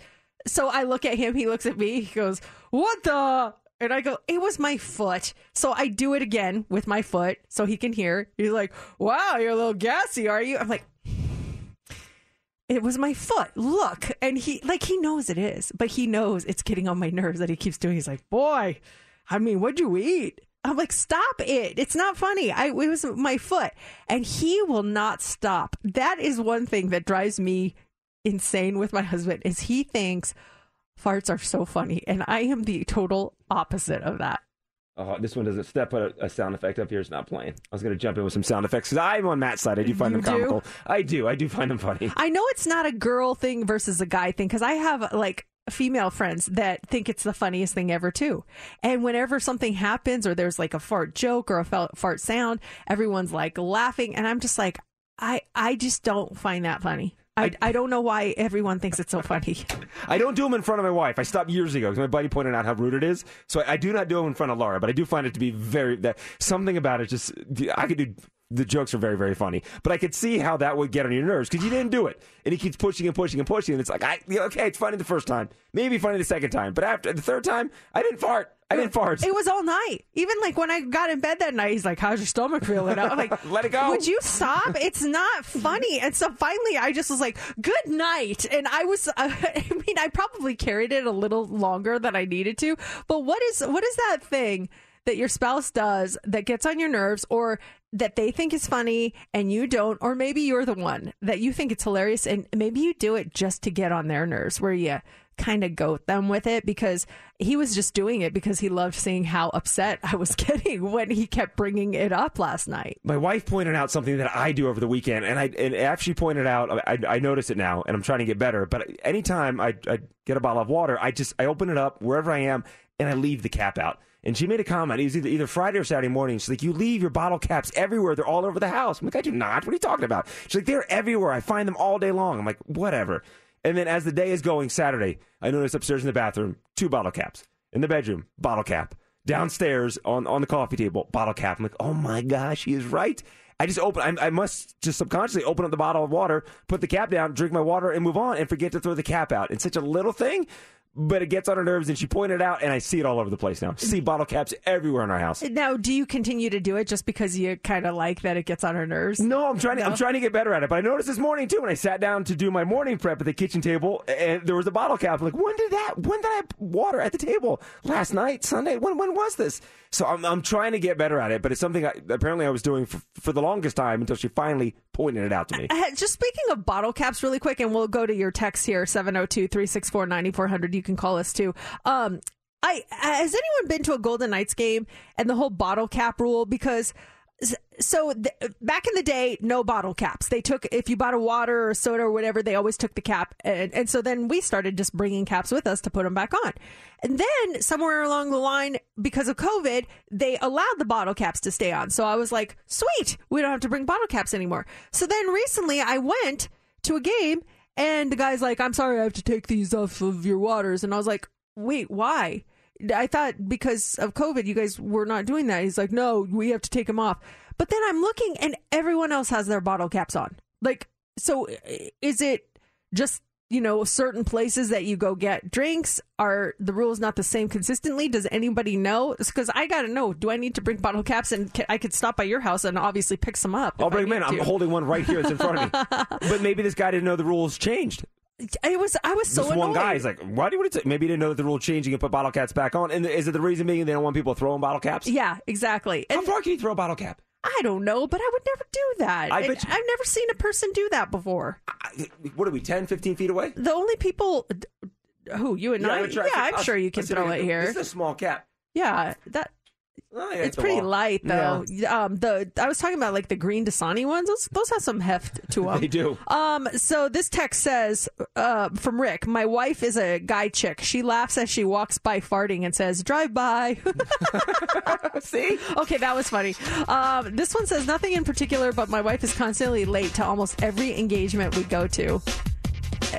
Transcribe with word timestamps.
so 0.47 0.69
I 0.69 0.83
look 0.85 1.05
at 1.05 1.19
him. 1.19 1.35
He 1.35 1.47
looks 1.47 1.67
at 1.67 1.79
me. 1.79 2.01
He 2.03 2.15
goes, 2.15 2.41
"What 2.71 3.03
the?" 3.03 3.55
And 3.81 3.93
I 3.93 4.01
go, 4.01 4.19
"It 4.29 4.41
was 4.41 4.59
my 4.59 4.77
foot." 4.77 5.35
So 5.55 5.73
I 5.73 5.89
do 5.89 6.15
it 6.15 6.23
again 6.23 6.65
with 6.69 6.87
my 6.87 7.03
foot, 7.03 7.39
so 7.49 7.67
he 7.67 7.77
can 7.77 7.93
hear. 7.93 8.29
He's 8.37 8.51
like, 8.51 8.73
"Wow, 8.99 9.37
you're 9.41 9.51
a 9.51 9.57
little 9.57 9.75
gassy, 9.75 10.29
are 10.29 10.43
you?" 10.43 10.57
I'm 10.59 10.69
like, 10.69 10.85
"It 12.69 12.83
was 12.83 12.99
my 12.99 13.13
foot. 13.15 13.51
Look." 13.57 14.11
And 14.21 14.39
he, 14.39 14.61
like, 14.65 14.85
he 14.85 14.97
knows 14.99 15.29
it 15.29 15.39
is, 15.39 15.73
but 15.73 15.89
he 15.89 16.07
knows 16.07 16.45
it's 16.45 16.63
getting 16.63 16.89
on 16.89 16.99
my 16.99 17.11
nerves 17.11 17.41
that 17.41 17.49
he 17.49 17.57
keeps 17.57 17.79
doing. 17.79 17.95
He's 17.95 18.09
like, 18.09 18.29
"Boy, 18.31 18.81
I 19.29 19.39
mean, 19.39 19.61
what'd 19.61 19.81
you 19.81 19.97
eat?" 19.97 20.41
I'm 20.65 20.77
like, 20.77 20.93
"Stop 20.93 21.41
it! 21.41 21.77
It's 21.77 21.97
not 21.97 22.17
funny. 22.17 22.53
I 22.53 22.67
it 22.67 22.75
was 22.75 23.05
my 23.05 23.37
foot," 23.37 23.73
and 24.09 24.25
he 24.25 24.63
will 24.63 24.85
not 24.85 25.21
stop. 25.21 25.77
That 25.83 26.21
is 26.21 26.41
one 26.41 26.67
thing 26.67 26.91
that 26.91 27.05
drives 27.05 27.41
me 27.41 27.75
insane 28.25 28.79
with 28.79 28.93
my 28.93 29.03
husband 29.03 29.43
is 29.45 29.61
he 29.61 29.83
thinks 29.83 30.35
farts 31.03 31.29
are 31.31 31.39
so 31.39 31.65
funny 31.65 32.03
and 32.07 32.25
i 32.29 32.41
am 32.41 32.63
the 32.65 32.85
total 32.85 33.35
opposite 33.51 34.03
of 34.03 34.19
that 34.19 34.41
Oh, 34.95 35.17
this 35.19 35.35
one 35.35 35.47
doesn't 35.47 35.65
step 35.65 35.89
put 35.89 36.03
a, 36.21 36.27
a 36.27 36.29
sound 36.29 36.55
effect 36.55 36.79
up 36.79 36.91
here. 36.91 37.01
It's 37.01 37.09
not 37.11 37.27
playing. 37.27 37.53
I 37.55 37.75
was 37.75 37.83
going 37.83 37.95
to 37.95 37.99
jump 37.99 38.19
in 38.19 38.25
with 38.25 38.35
some 38.35 38.43
sound 38.43 38.67
effects 38.67 38.91
because 38.91 38.99
I'm 38.99 39.27
on 39.27 39.39
Matt's 39.39 39.63
side. 39.63 39.79
I 39.79 39.85
do 39.85 39.95
find 39.95 40.15
You 40.15 40.21
them 40.21 40.35
do? 40.35 40.45
comical. 40.49 40.65
I 40.87 41.01
do. 41.01 41.27
I 41.27 41.35
do 41.35 41.49
find 41.49 41.71
them 41.71 41.79
funny. 41.79 42.13
i 42.19 42.29
know 42.29 42.43
it's 42.51 42.67
not 42.67 42.85
a 42.85 42.93
girl 42.93 43.35
thing 43.35 43.67
versus 43.67 44.03
a 44.03 44.07
guy 44.07 44.33
thing 44.33 44.49
because 44.49 44.61
i 44.61 44.75
have 44.75 45.11
like 45.15 45.47
female 45.71 46.11
friends 46.11 46.45
that 46.45 46.87
think 46.89 47.09
it's 47.09 47.23
the 47.23 47.33
funniest 47.33 47.73
thing 47.73 47.91
ever 47.91 48.11
too 48.11 48.45
and 48.83 49.03
whenever 49.03 49.41
something 49.41 49.73
happens 49.73 50.27
or 50.27 50.35
there's 50.35 50.59
like 50.59 50.75
a 50.75 50.79
fart 50.79 51.15
joke 51.15 51.51
or 51.51 51.59
a 51.59 51.89
fart 51.95 52.21
sound 52.21 52.61
everyone's 52.87 53.33
like 53.33 53.57
laughing 53.57 54.15
and 54.15 54.29
i'm 54.29 54.41
just 54.41 54.59
like 54.59 54.79
i 55.19 55.41
i 55.55 55.75
just 55.75 56.03
don't 56.03 56.37
find 56.39 56.67
that 56.67 56.83
funny 56.83 57.17
I, 57.37 57.51
I 57.63 57.73
don't 57.73 57.89
know 57.89 58.03
why 58.03 58.35
everyone 58.37 58.79
thinks 58.79 59.01
it's 59.01 59.11
so 59.11 59.23
funny. 59.23 59.57
I 60.09 60.19
don't 60.19 60.35
do 60.35 60.43
them 60.43 60.53
in 60.53 60.61
front 60.61 60.81
of 60.81 60.85
my 60.85 60.91
wife. 60.91 61.19
I 61.19 61.23
stopped 61.23 61.49
years 61.49 61.75
ago 61.75 61.89
because 61.89 61.99
my 61.99 62.07
buddy 62.07 62.29
pointed 62.29 62.55
out 62.55 62.67
how 62.67 62.75
rude 62.75 62.93
it 62.93 63.03
is. 63.03 63.25
So 63.47 63.63
I, 63.63 63.73
I 63.73 63.77
do 63.79 63.91
not 63.93 64.09
do 64.09 64.17
them 64.17 64.27
in 64.27 64.35
front 64.35 64.53
of 64.53 64.59
Laura, 64.59 64.79
but 64.81 64.91
I 64.91 64.93
do 64.93 65.07
find 65.07 65.27
it 65.27 65.33
to 65.33 65.41
be 65.41 65.51
very 65.51 65.97
that 65.97 66.19
something 66.41 66.77
about 66.77 67.01
it. 67.01 67.09
Just 67.09 67.33
I 67.75 67.87
could 67.87 67.97
do. 67.97 68.15
The 68.55 68.65
jokes 68.65 68.95
are 68.95 68.99
very, 68.99 69.17
very 69.17 69.35
funny, 69.35 69.63
but 69.83 69.93
I 69.93 69.99
could 69.99 70.15
see 70.15 70.39
how 70.39 70.57
that 70.59 70.77
would 70.77 70.91
get 70.91 71.07
on 71.07 71.13
your 71.13 71.25
nerves 71.25 71.49
because 71.49 71.65
you 71.65 71.71
didn't 71.71 71.91
do 71.91 72.07
it, 72.07 72.21
and 72.45 72.53
he 72.53 72.59
keeps 72.59 72.77
pushing 72.77 73.07
and 73.07 73.15
pushing 73.15 73.41
and 73.41 73.47
pushing, 73.47 73.75
and 73.75 73.81
it's 73.81 73.91
like, 73.91 74.05
I 74.05 74.21
okay, 74.31 74.67
it's 74.67 74.79
funny 74.79 74.97
the 74.97 75.05
first 75.05 75.27
time, 75.27 75.49
maybe 75.73 75.99
funny 75.99 76.19
the 76.19 76.25
second 76.25 76.51
time, 76.51 76.75
but 76.75 76.85
after 76.85 77.13
the 77.13 77.23
third 77.23 77.45
time, 77.45 77.71
I 77.95 78.03
didn't 78.03 78.19
fart. 78.19 78.53
I 78.73 78.77
didn't 78.77 78.93
fart. 78.95 79.23
It 79.23 79.35
was 79.35 79.47
all 79.47 79.63
night. 79.63 79.99
Even 80.15 80.35
like 80.41 80.57
when 80.57 80.71
I 80.71 80.81
got 80.81 81.11
in 81.11 81.21
bed 81.21 81.41
that 81.41 81.53
night, 81.55 81.73
he's 81.73 81.85
like, 81.85 81.99
"How's 81.99 82.21
your 82.21 82.27
stomach 82.27 82.65
feeling?" 82.65 82.99
I'm 82.99 83.19
like, 83.19 83.45
Let 83.51 83.67
it 83.67 83.73
go. 83.73 83.91
Would 83.91 84.07
you 84.07 84.19
stop? 84.23 84.77
It's 84.81 85.03
not 85.03 85.45
funny." 85.45 86.01
And 86.01 86.15
so 86.15 86.31
finally, 86.31 86.79
I 86.79 86.93
just 86.93 87.11
was 87.11 87.21
like, 87.21 87.37
"Good 87.61 87.87
night." 87.87 88.47
And 88.51 88.67
I 88.67 88.85
was, 88.85 89.11
I 89.17 89.63
mean, 89.87 89.99
I 89.99 90.09
probably 90.09 90.55
carried 90.55 90.91
it 90.91 91.07
a 91.07 91.11
little 91.11 91.47
longer 91.47 91.99
than 91.99 92.17
I 92.17 92.25
needed 92.25 92.57
to. 92.59 92.77
But 93.09 93.25
what 93.25 93.43
is 93.43 93.61
what 93.61 93.85
is 93.85 93.97
that 93.97 94.19
thing 94.23 94.71
that 95.07 95.17
your 95.17 95.29
spouse 95.29 95.71
does 95.71 96.17
that 96.25 96.45
gets 96.45 96.67
on 96.67 96.79
your 96.79 96.89
nerves, 96.89 97.25
or 97.29 97.59
that 97.93 98.17
they 98.17 98.31
think 98.31 98.53
is 98.53 98.67
funny 98.67 99.15
and 99.35 99.53
you 99.53 99.67
don't, 99.67 99.99
or 100.01 100.15
maybe 100.15 100.41
you're 100.43 100.65
the 100.65 100.75
one 100.75 101.13
that 101.21 101.41
you 101.41 101.53
think 101.53 101.71
it's 101.71 101.85
hilarious 101.85 102.27
and 102.27 102.49
maybe 102.55 102.81
you 102.81 102.95
do 102.95 103.17
it 103.17 103.35
just 103.35 103.63
to 103.63 103.71
get 103.71 103.93
on 103.93 104.09
their 104.09 104.27
nerves, 104.27 104.61
where 104.61 104.73
you 104.73 104.99
kind 105.39 105.65
of 105.65 105.75
goat 105.75 106.07
them 106.07 106.29
with 106.29 106.47
it 106.47 106.65
because 106.65 107.07
he 107.39 107.57
was 107.57 107.75
just 107.75 107.95
doing 107.95 108.21
it 108.21 108.33
because 108.33 108.61
he 108.61 108.69
loved 108.69 108.95
seeing 108.95 109.25
how 109.25 109.49
upset 109.51 109.99
I 110.03 110.17
was 110.17 110.35
getting 110.37 110.91
when 110.91 111.11
he 111.11 111.27
kept 111.27 111.57
bringing 111.57 111.95
it 111.95 112.13
up 112.13 112.39
last 112.39 112.69
night. 112.69 113.01
My 113.03 113.17
wife 113.17 113.47
pointed 113.47 113.75
out 113.75 113.91
something 113.91 114.19
that 114.19 114.35
I 114.37 114.53
do 114.53 114.69
over 114.69 114.81
the 114.81 114.89
weekend, 114.89 115.25
and 115.25 115.39
I 115.39 115.51
and 115.59 115.75
after 115.75 116.05
she 116.05 116.15
pointed 116.15 116.47
out, 116.47 116.71
I, 116.87 116.99
I 117.07 117.19
notice 117.19 117.51
it 117.51 117.57
now, 117.57 117.83
and 117.87 117.97
I'm 117.97 118.03
trying 118.03 118.21
to 118.21 118.25
get 118.25 118.39
better. 118.39 118.67
But 118.67 118.89
anytime 119.05 119.61
I, 119.61 119.75
I 119.89 119.99
get 120.25 120.37
a 120.37 120.41
bottle 120.41 120.63
of 120.63 120.69
water, 120.69 120.99
I 121.01 121.11
just 121.11 121.35
I 121.39 121.47
open 121.47 121.69
it 121.69 121.79
up 121.79 122.01
wherever 122.03 122.31
I 122.31 122.41
am, 122.41 122.65
and 122.99 123.09
I 123.09 123.15
leave 123.15 123.43
the 123.43 123.49
cap 123.49 123.79
out. 123.79 123.99
And 124.25 124.37
she 124.37 124.47
made 124.47 124.61
a 124.61 124.65
comment. 124.65 125.01
It 125.01 125.05
was 125.05 125.17
either, 125.17 125.29
either 125.29 125.47
Friday 125.47 125.79
or 125.79 125.85
Saturday 125.85 126.09
morning. 126.09 126.39
She's 126.39 126.49
like, 126.49 126.63
"You 126.63 126.73
leave 126.73 127.01
your 127.01 127.11
bottle 127.11 127.39
caps 127.39 127.73
everywhere. 127.75 128.15
They're 128.15 128.27
all 128.27 128.45
over 128.45 128.61
the 128.61 128.69
house." 128.69 129.01
I'm 129.01 129.07
like, 129.07 129.17
"I 129.17 129.21
do 129.21 129.33
not. 129.33 129.67
What 129.67 129.73
are 129.73 129.73
you 129.73 129.79
talking 129.79 130.05
about?" 130.05 130.29
She's 130.45 130.57
like, 130.57 130.67
"They're 130.67 130.91
everywhere. 130.91 131.33
I 131.33 131.41
find 131.41 131.67
them 131.67 131.77
all 131.77 131.99
day 131.99 132.13
long." 132.13 132.39
I'm 132.39 132.47
like, 132.47 132.59
"Whatever." 132.67 133.23
And 133.65 133.77
then 133.77 133.89
as 133.89 134.05
the 134.05 134.13
day 134.13 134.31
is 134.31 134.43
going, 134.43 134.69
Saturday, 134.69 135.19
I 135.41 135.51
notice 135.51 135.75
upstairs 135.75 136.03
in 136.03 136.07
the 136.07 136.13
bathroom 136.13 136.57
two 136.77 136.89
bottle 136.89 137.13
caps. 137.13 137.45
In 137.73 137.81
the 137.81 137.89
bedroom, 137.89 138.27
bottle 138.39 138.65
cap. 138.65 138.95
Downstairs 139.27 139.99
on 140.05 140.27
on 140.27 140.41
the 140.41 140.47
coffee 140.47 140.77
table, 140.77 141.09
bottle 141.13 141.35
cap. 141.35 141.59
I'm 141.59 141.65
like, 141.65 141.77
"Oh 141.81 141.95
my 141.95 142.23
gosh, 142.23 142.65
he 142.65 142.75
is 142.75 142.85
right." 142.85 143.23
I 143.63 143.67
just 143.67 143.79
open. 143.79 144.19
I, 144.19 144.27
I 144.27 144.31
must 144.31 144.81
just 144.83 144.99
subconsciously 144.99 145.45
open 145.45 145.65
up 145.65 145.71
the 145.71 145.77
bottle 145.77 146.03
of 146.03 146.11
water, 146.11 146.45
put 146.67 146.81
the 146.81 146.89
cap 146.89 147.11
down, 147.11 147.33
drink 147.33 147.53
my 147.53 147.61
water, 147.61 147.93
and 147.93 148.03
move 148.03 148.17
on, 148.17 148.37
and 148.37 148.49
forget 148.49 148.73
to 148.73 148.81
throw 148.81 148.95
the 148.95 149.05
cap 149.05 149.31
out. 149.31 149.53
It's 149.53 149.63
such 149.63 149.77
a 149.77 149.81
little 149.81 150.11
thing, 150.11 150.49
but 150.97 151.23
it 151.23 151.31
gets 151.31 151.49
on 151.49 151.57
her 151.57 151.65
nerves, 151.65 151.89
and 151.89 151.97
she 151.97 152.07
pointed 152.07 152.41
it 152.41 152.43
out, 152.43 152.63
and 152.63 152.73
I 152.73 152.79
see 152.79 153.01
it 153.01 153.07
all 153.07 153.19
over 153.19 153.31
the 153.31 153.37
place 153.37 153.63
now. 153.63 153.75
See 153.77 154.01
bottle 154.01 154.27
caps 154.27 154.53
everywhere 154.67 155.05
in 155.05 155.11
our 155.11 155.19
house. 155.19 155.43
Now, 155.43 155.77
do 155.77 155.93
you 155.93 156.05
continue 156.05 156.51
to 156.51 156.61
do 156.61 156.77
it 156.77 156.87
just 156.87 157.07
because 157.07 157.39
you 157.39 157.57
kind 157.57 157.87
of 157.87 157.95
like 157.95 158.23
that 158.23 158.37
it 158.37 158.47
gets 158.47 158.65
on 158.65 158.75
her 158.75 158.87
nerves? 158.87 159.21
No, 159.21 159.49
I'm 159.49 159.59
trying 159.59 159.77
to. 159.77 159.85
I'm 159.85 159.97
trying 159.97 160.15
to 160.15 160.21
get 160.21 160.33
better 160.33 160.53
at 160.53 160.65
it. 160.65 160.69
But 160.69 160.77
I 160.77 160.81
noticed 160.81 161.09
this 161.09 161.19
morning 161.19 161.49
too 161.49 161.61
when 161.61 161.71
I 161.71 161.75
sat 161.75 162.01
down 162.01 162.25
to 162.25 162.35
do 162.35 162.51
my 162.51 162.65
morning 162.65 162.99
prep 162.99 163.21
at 163.21 163.25
the 163.25 163.33
kitchen 163.33 163.61
table, 163.61 164.03
and 164.09 164.45
there 164.45 164.57
was 164.57 164.67
a 164.67 164.73
bottle 164.73 164.99
cap. 164.99 165.21
I'm 165.21 165.27
like, 165.27 165.37
when 165.37 165.57
did 165.57 165.71
that? 165.71 165.95
When 165.99 166.21
did 166.21 166.29
I 166.29 166.35
have 166.35 166.49
water 166.59 167.01
at 167.01 167.13
the 167.13 167.19
table? 167.19 167.63
Last 167.85 168.13
night, 168.13 168.45
Sunday. 168.45 168.77
When? 168.77 168.99
When 168.99 169.15
was 169.15 169.37
this? 169.37 169.61
So 169.93 170.07
I'm, 170.07 170.25
I'm 170.25 170.41
trying 170.41 170.73
to 170.73 170.79
get 170.79 170.97
better 170.97 171.19
at 171.21 171.31
it. 171.31 171.43
But 171.43 171.53
it's 171.53 171.61
something 171.61 171.87
I, 171.87 171.93
apparently 172.09 172.47
I 172.47 172.51
was 172.51 172.63
doing 172.63 172.87
for, 172.87 173.01
for 173.15 173.33
the 173.33 173.43
longest 173.53 173.77
time 173.77 174.01
until 174.01 174.17
she 174.17 174.29
finally 174.29 174.75
pointed 174.93 175.25
it 175.25 175.33
out 175.33 175.49
to 175.49 175.59
me. 175.59 175.67
Uh, 175.71 175.91
Just 175.95 176.15
speaking 176.15 176.45
of 176.51 176.65
bottle 176.65 176.93
caps, 176.93 177.23
really 177.23 177.39
quick, 177.39 177.61
and 177.61 177.75
we'll 177.75 177.89
go 177.89 178.07
to 178.07 178.15
your 178.15 178.31
text 178.31 178.65
here 178.67 178.87
702 178.87 179.49
364 179.49 180.07
9400. 180.07 180.75
You 180.75 180.83
can 180.83 180.97
call 180.97 181.19
us 181.19 181.33
too. 181.33 181.55
Um, 181.85 182.21
I 182.63 182.83
Has 182.91 183.35
anyone 183.35 183.69
been 183.69 183.83
to 183.85 183.95
a 183.95 183.99
Golden 183.99 184.31
Knights 184.31 184.55
game 184.55 184.87
and 185.19 185.29
the 185.29 185.35
whole 185.35 185.51
bottle 185.51 185.89
cap 185.89 186.21
rule? 186.21 186.47
Because 186.47 186.95
so 187.81 188.13
th- 188.13 188.53
back 188.61 188.87
in 188.87 188.95
the 188.95 189.03
day, 189.03 189.37
no 189.41 189.65
bottle 189.65 189.95
caps. 189.95 190.29
They 190.29 190.41
took 190.41 190.67
if 190.71 190.89
you 190.89 190.97
bought 190.97 191.15
a 191.15 191.19
water 191.19 191.69
or 191.69 191.75
soda 191.75 192.05
or 192.05 192.13
whatever, 192.13 192.43
they 192.43 192.55
always 192.55 192.77
took 192.77 192.95
the 192.95 193.01
cap, 193.01 193.35
and, 193.45 193.73
and 193.75 193.89
so 193.89 194.03
then 194.03 194.29
we 194.29 194.41
started 194.41 194.77
just 194.77 194.97
bringing 194.97 195.25
caps 195.25 195.51
with 195.51 195.67
us 195.67 195.81
to 195.83 195.91
put 195.91 196.05
them 196.05 196.15
back 196.15 196.33
on. 196.45 196.53
And 197.03 197.19
then 197.19 197.61
somewhere 197.61 198.03
along 198.03 198.31
the 198.31 198.39
line, 198.39 198.77
because 199.01 199.29
of 199.29 199.37
COVID, 199.37 199.87
they 200.11 200.39
allowed 200.41 200.75
the 200.79 200.85
bottle 200.85 201.15
caps 201.15 201.41
to 201.41 201.51
stay 201.51 201.73
on. 201.73 201.91
So 201.91 202.05
I 202.05 202.15
was 202.17 202.31
like, 202.31 202.57
sweet, 202.67 203.17
we 203.29 203.41
don't 203.41 203.51
have 203.51 203.61
to 203.61 203.69
bring 203.69 203.87
bottle 203.87 204.07
caps 204.07 204.35
anymore. 204.35 204.67
So 204.93 205.07
then 205.07 205.29
recently, 205.29 205.81
I 205.81 205.99
went 205.99 206.49
to 206.83 206.97
a 206.97 207.01
game, 207.01 207.43
and 207.77 208.13
the 208.13 208.17
guy's 208.17 208.43
like, 208.43 208.61
I'm 208.61 208.73
sorry, 208.73 209.01
I 209.01 209.05
have 209.05 209.15
to 209.15 209.23
take 209.23 209.49
these 209.49 209.75
off 209.75 210.01
of 210.01 210.25
your 210.25 210.39
waters, 210.39 210.85
and 210.85 210.95
I 210.95 210.97
was 210.97 211.07
like, 211.07 211.29
wait, 211.57 211.91
why? 211.91 212.45
I 212.91 213.07
thought 213.07 213.49
because 213.49 213.97
of 213.97 214.15
COVID, 214.15 214.47
you 214.47 214.55
guys 214.55 214.81
were 214.81 215.05
not 215.07 215.25
doing 215.27 215.47
that. 215.49 215.63
He's 215.63 215.79
like, 215.79 215.93
no, 215.93 216.27
we 216.31 216.51
have 216.51 216.63
to 216.63 216.71
take 216.71 216.87
them 216.87 216.99
off. 216.99 217.19
But 217.59 217.69
then 217.69 217.81
I'm 217.85 218.01
looking 218.01 218.37
and 218.39 218.57
everyone 218.71 219.13
else 219.13 219.29
has 219.29 219.47
their 219.47 219.61
bottle 219.61 219.89
caps 219.89 220.17
on. 220.17 220.37
Like, 220.61 220.89
so 221.19 221.47
is 222.01 222.21
it 222.21 222.49
just, 222.95 223.23
you 223.51 223.61
know, 223.61 223.85
certain 223.85 224.25
places 224.25 224.71
that 224.71 224.85
you 224.85 224.97
go 224.97 225.15
get 225.15 225.51
drinks? 225.51 226.01
Are 226.19 226.55
the 226.59 226.73
rules 226.73 226.99
not 226.99 227.17
the 227.17 227.23
same 227.23 227.49
consistently? 227.49 228.09
Does 228.09 228.27
anybody 228.31 228.77
know? 228.77 229.15
Because 229.19 229.51
I 229.55 229.67
got 229.67 229.83
to 229.83 229.89
know, 229.89 230.15
do 230.15 230.31
I 230.31 230.37
need 230.37 230.55
to 230.55 230.63
bring 230.63 230.79
bottle 230.79 231.03
caps? 231.03 231.33
And 231.33 231.53
ca- 231.53 231.67
I 231.69 231.79
could 231.79 231.93
stop 231.93 232.17
by 232.17 232.25
your 232.25 232.41
house 232.41 232.65
and 232.65 232.79
obviously 232.79 233.17
pick 233.17 233.37
some 233.37 233.55
up. 233.55 233.75
I'll 233.79 233.91
bring 233.91 234.09
them 234.09 234.23
in. 234.23 234.31
need 234.31 234.41
I'm 234.41 234.45
holding 234.47 234.71
one 234.71 234.85
right 234.85 235.05
here 235.05 235.21
It's 235.21 235.31
in 235.31 235.37
front 235.37 235.59
of 235.59 235.73
me. 235.73 236.07
but 236.29 236.41
maybe 236.41 236.63
this 236.63 236.75
guy 236.75 236.91
didn't 236.91 237.05
know 237.05 237.17
the 237.17 237.25
rules 237.25 237.59
changed. 237.59 238.07
It 238.65 238.79
was, 238.79 238.97
I 239.05 239.15
was 239.15 239.29
so 239.29 239.43
this 239.43 239.51
one 239.51 239.71
annoyed. 239.71 239.75
guy 239.75 239.95
is 239.95 240.05
like, 240.05 240.21
why 240.21 240.49
do 240.51 240.57
you 240.57 240.61
want 240.61 240.73
to? 240.73 240.83
Maybe 240.87 241.07
he 241.07 241.09
didn't 241.13 241.21
know 241.21 241.29
that 241.31 241.37
the 241.37 241.45
rule 241.45 241.59
changing 241.59 241.93
and 241.93 242.01
put 242.01 242.11
bottle 242.11 242.31
caps 242.33 242.53
back 242.53 242.75
on. 242.75 242.91
And 242.91 243.07
is 243.07 243.29
it 243.29 243.33
the 243.33 243.41
reason 243.41 243.67
being 243.67 243.85
they 243.87 243.93
don't 243.93 244.03
want 244.03 244.17
people 244.17 244.35
throwing 244.35 244.61
bottle 244.61 244.81
caps? 244.81 245.07
Yeah, 245.07 245.39
exactly. 245.47 246.07
How 246.11 246.23
far 246.23 246.43
can 246.43 246.53
you 246.53 246.59
throw 246.59 246.73
a 246.73 246.75
bottle 246.75 246.97
cap? 246.97 247.21
I 247.45 247.61
don't 247.63 247.85
know, 247.85 248.07
but 248.07 248.21
I 248.21 248.31
would 248.33 248.43
never 248.47 248.65
do 248.73 248.81
that. 248.99 249.33
I 249.33 249.41
bet 249.49 249.63
you- 249.65 249.69
I've 249.71 249.83
never 249.89 250.05
seen 250.05 250.31
a 250.31 250.35
person 250.35 250.71
do 250.75 250.89
that 250.93 251.11
before. 251.11 251.61
What 252.37 252.47
are 252.47 252.53
we, 252.53 252.61
10, 252.61 252.87
15 252.87 253.17
feet 253.17 253.31
away? 253.31 253.53
The 253.57 253.73
only 253.73 253.97
people, 253.97 254.47
who 255.37 255.57
you 255.57 255.75
and 255.75 255.83
Yeah, 255.83 255.91
I, 255.93 255.99
I'm 256.03 256.11
yeah, 256.13 256.23
I'm 256.35 256.55
I'll- 256.55 256.63
sure 256.63 256.77
you 256.77 256.91
can 256.91 257.03
throw 257.05 257.31
it 257.31 257.43
here. 257.43 257.63
Is 257.63 257.77
a 257.77 257.85
small 257.85 258.15
cap. 258.15 258.47
Yeah, 258.75 259.15
that 259.27 259.51
Oh, 260.15 260.31
yeah, 260.31 260.41
it's 260.43 260.57
pretty 260.57 260.81
wall. 260.81 260.91
light 260.91 261.21
though. 261.25 261.65
Um, 261.89 262.17
the 262.17 262.51
I 262.61 262.69
was 262.69 262.77
talking 262.79 262.97
about 262.99 263.15
like 263.15 263.29
the 263.29 263.37
green 263.37 263.65
Dasani 263.65 264.07
ones. 264.07 264.29
Those 264.29 264.47
those 264.53 264.69
have 264.71 264.83
some 264.83 265.01
heft 265.01 265.51
to 265.53 265.63
them. 265.67 265.81
They 265.81 265.89
do. 265.89 266.19
Um, 266.29 266.69
so 266.75 267.09
this 267.09 267.31
text 267.31 267.63
says 267.63 268.11
uh, 268.37 268.69
from 268.71 269.01
Rick, 269.01 269.27
my 269.27 269.47
wife 269.47 269.83
is 269.83 269.97
a 269.97 270.19
guy 270.19 270.49
chick. 270.49 270.83
She 270.83 271.03
laughs 271.03 271.39
as 271.39 271.49
she 271.49 271.65
walks 271.65 271.97
by 271.97 272.21
farting 272.21 272.65
and 272.65 272.75
says, 272.75 273.03
"Drive 273.03 273.33
by." 273.33 273.79
See? 275.21 275.59
Okay, 275.77 275.97
that 275.99 276.15
was 276.15 276.29
funny. 276.29 276.55
Um, 276.89 277.35
this 277.35 277.55
one 277.55 277.67
says 277.67 277.87
nothing 277.87 278.13
in 278.13 278.25
particular, 278.25 278.73
but 278.73 278.89
my 278.91 279.01
wife 279.01 279.25
is 279.25 279.35
constantly 279.35 279.85
late 279.85 280.13
to 280.15 280.25
almost 280.25 280.63
every 280.63 280.99
engagement 280.99 281.57
we 281.57 281.65
go 281.65 281.87
to. 281.89 282.21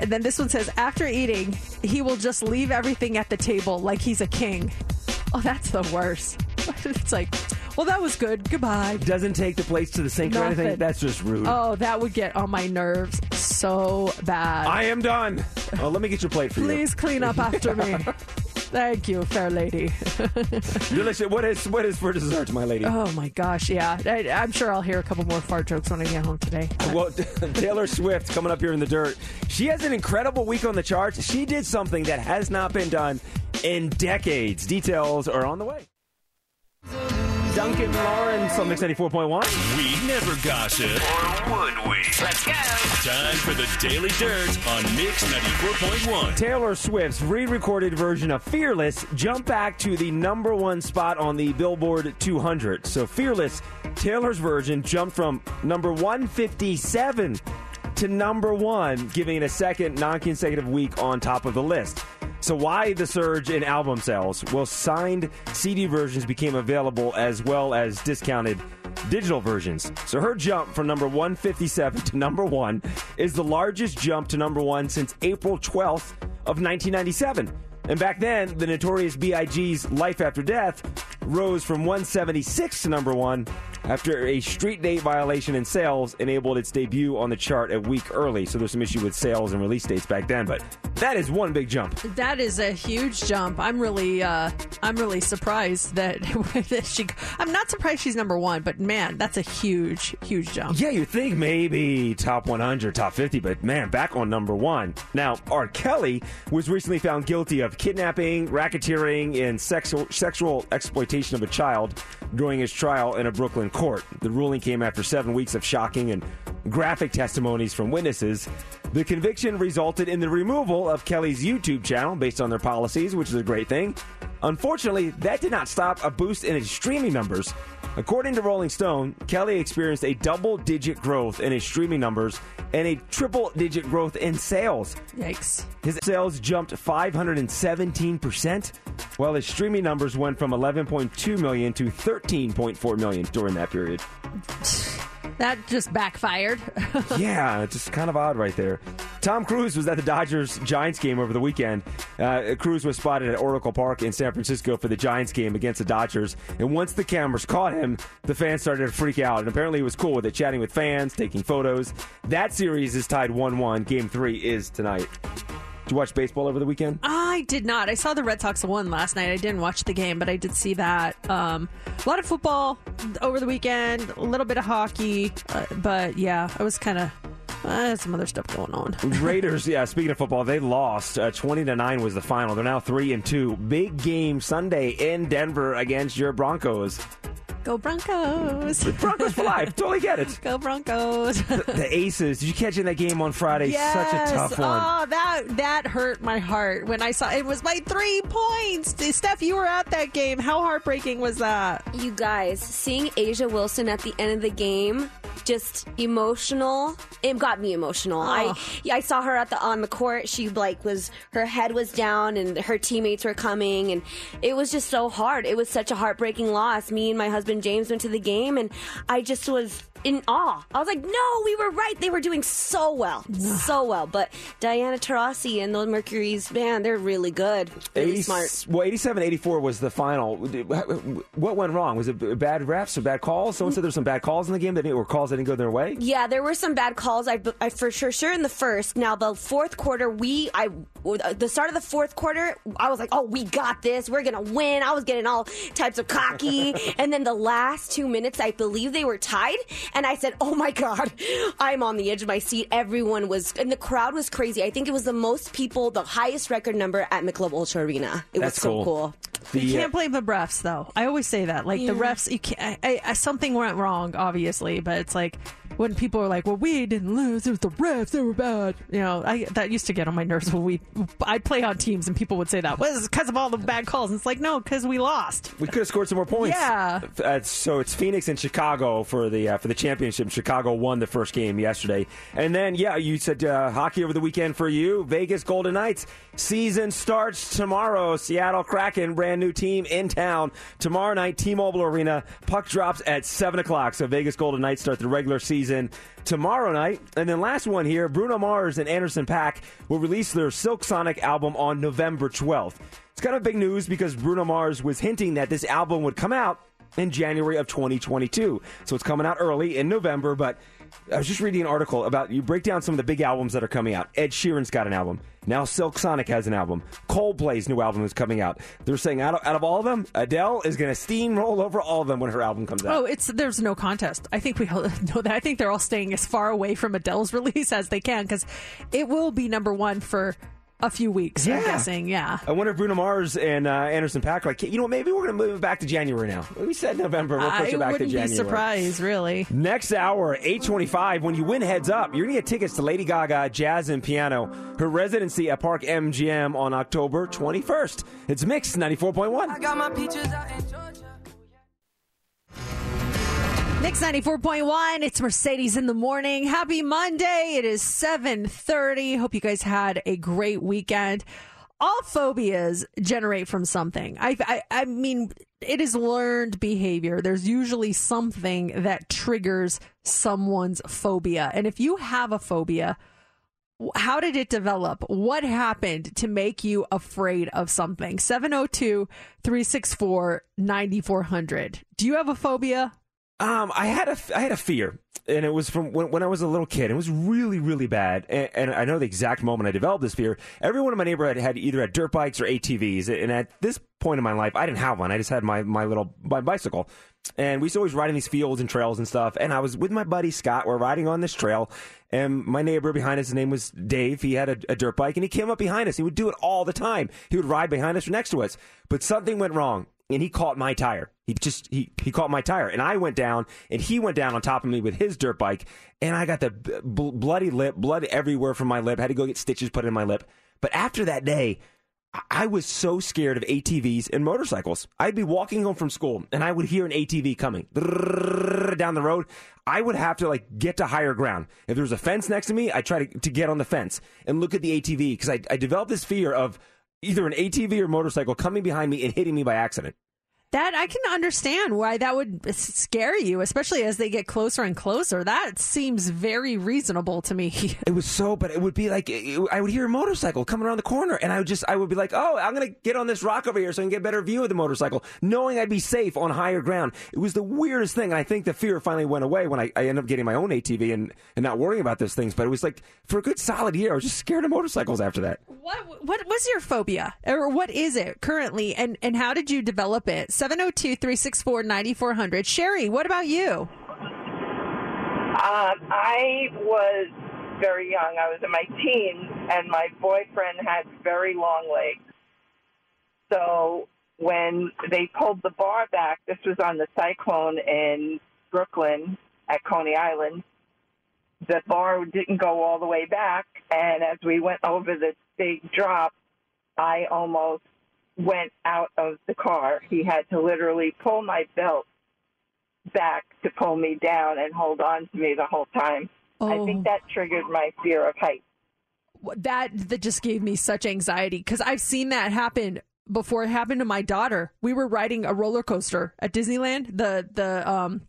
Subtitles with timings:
[0.00, 3.78] And then this one says, after eating, he will just leave everything at the table
[3.78, 4.72] like he's a king.
[5.34, 6.40] Oh, that's the worst.
[6.84, 7.34] it's like,
[7.76, 8.48] well, that was good.
[8.48, 8.98] Goodbye.
[8.98, 10.76] Doesn't take the plates to the sink or anything.
[10.76, 11.46] That's just rude.
[11.48, 14.68] Oh, that would get on my nerves so bad.
[14.68, 15.44] I am done.
[15.80, 16.66] Oh, let me get your plate for you.
[16.66, 17.96] Please clean up after me.
[18.74, 19.92] Thank you, fair lady.
[20.88, 21.28] Delicious.
[21.28, 22.84] What is what is for dessert, my lady?
[22.84, 24.00] oh my gosh, yeah.
[24.04, 26.68] I, I'm sure I'll hear a couple more fart jokes when I get home today.
[26.92, 27.10] Well,
[27.54, 29.16] Taylor Swift coming up here in the dirt.
[29.48, 31.24] She has an incredible week on the charts.
[31.24, 33.20] She did something that has not been done
[33.64, 34.66] in decades.
[34.66, 35.88] Details are on the way.
[37.54, 39.76] Duncan Lawrence on Mix 94.1.
[39.76, 40.90] We never gossip.
[40.90, 41.98] Or would we?
[42.20, 42.52] Let's go.
[42.52, 46.36] Time for the Daily Dirt on Mix 94.1.
[46.36, 51.36] Taylor Swift's re recorded version of Fearless jumped back to the number one spot on
[51.36, 52.84] the Billboard 200.
[52.86, 53.62] So, Fearless,
[53.94, 57.38] Taylor's version, jumped from number 157
[57.94, 62.04] to number one, giving it a second non consecutive week on top of the list.
[62.44, 64.44] So, why the surge in album sales?
[64.52, 68.60] Well, signed CD versions became available as well as discounted
[69.08, 69.90] digital versions.
[70.04, 72.82] So, her jump from number 157 to number one
[73.16, 76.12] is the largest jump to number one since April 12th
[76.44, 77.50] of 1997.
[77.88, 80.82] And back then, the notorious B.I.G.'s Life After Death
[81.26, 83.46] rose from 176 to number one
[83.84, 88.14] after a street date violation in sales enabled its debut on the chart a week
[88.14, 88.46] early.
[88.46, 90.62] So there's some issue with sales and release dates back then, but
[90.96, 92.00] that is one big jump.
[92.14, 93.58] That is a huge jump.
[93.58, 94.50] I'm really, uh,
[94.82, 96.22] I'm really surprised that,
[96.68, 97.06] that she.
[97.38, 100.80] I'm not surprised she's number one, but man, that's a huge, huge jump.
[100.80, 104.94] Yeah, you think maybe top 100, top 50, but man, back on number one.
[105.12, 105.68] Now, R.
[105.68, 112.02] Kelly was recently found guilty of kidnapping, racketeering, and sexual sexual exploitation of a child
[112.34, 114.04] during his trial in a Brooklyn court.
[114.20, 116.24] The ruling came after seven weeks of shocking and
[116.68, 118.48] graphic testimonies from witnesses.
[118.92, 123.28] The conviction resulted in the removal of Kelly's YouTube channel based on their policies, which
[123.28, 123.94] is a great thing.
[124.42, 127.54] Unfortunately, that did not stop a boost in his streaming numbers.
[127.96, 132.40] According to Rolling Stone, Kelly experienced a double digit growth in his streaming numbers
[132.72, 134.96] and a triple digit growth in sales.
[135.16, 135.64] Yikes.
[135.84, 138.72] His sales jumped 517%,
[139.16, 144.00] while his streaming numbers went from 11.2 million to 13.4 million during that period.
[145.38, 146.60] That just backfired.
[147.18, 148.80] yeah, it's just kind of odd right there.
[149.20, 151.82] Tom Cruise was at the Dodgers Giants game over the weekend.
[152.18, 155.78] Uh, Cruise was spotted at Oracle Park in San Francisco for the Giants game against
[155.78, 156.36] the Dodgers.
[156.58, 159.40] And once the cameras caught him, the fans started to freak out.
[159.40, 161.94] And apparently he was cool with it, chatting with fans, taking photos.
[162.24, 163.84] That series is tied 1 1.
[163.84, 165.08] Game three is tonight.
[165.84, 166.98] Did you watch baseball over the weekend?
[167.02, 167.90] I did not.
[167.90, 169.30] I saw the Red Sox won last night.
[169.30, 171.14] I didn't watch the game, but I did see that.
[171.30, 172.78] Um, a lot of football
[173.20, 177.10] over the weekend, a little bit of hockey, uh, but yeah, I was kind of
[177.64, 178.94] uh, some other stuff going on.
[179.22, 179.84] Raiders, yeah.
[179.84, 181.18] Speaking of football, they lost.
[181.18, 182.54] Uh, Twenty to nine was the final.
[182.54, 183.56] They're now three and two.
[183.56, 186.98] Big game Sunday in Denver against your Broncos.
[187.64, 188.84] Go Broncos!
[189.00, 189.74] Broncos for life.
[189.76, 190.38] Totally get it.
[190.42, 191.42] Go Broncos!
[191.44, 192.40] the, the Aces.
[192.40, 193.68] Did you catch in that game on Friday?
[193.68, 194.10] Yes.
[194.10, 194.82] Such a tough one.
[194.82, 198.94] Oh, that that hurt my heart when I saw it was my three points.
[199.16, 200.38] Steph, you were at that game.
[200.38, 201.82] How heartbreaking was that?
[201.94, 205.10] You guys, seeing A'ja Wilson at the end of the game,
[205.44, 206.96] just emotional.
[207.22, 208.20] It got me emotional.
[208.20, 208.54] I
[208.90, 210.28] I saw her at the on the court.
[210.28, 214.02] She like was her head was down and her teammates were coming and
[214.42, 215.46] it was just so hard.
[215.46, 216.90] It was such a heartbreaking loss.
[216.90, 218.70] Me and my husband James went to the game and
[219.08, 220.64] I just was in awe.
[220.72, 221.94] I was like, no, we were right.
[221.98, 223.24] They were doing so well.
[223.32, 224.06] so well.
[224.06, 227.70] But Diana Taurasi and those Mercuries, man, they're really good.
[227.94, 228.66] Really 80 smart.
[228.68, 230.36] Well, 87 84 was the final.
[230.36, 231.96] What went wrong?
[231.96, 233.56] Was it bad refs or bad calls?
[233.56, 235.36] Someone said there were some bad calls in the game that didn't, or calls that
[235.36, 235.96] didn't go their way?
[235.98, 237.28] Yeah, there were some bad calls.
[237.28, 238.96] I, I for sure, sure in the first.
[238.96, 240.68] Now the fourth quarter, we, I,
[241.04, 244.10] uh, the start of the fourth quarter, I was like, oh, we got this.
[244.10, 244.82] We're gonna win.
[244.82, 245.44] I was getting all
[245.74, 246.74] types of cocky.
[246.98, 249.58] and then the last two minutes, I believe they were tied,
[249.94, 251.12] and I said, oh my god,
[251.60, 252.68] I'm on the edge of my seat.
[252.70, 254.62] Everyone was, and the crowd was crazy.
[254.62, 258.24] I think it was the most people, the highest record number at Michelob Ultra Arena.
[258.32, 259.14] It That's was so cool.
[259.52, 259.60] cool.
[259.60, 260.90] you can't uh, blame the refs, though.
[260.96, 261.66] I always say that.
[261.66, 262.78] Like the refs, you can't.
[262.82, 265.38] I, I, something went wrong, obviously, but it's like
[265.76, 267.46] when people are like, "Well, we didn't lose.
[267.46, 268.10] It was the refs.
[268.10, 270.80] They were bad." You know, I that used to get on my nerves when we.
[271.22, 272.78] I'd play on teams and people would say that.
[272.78, 274.10] Well, it's because of all the bad calls.
[274.10, 275.58] And it's like, no, because we lost.
[275.60, 276.56] We could have scored some more points.
[276.56, 277.00] Yeah.
[277.22, 280.30] Uh, so it's Phoenix and Chicago for the uh, for the championship.
[280.30, 284.20] Chicago won the first game yesterday, and then yeah, you said uh, hockey over the
[284.20, 285.04] weekend for you.
[285.04, 286.06] Vegas Golden Knights
[286.36, 288.16] season starts tomorrow.
[288.16, 291.36] Seattle Kraken, brand new team in town tomorrow night.
[291.36, 292.24] T-Mobile Arena.
[292.46, 293.94] Puck drops at seven o'clock.
[293.94, 295.63] So Vegas Golden Knights start the regular season
[296.24, 297.00] tomorrow night.
[297.16, 299.58] And then last one here, Bruno Mars and Anderson .Paak
[299.88, 302.76] will release their Silk Sonic album on November 12th.
[303.12, 306.32] It's kind of big news because Bruno Mars was hinting that this album would come
[306.32, 306.60] out
[306.96, 308.60] in January of 2022.
[308.84, 310.58] So it's coming out early in November, but
[311.12, 313.52] I was just reading an article about you break down some of the big albums
[313.52, 314.08] that are coming out.
[314.14, 315.20] Ed Sheeran's got an album.
[315.46, 316.82] Now Silk Sonic has an album.
[317.08, 318.60] Coldplay's new album is coming out.
[318.84, 321.80] They're saying out of, out of all of them, Adele is going to steamroll over
[321.80, 322.94] all of them when her album comes out.
[322.94, 324.26] Oh, it's there's no contest.
[324.32, 324.82] I think we all
[325.14, 325.32] know that.
[325.32, 328.46] I think they're all staying as far away from Adele's release as they can because
[328.92, 330.36] it will be number one for
[330.80, 331.46] a few weeks.
[331.46, 332.08] I'm guessing.
[332.08, 332.38] Yeah.
[332.46, 335.38] I wonder if Bruno Mars and uh, Anderson Paak like, you know maybe we're going
[335.38, 336.46] to move it back to January now.
[336.58, 338.28] We said November, we'll push I it back to wouldn't January.
[338.28, 339.46] be surprised, really.
[339.50, 343.04] Next hour, 825, when you win Heads Up, you're going to get tickets to Lady
[343.04, 348.04] Gaga Jazz and Piano, her residency at Park MGM on October 21st.
[348.28, 349.48] It's Mix 94.1.
[349.48, 351.00] I got my peaches out in Georgia.
[353.84, 355.02] Mix 94.1.
[355.02, 356.44] It's Mercedes in the morning.
[356.44, 357.56] Happy Monday.
[357.58, 359.18] It is 7:30.
[359.18, 361.22] Hope you guys had a great weekend.
[361.78, 364.16] All phobias generate from something.
[364.18, 367.20] I, I I mean it is learned behavior.
[367.20, 371.50] There's usually something that triggers someone's phobia.
[371.52, 372.96] And if you have a phobia,
[373.96, 375.04] how did it develop?
[375.08, 378.18] What happened to make you afraid of something?
[378.18, 379.06] 702
[379.42, 381.80] 364 9400.
[381.98, 382.92] Do you have a phobia?
[383.40, 386.26] Um, I had a I had a fear, and it was from when, when I
[386.28, 386.92] was a little kid.
[386.92, 390.14] It was really really bad, and, and I know the exact moment I developed this
[390.14, 390.38] fear.
[390.60, 394.18] Everyone in my neighborhood had either had dirt bikes or ATVs, and at this point
[394.18, 395.10] in my life, I didn't have one.
[395.10, 396.88] I just had my my little my bicycle,
[397.36, 399.36] and we used to always ride in these fields and trails and stuff.
[399.40, 400.64] And I was with my buddy Scott.
[400.64, 401.72] We're riding on this trail,
[402.12, 404.22] and my neighbor behind us, his name was Dave.
[404.22, 405.96] He had a, a dirt bike, and he came up behind us.
[405.96, 407.10] He would do it all the time.
[407.30, 408.56] He would ride behind us or next to us.
[408.88, 409.86] But something went wrong.
[410.10, 411.10] And he caught my tire.
[411.26, 414.34] He just he he caught my tire, and I went down, and he went down
[414.34, 415.64] on top of me with his dirt bike,
[416.02, 418.98] and I got the b- bloody lip, blood everywhere from my lip.
[418.98, 420.24] Had to go get stitches put in my lip.
[420.60, 421.60] But after that day,
[422.30, 424.86] I- was so scared of ATVs and motorcycles.
[425.00, 427.66] I'd be walking home from school, and I would hear an ATV coming
[428.76, 429.24] down the road.
[429.66, 431.46] I would have to like get to higher ground.
[431.66, 433.64] If there was a fence next to me, I try to, to get on the
[433.64, 436.58] fence and look at the ATV because I, I developed this fear of
[437.04, 439.94] either an ATV or motorcycle coming behind me and hitting me by accident.
[440.54, 444.76] That I can understand why that would scare you, especially as they get closer and
[444.76, 445.24] closer.
[445.24, 447.76] That seems very reasonable to me.
[447.88, 450.66] It was so, but it would be like it- I would hear a motorcycle coming
[450.66, 452.94] around the corner, and I would just I would be like, oh, I'm gonna get
[452.94, 455.02] on this rock over here so I can get a better view of the motorcycle,
[455.20, 456.92] knowing I'd be safe on higher ground.
[457.12, 459.72] It was the weirdest thing, and I think the fear finally went away when I,
[459.74, 462.32] I ended up getting my own ATV and and not worrying about those things.
[462.32, 465.00] But it was like for a good solid year, I was just scared of motorcycles
[465.00, 465.40] after that.
[465.46, 469.62] What what was your phobia, or what is it currently, and and how did you
[469.62, 470.32] develop it?
[470.48, 472.44] 702-364-9400.
[472.44, 473.68] Sherry, what about you?
[475.34, 477.08] Um, I was
[477.60, 478.16] very young.
[478.20, 482.02] I was in my teens, and my boyfriend had very long legs.
[483.32, 483.88] So
[484.18, 488.20] when they pulled the bar back, this was on the cyclone in
[488.52, 489.16] Brooklyn
[489.48, 490.42] at Coney Island.
[491.48, 495.62] The bar didn't go all the way back, and as we went over the big
[495.72, 496.12] drop,
[496.76, 497.62] I almost
[498.16, 499.80] went out of the car.
[499.90, 501.86] He had to literally pull my belt
[502.92, 506.08] back to pull me down and hold on to me the whole time.
[506.40, 506.64] I Oh.
[506.66, 508.42] think that triggered my fear of heights.
[509.36, 513.44] that that just gave me such anxiety because I've seen that happen before.
[513.44, 514.52] It happened to my daughter.
[514.60, 518.02] We were riding a roller coaster at Disneyland, the the um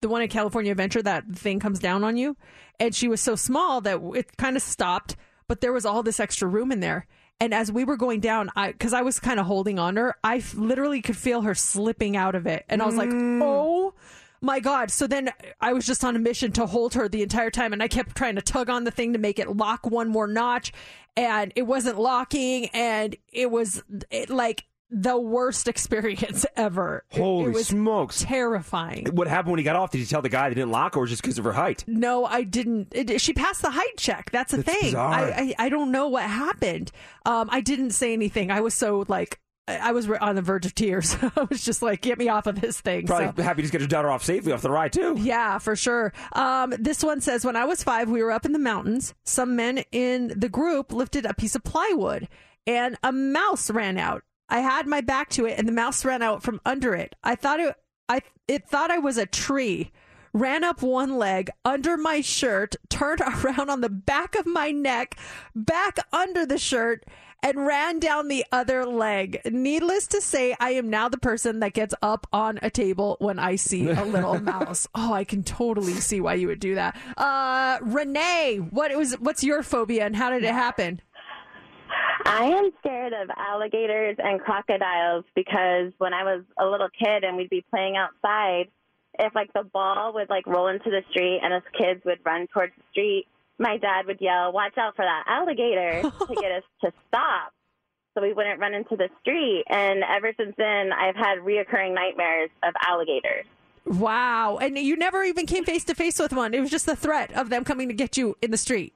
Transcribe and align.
the 0.00 0.08
one 0.08 0.22
at 0.22 0.30
California 0.30 0.70
Adventure. 0.70 1.02
That 1.02 1.24
thing 1.34 1.58
comes 1.58 1.80
down 1.80 2.04
on 2.04 2.16
you, 2.16 2.36
and 2.78 2.94
she 2.94 3.08
was 3.08 3.20
so 3.20 3.34
small 3.34 3.80
that 3.80 4.00
it 4.14 4.36
kind 4.36 4.54
of 4.56 4.62
stopped. 4.62 5.16
But 5.48 5.60
there 5.60 5.72
was 5.72 5.84
all 5.84 6.04
this 6.04 6.20
extra 6.20 6.46
room 6.46 6.70
in 6.70 6.78
there. 6.78 7.08
And 7.40 7.54
as 7.54 7.72
we 7.72 7.84
were 7.84 7.96
going 7.96 8.20
down, 8.20 8.50
I 8.54 8.72
because 8.72 8.92
I 8.92 9.02
was 9.02 9.18
kind 9.18 9.40
of 9.40 9.46
holding 9.46 9.78
on 9.78 9.96
her, 9.96 10.14
I 10.22 10.36
f- 10.36 10.54
literally 10.54 11.00
could 11.00 11.16
feel 11.16 11.42
her 11.42 11.54
slipping 11.54 12.16
out 12.16 12.34
of 12.34 12.46
it, 12.46 12.64
and 12.68 12.82
I 12.82 12.86
was 12.86 12.96
like, 12.96 13.08
mm. 13.08 13.40
"Oh 13.42 13.94
my 14.40 14.60
god. 14.60 14.90
So 14.90 15.06
then 15.06 15.30
i 15.60 15.72
was 15.72 15.86
just 15.86 16.04
on 16.04 16.16
a 16.16 16.18
mission 16.18 16.52
to 16.52 16.66
hold 16.66 16.94
her 16.94 17.08
the 17.08 17.22
entire 17.22 17.50
time 17.50 17.72
and 17.72 17.82
i 17.82 17.88
kept 17.88 18.16
trying 18.16 18.36
to 18.36 18.42
tug 18.42 18.70
on 18.70 18.84
the 18.84 18.90
thing 18.90 19.12
to 19.12 19.18
make 19.18 19.38
it 19.38 19.54
lock 19.56 19.86
one 19.86 20.08
more 20.08 20.26
notch 20.26 20.72
and 21.16 21.52
it 21.56 21.62
wasn't 21.62 21.98
locking 21.98 22.66
and 22.68 23.16
it 23.32 23.50
was 23.50 23.82
it, 24.10 24.30
like 24.30 24.64
the 24.90 25.18
worst 25.18 25.68
experience 25.74 26.44
ever 26.56 27.04
Holy 27.12 27.46
it 27.46 27.54
was 27.54 27.68
smokes! 27.68 28.22
terrifying 28.24 29.06
What 29.12 29.28
happened 29.28 29.52
when 29.52 29.58
he 29.58 29.64
got 29.64 29.76
off? 29.76 29.90
Did 29.90 29.98
you 29.98 30.06
tell 30.06 30.22
the 30.22 30.28
guy 30.28 30.48
they 30.48 30.54
didn't 30.54 30.70
lock, 30.72 30.96
or 30.96 31.06
just 31.06 31.22
because 31.22 31.38
of 31.38 31.44
her 31.44 31.52
height? 31.52 31.84
no 31.86 32.24
i 32.24 32.42
didn't 32.42 32.88
it, 32.92 33.20
she 33.20 33.32
passed 33.32 33.62
the 33.62 33.70
height 33.70 33.96
check 33.96 34.30
that's 34.30 34.52
the 34.52 34.62
That's 34.62 34.80
thing. 34.80 34.96
I, 34.96 35.54
I 35.58 35.66
i 35.66 35.68
don't 35.68 35.90
know 35.92 36.08
what 36.08 36.24
happened 36.24 36.90
um 37.26 37.48
i 37.52 37.60
didn't 37.60 37.90
say 37.92 38.12
anything 38.12 38.50
i 38.50 38.60
was 38.60 38.74
so 38.74 39.04
like 39.08 39.38
I 39.68 39.92
was 39.92 40.10
on 40.10 40.34
the 40.34 40.42
verge 40.42 40.66
of 40.66 40.74
tears. 40.74 41.16
I 41.36 41.46
was 41.48 41.62
just 41.64 41.80
like, 41.80 42.00
"Get 42.00 42.18
me 42.18 42.28
off 42.28 42.48
of 42.48 42.60
this 42.60 42.80
thing." 42.80 43.06
Probably 43.06 43.44
So- 43.44 43.46
happy 43.46 43.62
to 43.62 43.68
get 43.68 43.80
his 43.80 43.86
daughter 43.86 44.10
off 44.10 44.24
safely 44.24 44.50
off 44.50 44.62
the 44.62 44.70
ride 44.70 44.92
too. 44.92 45.14
Yeah, 45.16 45.58
for 45.58 45.76
sure. 45.76 46.12
Um, 46.32 46.74
this 46.76 47.04
one 47.04 47.20
says 47.20 47.44
when 47.44 47.54
I 47.54 47.66
was 47.66 47.84
five, 47.84 48.10
we 48.10 48.20
were 48.20 48.32
up 48.32 48.44
in 48.44 48.50
the 48.50 48.58
mountains. 48.58 49.14
Some 49.24 49.54
men 49.54 49.84
in 49.92 50.32
the 50.34 50.48
group 50.48 50.92
lifted 50.92 51.24
a 51.24 51.34
piece 51.34 51.54
of 51.54 51.62
plywood, 51.62 52.26
and 52.66 52.96
a 53.04 53.12
mouse 53.12 53.70
ran 53.70 53.96
out. 53.96 54.24
I 54.50 54.60
had 54.60 54.86
my 54.86 55.00
back 55.00 55.30
to 55.30 55.46
it, 55.46 55.58
and 55.58 55.66
the 55.66 55.72
mouse 55.72 56.04
ran 56.04 56.22
out 56.22 56.42
from 56.42 56.60
under 56.66 56.94
it. 56.94 57.14
I 57.22 57.36
thought 57.36 57.60
it, 57.60 57.74
I 58.08 58.20
it 58.48 58.68
thought 58.68 58.90
I 58.90 58.98
was 58.98 59.16
a 59.16 59.26
tree. 59.26 59.92
Ran 60.32 60.62
up 60.62 60.82
one 60.82 61.16
leg 61.16 61.50
under 61.64 61.96
my 61.96 62.20
shirt, 62.20 62.76
turned 62.88 63.20
around 63.44 63.70
on 63.70 63.80
the 63.80 63.88
back 63.88 64.34
of 64.34 64.46
my 64.46 64.70
neck, 64.70 65.16
back 65.54 65.98
under 66.12 66.44
the 66.46 66.58
shirt, 66.58 67.04
and 67.42 67.66
ran 67.66 67.98
down 67.98 68.28
the 68.28 68.44
other 68.52 68.84
leg. 68.84 69.40
Needless 69.44 70.06
to 70.08 70.20
say, 70.20 70.54
I 70.60 70.70
am 70.70 70.90
now 70.90 71.08
the 71.08 71.18
person 71.18 71.60
that 71.60 71.72
gets 71.72 71.94
up 72.02 72.26
on 72.32 72.58
a 72.62 72.70
table 72.70 73.16
when 73.20 73.38
I 73.38 73.56
see 73.56 73.88
a 73.88 74.04
little 74.04 74.40
mouse. 74.40 74.86
Oh, 74.94 75.12
I 75.12 75.24
can 75.24 75.42
totally 75.42 75.94
see 75.94 76.20
why 76.20 76.34
you 76.34 76.48
would 76.48 76.60
do 76.60 76.74
that. 76.74 76.96
Uh, 77.16 77.78
Renee, 77.82 78.58
what 78.70 78.94
was 78.96 79.14
what's 79.14 79.42
your 79.42 79.62
phobia 79.62 80.04
and 80.04 80.16
how 80.16 80.30
did 80.30 80.44
it 80.44 80.52
happen? 80.52 81.00
I 82.24 82.44
am 82.44 82.70
scared 82.80 83.12
of 83.12 83.30
alligators 83.36 84.16
and 84.18 84.40
crocodiles 84.40 85.24
because 85.34 85.92
when 85.98 86.14
I 86.14 86.24
was 86.24 86.44
a 86.58 86.66
little 86.66 86.88
kid 86.88 87.24
and 87.24 87.36
we'd 87.36 87.50
be 87.50 87.64
playing 87.70 87.96
outside, 87.96 88.68
if 89.18 89.34
like 89.34 89.52
the 89.52 89.64
ball 89.64 90.12
would 90.14 90.28
like 90.28 90.46
roll 90.46 90.68
into 90.68 90.90
the 90.90 91.02
street 91.10 91.40
and 91.42 91.52
us 91.52 91.62
kids 91.76 92.04
would 92.04 92.18
run 92.24 92.46
towards 92.48 92.72
the 92.76 92.82
street, 92.90 93.26
my 93.58 93.76
dad 93.76 94.06
would 94.06 94.20
yell, 94.20 94.52
"Watch 94.52 94.78
out 94.78 94.96
for 94.96 95.04
that 95.04 95.24
alligator!" 95.26 96.02
to 96.26 96.34
get 96.34 96.52
us 96.52 96.62
to 96.82 96.92
stop, 97.08 97.52
so 98.14 98.22
we 98.22 98.32
wouldn't 98.32 98.60
run 98.60 98.74
into 98.74 98.96
the 98.96 99.08
street. 99.20 99.64
And 99.68 100.02
ever 100.02 100.32
since 100.36 100.54
then, 100.56 100.92
I've 100.92 101.16
had 101.16 101.38
reoccurring 101.38 101.94
nightmares 101.94 102.50
of 102.62 102.74
alligators. 102.86 103.44
Wow. 103.86 104.58
And 104.60 104.78
you 104.78 104.96
never 104.96 105.24
even 105.24 105.46
came 105.46 105.64
face 105.64 105.84
to 105.84 105.94
face 105.94 106.18
with 106.18 106.32
one. 106.32 106.54
It 106.54 106.60
was 106.60 106.70
just 106.70 106.86
the 106.86 106.96
threat 106.96 107.32
of 107.32 107.48
them 107.48 107.64
coming 107.64 107.88
to 107.88 107.94
get 107.94 108.16
you 108.16 108.36
in 108.40 108.50
the 108.50 108.56
street. 108.56 108.94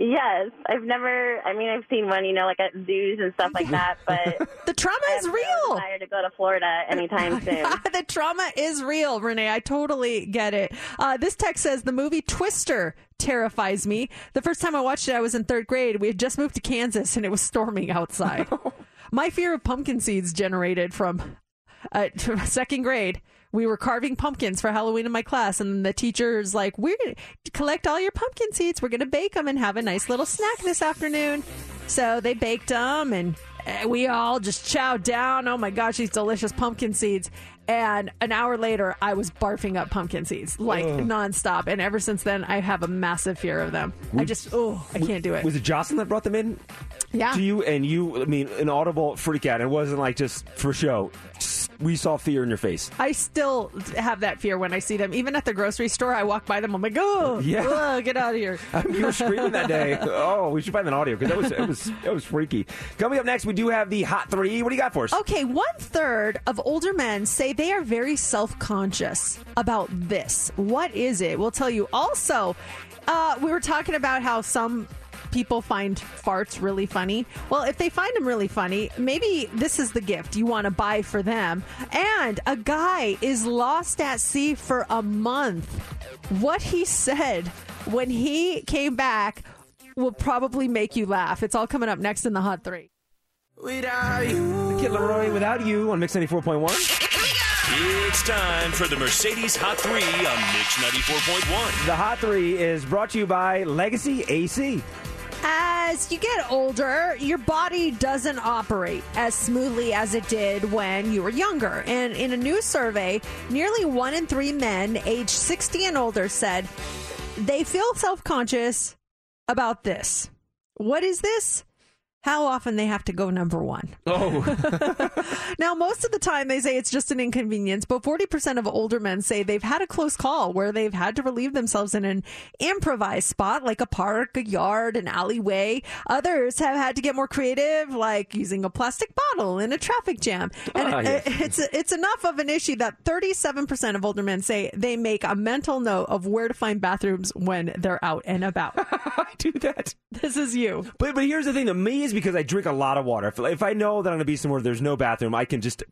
Yes, 0.00 0.50
I've 0.68 0.82
never. 0.82 1.40
I 1.44 1.54
mean, 1.54 1.68
I've 1.68 1.84
seen 1.88 2.08
one, 2.08 2.24
you 2.24 2.32
know, 2.32 2.46
like 2.46 2.58
at 2.58 2.72
zoos 2.84 3.20
and 3.22 3.32
stuff 3.34 3.52
like 3.54 3.70
that. 3.70 3.98
But 4.06 4.66
the 4.66 4.74
trauma 4.74 4.96
is 5.18 5.26
real. 5.28 5.32
I 5.32 5.32
have 5.32 5.34
real. 5.34 5.68
No 5.68 5.74
desire 5.76 5.98
to 6.00 6.06
go 6.06 6.22
to 6.22 6.30
Florida 6.36 6.82
anytime 6.88 7.40
soon. 7.44 7.62
the 7.92 8.04
trauma 8.08 8.50
is 8.56 8.82
real, 8.82 9.20
Renee. 9.20 9.50
I 9.52 9.60
totally 9.60 10.26
get 10.26 10.52
it. 10.52 10.72
Uh, 10.98 11.16
this 11.16 11.36
text 11.36 11.62
says 11.62 11.84
the 11.84 11.92
movie 11.92 12.22
Twister 12.22 12.96
terrifies 13.18 13.86
me. 13.86 14.08
The 14.32 14.42
first 14.42 14.60
time 14.60 14.74
I 14.74 14.80
watched 14.80 15.08
it, 15.08 15.14
I 15.14 15.20
was 15.20 15.34
in 15.34 15.44
third 15.44 15.68
grade. 15.68 16.00
We 16.00 16.08
had 16.08 16.18
just 16.18 16.38
moved 16.38 16.56
to 16.56 16.60
Kansas 16.60 17.16
and 17.16 17.24
it 17.24 17.30
was 17.30 17.40
storming 17.40 17.90
outside. 17.90 18.48
My 19.12 19.30
fear 19.30 19.54
of 19.54 19.62
pumpkin 19.62 20.00
seeds 20.00 20.32
generated 20.32 20.92
from 20.92 21.36
uh, 21.92 22.08
second 22.46 22.82
grade. 22.82 23.22
We 23.54 23.68
were 23.68 23.76
carving 23.76 24.16
pumpkins 24.16 24.60
for 24.60 24.72
Halloween 24.72 25.06
in 25.06 25.12
my 25.12 25.22
class, 25.22 25.60
and 25.60 25.86
the 25.86 25.92
teacher's 25.92 26.56
like, 26.56 26.76
"We're 26.76 26.96
gonna 27.04 27.14
collect 27.52 27.86
all 27.86 28.00
your 28.00 28.10
pumpkin 28.10 28.52
seeds. 28.52 28.82
We're 28.82 28.88
gonna 28.88 29.06
bake 29.06 29.34
them 29.34 29.46
and 29.46 29.56
have 29.60 29.76
a 29.76 29.82
nice 29.82 30.08
little 30.08 30.26
snack 30.26 30.58
this 30.64 30.82
afternoon." 30.82 31.44
So 31.86 32.20
they 32.20 32.34
baked 32.34 32.70
them, 32.70 33.12
and 33.12 33.36
uh, 33.64 33.88
we 33.88 34.08
all 34.08 34.40
just 34.40 34.64
chowed 34.64 35.04
down. 35.04 35.46
Oh 35.46 35.56
my 35.56 35.70
gosh, 35.70 35.98
these 35.98 36.10
delicious 36.10 36.50
pumpkin 36.50 36.94
seeds! 36.94 37.30
And 37.68 38.10
an 38.20 38.32
hour 38.32 38.58
later, 38.58 38.96
I 39.00 39.14
was 39.14 39.30
barfing 39.30 39.76
up 39.76 39.88
pumpkin 39.88 40.24
seeds 40.24 40.58
like 40.58 40.84
Ugh. 40.84 41.00
nonstop. 41.00 41.68
And 41.68 41.80
ever 41.80 42.00
since 42.00 42.24
then, 42.24 42.42
I 42.42 42.60
have 42.60 42.82
a 42.82 42.88
massive 42.88 43.38
fear 43.38 43.60
of 43.60 43.70
them. 43.70 43.92
I 44.18 44.24
just, 44.24 44.48
oh, 44.52 44.84
I 44.92 44.98
can't 44.98 45.22
do 45.22 45.32
it. 45.34 45.44
Was 45.44 45.56
it 45.56 45.62
Jocelyn 45.62 45.96
that 45.98 46.06
brought 46.06 46.24
them 46.24 46.34
in? 46.34 46.58
Yeah. 47.12 47.32
To 47.32 47.40
you 47.40 47.62
and 47.62 47.86
you, 47.86 48.20
I 48.20 48.26
mean, 48.26 48.48
an 48.58 48.68
audible 48.68 49.16
freak 49.16 49.46
out. 49.46 49.62
It 49.62 49.70
wasn't 49.70 49.98
like 50.00 50.16
just 50.16 50.46
for 50.50 50.74
show. 50.74 51.10
Just- 51.38 51.63
We 51.84 51.94
saw 51.96 52.16
fear 52.16 52.42
in 52.42 52.48
your 52.48 52.58
face. 52.58 52.90
I 52.98 53.12
still 53.12 53.70
have 53.96 54.20
that 54.20 54.40
fear 54.40 54.58
when 54.58 54.72
I 54.72 54.78
see 54.80 54.96
them. 54.96 55.14
Even 55.14 55.36
at 55.36 55.44
the 55.44 55.54
grocery 55.54 55.88
store, 55.88 56.12
I 56.14 56.22
walk 56.24 56.46
by 56.46 56.60
them. 56.60 56.74
I'm 56.74 56.82
like, 56.82 56.96
oh, 56.98 57.38
Yeah. 57.40 57.64
ugh, 57.68 58.02
get 58.04 58.16
out 58.16 58.34
of 58.34 58.40
here. 58.40 58.58
you 58.90 59.04
were 59.06 59.12
screaming 59.12 59.52
that 59.52 59.68
day. 59.68 59.98
Oh, 60.26 60.48
we 60.50 60.62
should 60.62 60.72
find 60.72 60.88
an 60.88 60.94
audio 60.94 61.16
because 61.16 61.28
that 61.28 61.38
was 61.38 61.52
it 61.52 61.68
was 61.68 61.92
it 62.04 62.12
was 62.12 62.24
freaky. 62.24 62.66
Coming 62.98 63.18
up 63.18 63.26
next, 63.26 63.46
we 63.46 63.52
do 63.52 63.68
have 63.68 63.90
the 63.90 64.02
hot 64.02 64.30
three. 64.30 64.62
What 64.62 64.70
do 64.70 64.74
you 64.74 64.80
got 64.80 64.92
for 64.92 65.04
us? 65.04 65.12
Okay, 65.12 65.44
one 65.44 65.66
third 65.78 66.40
of 66.46 66.60
older 66.64 66.92
men 66.94 67.26
say 67.26 67.52
they 67.52 67.72
are 67.72 67.82
very 67.82 68.16
self 68.16 68.58
conscious 68.58 69.38
about 69.56 69.88
this. 69.92 70.50
What 70.56 70.94
is 70.94 71.20
it? 71.20 71.38
We'll 71.38 71.50
tell 71.50 71.70
you. 71.70 71.88
Also, 71.92 72.56
uh, 73.06 73.36
we 73.42 73.50
were 73.50 73.60
talking 73.60 73.94
about 73.94 74.22
how 74.22 74.40
some 74.40 74.88
people 75.34 75.60
find 75.60 75.96
farts 75.98 76.62
really 76.62 76.86
funny. 76.86 77.26
Well, 77.50 77.64
if 77.64 77.76
they 77.76 77.88
find 77.88 78.14
them 78.14 78.24
really 78.24 78.46
funny, 78.46 78.88
maybe 78.96 79.50
this 79.52 79.80
is 79.80 79.90
the 79.90 80.00
gift 80.00 80.36
you 80.36 80.46
want 80.46 80.66
to 80.66 80.70
buy 80.70 81.02
for 81.02 81.24
them. 81.24 81.64
And 81.90 82.38
a 82.46 82.56
guy 82.56 83.18
is 83.20 83.44
lost 83.44 84.00
at 84.00 84.20
sea 84.20 84.54
for 84.54 84.86
a 84.88 85.02
month. 85.02 85.68
What 86.40 86.62
he 86.62 86.84
said 86.84 87.48
when 87.90 88.10
he 88.10 88.62
came 88.62 88.94
back 88.94 89.42
will 89.96 90.12
probably 90.12 90.68
make 90.68 90.94
you 90.94 91.04
laugh. 91.04 91.42
It's 91.42 91.56
all 91.56 91.66
coming 91.66 91.88
up 91.88 91.98
next 91.98 92.26
in 92.26 92.32
the 92.32 92.40
Hot 92.40 92.62
3. 92.62 92.88
Without 93.60 94.28
you. 94.28 94.78
Kid 94.80 94.92
LAROI, 94.92 95.32
without 95.32 95.66
you 95.66 95.90
on 95.90 95.98
Mix 95.98 96.14
94.1. 96.14 97.10
It's 97.76 98.22
time 98.22 98.70
for 98.70 98.86
the 98.86 98.96
Mercedes 98.96 99.56
Hot 99.56 99.78
3 99.78 99.92
on 99.92 100.00
Mix 100.00 100.76
94.1. 100.76 101.86
The 101.86 101.96
Hot 101.96 102.18
3 102.18 102.58
is 102.58 102.84
brought 102.84 103.10
to 103.10 103.18
you 103.18 103.26
by 103.26 103.64
Legacy 103.64 104.22
AC. 104.28 104.82
As 105.46 106.10
you 106.10 106.16
get 106.18 106.50
older, 106.50 107.16
your 107.20 107.36
body 107.36 107.90
doesn't 107.90 108.38
operate 108.38 109.04
as 109.14 109.34
smoothly 109.34 109.92
as 109.92 110.14
it 110.14 110.26
did 110.26 110.72
when 110.72 111.12
you 111.12 111.22
were 111.22 111.28
younger. 111.28 111.84
And 111.86 112.14
in 112.14 112.32
a 112.32 112.36
new 112.36 112.62
survey, 112.62 113.20
nearly 113.50 113.84
one 113.84 114.14
in 114.14 114.26
three 114.26 114.52
men 114.52 114.96
aged 115.04 115.28
60 115.28 115.84
and 115.84 115.98
older 115.98 116.30
said 116.30 116.66
they 117.36 117.62
feel 117.62 117.94
self 117.94 118.24
conscious 118.24 118.96
about 119.46 119.84
this. 119.84 120.30
What 120.76 121.02
is 121.02 121.20
this? 121.20 121.62
How 122.24 122.46
often 122.46 122.76
they 122.76 122.86
have 122.86 123.04
to 123.04 123.12
go 123.12 123.28
number 123.28 123.62
one. 123.62 123.90
Oh. 124.06 124.40
Now, 125.58 125.74
most 125.74 126.04
of 126.04 126.10
the 126.10 126.18
time 126.18 126.48
they 126.48 126.58
say 126.60 126.76
it's 126.76 126.90
just 126.90 127.10
an 127.10 127.20
inconvenience, 127.20 127.84
but 127.84 128.02
40% 128.02 128.58
of 128.58 128.66
older 128.66 128.98
men 128.98 129.22
say 129.22 129.42
they've 129.42 129.62
had 129.62 129.82
a 129.82 129.86
close 129.86 130.16
call 130.16 130.52
where 130.52 130.72
they've 130.72 130.92
had 130.92 131.14
to 131.16 131.22
relieve 131.22 131.52
themselves 131.52 131.94
in 131.94 132.04
an 132.04 132.24
improvised 132.58 133.28
spot 133.28 133.62
like 133.62 133.80
a 133.80 133.86
park, 133.86 134.36
a 134.36 134.44
yard, 134.44 134.96
an 134.96 135.06
alleyway. 135.06 135.82
Others 136.08 136.58
have 136.58 136.76
had 136.76 136.96
to 136.96 137.02
get 137.02 137.14
more 137.14 137.28
creative, 137.28 137.94
like 137.94 138.34
using 138.34 138.64
a 138.64 138.70
plastic 138.70 139.12
bottle 139.14 139.58
in 139.58 139.72
a 139.72 139.78
traffic 139.78 140.20
jam. 140.20 140.50
And 140.74 140.94
Ah, 140.94 141.00
yes. 141.00 141.22
it's, 141.26 141.58
it's 141.58 141.92
enough 141.92 142.24
of 142.24 142.38
an 142.38 142.48
issue 142.48 142.76
that 142.76 143.04
37% 143.04 143.94
of 143.96 144.04
older 144.04 144.22
men 144.22 144.42
say 144.42 144.70
they 144.74 144.96
make 144.96 145.24
a 145.24 145.34
mental 145.36 145.78
note 145.78 146.06
of 146.08 146.26
where 146.26 146.48
to 146.48 146.54
find 146.54 146.80
bathrooms 146.80 147.32
when 147.36 147.74
they're 147.78 148.04
out 148.04 148.22
and 148.26 148.44
about. 148.44 148.74
I 148.76 149.26
do 149.38 149.52
that. 149.52 149.94
This 150.10 150.36
is 150.36 150.56
you. 150.56 150.90
But 150.98 151.14
but 151.14 151.24
here's 151.24 151.44
the 151.44 151.52
thing 151.52 151.64
me 151.82 152.02
is 152.04 152.13
because 152.14 152.36
I 152.36 152.42
drink 152.42 152.66
a 152.66 152.72
lot 152.72 152.98
of 152.98 153.04
water. 153.04 153.32
If, 153.36 153.62
I 153.62 153.72
know 153.72 154.02
that 154.02 154.10
I'm 154.10 154.16
going 154.16 154.18
to 154.20 154.24
be 154.24 154.36
somewhere 154.36 154.60
there's 154.60 154.82
no 154.82 154.96
bathroom, 154.96 155.34
I 155.34 155.44
can 155.44 155.60
just 155.60 155.82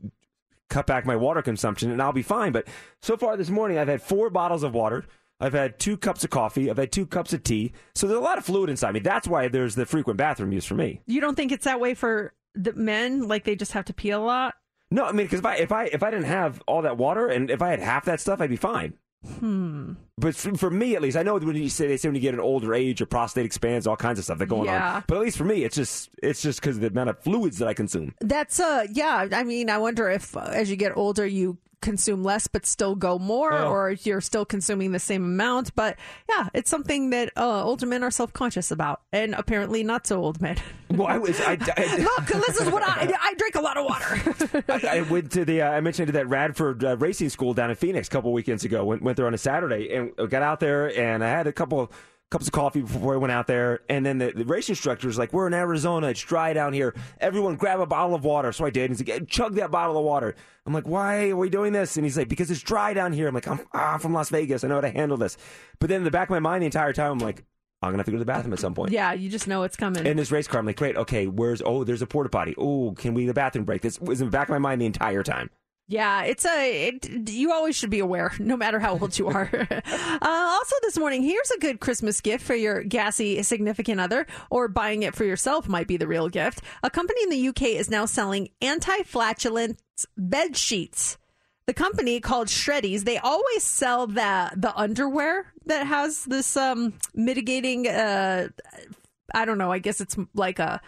cut 0.69 0.87
back 0.87 1.05
my 1.05 1.17
water 1.17 1.43
consumption 1.43 1.91
and 1.91 2.01
I'll 2.01 2.13
be 2.13 2.23
fine. 2.23 2.53
But 2.53 2.67
so 3.01 3.17
far 3.17 3.37
this 3.37 3.51
morning, 3.51 3.79
I've 3.79 3.89
had 3.89 4.03
four 4.03 4.31
bottles 4.31 4.63
of 4.63 4.75
water. 4.75 5.05
I've 5.41 5.53
had 5.53 5.79
two 5.79 5.97
cups 5.97 6.25
of 6.25 6.31
coffee. 6.31 6.71
I've 6.71 6.79
had 6.79 6.93
two 6.93 7.05
cups 7.05 7.33
of 7.33 7.43
tea. 7.43 7.73
So 7.95 8.07
there's 8.07 8.21
a 8.21 8.23
lot 8.23 8.39
of 8.39 8.45
fluid 8.45 8.71
inside 8.71 8.95
me. 8.95 9.01
That's 9.01 9.27
why 9.27 9.49
there's 9.49 9.75
the 9.75 9.87
frequent 9.87 10.17
bathroom 10.17 10.53
use 10.53 10.65
for 10.65 10.75
me. 10.75 11.01
You 11.07 11.21
don't 11.21 11.35
think 11.35 11.53
it's 11.53 11.65
that 11.65 11.81
way 11.81 11.95
for 11.95 12.33
the 12.55 12.73
men? 12.75 13.27
Like 13.27 13.45
they 13.45 13.57
just 13.57 13.73
have 13.73 13.85
to 13.87 13.95
pee 13.95 14.11
a 14.11 14.21
lot? 14.21 14.55
No, 14.91 15.05
I 15.05 15.13
mean 15.13 15.27
because 15.27 15.41
if 15.41 15.47
I 15.47 15.57
if 15.57 15.73
I 15.73 15.85
if 15.87 16.03
I 16.03 16.11
didn't 16.11 16.27
have 16.27 16.63
all 16.67 16.83
that 16.83 16.99
water 16.99 17.27
and 17.27 17.51
if 17.51 17.63
I 17.63 17.71
had 17.71 17.81
half 17.81 18.05
that 18.05 18.21
stuff, 18.21 18.41
I'd 18.41 18.51
be 18.51 18.57
fine. 18.57 18.95
Hmm. 19.39 19.93
But 20.19 20.35
for, 20.35 20.55
for 20.57 20.71
me, 20.71 20.95
at 20.97 21.03
least, 21.03 21.17
I 21.17 21.23
know 21.23 21.37
when 21.39 21.57
you 21.57 21.69
say 21.69 21.87
they 21.87 21.97
say 21.97 22.09
when 22.09 22.15
you 22.17 22.21
get 22.21 22.35
an 22.35 22.41
older 22.41 22.75
age, 22.75 23.01
your 23.01 23.07
prostate 23.07 23.47
expands, 23.47 23.87
all 23.87 23.97
kinds 23.97 24.19
of 24.19 24.25
stuff 24.25 24.39
that 24.39 24.47
going 24.47 24.67
Yeah. 24.67 24.97
on. 24.97 25.05
But 25.07 25.17
at 25.17 25.21
least 25.23 25.39
for 25.39 25.45
me, 25.45 25.65
it's 25.65 25.77
just 25.77 26.11
it's 26.23 26.43
just 26.43 26.61
because 26.61 26.77
of 26.77 26.83
the 26.83 26.89
amount 26.89 27.11
of 27.11 27.19
fluids 27.21 27.59
that 27.59 27.69
I 27.69 27.75
consume. 27.75 28.15
That's 28.21 28.59
uh 28.61 28.87
yeah, 28.91 29.29
I 29.33 29.45
mean, 29.45 29.71
I 29.71 29.79
wonder 29.79 30.09
if 30.11 30.37
uh, 30.37 30.41
as 30.53 30.71
you 30.71 30.77
get 30.77 30.97
older 30.97 31.25
you 31.27 31.59
consume 31.83 32.25
less 32.25 32.47
but 32.47 32.65
still 32.65 32.95
go 32.95 33.19
more 33.19 33.53
Oh. 33.53 33.69
or 33.71 33.91
you're 33.91 34.23
still 34.23 34.47
consuming 34.47 34.93
the 34.93 34.99
same 34.99 35.23
amount, 35.25 35.75
but 35.75 35.97
yeah, 36.31 36.49
it's 36.55 36.71
something 36.71 37.11
that 37.11 37.31
uh, 37.37 37.63
older 37.65 37.85
men 37.85 38.03
are 38.03 38.11
self-conscious 38.11 38.71
about 38.71 39.03
and 39.13 39.35
apparently 39.35 39.83
not 39.85 40.07
so 40.07 40.19
old 40.25 40.41
men. 40.41 40.57
Well, 40.93 41.09
I 41.09 41.17
was 41.17 41.41
I, 41.41 41.53
I, 41.79 41.97
Look, 41.97 42.27
this 42.27 42.61
is 42.61 42.69
what 42.71 42.83
I 42.83 43.11
I 43.23 43.33
drink 43.39 43.55
a 43.55 43.63
lot 43.63 43.79
of 43.79 43.87
water. 43.87 44.63
I, 44.69 44.99
I 44.99 45.01
went 45.01 45.33
to 45.33 45.43
the 45.47 45.63
uh, 45.63 45.71
I 45.71 45.81
mentioned 45.81 46.09
did 46.09 46.13
that 46.17 46.29
Radford 46.29 46.85
uh, 46.85 46.99
racing 46.99 47.31
school 47.31 47.55
down 47.55 47.71
in 47.71 47.77
Phoenix 47.77 48.09
a 48.09 48.11
couple 48.11 48.31
weekends 48.31 48.63
ago. 48.67 48.85
Went 48.85 49.01
went 49.01 49.17
there 49.17 49.27
on 49.27 49.33
a 49.33 49.39
Saturday 49.39 49.91
and 49.95 50.15
got 50.29 50.43
out 50.43 50.61
there 50.61 50.95
and 50.99 51.25
I 51.25 51.31
had 51.31 51.47
a 51.47 51.53
couple 51.53 51.91
cups 52.33 52.47
of 52.47 52.53
coffee 52.53 52.81
before 52.81 53.15
I 53.15 53.19
went 53.19 53.33
out 53.33 53.47
there. 53.47 53.81
And 53.89 54.05
then 54.05 54.19
the, 54.19 54.33
the 54.33 54.45
race 54.45 54.69
instructor 54.69 55.07
was 55.07 55.19
like, 55.19 55.33
"We're 55.33 55.47
in 55.47 55.55
Arizona. 55.55 56.09
It's 56.09 56.21
dry 56.21 56.53
down 56.53 56.73
here. 56.73 56.95
Everyone 57.21 57.57
grab 57.57 57.79
a 57.79 57.87
bottle 57.87 58.15
of 58.15 58.25
water." 58.25 58.51
So 58.53 58.65
I 58.65 58.71
did. 58.71 58.91
And 58.91 58.99
he's 58.99 59.07
like, 59.07 59.29
"Chug 59.29 59.55
that 59.57 59.71
bottle 59.71 59.97
of 59.99 60.05
water." 60.05 60.35
I'm 60.67 60.73
like, 60.73 60.87
"Why 60.87 61.31
are 61.31 61.37
we 61.37 61.51
doing 61.51 61.73
this?" 61.73 61.97
And 61.97 62.05
he's 62.05 62.17
like, 62.17 62.29
"Because 62.29 62.51
it's 62.51 62.63
dry 62.63 62.95
down 62.95 63.13
here." 63.13 63.29
I'm 63.29 63.35
like, 63.35 63.47
"I'm, 63.47 63.61
ah, 63.75 63.95
I'm 63.95 64.01
from 64.01 64.15
Las 64.15 64.31
Vegas. 64.31 64.65
I 64.65 64.69
know 64.69 64.77
how 64.77 64.81
to 64.81 64.91
handle 64.91 65.17
this." 65.17 65.37
But 65.79 65.89
then 65.89 65.99
in 65.99 66.05
the 66.05 66.11
back 66.11 66.29
of 66.29 66.33
my 66.33 66.41
mind, 66.41 66.63
the 66.63 66.67
entire 66.67 66.93
time, 66.93 67.13
I'm 67.13 67.19
like, 67.19 67.45
"I'm 67.83 67.91
gonna 67.91 67.99
have 67.99 68.07
to 68.07 68.13
go 68.13 68.17
to 68.17 68.25
the 68.25 68.25
bathroom 68.25 68.53
at 68.55 68.59
some 68.59 68.75
point." 68.75 68.93
yeah, 68.93 69.13
you 69.13 69.29
just 69.29 69.47
know 69.47 69.63
it's 69.65 69.77
coming. 69.77 70.07
In 70.07 70.17
this 70.17 70.33
race 70.33 70.49
car, 70.49 70.59
I'm 70.61 70.67
like, 70.67 70.77
great, 70.77 70.97
okay, 70.97 71.27
where's, 71.27 71.61
oh, 71.65 71.85
there's 71.85 72.03
a 72.03 72.07
porta 72.07 72.31
potty. 72.31 72.55
Oh, 72.57 72.95
can 72.97 73.15
we 73.15 73.27
the 73.27 73.35
bathroom 73.35 73.65
break? 73.65 73.83
This 73.83 74.01
was 74.01 74.21
in 74.21 74.29
the 74.29 74.33
back 74.33 74.49
of 74.49 74.53
my 74.53 74.59
mind 74.59 74.81
the 74.81 74.87
entire 74.87 75.23
time. 75.23 75.51
Yeah, 75.93 76.23
it's 76.23 76.47
a. 76.47 76.89
It, 76.89 77.29
you 77.29 77.53
always 77.53 77.77
should 77.77 77.91
be 77.91 77.99
aware, 77.99 78.33
no 78.39 78.57
matter 78.57 78.81
how 78.81 78.99
old 78.99 79.19
you 79.19 79.29
are. 79.29 79.51
uh, 79.71 80.19
also, 80.23 80.77
this 80.81 80.97
morning, 80.97 81.23
here's 81.23 81.51
a 81.51 81.59
good 81.59 81.81
Christmas 81.81 82.23
gift 82.23 82.47
for 82.47 82.55
your 82.55 82.83
gassy 82.83 83.43
significant 83.43 84.01
other, 84.01 84.27
or 84.49 84.69
buying 84.69 85.03
it 85.03 85.15
for 85.15 85.25
yourself 85.25 85.69
might 85.69 85.87
be 85.87 85.99
the 85.99 86.07
real 86.07 86.31
gift. 86.31 86.63
A 86.83 86.89
company 86.89 87.23
in 87.25 87.29
the 87.29 87.49
UK 87.49 87.63
is 87.79 87.91
now 87.91 88.07
selling 88.07 88.49
anti-flatulence 88.63 89.83
bed 90.17 90.57
sheets. 90.57 91.19
The 91.67 91.75
company 91.75 92.21
called 92.21 92.49
Shreddies, 92.49 93.05
they 93.05 93.19
always 93.19 93.63
sell 93.63 94.07
the 94.07 94.51
the 94.57 94.75
underwear 94.75 95.53
that 95.67 95.87
has 95.87 96.25
this 96.25 96.57
um, 96.57 96.95
mitigating. 97.15 97.87
Uh, 97.87 98.49
I 99.35 99.45
don't 99.45 99.59
know. 99.59 99.71
I 99.71 99.79
guess 99.79 100.01
it's 100.01 100.17
like 100.35 100.59
a 100.59 100.81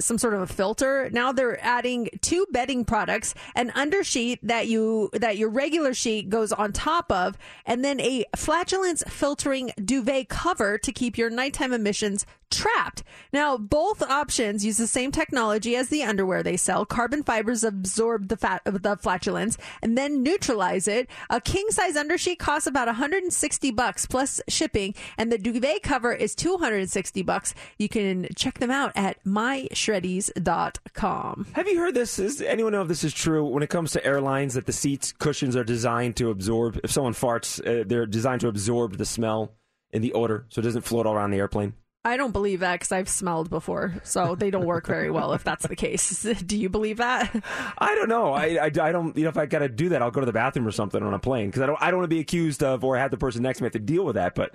some 0.00 0.18
sort 0.18 0.34
of 0.34 0.42
a 0.42 0.46
filter. 0.46 1.10
Now 1.12 1.32
they're 1.32 1.62
adding 1.64 2.08
two 2.20 2.46
bedding 2.50 2.84
products, 2.84 3.34
an 3.54 3.70
undersheet 3.70 4.38
that 4.42 4.68
you 4.68 5.10
that 5.12 5.36
your 5.36 5.48
regular 5.48 5.94
sheet 5.94 6.28
goes 6.28 6.52
on 6.52 6.72
top 6.72 7.10
of, 7.10 7.36
and 7.64 7.84
then 7.84 8.00
a 8.00 8.24
flatulence 8.36 9.02
filtering 9.08 9.72
duvet 9.82 10.28
cover 10.28 10.78
to 10.78 10.92
keep 10.92 11.16
your 11.16 11.30
nighttime 11.30 11.72
emissions 11.72 12.26
trapped. 12.50 13.02
Now 13.32 13.56
both 13.56 14.02
options 14.02 14.64
use 14.64 14.76
the 14.76 14.86
same 14.86 15.12
technology 15.12 15.76
as 15.76 15.88
the 15.88 16.02
underwear 16.02 16.42
they 16.42 16.56
sell. 16.56 16.86
Carbon 16.86 17.22
fibers 17.22 17.64
absorb 17.64 18.28
the 18.28 18.36
fat 18.36 18.62
of 18.64 18.82
the 18.82 18.96
flatulence 18.96 19.58
and 19.82 19.96
then 19.96 20.22
neutralize 20.22 20.88
it. 20.88 21.08
A 21.30 21.40
king 21.40 21.66
size 21.70 21.96
undersheet 21.96 22.38
costs 22.38 22.66
about 22.66 22.86
160 22.86 23.70
bucks 23.72 24.06
plus 24.06 24.40
shipping, 24.48 24.94
and 25.18 25.30
the 25.30 25.38
duvet 25.38 25.82
cover 25.82 26.12
is 26.12 26.34
260 26.34 27.22
bucks. 27.22 27.54
You 27.78 27.88
can 27.88 28.28
check 28.34 28.58
them 28.58 28.70
out 28.70 28.92
at 28.94 29.22
myshreddies.com. 29.24 31.46
Have 31.52 31.68
you 31.68 31.78
heard 31.78 31.94
this? 31.94 32.18
Is 32.18 32.42
anyone 32.42 32.72
know 32.72 32.82
if 32.82 32.88
this 32.88 33.04
is 33.04 33.12
true 33.12 33.44
when 33.44 33.62
it 33.62 33.70
comes 33.70 33.92
to 33.92 34.04
airlines 34.04 34.54
that 34.54 34.66
the 34.66 34.72
seats 34.72 35.12
cushions 35.12 35.54
are 35.56 35.64
designed 35.64 36.16
to 36.16 36.30
absorb? 36.30 36.80
If 36.82 36.90
someone 36.90 37.14
farts, 37.14 37.60
uh, 37.66 37.84
they're 37.86 38.06
designed 38.06 38.40
to 38.42 38.48
absorb 38.48 38.96
the 38.96 39.04
smell 39.04 39.54
and 39.92 40.02
the 40.02 40.12
odor, 40.12 40.46
so 40.48 40.60
it 40.60 40.64
doesn't 40.64 40.82
float 40.82 41.06
all 41.06 41.14
around 41.14 41.30
the 41.30 41.38
airplane. 41.38 41.74
I 42.06 42.16
don't 42.16 42.30
believe 42.30 42.60
that 42.60 42.74
because 42.74 42.92
I've 42.92 43.08
smelled 43.08 43.50
before, 43.50 43.96
so 44.04 44.36
they 44.36 44.52
don't 44.52 44.64
work 44.64 44.86
very 44.86 45.10
well 45.10 45.32
if 45.32 45.42
that's 45.42 45.66
the 45.66 45.74
case. 45.74 46.22
Do 46.46 46.56
you 46.56 46.68
believe 46.68 46.98
that? 46.98 47.34
I 47.78 47.96
don't 47.96 48.08
know. 48.08 48.32
I, 48.32 48.44
I, 48.44 48.64
I 48.66 48.92
don't. 48.92 49.16
You 49.16 49.24
know, 49.24 49.28
if 49.28 49.36
I 49.36 49.46
got 49.46 49.58
to 49.58 49.68
do 49.68 49.88
that, 49.88 50.02
I'll 50.02 50.12
go 50.12 50.20
to 50.20 50.26
the 50.26 50.32
bathroom 50.32 50.68
or 50.68 50.70
something 50.70 51.02
on 51.02 51.14
a 51.14 51.18
plane 51.18 51.48
because 51.48 51.62
I 51.62 51.66
don't. 51.66 51.82
I 51.82 51.90
don't 51.90 51.98
want 51.98 52.08
to 52.08 52.14
be 52.14 52.20
accused 52.20 52.62
of 52.62 52.84
or 52.84 52.96
have 52.96 53.10
the 53.10 53.16
person 53.16 53.42
next 53.42 53.58
to 53.58 53.64
me 53.64 53.66
have 53.66 53.72
to 53.72 53.80
deal 53.80 54.04
with 54.04 54.14
that. 54.14 54.36
But 54.36 54.54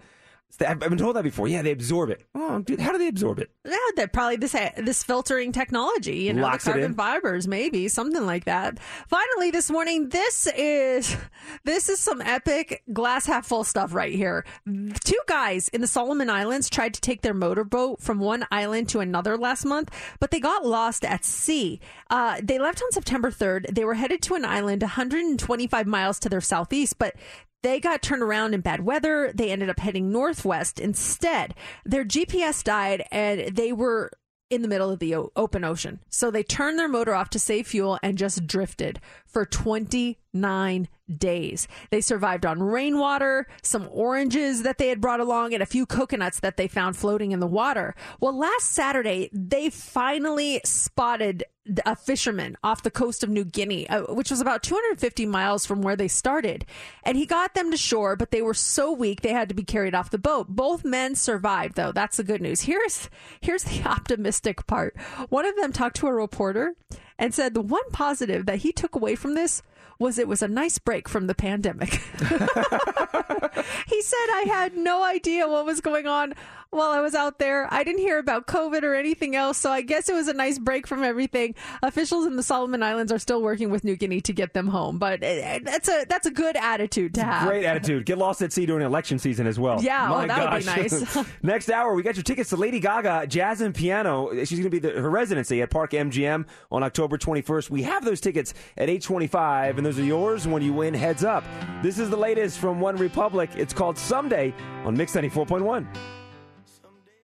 I've 0.60 0.84
I've 0.84 0.90
been 0.90 0.98
told 0.98 1.16
that 1.16 1.24
before. 1.24 1.48
Yeah, 1.48 1.62
they 1.62 1.72
absorb 1.72 2.10
it. 2.10 2.26
Oh, 2.36 2.60
dude, 2.60 2.80
how 2.80 2.92
do 2.92 2.98
they 2.98 3.08
absorb 3.08 3.40
it? 3.40 3.52
Yeah, 3.66 3.76
that 3.96 4.14
probably 4.14 4.38
this 4.38 4.56
this 4.78 5.04
filtering 5.04 5.52
technology, 5.52 6.18
you 6.18 6.34
know, 6.34 6.42
Locks 6.42 6.66
the 6.66 6.72
carbon 6.72 6.94
fibers, 6.94 7.48
maybe 7.48 7.88
something 7.88 8.26
like 8.26 8.46
that. 8.46 8.80
Finally, 9.08 9.52
this 9.52 9.70
morning, 9.70 10.10
this 10.10 10.48
is 10.56 11.16
this 11.64 11.90
is 11.90 12.00
some 12.00 12.22
epic 12.22 12.84
glass 12.92 13.26
half 13.26 13.46
full 13.46 13.64
stuff 13.64 13.94
right 13.94 14.14
here. 14.14 14.46
Two 15.04 15.20
guys 15.28 15.70
in 15.70 15.82
the 15.82 15.88
Solomon 15.88 16.30
Islands 16.30 16.70
tried 16.70 16.94
to 16.94 17.02
take 17.02 17.22
their 17.22 17.34
motorboat 17.34 18.02
from 18.02 18.20
one 18.20 18.46
island 18.52 18.90
to 18.90 19.00
another 19.00 19.38
last 19.38 19.66
month, 19.66 19.90
but 20.20 20.32
they 20.32 20.40
got 20.40 20.66
lost 20.66 21.06
at 21.06 21.26
sea. 21.26 21.80
Uh, 22.10 22.40
they 22.42 22.60
left 22.60 22.82
on 22.84 22.92
September 22.92 23.32
third. 23.32 23.68
They 23.72 23.86
were 23.86 23.94
headed 23.96 24.22
to 24.24 24.36
an 24.36 24.46
island 24.46 24.82
125 24.82 25.88
miles 25.88 26.20
to 26.20 26.30
their 26.30 26.42
southeast, 26.42 26.98
but 26.98 27.16
they 27.64 27.80
got 27.80 28.02
turned 28.02 28.24
around 28.24 28.54
in 28.54 28.62
bad 28.62 28.84
weather. 28.84 29.32
They 29.34 29.52
ended 29.52 29.70
up 29.70 29.80
heading 29.80 30.12
northwest 30.12 30.80
instead. 30.80 31.54
Their 31.86 32.06
GPS 32.06 32.64
died 32.64 33.06
and 33.12 33.56
they 33.56 33.72
were 33.72 34.12
in 34.50 34.62
the 34.62 34.68
middle 34.68 34.92
of 34.92 35.00
the 35.00 35.16
open 35.16 35.64
ocean. 35.64 36.00
So 36.10 36.30
they 36.30 36.44
turned 36.44 36.78
their 36.78 36.90
motor 36.90 37.16
off 37.16 37.30
to 37.32 37.40
save 37.40 37.68
fuel 37.68 37.98
and 38.04 38.18
just 38.18 38.46
drifted 38.46 39.00
for 39.26 39.46
29 39.46 40.90
days. 41.18 41.68
They 41.90 42.02
survived 42.02 42.46
on 42.46 42.62
rainwater, 42.62 43.48
some 43.62 43.88
oranges 43.92 44.64
that 44.64 44.78
they 44.78 44.90
had 44.90 45.02
brought 45.02 45.20
along, 45.20 45.54
and 45.54 45.64
a 45.64 45.68
few 45.68 45.86
coconuts 45.86 46.40
that 46.40 46.58
they 46.58 46.68
found 46.68 46.98
floating 46.98 47.32
in 47.32 47.40
the 47.40 47.48
water. 47.48 47.96
Well, 48.20 48.38
last 48.38 48.72
Saturday, 48.72 49.30
they 49.34 49.70
finally 49.70 50.62
spotted 50.64 51.44
a 51.86 51.96
fisherman 51.96 52.58
off 52.64 52.82
the 52.82 52.92
coast 52.92 53.24
of 53.24 53.30
New 53.30 53.46
Guinea, 53.46 53.88
uh, 53.88 54.14
which 54.14 54.32
was 54.32 54.42
about 54.42 54.64
250 54.64 55.26
miles 55.26 55.66
from 55.66 55.82
where 55.82 55.96
they 55.96 56.08
started. 56.08 56.66
And 57.04 57.18
he 57.18 57.26
got 57.26 57.54
them 57.54 57.70
to 57.72 57.78
shore, 57.78 58.16
but 58.16 58.32
they 58.32 58.42
were 58.42 58.56
so 58.56 58.92
weak 58.92 59.22
they 59.22 59.32
had 59.32 59.50
to 59.50 59.56
be 59.56 59.64
carried 59.64 59.94
off 59.94 60.10
the 60.10 60.18
boat. 60.18 60.48
Both 60.50 60.84
men 60.84 61.16
survived, 61.16 61.76
though. 61.76 61.92
That's 61.92 62.18
the 62.18 62.24
good 62.24 62.42
news. 62.42 62.62
Here's 62.62 63.10
here's 63.42 63.64
the 63.64 63.84
optimistic 63.86 64.66
part. 64.66 64.98
One 65.30 65.46
of 65.46 65.56
them 65.56 65.72
talked 65.72 65.98
to 65.98 66.08
a 66.08 66.14
reporter 66.14 66.74
and 67.18 67.34
said 67.34 67.54
the 67.54 67.62
one 67.62 67.90
positive 67.92 68.48
that 68.48 68.60
he 68.60 68.72
took 68.72 68.96
away 68.96 69.16
from 69.16 69.36
this 69.36 69.62
was 70.02 70.18
it 70.18 70.28
was 70.28 70.42
a 70.42 70.48
nice 70.48 70.80
break 70.80 71.08
from 71.08 71.28
the 71.28 71.36
pandemic. 71.36 71.92
he 73.88 74.02
said 74.02 74.28
I 74.30 74.46
had 74.48 74.76
no 74.76 75.04
idea 75.04 75.48
what 75.48 75.66
was 75.66 75.80
going 75.80 76.08
on 76.08 76.34
while 76.72 76.92
I 76.92 77.02
was 77.02 77.14
out 77.14 77.38
there. 77.38 77.68
I 77.72 77.84
didn't 77.84 78.00
hear 78.00 78.18
about 78.18 78.48
COVID 78.48 78.84
or 78.84 78.96
anything 78.96 79.36
else, 79.36 79.58
so 79.58 79.70
I 79.72 79.82
guess 79.82 80.08
it 80.10 80.14
was 80.14 80.30
a 80.30 80.34
nice 80.34 80.58
break 80.58 80.88
from 80.88 81.04
everything. 81.04 81.54
Officials 81.84 82.26
in 82.26 82.38
the 82.38 82.44
Solomon 82.44 82.82
Islands 82.82 83.12
are 83.12 83.20
still 83.20 83.42
working 83.42 83.70
with 83.70 83.84
New 83.84 83.98
Guinea 83.98 84.22
to 84.22 84.34
get 84.34 84.54
them 84.54 84.68
home, 84.68 84.98
but 84.98 85.22
uh, 85.22 85.60
that's 85.64 85.90
a 85.90 86.06
that's 86.08 86.26
a 86.26 86.32
good 86.32 86.56
attitude 86.56 87.14
to 87.16 87.24
have. 87.24 87.48
Great 87.48 87.66
attitude. 87.66 88.06
Get 88.06 88.18
lost 88.18 88.42
at 88.42 88.54
sea 88.54 88.66
during 88.66 88.86
election 88.86 89.20
season 89.20 89.48
as 89.48 89.60
well. 89.60 89.84
Yeah, 89.84 90.08
oh, 90.10 90.18
My 90.18 90.28
that 90.28 90.54
would 90.54 90.60
be 90.60 90.66
nice. 90.66 91.18
Next 91.44 91.70
hour, 91.70 91.94
we 91.94 92.04
got 92.04 92.16
your 92.16 92.24
tickets 92.24 92.50
to 92.52 92.56
Lady 92.56 92.80
Gaga 92.80 93.28
Jazz 93.28 93.60
and 93.60 93.76
Piano. 93.76 94.30
She's 94.46 94.60
going 94.60 94.64
to 94.64 94.70
be 94.70 94.80
the, 94.80 94.92
her 94.92 95.10
residency 95.10 95.62
at 95.62 95.70
Park 95.70 95.92
MGM 95.92 96.46
on 96.72 96.84
October 96.84 97.18
21st. 97.18 97.70
We 97.70 97.84
have 97.84 98.06
those 98.06 98.22
tickets 98.22 98.54
at 98.78 98.90
825, 98.90 99.78
and 99.78 99.86
those 99.86 100.00
are 100.00 100.04
yours 100.04 100.48
when 100.48 100.62
you 100.62 100.72
win 100.72 100.94
Heads 100.94 101.26
Up. 101.26 101.44
This 101.84 102.00
is 102.00 102.10
the 102.10 102.18
latest 102.18 102.60
from 102.60 102.80
OneRepublic. 102.80 103.58
It's 103.58 103.74
called 103.74 103.98
Someday 103.98 104.54
on 104.86 104.96
Mix 104.96 105.14
94.1. 105.14 106.21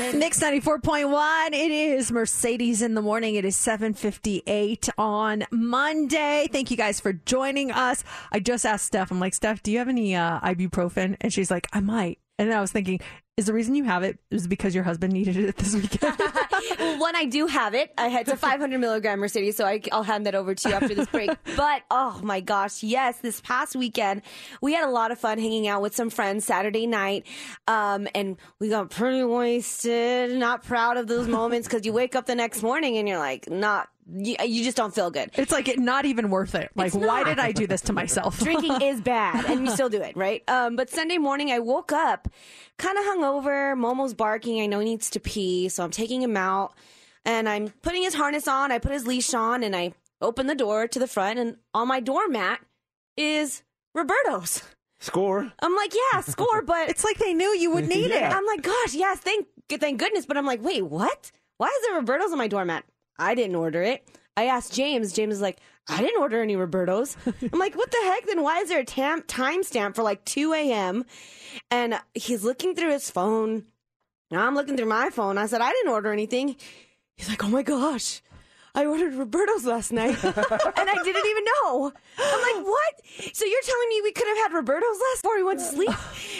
Mix 0.00 0.40
94.1. 0.40 1.48
It 1.48 1.70
is 1.70 2.10
Mercedes 2.10 2.80
in 2.80 2.94
the 2.94 3.02
morning. 3.02 3.34
It 3.34 3.44
is 3.44 3.56
758 3.56 4.88
on 4.96 5.44
Monday. 5.50 6.48
Thank 6.50 6.70
you 6.70 6.76
guys 6.76 6.98
for 6.98 7.12
joining 7.12 7.70
us. 7.70 8.02
I 8.30 8.40
just 8.40 8.64
asked 8.64 8.86
Steph, 8.86 9.10
I'm 9.10 9.20
like, 9.20 9.34
Steph, 9.34 9.62
do 9.62 9.70
you 9.70 9.78
have 9.78 9.88
any 9.88 10.16
uh, 10.16 10.40
ibuprofen? 10.40 11.16
And 11.20 11.32
she's 11.32 11.50
like, 11.50 11.66
I 11.72 11.80
might. 11.80 12.18
And 12.38 12.52
I 12.52 12.60
was 12.60 12.72
thinking, 12.72 13.00
is 13.36 13.46
the 13.46 13.52
reason 13.52 13.74
you 13.74 13.84
have 13.84 14.02
it 14.02 14.18
is 14.30 14.46
because 14.46 14.74
your 14.74 14.84
husband 14.84 15.12
needed 15.12 15.36
it 15.36 15.56
this 15.56 15.74
weekend? 15.74 16.16
well, 16.82 16.98
one, 16.98 17.16
I 17.16 17.24
do 17.24 17.46
have 17.46 17.74
it. 17.74 17.92
I 17.96 18.08
had 18.08 18.28
a 18.28 18.36
500 18.42 18.78
milligram 18.78 19.20
Mercedes, 19.20 19.56
so 19.56 19.64
I, 19.64 19.80
will 19.92 20.02
hand 20.02 20.26
that 20.26 20.34
over 20.34 20.54
to 20.54 20.68
you 20.68 20.74
after 20.74 20.94
this 20.94 21.06
break. 21.06 21.30
but 21.56 21.82
oh 21.90 22.20
my 22.22 22.40
gosh, 22.40 22.82
yes, 22.82 23.18
this 23.18 23.40
past 23.40 23.76
weekend 23.76 24.22
we 24.60 24.74
had 24.74 24.84
a 24.84 24.90
lot 24.90 25.10
of 25.10 25.18
fun 25.18 25.38
hanging 25.38 25.68
out 25.68 25.82
with 25.82 25.94
some 25.94 26.10
friends 26.10 26.44
Saturday 26.44 26.86
night, 26.86 27.26
um, 27.68 28.08
and 28.14 28.36
we 28.58 28.68
got 28.68 28.90
pretty 28.90 29.24
wasted. 29.24 30.36
Not 30.36 30.64
proud 30.64 30.96
of 30.96 31.06
those 31.06 31.28
moments 31.28 31.68
because 31.68 31.86
you 31.86 31.92
wake 31.92 32.16
up 32.16 32.26
the 32.26 32.34
next 32.34 32.62
morning 32.62 32.96
and 32.98 33.08
you're 33.08 33.18
like, 33.18 33.48
not. 33.48 33.88
You, 34.10 34.36
you 34.44 34.64
just 34.64 34.76
don't 34.76 34.94
feel 34.94 35.10
good. 35.10 35.30
It's 35.34 35.52
like 35.52 35.68
it 35.68 35.78
not 35.78 36.04
even 36.04 36.30
worth 36.30 36.54
it. 36.54 36.70
Like, 36.74 36.92
why 36.94 37.22
did 37.24 37.38
I 37.38 37.52
do 37.52 37.66
this 37.66 37.82
to 37.82 37.92
myself? 37.92 38.38
Drinking 38.42 38.80
is 38.82 39.00
bad, 39.14 39.44
and 39.46 39.64
you 39.64 39.70
still 39.72 39.88
do 39.88 40.02
it, 40.02 40.16
right? 40.16 40.42
Um, 40.48 40.76
but 40.76 40.90
Sunday 40.90 41.18
morning, 41.18 41.50
I 41.52 41.60
woke 41.60 41.92
up 41.92 42.28
kind 42.78 42.98
of 42.98 43.04
hungover. 43.04 43.76
Momo's 43.76 44.14
barking. 44.14 44.60
I 44.60 44.66
know 44.66 44.80
he 44.80 44.86
needs 44.86 45.08
to 45.10 45.20
pee, 45.20 45.68
so 45.68 45.84
I'm 45.84 45.90
taking 45.92 46.20
him 46.22 46.36
out, 46.36 46.74
and 47.24 47.48
I'm 47.48 47.68
putting 47.82 48.02
his 48.02 48.14
harness 48.14 48.48
on. 48.48 48.72
I 48.72 48.78
put 48.78 48.92
his 48.92 49.06
leash 49.06 49.32
on, 49.34 49.62
and 49.62 49.74
I 49.76 49.94
open 50.20 50.46
the 50.48 50.54
door 50.56 50.88
to 50.88 50.98
the 50.98 51.06
front, 51.08 51.38
and 51.38 51.56
on 51.72 51.86
my 51.88 52.00
doormat 52.00 52.60
is 53.16 53.62
Roberto's. 53.94 54.62
Score. 55.00 55.52
I'm 55.60 55.74
like, 55.76 55.92
yeah, 56.12 56.20
score, 56.20 56.62
but 56.66 56.88
it's 56.88 57.04
like 57.04 57.18
they 57.18 57.34
knew 57.34 57.48
you 57.56 57.70
would 57.72 57.88
need 57.88 58.10
Yeah. 58.10 58.30
it. 58.30 58.36
I'm 58.36 58.46
like, 58.46 58.62
gosh, 58.62 58.94
yes, 58.94 59.18
thank 59.18 59.46
thank 59.68 59.98
goodness. 59.98 60.26
But 60.26 60.36
I'm 60.36 60.46
like, 60.46 60.62
wait, 60.62 60.82
what? 60.82 61.30
Why 61.58 61.66
is 61.68 61.86
there 61.86 61.96
Roberto's 61.96 62.32
on 62.32 62.38
my 62.38 62.48
doormat? 62.48 62.84
I 63.22 63.34
didn't 63.34 63.56
order 63.56 63.82
it. 63.82 64.06
I 64.36 64.46
asked 64.46 64.72
James. 64.72 65.12
James 65.12 65.34
is 65.34 65.40
like, 65.40 65.58
I 65.88 66.00
didn't 66.00 66.20
order 66.20 66.40
any 66.40 66.56
Roberto's. 66.56 67.16
I'm 67.26 67.58
like, 67.58 67.74
what 67.74 67.90
the 67.90 67.98
heck? 68.04 68.26
Then 68.26 68.42
why 68.42 68.58
is 68.58 68.68
there 68.68 68.80
a 68.80 68.84
tam- 68.84 69.22
timestamp 69.22 69.94
for 69.94 70.02
like 70.02 70.24
2 70.24 70.52
a.m. 70.52 71.04
And 71.70 72.00
he's 72.14 72.44
looking 72.44 72.74
through 72.74 72.92
his 72.92 73.10
phone. 73.10 73.64
And 74.30 74.40
I'm 74.40 74.54
looking 74.54 74.76
through 74.76 74.86
my 74.86 75.10
phone. 75.10 75.38
I 75.38 75.46
said, 75.46 75.60
I 75.60 75.70
didn't 75.70 75.92
order 75.92 76.12
anything. 76.12 76.56
He's 77.16 77.28
like, 77.28 77.44
oh 77.44 77.48
my 77.48 77.62
gosh. 77.62 78.22
I 78.74 78.86
ordered 78.86 79.12
Roberto's 79.14 79.66
last 79.66 79.92
night 79.92 80.16
and 80.24 80.34
I 80.34 81.02
didn't 81.04 81.26
even 81.26 81.44
know. 81.44 81.92
I'm 82.18 82.56
like, 82.56 82.66
what? 82.66 83.34
So 83.34 83.44
you're 83.44 83.62
telling 83.62 83.88
me 83.90 84.00
we 84.02 84.12
could 84.12 84.26
have 84.28 84.38
had 84.38 84.52
Roberto's 84.54 84.98
last 84.98 85.22
before 85.22 85.36
we 85.36 85.42
went 85.42 85.58
to 85.58 85.64
sleep? 85.66 85.90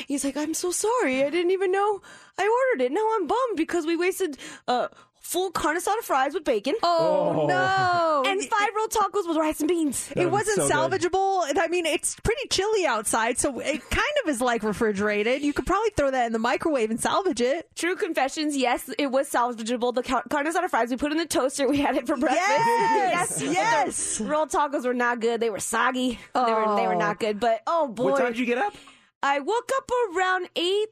He's 0.08 0.24
like, 0.24 0.38
I'm 0.38 0.54
so 0.54 0.70
sorry. 0.70 1.22
I 1.22 1.28
didn't 1.28 1.50
even 1.50 1.70
know 1.70 2.00
I 2.38 2.66
ordered 2.72 2.86
it. 2.86 2.92
Now 2.92 3.06
I'm 3.16 3.26
bummed 3.26 3.56
because 3.56 3.84
we 3.84 3.96
wasted 3.96 4.38
uh, 4.66 4.88
full 5.22 5.50
carne 5.50 5.78
asada 5.78 6.02
fries 6.02 6.34
with 6.34 6.44
bacon. 6.44 6.74
Oh, 6.82 7.42
oh. 7.42 7.46
no. 7.46 8.08
And 8.32 8.40
five 8.44 8.70
rolled 8.76 8.90
tacos 8.90 9.26
with 9.26 9.36
rice 9.36 9.60
and 9.60 9.68
beans. 9.68 10.10
it 10.16 10.26
wasn't 10.30 10.58
salvageable. 10.70 11.42
I 11.58 11.66
mean, 11.68 11.86
it's 11.86 12.14
pretty 12.20 12.46
chilly 12.50 12.86
outside, 12.86 13.36
so 13.38 13.58
it 13.58 13.80
kind 13.90 14.14
of 14.22 14.28
is 14.28 14.40
like 14.40 14.62
refrigerated. 14.62 15.42
You 15.42 15.52
could 15.52 15.66
probably 15.66 15.90
throw 15.96 16.10
that 16.10 16.26
in 16.26 16.32
the 16.32 16.38
microwave 16.38 16.90
and 16.90 17.00
salvage 17.00 17.40
it. 17.40 17.68
True 17.74 17.96
confessions. 17.96 18.56
Yes, 18.56 18.88
it 18.98 19.08
was 19.10 19.28
salvageable. 19.30 19.94
The 19.94 20.02
car- 20.02 20.22
carne 20.30 20.46
asada 20.46 20.70
fries 20.70 20.90
we 20.90 20.96
put 20.96 21.12
in 21.12 21.18
the 21.18 21.26
toaster. 21.26 21.68
We 21.68 21.78
had 21.78 21.96
it 21.96 22.06
for 22.06 22.16
breakfast. 22.16 22.48
Yes, 22.48 23.28
But 23.40 23.46
the 23.48 23.52
yes. 23.52 24.20
rolled 24.20 24.50
tacos 24.50 24.84
were 24.84 24.94
not 24.94 25.20
good. 25.20 25.40
They 25.40 25.50
were 25.50 25.60
soggy. 25.60 26.18
They 26.34 26.40
were 26.40 26.76
they 26.76 26.86
were 26.86 26.94
Oh. 26.94 26.98
not 26.98 27.18
good. 27.20 27.38
But 27.40 27.62
oh 27.66 27.88
boy, 27.88 28.12
What 28.12 28.18
time 28.18 28.28
did 28.28 28.38
you 28.38 28.46
get 28.46 28.58
up? 28.58 28.74
I 29.22 29.40
woke 29.40 29.70
up 29.76 29.90
around 30.16 30.48
8.30, 30.56 30.84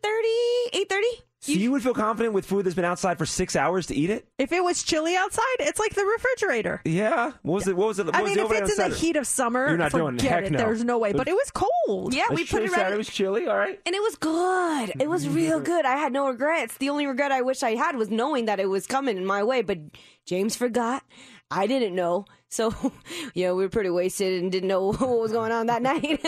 8.30. 0.75 1.01
So 1.43 1.53
you 1.53 1.71
would 1.71 1.83
feel 1.83 1.95
confident 1.95 2.35
with 2.35 2.45
food 2.45 2.67
that's 2.67 2.75
been 2.75 2.85
outside 2.85 3.17
for 3.17 3.25
six 3.25 3.57
hours 3.57 3.87
to 3.87 3.95
eat 3.95 4.11
it? 4.11 4.29
If 4.39 4.53
it 4.53 4.63
was 4.63 4.83
chilly 4.83 5.17
outside, 5.17 5.43
it's 5.61 5.79
like 5.79 5.95
the 5.95 6.05
refrigerator. 6.05 6.83
Yeah. 6.85 7.33
What 7.41 7.55
was 7.55 7.69
it? 7.69 7.77
What 7.77 7.89
was 7.89 7.99
it? 7.99 8.07
What 8.07 8.15
I 8.15 8.23
was 8.23 8.29
mean, 8.37 8.47
the 8.47 8.55
if 8.55 8.63
it's 8.63 8.79
in 8.79 8.91
the 8.91 8.95
heat 8.95 9.17
of 9.17 9.27
summer, 9.27 9.69
You're 9.69 9.79
not 9.79 9.93
doing 9.93 10.17
it. 10.17 10.21
Heck 10.21 10.45
it. 10.45 10.53
no. 10.53 10.59
There's 10.59 10.85
no 10.85 10.99
way. 10.99 11.15
But 11.15 11.29
it 11.29 11.33
was 11.33 11.51
cold. 11.51 12.13
Yeah, 12.13 12.25
we 12.31 12.45
put 12.45 12.63
it 12.63 12.71
right. 12.71 12.81
Saturday 12.81 12.99
was 12.99 13.09
chilly. 13.09 13.47
All 13.47 13.57
right. 13.57 13.81
And 13.87 13.95
it 13.95 14.03
was 14.03 14.17
good. 14.17 14.93
It 15.01 15.09
was 15.09 15.25
mm-hmm. 15.25 15.35
real 15.35 15.61
good. 15.61 15.87
I 15.87 15.97
had 15.97 16.13
no 16.13 16.29
regrets. 16.29 16.77
The 16.77 16.91
only 16.91 17.07
regret 17.07 17.33
I 17.33 17.41
wish 17.41 17.63
I 17.63 17.75
had 17.75 17.97
was 17.97 18.11
knowing 18.11 18.45
that 18.45 18.61
it 18.61 18.69
was 18.69 18.87
coming 18.87 19.17
in 19.17 19.25
my 19.25 19.43
way. 19.43 19.63
But 19.63 19.79
James 20.27 20.57
forgot. 20.57 21.03
I 21.51 21.67
didn't 21.67 21.95
know. 21.95 22.27
So, 22.51 22.75
yeah, 23.35 23.53
we 23.53 23.63
were 23.63 23.71
pretty 23.71 23.91
wasted 23.91 24.43
and 24.43 24.53
didn't 24.53 24.69
know 24.69 24.93
what 24.93 25.21
was 25.21 25.33
going 25.33 25.53
on 25.53 25.69
that 25.69 25.81
night. 25.91 26.21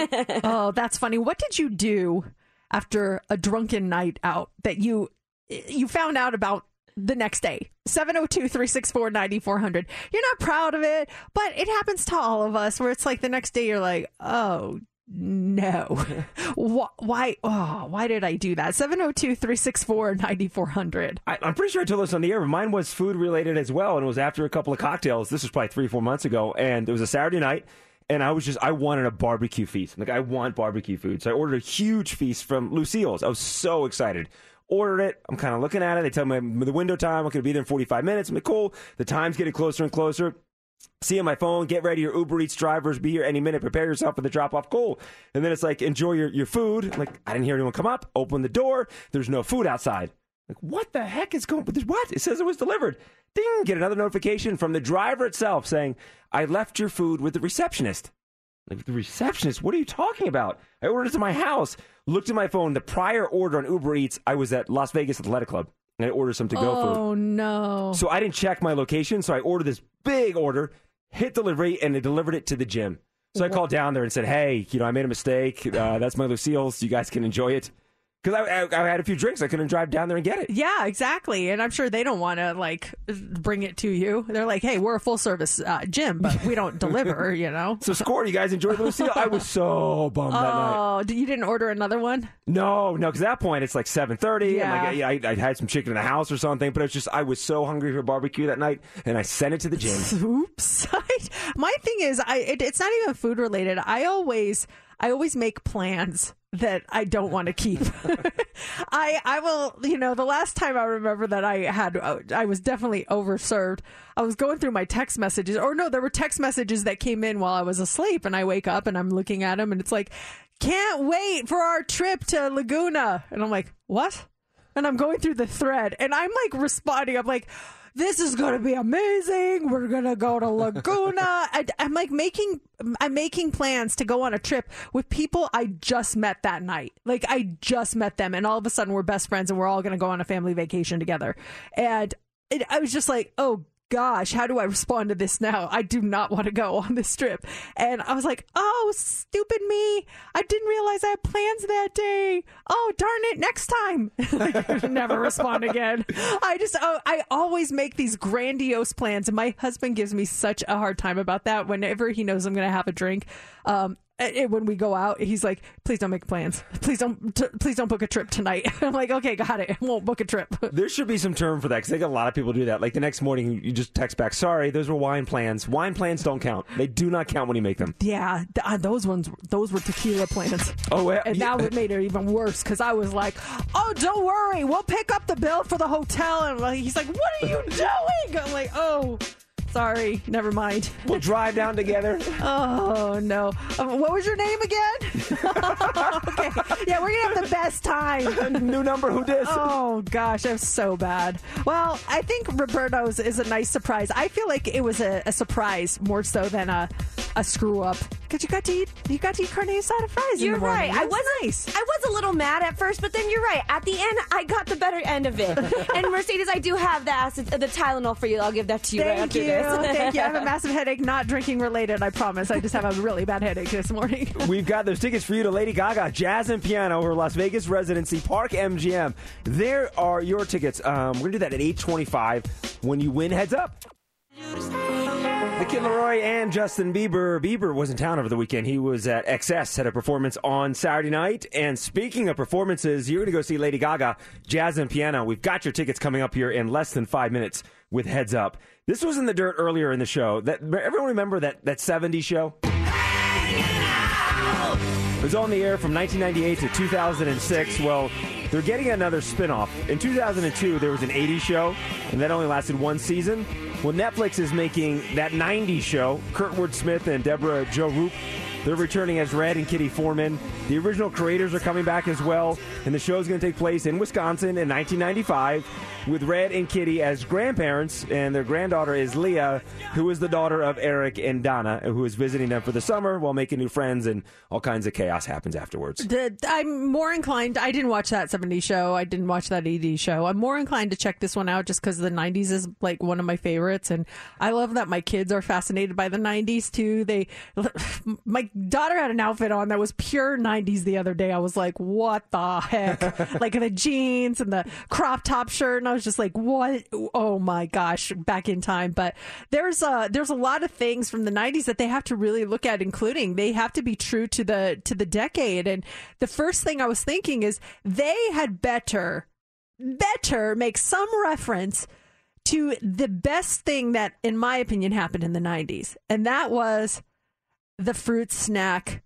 oh, 0.42 0.72
that's 0.72 0.96
funny. 0.96 1.18
What 1.18 1.38
did 1.38 1.58
you 1.58 1.68
do 1.68 2.24
after 2.72 3.20
a 3.30 3.36
drunken 3.36 3.88
night 3.88 4.18
out 4.24 4.50
that 4.64 4.78
you 4.78 5.10
you 5.48 5.86
found 5.86 6.16
out 6.16 6.34
about 6.34 6.64
the 6.96 7.14
next 7.14 7.40
day? 7.40 7.70
702-364-9400. 7.88 9.84
You're 10.12 10.22
not 10.22 10.40
proud 10.40 10.74
of 10.74 10.82
it, 10.82 11.08
but 11.34 11.52
it 11.56 11.68
happens 11.68 12.04
to 12.06 12.16
all 12.16 12.42
of 12.42 12.56
us 12.56 12.80
where 12.80 12.90
it's 12.90 13.06
like 13.06 13.20
the 13.20 13.28
next 13.28 13.52
day 13.54 13.66
you're 13.66 13.80
like, 13.80 14.10
"Oh, 14.20 14.80
no. 15.08 15.86
Wh- 16.56 17.02
why 17.02 17.36
oh, 17.44 17.86
why 17.88 18.08
did 18.08 18.24
I 18.24 18.36
do 18.36 18.54
that?" 18.54 18.74
702-364-9400. 18.74 21.18
I, 21.26 21.38
I'm 21.42 21.54
pretty 21.54 21.72
sure 21.72 21.82
I 21.82 21.84
told 21.84 22.02
this 22.02 22.14
on 22.14 22.20
the 22.20 22.32
air, 22.32 22.40
but 22.40 22.46
mine 22.46 22.70
was 22.70 22.92
food 22.94 23.16
related 23.16 23.58
as 23.58 23.72
well, 23.72 23.96
and 23.96 24.04
it 24.04 24.06
was 24.06 24.18
after 24.18 24.44
a 24.44 24.48
couple 24.50 24.72
of 24.72 24.78
cocktails. 24.78 25.28
This 25.28 25.42
was 25.42 25.50
probably 25.50 25.68
three, 25.68 25.88
four 25.88 26.02
months 26.02 26.24
ago, 26.24 26.52
and 26.52 26.88
it 26.88 26.92
was 26.92 27.00
a 27.00 27.06
Saturday 27.06 27.40
night, 27.40 27.64
and 28.12 28.22
I 28.22 28.30
was 28.32 28.44
just 28.44 28.58
I 28.60 28.72
wanted 28.72 29.06
a 29.06 29.10
barbecue 29.10 29.66
feast. 29.66 29.98
Like 29.98 30.10
I 30.10 30.20
want 30.20 30.54
barbecue 30.54 30.96
food, 30.98 31.22
so 31.22 31.30
I 31.30 31.34
ordered 31.34 31.56
a 31.56 31.64
huge 31.64 32.14
feast 32.14 32.44
from 32.44 32.72
Lucille's. 32.72 33.22
I 33.22 33.28
was 33.28 33.38
so 33.38 33.86
excited. 33.86 34.28
Ordered 34.68 35.00
it. 35.00 35.22
I'm 35.28 35.36
kind 35.36 35.54
of 35.54 35.60
looking 35.60 35.82
at 35.82 35.98
it. 35.98 36.02
They 36.02 36.10
tell 36.10 36.24
me 36.24 36.64
the 36.64 36.72
window 36.72 36.96
time. 36.96 37.18
I'm 37.18 37.22
going 37.24 37.32
to 37.32 37.42
be 37.42 37.52
there 37.52 37.60
in 37.60 37.66
45 37.66 38.04
minutes. 38.04 38.28
I'm 38.28 38.34
like, 38.34 38.44
cool. 38.44 38.72
The 38.96 39.04
time's 39.04 39.36
getting 39.36 39.52
closer 39.52 39.82
and 39.82 39.92
closer. 39.92 40.34
See 41.02 41.18
on 41.18 41.24
my 41.24 41.34
phone, 41.34 41.66
get 41.66 41.82
ready. 41.82 42.02
Your 42.02 42.16
Uber 42.16 42.40
Eats 42.40 42.54
drivers 42.54 42.98
be 42.98 43.10
here 43.10 43.22
any 43.22 43.40
minute. 43.40 43.60
Prepare 43.60 43.84
yourself 43.84 44.16
for 44.16 44.22
the 44.22 44.30
drop 44.30 44.54
off. 44.54 44.70
Cool. 44.70 44.98
And 45.34 45.44
then 45.44 45.52
it's 45.52 45.62
like, 45.62 45.82
enjoy 45.82 46.12
your, 46.12 46.28
your 46.28 46.46
food. 46.46 46.90
I'm 46.92 46.98
like, 46.98 47.20
I 47.26 47.32
didn't 47.32 47.44
hear 47.44 47.54
anyone 47.54 47.72
come 47.72 47.86
up. 47.86 48.10
Open 48.16 48.42
the 48.42 48.48
door. 48.48 48.88
There's 49.10 49.28
no 49.28 49.42
food 49.42 49.66
outside. 49.66 50.10
Like, 50.48 50.58
what 50.60 50.92
the 50.92 51.04
heck 51.04 51.34
is 51.34 51.46
going? 51.46 51.64
There's 51.64 51.86
what? 51.86 52.12
It 52.12 52.20
says 52.20 52.40
it 52.40 52.46
was 52.46 52.56
delivered. 52.56 52.96
Ding! 53.34 53.62
Get 53.64 53.76
another 53.76 53.96
notification 53.96 54.56
from 54.56 54.72
the 54.72 54.80
driver 54.80 55.24
itself 55.24 55.66
saying, 55.66 55.96
I 56.30 56.44
left 56.44 56.78
your 56.78 56.88
food 56.88 57.20
with 57.20 57.34
the 57.34 57.40
receptionist. 57.40 58.10
Like 58.68 58.84
the 58.84 58.92
receptionist, 58.92 59.62
what 59.62 59.74
are 59.74 59.78
you 59.78 59.84
talking 59.84 60.28
about? 60.28 60.60
I 60.82 60.86
ordered 60.86 61.08
it 61.08 61.12
to 61.12 61.18
my 61.18 61.32
house. 61.32 61.76
Looked 62.06 62.28
at 62.28 62.34
my 62.34 62.48
phone. 62.48 62.74
The 62.74 62.80
prior 62.80 63.26
order 63.26 63.58
on 63.58 63.64
Uber 63.64 63.96
Eats, 63.96 64.20
I 64.26 64.34
was 64.34 64.52
at 64.52 64.68
Las 64.68 64.92
Vegas 64.92 65.20
Athletic 65.20 65.48
Club, 65.48 65.68
and 65.98 66.06
I 66.06 66.10
ordered 66.10 66.34
some 66.34 66.48
to 66.48 66.56
go 66.56 66.74
food. 66.74 66.96
Oh 66.96 67.14
no. 67.14 67.92
So 67.94 68.08
I 68.08 68.20
didn't 68.20 68.34
check 68.34 68.62
my 68.62 68.72
location, 68.72 69.22
so 69.22 69.34
I 69.34 69.40
ordered 69.40 69.64
this 69.64 69.80
big 70.04 70.36
order, 70.36 70.72
hit 71.10 71.34
delivery, 71.34 71.80
and 71.82 71.94
they 71.94 72.00
delivered 72.00 72.34
it 72.34 72.46
to 72.46 72.56
the 72.56 72.64
gym. 72.64 72.98
So 73.34 73.44
I 73.44 73.48
called 73.48 73.70
down 73.70 73.94
there 73.94 74.02
and 74.02 74.12
said, 74.12 74.26
"Hey, 74.26 74.66
you 74.70 74.78
know, 74.78 74.84
I 74.84 74.90
made 74.90 75.04
a 75.04 75.08
mistake. 75.08 75.66
Uh, 75.66 75.98
that's 75.98 76.16
my 76.16 76.26
Lucille's. 76.26 76.82
You 76.82 76.88
guys 76.88 77.08
can 77.08 77.24
enjoy 77.24 77.52
it." 77.52 77.70
Because 78.22 78.46
I, 78.46 78.62
I, 78.62 78.84
I 78.84 78.88
had 78.88 79.00
a 79.00 79.02
few 79.02 79.16
drinks, 79.16 79.42
I 79.42 79.48
couldn't 79.48 79.66
drive 79.66 79.90
down 79.90 80.06
there 80.06 80.16
and 80.16 80.24
get 80.24 80.38
it. 80.38 80.50
Yeah, 80.50 80.86
exactly. 80.86 81.50
And 81.50 81.60
I'm 81.60 81.70
sure 81.70 81.90
they 81.90 82.04
don't 82.04 82.20
want 82.20 82.38
to 82.38 82.54
like 82.54 82.94
bring 83.08 83.64
it 83.64 83.78
to 83.78 83.88
you. 83.88 84.24
They're 84.28 84.46
like, 84.46 84.62
"Hey, 84.62 84.78
we're 84.78 84.94
a 84.94 85.00
full 85.00 85.18
service 85.18 85.58
uh, 85.60 85.84
gym, 85.90 86.18
but 86.20 86.44
we 86.44 86.54
don't 86.54 86.78
deliver." 86.78 87.34
You 87.34 87.50
know. 87.50 87.78
So 87.80 87.92
score, 87.92 88.24
you 88.24 88.32
guys 88.32 88.52
enjoyed 88.52 88.78
the 88.78 88.84
Lucille? 88.84 89.10
I 89.16 89.26
was 89.26 89.48
so 89.48 90.10
bummed 90.10 90.34
that 90.34 90.40
night. 90.40 90.74
Oh, 90.76 91.02
you 91.08 91.26
didn't 91.26 91.44
order 91.44 91.70
another 91.70 91.98
one? 91.98 92.28
No, 92.46 92.96
no, 92.96 93.08
because 93.08 93.22
at 93.22 93.28
that 93.28 93.40
point 93.40 93.64
it's 93.64 93.74
like 93.74 93.88
seven 93.88 94.16
thirty. 94.16 94.52
Yeah. 94.52 94.72
And 94.72 94.84
like, 94.86 95.22
yeah, 95.22 95.28
I, 95.28 95.32
I 95.32 95.34
had 95.34 95.56
some 95.56 95.66
chicken 95.66 95.90
in 95.90 95.96
the 95.96 96.02
house 96.02 96.30
or 96.30 96.36
something, 96.38 96.70
but 96.72 96.82
it's 96.82 96.92
just 96.92 97.08
I 97.12 97.24
was 97.24 97.40
so 97.40 97.64
hungry 97.64 97.92
for 97.92 98.02
barbecue 98.02 98.46
that 98.46 98.58
night, 98.58 98.82
and 99.04 99.18
I 99.18 99.22
sent 99.22 99.54
it 99.54 99.60
to 99.62 99.68
the 99.68 99.76
gym. 99.76 100.00
Oops. 100.24 100.86
My 101.56 101.74
thing 101.80 101.96
is, 102.00 102.20
I 102.24 102.38
it, 102.38 102.62
it's 102.62 102.78
not 102.78 102.92
even 103.02 103.14
food 103.14 103.38
related. 103.38 103.78
I 103.84 104.04
always 104.04 104.68
I 105.00 105.10
always 105.10 105.34
make 105.34 105.64
plans 105.64 106.34
that 106.52 106.84
I 106.90 107.04
don't 107.04 107.30
want 107.30 107.46
to 107.46 107.52
keep. 107.52 107.80
I 108.92 109.20
I 109.24 109.40
will, 109.40 109.78
you 109.82 109.96
know, 109.96 110.14
the 110.14 110.24
last 110.24 110.56
time 110.56 110.76
I 110.76 110.84
remember 110.84 111.26
that 111.26 111.44
I 111.44 111.58
had 111.60 111.96
uh, 111.96 112.18
I 112.34 112.44
was 112.44 112.60
definitely 112.60 113.06
overserved. 113.08 113.80
I 114.16 114.22
was 114.22 114.34
going 114.36 114.58
through 114.58 114.72
my 114.72 114.84
text 114.84 115.18
messages 115.18 115.56
or 115.56 115.74
no, 115.74 115.88
there 115.88 116.02
were 116.02 116.10
text 116.10 116.38
messages 116.38 116.84
that 116.84 117.00
came 117.00 117.24
in 117.24 117.40
while 117.40 117.54
I 117.54 117.62
was 117.62 117.80
asleep 117.80 118.24
and 118.24 118.36
I 118.36 118.44
wake 118.44 118.68
up 118.68 118.86
and 118.86 118.98
I'm 118.98 119.10
looking 119.10 119.42
at 119.42 119.56
them 119.56 119.72
and 119.72 119.80
it's 119.80 119.92
like 119.92 120.10
can't 120.60 121.04
wait 121.04 121.48
for 121.48 121.58
our 121.58 121.82
trip 121.82 122.24
to 122.26 122.48
Laguna. 122.48 123.24
And 123.30 123.42
I'm 123.42 123.50
like, 123.50 123.72
"What?" 123.86 124.26
And 124.76 124.86
I'm 124.86 124.96
going 124.96 125.18
through 125.18 125.34
the 125.34 125.46
thread 125.46 125.96
and 125.98 126.14
I'm 126.14 126.30
like 126.44 126.62
responding. 126.62 127.16
I'm 127.16 127.26
like, 127.26 127.48
this 127.94 128.20
is 128.20 128.34
going 128.34 128.54
to 128.54 128.58
be 128.58 128.74
amazing. 128.74 129.68
We're 129.68 129.88
going 129.88 130.04
to 130.04 130.16
go 130.16 130.38
to 130.38 130.48
Laguna. 130.48 131.20
I, 131.20 131.66
I'm 131.78 131.92
like 131.92 132.10
making, 132.10 132.60
I'm 133.00 133.14
making 133.14 133.52
plans 133.52 133.96
to 133.96 134.04
go 134.04 134.22
on 134.22 134.34
a 134.34 134.38
trip 134.38 134.70
with 134.92 135.08
people 135.08 135.48
I 135.52 135.66
just 135.66 136.16
met 136.16 136.42
that 136.42 136.62
night. 136.62 136.92
Like 137.04 137.24
I 137.28 137.56
just 137.60 137.96
met 137.96 138.16
them 138.16 138.34
and 138.34 138.46
all 138.46 138.58
of 138.58 138.66
a 138.66 138.70
sudden 138.70 138.94
we're 138.94 139.02
best 139.02 139.28
friends 139.28 139.50
and 139.50 139.58
we're 139.58 139.66
all 139.66 139.82
going 139.82 139.92
to 139.92 139.98
go 139.98 140.10
on 140.10 140.20
a 140.20 140.24
family 140.24 140.54
vacation 140.54 140.98
together. 140.98 141.36
And 141.76 142.14
it, 142.50 142.62
I 142.70 142.78
was 142.78 142.92
just 142.92 143.08
like, 143.08 143.32
oh 143.38 143.64
gosh, 143.92 144.32
how 144.32 144.46
do 144.46 144.58
I 144.58 144.64
respond 144.64 145.10
to 145.10 145.14
this 145.14 145.38
now? 145.38 145.68
I 145.70 145.82
do 145.82 146.00
not 146.00 146.30
want 146.30 146.46
to 146.46 146.50
go 146.50 146.76
on 146.78 146.94
this 146.94 147.14
trip. 147.14 147.46
And 147.76 148.00
I 148.00 148.14
was 148.14 148.24
like, 148.24 148.46
oh, 148.56 148.92
stupid 148.96 149.60
me. 149.68 150.06
I 150.34 150.42
didn't 150.48 150.66
realize 150.66 151.04
I 151.04 151.08
had 151.08 151.22
plans 151.22 151.66
that 151.66 151.88
day. 151.94 152.42
Oh, 152.70 152.92
darn 152.96 153.20
it, 153.24 153.38
next 153.38 153.66
time. 153.66 154.10
like, 154.32 154.82
never 154.90 155.20
respond 155.20 155.64
again. 155.64 156.06
I 156.42 156.56
just, 156.58 156.74
oh, 156.80 157.00
I 157.04 157.22
always 157.30 157.70
make 157.70 157.96
these 157.96 158.16
grandiose 158.16 158.94
plans. 158.94 159.28
And 159.28 159.36
my 159.36 159.54
husband 159.58 159.94
gives 159.94 160.14
me 160.14 160.24
such 160.24 160.64
a 160.66 160.78
hard 160.78 160.96
time 160.96 161.18
about 161.18 161.44
that 161.44 161.68
whenever 161.68 162.08
he 162.08 162.24
knows 162.24 162.46
I'm 162.46 162.54
going 162.54 162.66
to 162.66 162.72
have 162.72 162.88
a 162.88 162.92
drink. 162.92 163.26
Um, 163.66 163.98
when 164.48 164.64
we 164.66 164.74
go 164.74 164.94
out, 164.94 165.20
he's 165.20 165.44
like, 165.44 165.62
"Please 165.84 165.98
don't 165.98 166.10
make 166.10 166.26
plans. 166.26 166.62
Please 166.80 166.98
don't. 166.98 167.34
T- 167.34 167.46
please 167.60 167.76
don't 167.76 167.88
book 167.88 168.02
a 168.02 168.06
trip 168.06 168.30
tonight." 168.30 168.66
I'm 168.82 168.92
like, 168.92 169.10
"Okay, 169.10 169.36
got 169.36 169.60
it. 169.60 169.70
I 169.70 169.76
won't 169.84 170.04
book 170.04 170.20
a 170.20 170.24
trip." 170.24 170.54
There 170.72 170.88
should 170.88 171.06
be 171.06 171.18
some 171.18 171.34
term 171.34 171.60
for 171.60 171.68
that 171.68 171.76
because 171.76 171.90
I 171.90 171.94
think 171.94 172.04
a 172.04 172.08
lot 172.08 172.28
of 172.28 172.34
people 172.34 172.52
do 172.52 172.64
that. 172.66 172.80
Like 172.80 172.94
the 172.94 173.00
next 173.00 173.20
morning, 173.20 173.60
you 173.62 173.72
just 173.72 173.94
text 173.94 174.16
back, 174.16 174.32
"Sorry, 174.34 174.70
those 174.70 174.88
were 174.88 174.94
wine 174.96 175.26
plans. 175.26 175.68
Wine 175.68 175.94
plans 175.94 176.22
don't 176.22 176.40
count. 176.40 176.66
They 176.76 176.86
do 176.86 177.10
not 177.10 177.28
count 177.28 177.48
when 177.48 177.56
you 177.56 177.62
make 177.62 177.78
them." 177.78 177.94
Yeah, 178.00 178.44
th- 178.54 178.64
uh, 178.66 178.76
those 178.78 179.06
ones, 179.06 179.28
those 179.50 179.72
were 179.72 179.80
tequila 179.80 180.26
plans. 180.26 180.72
Oh, 180.90 181.10
and 181.10 181.36
yeah. 181.36 181.56
that 181.56 181.62
would 181.62 181.74
made 181.74 181.90
it 181.90 182.00
even 182.02 182.26
worse 182.26 182.62
because 182.62 182.80
I 182.80 182.92
was 182.92 183.12
like, 183.12 183.34
"Oh, 183.74 183.92
don't 183.96 184.24
worry, 184.24 184.64
we'll 184.64 184.82
pick 184.82 185.12
up 185.14 185.26
the 185.26 185.36
bill 185.36 185.64
for 185.64 185.78
the 185.78 185.88
hotel." 185.88 186.42
And 186.44 186.60
like, 186.60 186.78
he's 186.78 186.96
like, 186.96 187.06
"What 187.08 187.30
are 187.42 187.46
you 187.48 187.62
doing?" 187.70 188.42
I'm 188.42 188.52
like, 188.52 188.70
"Oh, 188.74 189.18
sorry, 189.72 190.20
never 190.26 190.52
mind." 190.52 190.90
We'll 191.06 191.18
drive 191.20 191.54
down 191.54 191.76
together. 191.76 192.18
Oh 192.44 193.20
no! 193.22 193.52
Um, 193.78 193.98
what 194.00 194.12
was 194.12 194.26
your 194.26 194.36
name 194.36 194.60
again? 194.60 194.96
okay, 195.56 196.50
yeah, 196.86 197.00
we're 197.00 197.10
gonna 197.10 197.34
have 197.34 197.44
the 197.44 197.48
best 197.50 197.84
time. 197.84 198.52
New 198.66 198.82
number, 198.82 199.10
who 199.10 199.24
dis? 199.24 199.46
Oh 199.50 200.02
gosh, 200.10 200.44
I'm 200.46 200.58
so 200.58 200.96
bad. 200.96 201.40
Well, 201.64 201.98
I 202.08 202.22
think 202.22 202.48
Roberto's 202.48 203.18
is 203.18 203.38
a 203.38 203.44
nice 203.48 203.70
surprise. 203.70 204.10
I 204.14 204.28
feel 204.28 204.48
like 204.48 204.68
it 204.68 204.82
was 204.82 205.00
a, 205.00 205.22
a 205.26 205.32
surprise 205.32 206.00
more 206.00 206.22
so 206.22 206.48
than 206.48 206.68
a 206.68 206.88
a 207.36 207.42
screw 207.44 207.80
up 207.80 207.96
because 208.24 208.42
you 208.42 208.48
got 208.48 208.62
to 208.64 208.72
eat 208.72 208.90
you 209.08 209.16
got 209.18 209.34
to 209.34 209.42
eat 209.44 209.50
carne 209.50 209.68
asada 209.68 210.08
fries. 210.10 210.42
You're 210.42 210.54
the 210.56 210.60
morning. 210.60 210.90
right. 210.92 211.00
I 211.02 211.06
was 211.06 211.24
nice. 211.42 211.66
I 211.74 211.80
was 211.80 212.10
a 212.10 212.12
little 212.12 212.32
mad 212.34 212.62
at 212.62 212.76
first, 212.78 213.00
but 213.00 213.12
then 213.12 213.30
you're 213.30 213.42
right. 213.42 213.62
At 213.68 213.84
the 213.84 213.98
end, 213.98 214.18
I 214.32 214.44
got 214.44 214.66
the 214.66 214.76
better 214.76 215.00
end 215.04 215.26
of 215.26 215.38
it. 215.40 215.56
and 215.94 216.10
Mercedes, 216.10 216.48
I 216.52 216.58
do 216.58 216.74
have 216.76 217.04
the 217.04 217.12
acid, 217.12 217.46
the 217.46 217.58
Tylenol 217.66 218.16
for 218.16 218.26
you. 218.26 218.38
I'll 218.40 218.52
give 218.52 218.66
that 218.66 218.82
to 218.84 218.96
you 218.96 219.02
right 219.02 219.16
Thank 219.16 219.30
after 219.30 219.38
you. 219.38 219.46
this. 219.46 219.61
Thank 219.62 220.14
you. 220.14 220.20
I 220.20 220.24
have 220.24 220.34
a 220.34 220.44
massive 220.44 220.70
headache, 220.70 221.00
not 221.00 221.26
drinking 221.26 221.58
related, 221.58 222.02
I 222.02 222.10
promise. 222.10 222.50
I 222.50 222.60
just 222.60 222.74
have 222.74 222.84
a 222.84 223.00
really 223.00 223.24
bad 223.24 223.42
headache 223.42 223.70
this 223.70 223.90
morning. 223.90 224.32
We've 224.48 224.66
got 224.66 224.84
those 224.84 224.98
tickets 225.00 225.24
for 225.24 225.34
you 225.34 225.42
to 225.42 225.50
Lady 225.50 225.72
Gaga 225.72 226.10
Jazz 226.12 226.50
and 226.50 226.62
Piano 226.62 226.98
over 226.98 227.14
Las 227.14 227.34
Vegas 227.34 227.68
Residency 227.68 228.20
Park 228.20 228.52
MGM. 228.52 229.14
There 229.44 229.90
are 229.98 230.22
your 230.22 230.44
tickets. 230.44 230.80
Um, 230.84 231.12
we're 231.14 231.28
gonna 231.28 231.32
do 231.32 231.38
that 231.38 231.54
at 231.54 231.60
eight 231.60 231.78
twenty-five. 231.78 232.44
When 232.82 233.00
you 233.00 233.10
win, 233.10 233.30
heads 233.30 233.54
up. 233.54 233.84
Kid 235.68 235.82
LAROI 235.82 236.22
and 236.22 236.50
Justin 236.50 236.92
Bieber. 236.92 237.40
Bieber 237.40 237.74
was 237.74 237.88
in 237.90 237.96
town 237.96 238.18
over 238.18 238.28
the 238.28 238.36
weekend. 238.36 238.66
He 238.66 238.78
was 238.78 239.06
at 239.06 239.26
XS, 239.26 239.76
had 239.76 239.86
a 239.86 239.92
performance 239.92 240.36
on 240.42 240.74
Saturday 240.74 241.10
night. 241.10 241.46
And 241.52 241.78
speaking 241.78 242.28
of 242.28 242.36
performances, 242.36 243.08
you're 243.08 243.20
going 243.20 243.26
to 243.26 243.32
go 243.32 243.42
see 243.42 243.58
Lady 243.58 243.78
Gaga, 243.78 244.16
Jazz 244.46 244.78
and 244.78 244.90
Piano. 244.90 245.24
We've 245.24 245.40
got 245.40 245.64
your 245.64 245.72
tickets 245.72 245.98
coming 245.98 246.20
up 246.20 246.34
here 246.34 246.50
in 246.50 246.68
less 246.68 246.92
than 246.92 247.06
five 247.06 247.32
minutes 247.32 247.62
with 247.90 248.06
Heads 248.06 248.34
Up. 248.34 248.56
This 248.86 249.04
was 249.04 249.18
in 249.18 249.26
the 249.26 249.34
dirt 249.34 249.54
earlier 249.58 249.92
in 249.92 249.98
the 250.00 250.06
show. 250.06 250.40
That 250.40 250.62
everyone 250.62 251.08
remember 251.08 251.38
that 251.40 251.64
that 251.64 251.78
70s 251.78 252.24
show? 252.24 252.54
It 255.18 255.22
was 255.22 255.34
on 255.34 255.50
the 255.50 255.62
air 255.62 255.78
from 255.78 255.94
1998 255.94 256.58
to 256.60 256.68
2006. 256.74 257.80
Well, 257.80 258.10
they're 258.52 258.62
getting 258.62 258.90
another 258.90 259.22
spin-off. 259.22 259.70
In 259.88 259.98
2002, 259.98 260.78
there 260.78 260.90
was 260.90 261.02
an 261.02 261.08
80s 261.08 261.40
show, 261.40 261.74
and 262.12 262.20
that 262.20 262.30
only 262.30 262.46
lasted 262.46 262.78
one 262.78 262.98
season. 262.98 263.46
Well, 263.82 263.94
Netflix 263.94 264.38
is 264.38 264.52
making 264.52 265.02
that 265.14 265.32
90s 265.32 265.80
show. 265.80 266.20
Kurtwood 266.34 266.74
Smith 266.74 267.08
and 267.08 267.24
Debra 267.24 267.64
Jo 267.72 267.88
Rupp, 267.88 268.12
they're 268.64 268.76
returning 268.76 269.18
as 269.18 269.32
Red 269.32 269.56
and 269.56 269.66
Kitty 269.66 269.88
Forman. 269.88 270.38
The 270.68 270.78
original 270.78 271.10
creators 271.10 271.54
are 271.54 271.60
coming 271.60 271.84
back 271.84 272.06
as 272.06 272.22
well, 272.22 272.58
and 272.84 272.94
the 272.94 272.98
show 272.98 273.18
is 273.18 273.26
going 273.26 273.40
to 273.40 273.46
take 273.46 273.56
place 273.56 273.86
in 273.86 273.98
Wisconsin 273.98 274.58
in 274.58 274.68
1995 274.68 275.66
with 276.06 276.22
Red 276.24 276.52
and 276.52 276.68
Kitty 276.68 277.02
as 277.02 277.24
grandparents, 277.24 278.04
and 278.10 278.34
their 278.34 278.44
granddaughter 278.44 278.94
is 278.94 279.14
Leah, 279.14 279.62
who 279.94 280.10
is 280.10 280.18
the 280.18 280.28
daughter 280.28 280.62
of 280.62 280.78
Eric 280.78 281.18
and 281.18 281.42
Donna, 281.42 281.80
who 281.84 282.04
is 282.04 282.14
visiting 282.14 282.48
them 282.48 282.62
for 282.62 282.72
the 282.72 282.80
summer 282.80 283.18
while 283.18 283.34
making 283.34 283.58
new 283.58 283.68
friends, 283.68 284.06
and 284.06 284.22
all 284.50 284.60
kinds 284.60 284.86
of 284.86 284.92
chaos 284.92 285.26
happens 285.26 285.54
afterwards. 285.54 286.06
I'm 286.46 286.86
more 286.90 287.12
inclined. 287.12 287.58
I 287.58 287.70
didn't 287.70 287.90
watch 287.90 288.10
that 288.10 288.30
70s 288.30 288.62
show. 288.62 288.94
I 288.94 289.04
didn't 289.04 289.28
watch 289.28 289.48
that 289.50 289.64
80s 289.64 290.00
show. 290.00 290.26
I'm 290.26 290.38
more 290.38 290.58
inclined 290.58 290.90
to 290.90 290.96
check 290.96 291.20
this 291.20 291.36
one 291.36 291.48
out 291.48 291.66
just 291.66 291.80
because 291.80 291.98
the 291.98 292.10
90s 292.10 292.50
is 292.50 292.68
like 292.80 293.02
one 293.02 293.20
of 293.20 293.26
my 293.26 293.36
favorites, 293.36 293.90
and 293.90 294.06
I 294.40 294.50
love 294.50 294.74
that 294.74 294.88
my 294.88 295.00
kids 295.00 295.30
are 295.32 295.42
fascinated 295.42 295.96
by 295.96 296.08
the 296.08 296.18
90s 296.18 296.70
too. 296.70 297.04
They, 297.04 297.28
my 298.24 298.50
daughter 298.68 298.98
had 298.98 299.10
an 299.10 299.20
outfit 299.20 299.52
on 299.52 299.68
that 299.68 299.78
was 299.78 299.92
pure 299.92 300.36
90s 300.38 300.84
the 300.84 300.98
other 300.98 301.14
day. 301.14 301.32
I 301.32 301.38
was 301.38 301.56
like, 301.56 301.78
what 301.78 302.30
the 302.30 302.60
heck? 302.60 303.00
like 303.40 303.52
the 303.52 303.70
jeans 303.70 304.40
and 304.40 304.52
the 304.52 304.64
crop 304.88 305.22
top 305.22 305.48
shirt, 305.48 305.82
and 305.82 305.91
I 305.92 305.94
was 305.94 306.04
just 306.04 306.18
like, 306.18 306.36
what? 306.36 306.84
Oh 307.14 307.38
my 307.38 307.66
gosh, 307.66 308.12
back 308.12 308.48
in 308.48 308.60
time. 308.60 308.92
But 308.92 309.14
there's 309.50 309.82
a 309.82 310.08
there's 310.10 310.30
a 310.30 310.34
lot 310.34 310.62
of 310.62 310.70
things 310.70 311.10
from 311.10 311.24
the 311.24 311.30
90s 311.30 311.64
that 311.64 311.78
they 311.78 311.86
have 311.86 312.04
to 312.04 312.16
really 312.16 312.44
look 312.44 312.66
at, 312.66 312.82
including 312.82 313.34
they 313.34 313.52
have 313.52 313.72
to 313.74 313.82
be 313.82 313.94
true 313.94 314.26
to 314.28 314.42
the 314.42 314.80
to 314.84 314.94
the 314.94 315.06
decade. 315.06 315.68
And 315.68 315.84
the 316.18 316.26
first 316.26 316.62
thing 316.62 316.80
I 316.80 316.86
was 316.86 317.04
thinking 317.04 317.42
is 317.42 317.60
they 317.84 318.16
had 318.32 318.62
better 318.62 319.26
better 319.78 320.54
make 320.54 320.78
some 320.78 321.08
reference 321.24 321.86
to 322.44 322.74
the 322.82 323.08
best 323.08 323.60
thing 323.60 323.92
that, 323.92 324.14
in 324.22 324.36
my 324.36 324.56
opinion, 324.56 324.92
happened 324.92 325.24
in 325.24 325.32
the 325.32 325.40
90s. 325.40 325.96
And 326.08 326.26
that 326.26 326.50
was 326.50 327.02
the 327.78 327.94
fruit 327.94 328.32
snack 328.32 329.02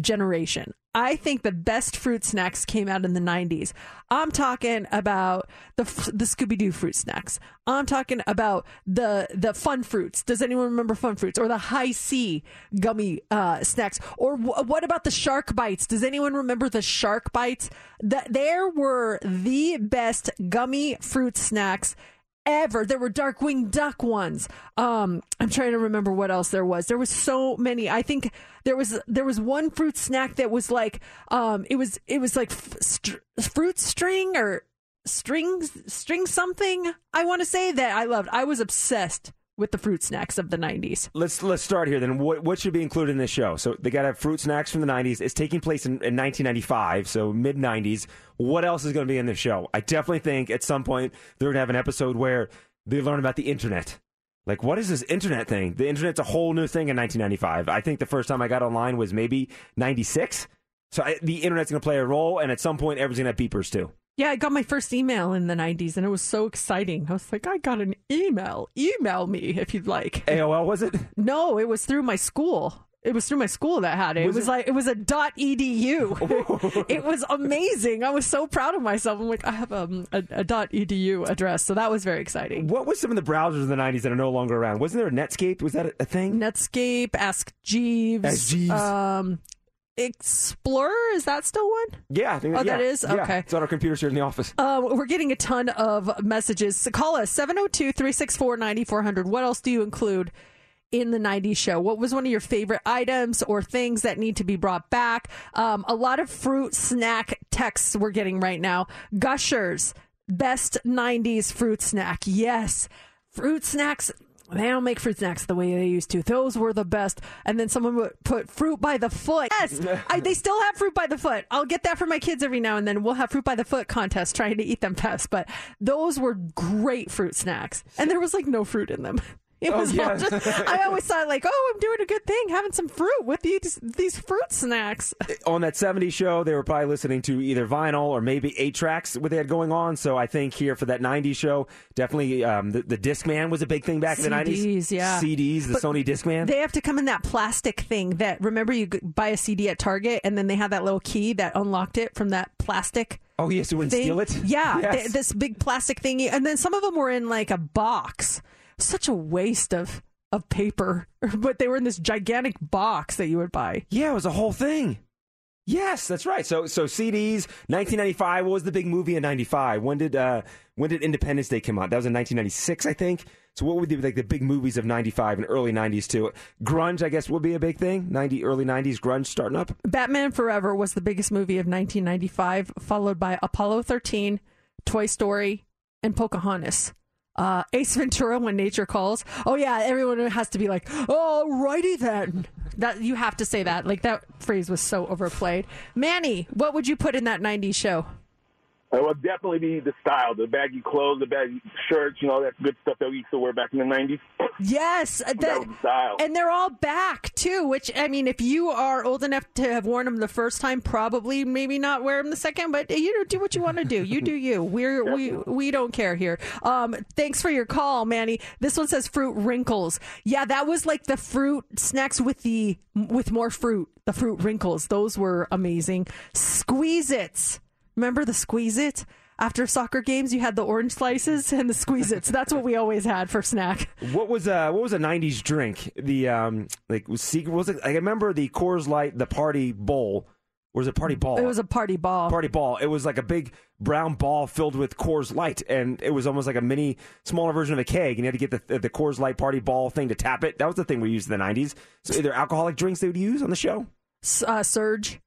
generation. 0.00 0.74
I 0.94 1.16
think 1.16 1.42
the 1.42 1.52
best 1.52 1.96
fruit 1.96 2.24
snacks 2.24 2.64
came 2.64 2.88
out 2.88 3.04
in 3.04 3.14
the 3.14 3.20
90s. 3.20 3.72
I'm 4.10 4.32
talking 4.32 4.86
about 4.90 5.48
the 5.76 5.84
the 6.12 6.24
Scooby 6.24 6.58
Doo 6.58 6.72
fruit 6.72 6.96
snacks. 6.96 7.38
I'm 7.66 7.86
talking 7.86 8.20
about 8.26 8.66
the 8.86 9.28
the 9.34 9.54
Fun 9.54 9.82
Fruits. 9.82 10.22
Does 10.22 10.42
anyone 10.42 10.64
remember 10.64 10.94
Fun 10.94 11.16
Fruits 11.16 11.38
or 11.38 11.46
the 11.46 11.58
Hi-C 11.58 12.42
gummy 12.80 13.20
uh, 13.30 13.62
snacks? 13.62 14.00
Or 14.16 14.36
w- 14.36 14.64
what 14.66 14.82
about 14.82 15.04
the 15.04 15.10
Shark 15.10 15.54
Bites? 15.54 15.86
Does 15.86 16.02
anyone 16.02 16.34
remember 16.34 16.68
the 16.68 16.82
Shark 16.82 17.32
Bites? 17.32 17.70
That 18.00 18.32
there 18.32 18.68
were 18.68 19.20
the 19.22 19.76
best 19.76 20.30
gummy 20.48 20.96
fruit 21.00 21.36
snacks 21.36 21.94
ever. 22.48 22.84
There 22.84 22.98
were 22.98 23.10
Darkwing 23.10 23.70
Duck 23.70 24.02
ones. 24.02 24.48
Um, 24.76 25.22
I'm 25.38 25.50
trying 25.50 25.72
to 25.72 25.78
remember 25.78 26.10
what 26.10 26.30
else 26.30 26.48
there 26.48 26.64
was. 26.64 26.86
There 26.86 26.98
was 26.98 27.10
so 27.10 27.56
many. 27.58 27.88
I 27.88 28.02
think 28.02 28.32
there 28.64 28.76
was 28.76 28.98
there 29.06 29.24
was 29.24 29.40
one 29.40 29.70
fruit 29.70 29.96
snack 29.96 30.36
that 30.36 30.50
was 30.50 30.70
like 30.70 31.00
um, 31.30 31.66
it 31.70 31.76
was 31.76 32.00
it 32.06 32.20
was 32.20 32.34
like 32.34 32.50
f- 32.50 33.20
fruit 33.40 33.78
string 33.78 34.36
or 34.36 34.64
strings 35.04 35.70
string 35.86 36.26
something. 36.26 36.92
I 37.12 37.24
want 37.24 37.42
to 37.42 37.46
say 37.46 37.70
that 37.70 37.96
I 37.96 38.04
loved. 38.04 38.30
I 38.32 38.44
was 38.44 38.58
obsessed 38.58 39.32
with 39.58 39.72
the 39.72 39.78
fruit 39.78 40.02
snacks 40.02 40.38
of 40.38 40.48
the 40.48 40.56
90s. 40.56 41.10
Let's 41.12 41.42
let's 41.42 41.62
start 41.62 41.88
here 41.88 42.00
then. 42.00 42.16
What 42.16 42.42
what 42.42 42.58
should 42.58 42.72
be 42.72 42.80
included 42.80 43.12
in 43.12 43.18
this 43.18 43.30
show? 43.30 43.56
So 43.56 43.76
they 43.78 43.90
got 43.90 44.02
to 44.02 44.08
have 44.08 44.18
fruit 44.18 44.40
snacks 44.40 44.70
from 44.70 44.80
the 44.80 44.86
'90s. 44.86 45.20
It's 45.20 45.34
taking 45.34 45.60
place 45.60 45.84
in, 45.84 45.92
in 45.94 46.16
1995, 46.16 47.08
so 47.08 47.32
mid 47.32 47.56
'90s. 47.56 48.06
What 48.36 48.64
else 48.64 48.84
is 48.84 48.92
going 48.92 49.06
to 49.06 49.12
be 49.12 49.18
in 49.18 49.26
the 49.26 49.34
show? 49.34 49.68
I 49.74 49.80
definitely 49.80 50.20
think 50.20 50.48
at 50.48 50.62
some 50.62 50.84
point 50.84 51.12
they're 51.38 51.48
going 51.48 51.54
to 51.54 51.60
have 51.60 51.70
an 51.70 51.76
episode 51.76 52.16
where 52.16 52.48
they 52.86 53.02
learn 53.02 53.18
about 53.18 53.36
the 53.36 53.50
internet. 53.50 53.98
Like, 54.46 54.62
what 54.62 54.78
is 54.78 54.88
this 54.88 55.02
internet 55.02 55.46
thing? 55.46 55.74
The 55.74 55.88
internet's 55.88 56.20
a 56.20 56.24
whole 56.24 56.54
new 56.54 56.66
thing 56.66 56.88
in 56.88 56.96
1995. 56.96 57.68
I 57.68 57.82
think 57.82 57.98
the 57.98 58.06
first 58.06 58.28
time 58.28 58.40
I 58.40 58.48
got 58.48 58.62
online 58.62 58.96
was 58.96 59.12
maybe 59.12 59.50
'96. 59.76 60.46
So 60.90 61.02
I, 61.02 61.18
the 61.20 61.42
internet's 61.42 61.70
going 61.70 61.80
to 61.80 61.84
play 61.84 61.98
a 61.98 62.04
role, 62.04 62.38
and 62.38 62.50
at 62.50 62.60
some 62.60 62.78
point, 62.78 62.98
everything's 62.98 63.24
going 63.24 63.34
to 63.34 63.42
have 63.42 63.50
beepers 63.50 63.70
too. 63.70 63.92
Yeah, 64.18 64.28
I 64.30 64.36
got 64.36 64.50
my 64.52 64.64
first 64.64 64.92
email 64.92 65.32
in 65.32 65.46
the 65.46 65.54
90s 65.54 65.96
and 65.96 66.04
it 66.04 66.08
was 66.10 66.22
so 66.22 66.44
exciting. 66.46 67.06
I 67.08 67.12
was 67.14 67.30
like, 67.32 67.46
I 67.46 67.58
got 67.58 67.80
an 67.80 67.94
email. 68.10 68.68
Email 68.76 69.28
me 69.28 69.38
if 69.58 69.72
you'd 69.72 69.86
like. 69.86 70.26
AOL 70.26 70.66
was 70.66 70.82
it? 70.82 70.92
No, 71.16 71.56
it 71.56 71.68
was 71.68 71.86
through 71.86 72.02
my 72.02 72.16
school. 72.16 72.84
It 73.04 73.14
was 73.14 73.26
through 73.28 73.38
my 73.38 73.46
school 73.46 73.80
that 73.82 73.96
had 73.96 74.16
it. 74.16 74.26
Was 74.26 74.34
it 74.36 74.40
was 74.40 74.48
it- 74.48 74.50
like 74.50 74.68
it 74.68 74.72
was 74.72 74.86
a 74.88 74.94
dot 74.96 75.32
edu. 75.38 76.84
it 76.90 77.04
was 77.04 77.24
amazing. 77.30 78.02
I 78.02 78.10
was 78.10 78.26
so 78.26 78.48
proud 78.48 78.74
of 78.74 78.82
myself. 78.82 79.20
I'm 79.20 79.28
like, 79.28 79.46
I 79.46 79.52
have 79.52 79.72
um, 79.72 80.04
a, 80.12 80.22
a 80.30 80.42
dot 80.42 80.72
edu 80.72 81.26
address, 81.28 81.64
so 81.64 81.74
that 81.74 81.88
was 81.88 82.02
very 82.02 82.20
exciting. 82.20 82.66
What 82.66 82.86
was 82.86 82.98
some 82.98 83.10
of 83.12 83.16
the 83.16 83.22
browsers 83.22 83.62
in 83.62 83.68
the 83.68 83.76
90s 83.76 84.02
that 84.02 84.10
are 84.10 84.16
no 84.16 84.30
longer 84.30 84.56
around? 84.56 84.80
Wasn't 84.80 84.98
there 85.00 85.06
a 85.06 85.12
Netscape? 85.12 85.62
Was 85.62 85.74
that 85.74 85.86
a, 85.86 85.94
a 86.00 86.04
thing? 86.04 86.40
Netscape, 86.40 87.10
Ask 87.14 87.52
Jeeves, 87.62 88.24
Ask 88.24 88.48
Jeeves. 88.48 88.70
um, 88.72 89.38
Explorer. 89.98 90.92
Is 91.14 91.24
that 91.24 91.44
still 91.44 91.68
one? 91.68 91.86
Yeah, 92.08 92.34
I 92.34 92.38
think 92.38 92.54
Oh, 92.56 92.58
yeah, 92.62 92.76
that 92.78 92.80
is? 92.80 93.04
yeah. 93.06 93.22
Okay. 93.22 93.38
It's 93.40 93.52
on 93.52 93.62
our 93.62 93.68
computers 93.68 94.00
here 94.00 94.08
in 94.08 94.14
the 94.14 94.20
office. 94.20 94.54
Uh, 94.56 94.80
we're 94.82 95.06
getting 95.06 95.32
a 95.32 95.36
ton 95.36 95.68
of 95.70 96.22
messages. 96.24 96.76
So 96.76 96.90
call 96.90 97.16
us 97.16 97.30
702 97.30 97.92
364 97.92 98.56
9400. 98.56 99.26
What 99.28 99.44
else 99.44 99.60
do 99.60 99.70
you 99.70 99.82
include 99.82 100.30
in 100.92 101.10
the 101.10 101.18
90s 101.18 101.56
show? 101.56 101.80
What 101.80 101.98
was 101.98 102.14
one 102.14 102.24
of 102.24 102.30
your 102.30 102.40
favorite 102.40 102.80
items 102.86 103.42
or 103.42 103.60
things 103.60 104.02
that 104.02 104.18
need 104.18 104.36
to 104.36 104.44
be 104.44 104.56
brought 104.56 104.88
back? 104.88 105.28
Um, 105.54 105.84
a 105.88 105.94
lot 105.94 106.20
of 106.20 106.30
fruit 106.30 106.74
snack 106.74 107.38
texts 107.50 107.96
we're 107.96 108.10
getting 108.10 108.40
right 108.40 108.60
now. 108.60 108.86
Gushers, 109.18 109.94
best 110.28 110.78
90s 110.86 111.52
fruit 111.52 111.82
snack. 111.82 112.20
Yes. 112.24 112.88
Fruit 113.30 113.64
snacks. 113.64 114.10
They 114.50 114.68
don't 114.68 114.84
make 114.84 114.98
fruit 114.98 115.18
snacks 115.18 115.46
the 115.46 115.54
way 115.54 115.74
they 115.74 115.86
used 115.86 116.10
to. 116.10 116.22
Those 116.22 116.56
were 116.56 116.72
the 116.72 116.84
best. 116.84 117.20
And 117.44 117.58
then 117.60 117.68
someone 117.68 117.96
would 117.96 118.12
put 118.24 118.50
fruit 118.50 118.80
by 118.80 118.96
the 118.98 119.10
foot. 119.10 119.48
Yes, 119.60 119.80
I, 120.08 120.20
they 120.20 120.34
still 120.34 120.60
have 120.62 120.76
fruit 120.76 120.94
by 120.94 121.06
the 121.06 121.18
foot. 121.18 121.44
I'll 121.50 121.66
get 121.66 121.82
that 121.82 121.98
for 121.98 122.06
my 122.06 122.18
kids 122.18 122.42
every 122.42 122.60
now 122.60 122.76
and 122.76 122.86
then. 122.88 123.02
We'll 123.02 123.14
have 123.14 123.30
fruit 123.30 123.44
by 123.44 123.54
the 123.54 123.64
foot 123.64 123.88
contest 123.88 124.34
trying 124.34 124.56
to 124.58 124.64
eat 124.64 124.80
them 124.80 124.94
fast. 124.94 125.30
But 125.30 125.48
those 125.80 126.18
were 126.18 126.34
great 126.34 127.10
fruit 127.10 127.34
snacks, 127.34 127.84
and 127.98 128.10
there 128.10 128.20
was 128.20 128.34
like 128.34 128.46
no 128.46 128.64
fruit 128.64 128.90
in 128.90 129.02
them. 129.02 129.20
It 129.60 129.70
Oh, 129.72 129.78
was 129.80 129.92
yeah. 129.92 130.16
just, 130.16 130.46
I 130.68 130.84
always 130.84 131.04
thought 131.04 131.26
like, 131.26 131.44
oh, 131.44 131.72
I'm 131.74 131.80
doing 131.80 132.00
a 132.00 132.06
good 132.06 132.24
thing, 132.24 132.48
having 132.50 132.70
some 132.72 132.86
fruit 132.88 133.24
with 133.24 133.42
these 133.42 133.78
these 133.82 134.16
fruit 134.18 134.50
snacks. 134.52 135.12
on 135.46 135.62
that 135.62 135.74
70s 135.74 136.12
show, 136.12 136.44
they 136.44 136.54
were 136.54 136.62
probably 136.62 136.86
listening 136.86 137.22
to 137.22 137.40
either 137.40 137.66
vinyl 137.66 138.04
or 138.04 138.20
maybe 138.20 138.56
eight 138.58 138.74
tracks 138.76 139.16
what 139.16 139.30
they 139.32 139.36
had 139.36 139.48
going 139.48 139.72
on. 139.72 139.96
So 139.96 140.16
I 140.16 140.26
think 140.28 140.54
here 140.54 140.76
for 140.76 140.86
that 140.86 141.00
90s 141.00 141.34
show, 141.36 141.66
definitely 141.96 142.44
um, 142.44 142.70
the, 142.70 142.82
the 142.82 142.96
Discman 142.98 143.50
was 143.50 143.60
a 143.62 143.66
big 143.66 143.84
thing 143.84 143.98
back 143.98 144.18
in 144.18 144.24
the 144.24 144.30
90s. 144.30 144.90
Yeah. 144.92 145.20
CDs, 145.20 145.66
the 145.66 145.72
But 145.74 145.82
Sony 145.82 146.04
Discman. 146.06 146.46
They 146.46 146.58
have 146.58 146.72
to 146.72 146.80
come 146.80 146.98
in 146.98 147.06
that 147.06 147.24
plastic 147.24 147.80
thing 147.80 148.10
that 148.18 148.40
remember 148.40 148.72
you 148.72 148.86
buy 149.02 149.28
a 149.28 149.36
CD 149.36 149.68
at 149.68 149.78
Target 149.80 150.20
and 150.22 150.38
then 150.38 150.46
they 150.46 150.54
had 150.56 150.70
that 150.70 150.84
little 150.84 151.00
key 151.00 151.32
that 151.32 151.52
unlocked 151.56 151.98
it 151.98 152.14
from 152.14 152.28
that 152.28 152.50
plastic. 152.58 153.20
oh, 153.40 153.50
yes, 153.50 153.72
you 153.72 153.78
wouldn't 153.78 153.92
thing. 153.92 154.02
steal 154.04 154.20
it? 154.20 154.36
Yeah, 154.44 154.78
Yes. 154.82 154.94
th- 155.00 155.12
this 155.12 155.32
big 155.32 155.58
plastic 155.58 156.00
thingy, 156.00 156.30
and 156.30 156.46
then 156.46 156.56
some 156.56 156.74
of 156.74 156.82
them 156.82 156.94
were 156.94 157.10
in 157.10 157.28
like 157.28 157.50
a 157.50 157.58
box. 157.58 158.40
Such 158.78 159.08
a 159.08 159.14
waste 159.14 159.74
of 159.74 160.02
of 160.30 160.48
paper, 160.48 161.06
but 161.36 161.58
they 161.58 161.68
were 161.68 161.76
in 161.76 161.84
this 161.84 161.98
gigantic 161.98 162.56
box 162.60 163.16
that 163.16 163.28
you 163.28 163.38
would 163.38 163.52
buy. 163.52 163.86
Yeah, 163.90 164.10
it 164.10 164.14
was 164.14 164.26
a 164.26 164.30
whole 164.30 164.52
thing. 164.52 164.98
Yes, 165.66 166.08
that's 166.08 166.24
right. 166.24 166.46
So 166.46 166.66
so 166.66 166.84
CDs, 166.84 167.46
1995 167.66 168.46
what 168.46 168.52
was 168.52 168.62
the 168.62 168.72
big 168.72 168.86
movie 168.86 169.16
in 169.16 169.22
95. 169.22 169.82
When 169.82 169.98
did 169.98 170.16
uh 170.16 170.42
when 170.76 170.88
did 170.88 171.02
Independence 171.02 171.48
Day 171.48 171.60
come 171.60 171.78
out? 171.78 171.90
That 171.90 171.96
was 171.96 172.06
in 172.06 172.14
1996, 172.14 172.86
I 172.86 172.94
think. 172.94 173.24
So 173.54 173.66
what 173.66 173.76
would 173.76 173.88
be 173.88 173.96
like 173.96 174.14
the 174.14 174.22
big 174.22 174.40
movies 174.40 174.78
of 174.78 174.84
95 174.84 175.38
and 175.38 175.46
early 175.48 175.72
90s 175.72 176.06
too? 176.06 176.32
Grunge, 176.62 177.02
I 177.02 177.08
guess, 177.08 177.28
would 177.28 177.42
be 177.42 177.54
a 177.54 177.58
big 177.58 177.76
thing. 177.76 178.06
90 178.08 178.44
early 178.44 178.64
90s 178.64 178.98
grunge 178.98 179.26
starting 179.26 179.58
up. 179.58 179.72
Batman 179.84 180.30
Forever 180.30 180.74
was 180.74 180.94
the 180.94 181.00
biggest 181.00 181.32
movie 181.32 181.58
of 181.58 181.66
1995, 181.66 182.72
followed 182.78 183.18
by 183.18 183.38
Apollo 183.42 183.82
13, 183.82 184.40
Toy 184.86 185.06
Story, 185.06 185.66
and 186.02 186.16
Pocahontas. 186.16 186.94
Uh, 187.38 187.62
Ace 187.72 187.94
Ventura, 187.96 188.38
When 188.38 188.56
Nature 188.56 188.84
Calls. 188.84 189.24
Oh 189.46 189.54
yeah, 189.54 189.80
everyone 189.84 190.18
has 190.26 190.48
to 190.50 190.58
be 190.58 190.68
like, 190.68 190.88
"Oh, 191.08 191.62
righty 191.62 191.96
then." 191.96 192.46
That 192.76 193.00
you 193.00 193.14
have 193.14 193.36
to 193.38 193.44
say 193.44 193.62
that. 193.62 193.86
Like 193.86 194.02
that 194.02 194.24
phrase 194.40 194.68
was 194.68 194.80
so 194.80 195.06
overplayed. 195.06 195.66
Manny, 195.94 196.46
what 196.52 196.74
would 196.74 196.86
you 196.86 196.96
put 196.96 197.14
in 197.14 197.24
that 197.24 197.40
'90s 197.40 197.74
show? 197.74 198.06
It 198.90 199.02
would 199.02 199.22
definitely 199.22 199.58
be 199.58 199.80
the 199.80 199.92
style, 200.00 200.34
the 200.34 200.46
baggy 200.46 200.80
clothes, 200.80 201.20
the 201.20 201.26
baggy 201.26 201.60
shirts, 201.90 202.16
you 202.22 202.28
know, 202.28 202.42
that 202.42 202.54
good 202.62 202.74
stuff 202.80 202.96
that 203.00 203.10
we 203.10 203.18
used 203.18 203.28
to 203.32 203.38
wear 203.38 203.52
back 203.52 203.68
in 203.74 203.78
the 203.80 203.84
90s. 203.84 204.18
Yes, 204.60 205.20
uh, 205.20 205.34
That 205.38 205.58
was 205.58 205.68
the 205.68 205.74
style. 205.80 206.16
and 206.18 206.34
they're 206.34 206.50
all 206.50 206.70
back 206.70 207.34
too. 207.34 207.68
Which 207.68 207.90
I 207.94 208.08
mean, 208.08 208.26
if 208.26 208.40
you 208.40 208.70
are 208.70 209.04
old 209.04 209.22
enough 209.22 209.44
to 209.54 209.62
have 209.70 209.84
worn 209.84 210.06
them 210.06 210.16
the 210.16 210.26
first 210.26 210.60
time, 210.62 210.80
probably 210.80 211.44
maybe 211.44 211.78
not 211.78 212.02
wear 212.02 212.22
them 212.22 212.30
the 212.30 212.36
second. 212.36 212.72
But 212.72 212.90
you 212.90 213.16
know, 213.18 213.24
do 213.24 213.38
what 213.38 213.54
you 213.54 213.60
want 213.62 213.76
to 213.76 213.84
do. 213.84 214.02
You 214.02 214.20
do 214.22 214.32
you. 214.32 214.62
We're 214.78 215.04
we 215.14 215.32
we 215.32 215.70
don't 215.70 215.92
care 215.92 216.16
here. 216.16 216.38
Um, 216.62 216.96
thanks 217.14 217.42
for 217.42 217.50
your 217.50 217.66
call, 217.66 218.04
Manny. 218.06 218.40
This 218.60 218.76
one 218.76 218.88
says 218.88 219.06
fruit 219.06 219.32
wrinkles. 219.32 220.00
Yeah, 220.24 220.44
that 220.46 220.66
was 220.66 220.86
like 220.86 221.04
the 221.04 221.16
fruit 221.18 221.64
snacks 221.78 222.20
with 222.20 222.42
the 222.42 222.78
with 222.96 223.30
more 223.30 223.50
fruit. 223.50 223.88
The 224.06 224.12
fruit 224.14 224.42
wrinkles. 224.42 224.86
Those 224.86 225.18
were 225.18 225.46
amazing. 225.52 226.06
Squeeze 226.32 227.10
its. 227.10 227.60
Remember 227.98 228.24
the 228.24 228.32
squeeze 228.32 228.78
it? 228.78 229.04
After 229.40 229.66
soccer 229.66 230.02
games, 230.02 230.32
you 230.32 230.38
had 230.38 230.54
the 230.54 230.64
orange 230.64 230.92
slices 230.92 231.52
and 231.52 231.68
the 231.68 231.74
squeeze 231.74 232.12
it. 232.12 232.24
So 232.24 232.32
That's 232.32 232.52
what 232.52 232.62
we 232.62 232.76
always 232.76 233.04
had 233.04 233.28
for 233.28 233.42
snack. 233.42 233.88
What 234.12 234.28
was 234.28 234.46
uh 234.46 234.70
what 234.70 234.82
was 234.82 234.92
a 234.92 234.98
'90s 234.98 235.42
drink? 235.42 235.90
The 235.96 236.28
um 236.28 236.68
like 236.88 237.08
was 237.08 237.22
secret 237.22 237.52
was 237.52 237.68
it? 237.68 237.78
I 237.84 237.94
remember 237.94 238.32
the 238.32 238.48
Coors 238.50 238.86
Light, 238.86 239.18
the 239.18 239.26
party 239.26 239.72
bowl. 239.72 240.28
Or 240.74 240.80
was 240.80 240.86
it 240.86 240.94
party 240.94 241.16
ball? 241.16 241.38
It 241.38 241.44
was 241.44 241.58
a 241.58 241.64
party 241.64 241.96
ball. 241.96 242.30
party 242.30 242.46
ball. 242.46 242.76
It 242.76 242.86
was 242.86 243.04
like 243.04 243.18
a 243.18 243.22
big 243.22 243.52
brown 243.80 244.14
ball 244.14 244.46
filled 244.46 244.76
with 244.76 244.96
Coors 244.96 245.34
Light, 245.34 245.62
and 245.68 246.00
it 246.00 246.10
was 246.10 246.28
almost 246.28 246.46
like 246.46 246.56
a 246.56 246.60
mini, 246.60 246.98
smaller 247.24 247.52
version 247.52 247.72
of 247.72 247.80
a 247.80 247.84
keg. 247.84 248.16
And 248.16 248.18
you 248.18 248.24
had 248.26 248.38
to 248.38 248.46
get 248.46 248.68
the 248.68 248.78
the 248.78 248.90
Coors 248.90 249.18
Light 249.18 249.38
party 249.38 249.58
ball 249.58 249.90
thing 249.90 250.08
to 250.10 250.14
tap 250.14 250.44
it. 250.44 250.58
That 250.58 250.66
was 250.66 250.76
the 250.76 250.84
thing 250.84 251.00
we 251.00 251.10
used 251.10 251.28
in 251.28 251.36
the 251.36 251.44
'90s. 251.44 251.74
So 252.04 252.14
either 252.14 252.32
alcoholic 252.32 252.76
drinks 252.76 253.00
they 253.00 253.08
would 253.08 253.16
use 253.16 253.42
on 253.42 253.50
the 253.50 253.56
show. 253.56 253.88
Uh, 254.46 254.62
Surge. 254.62 255.20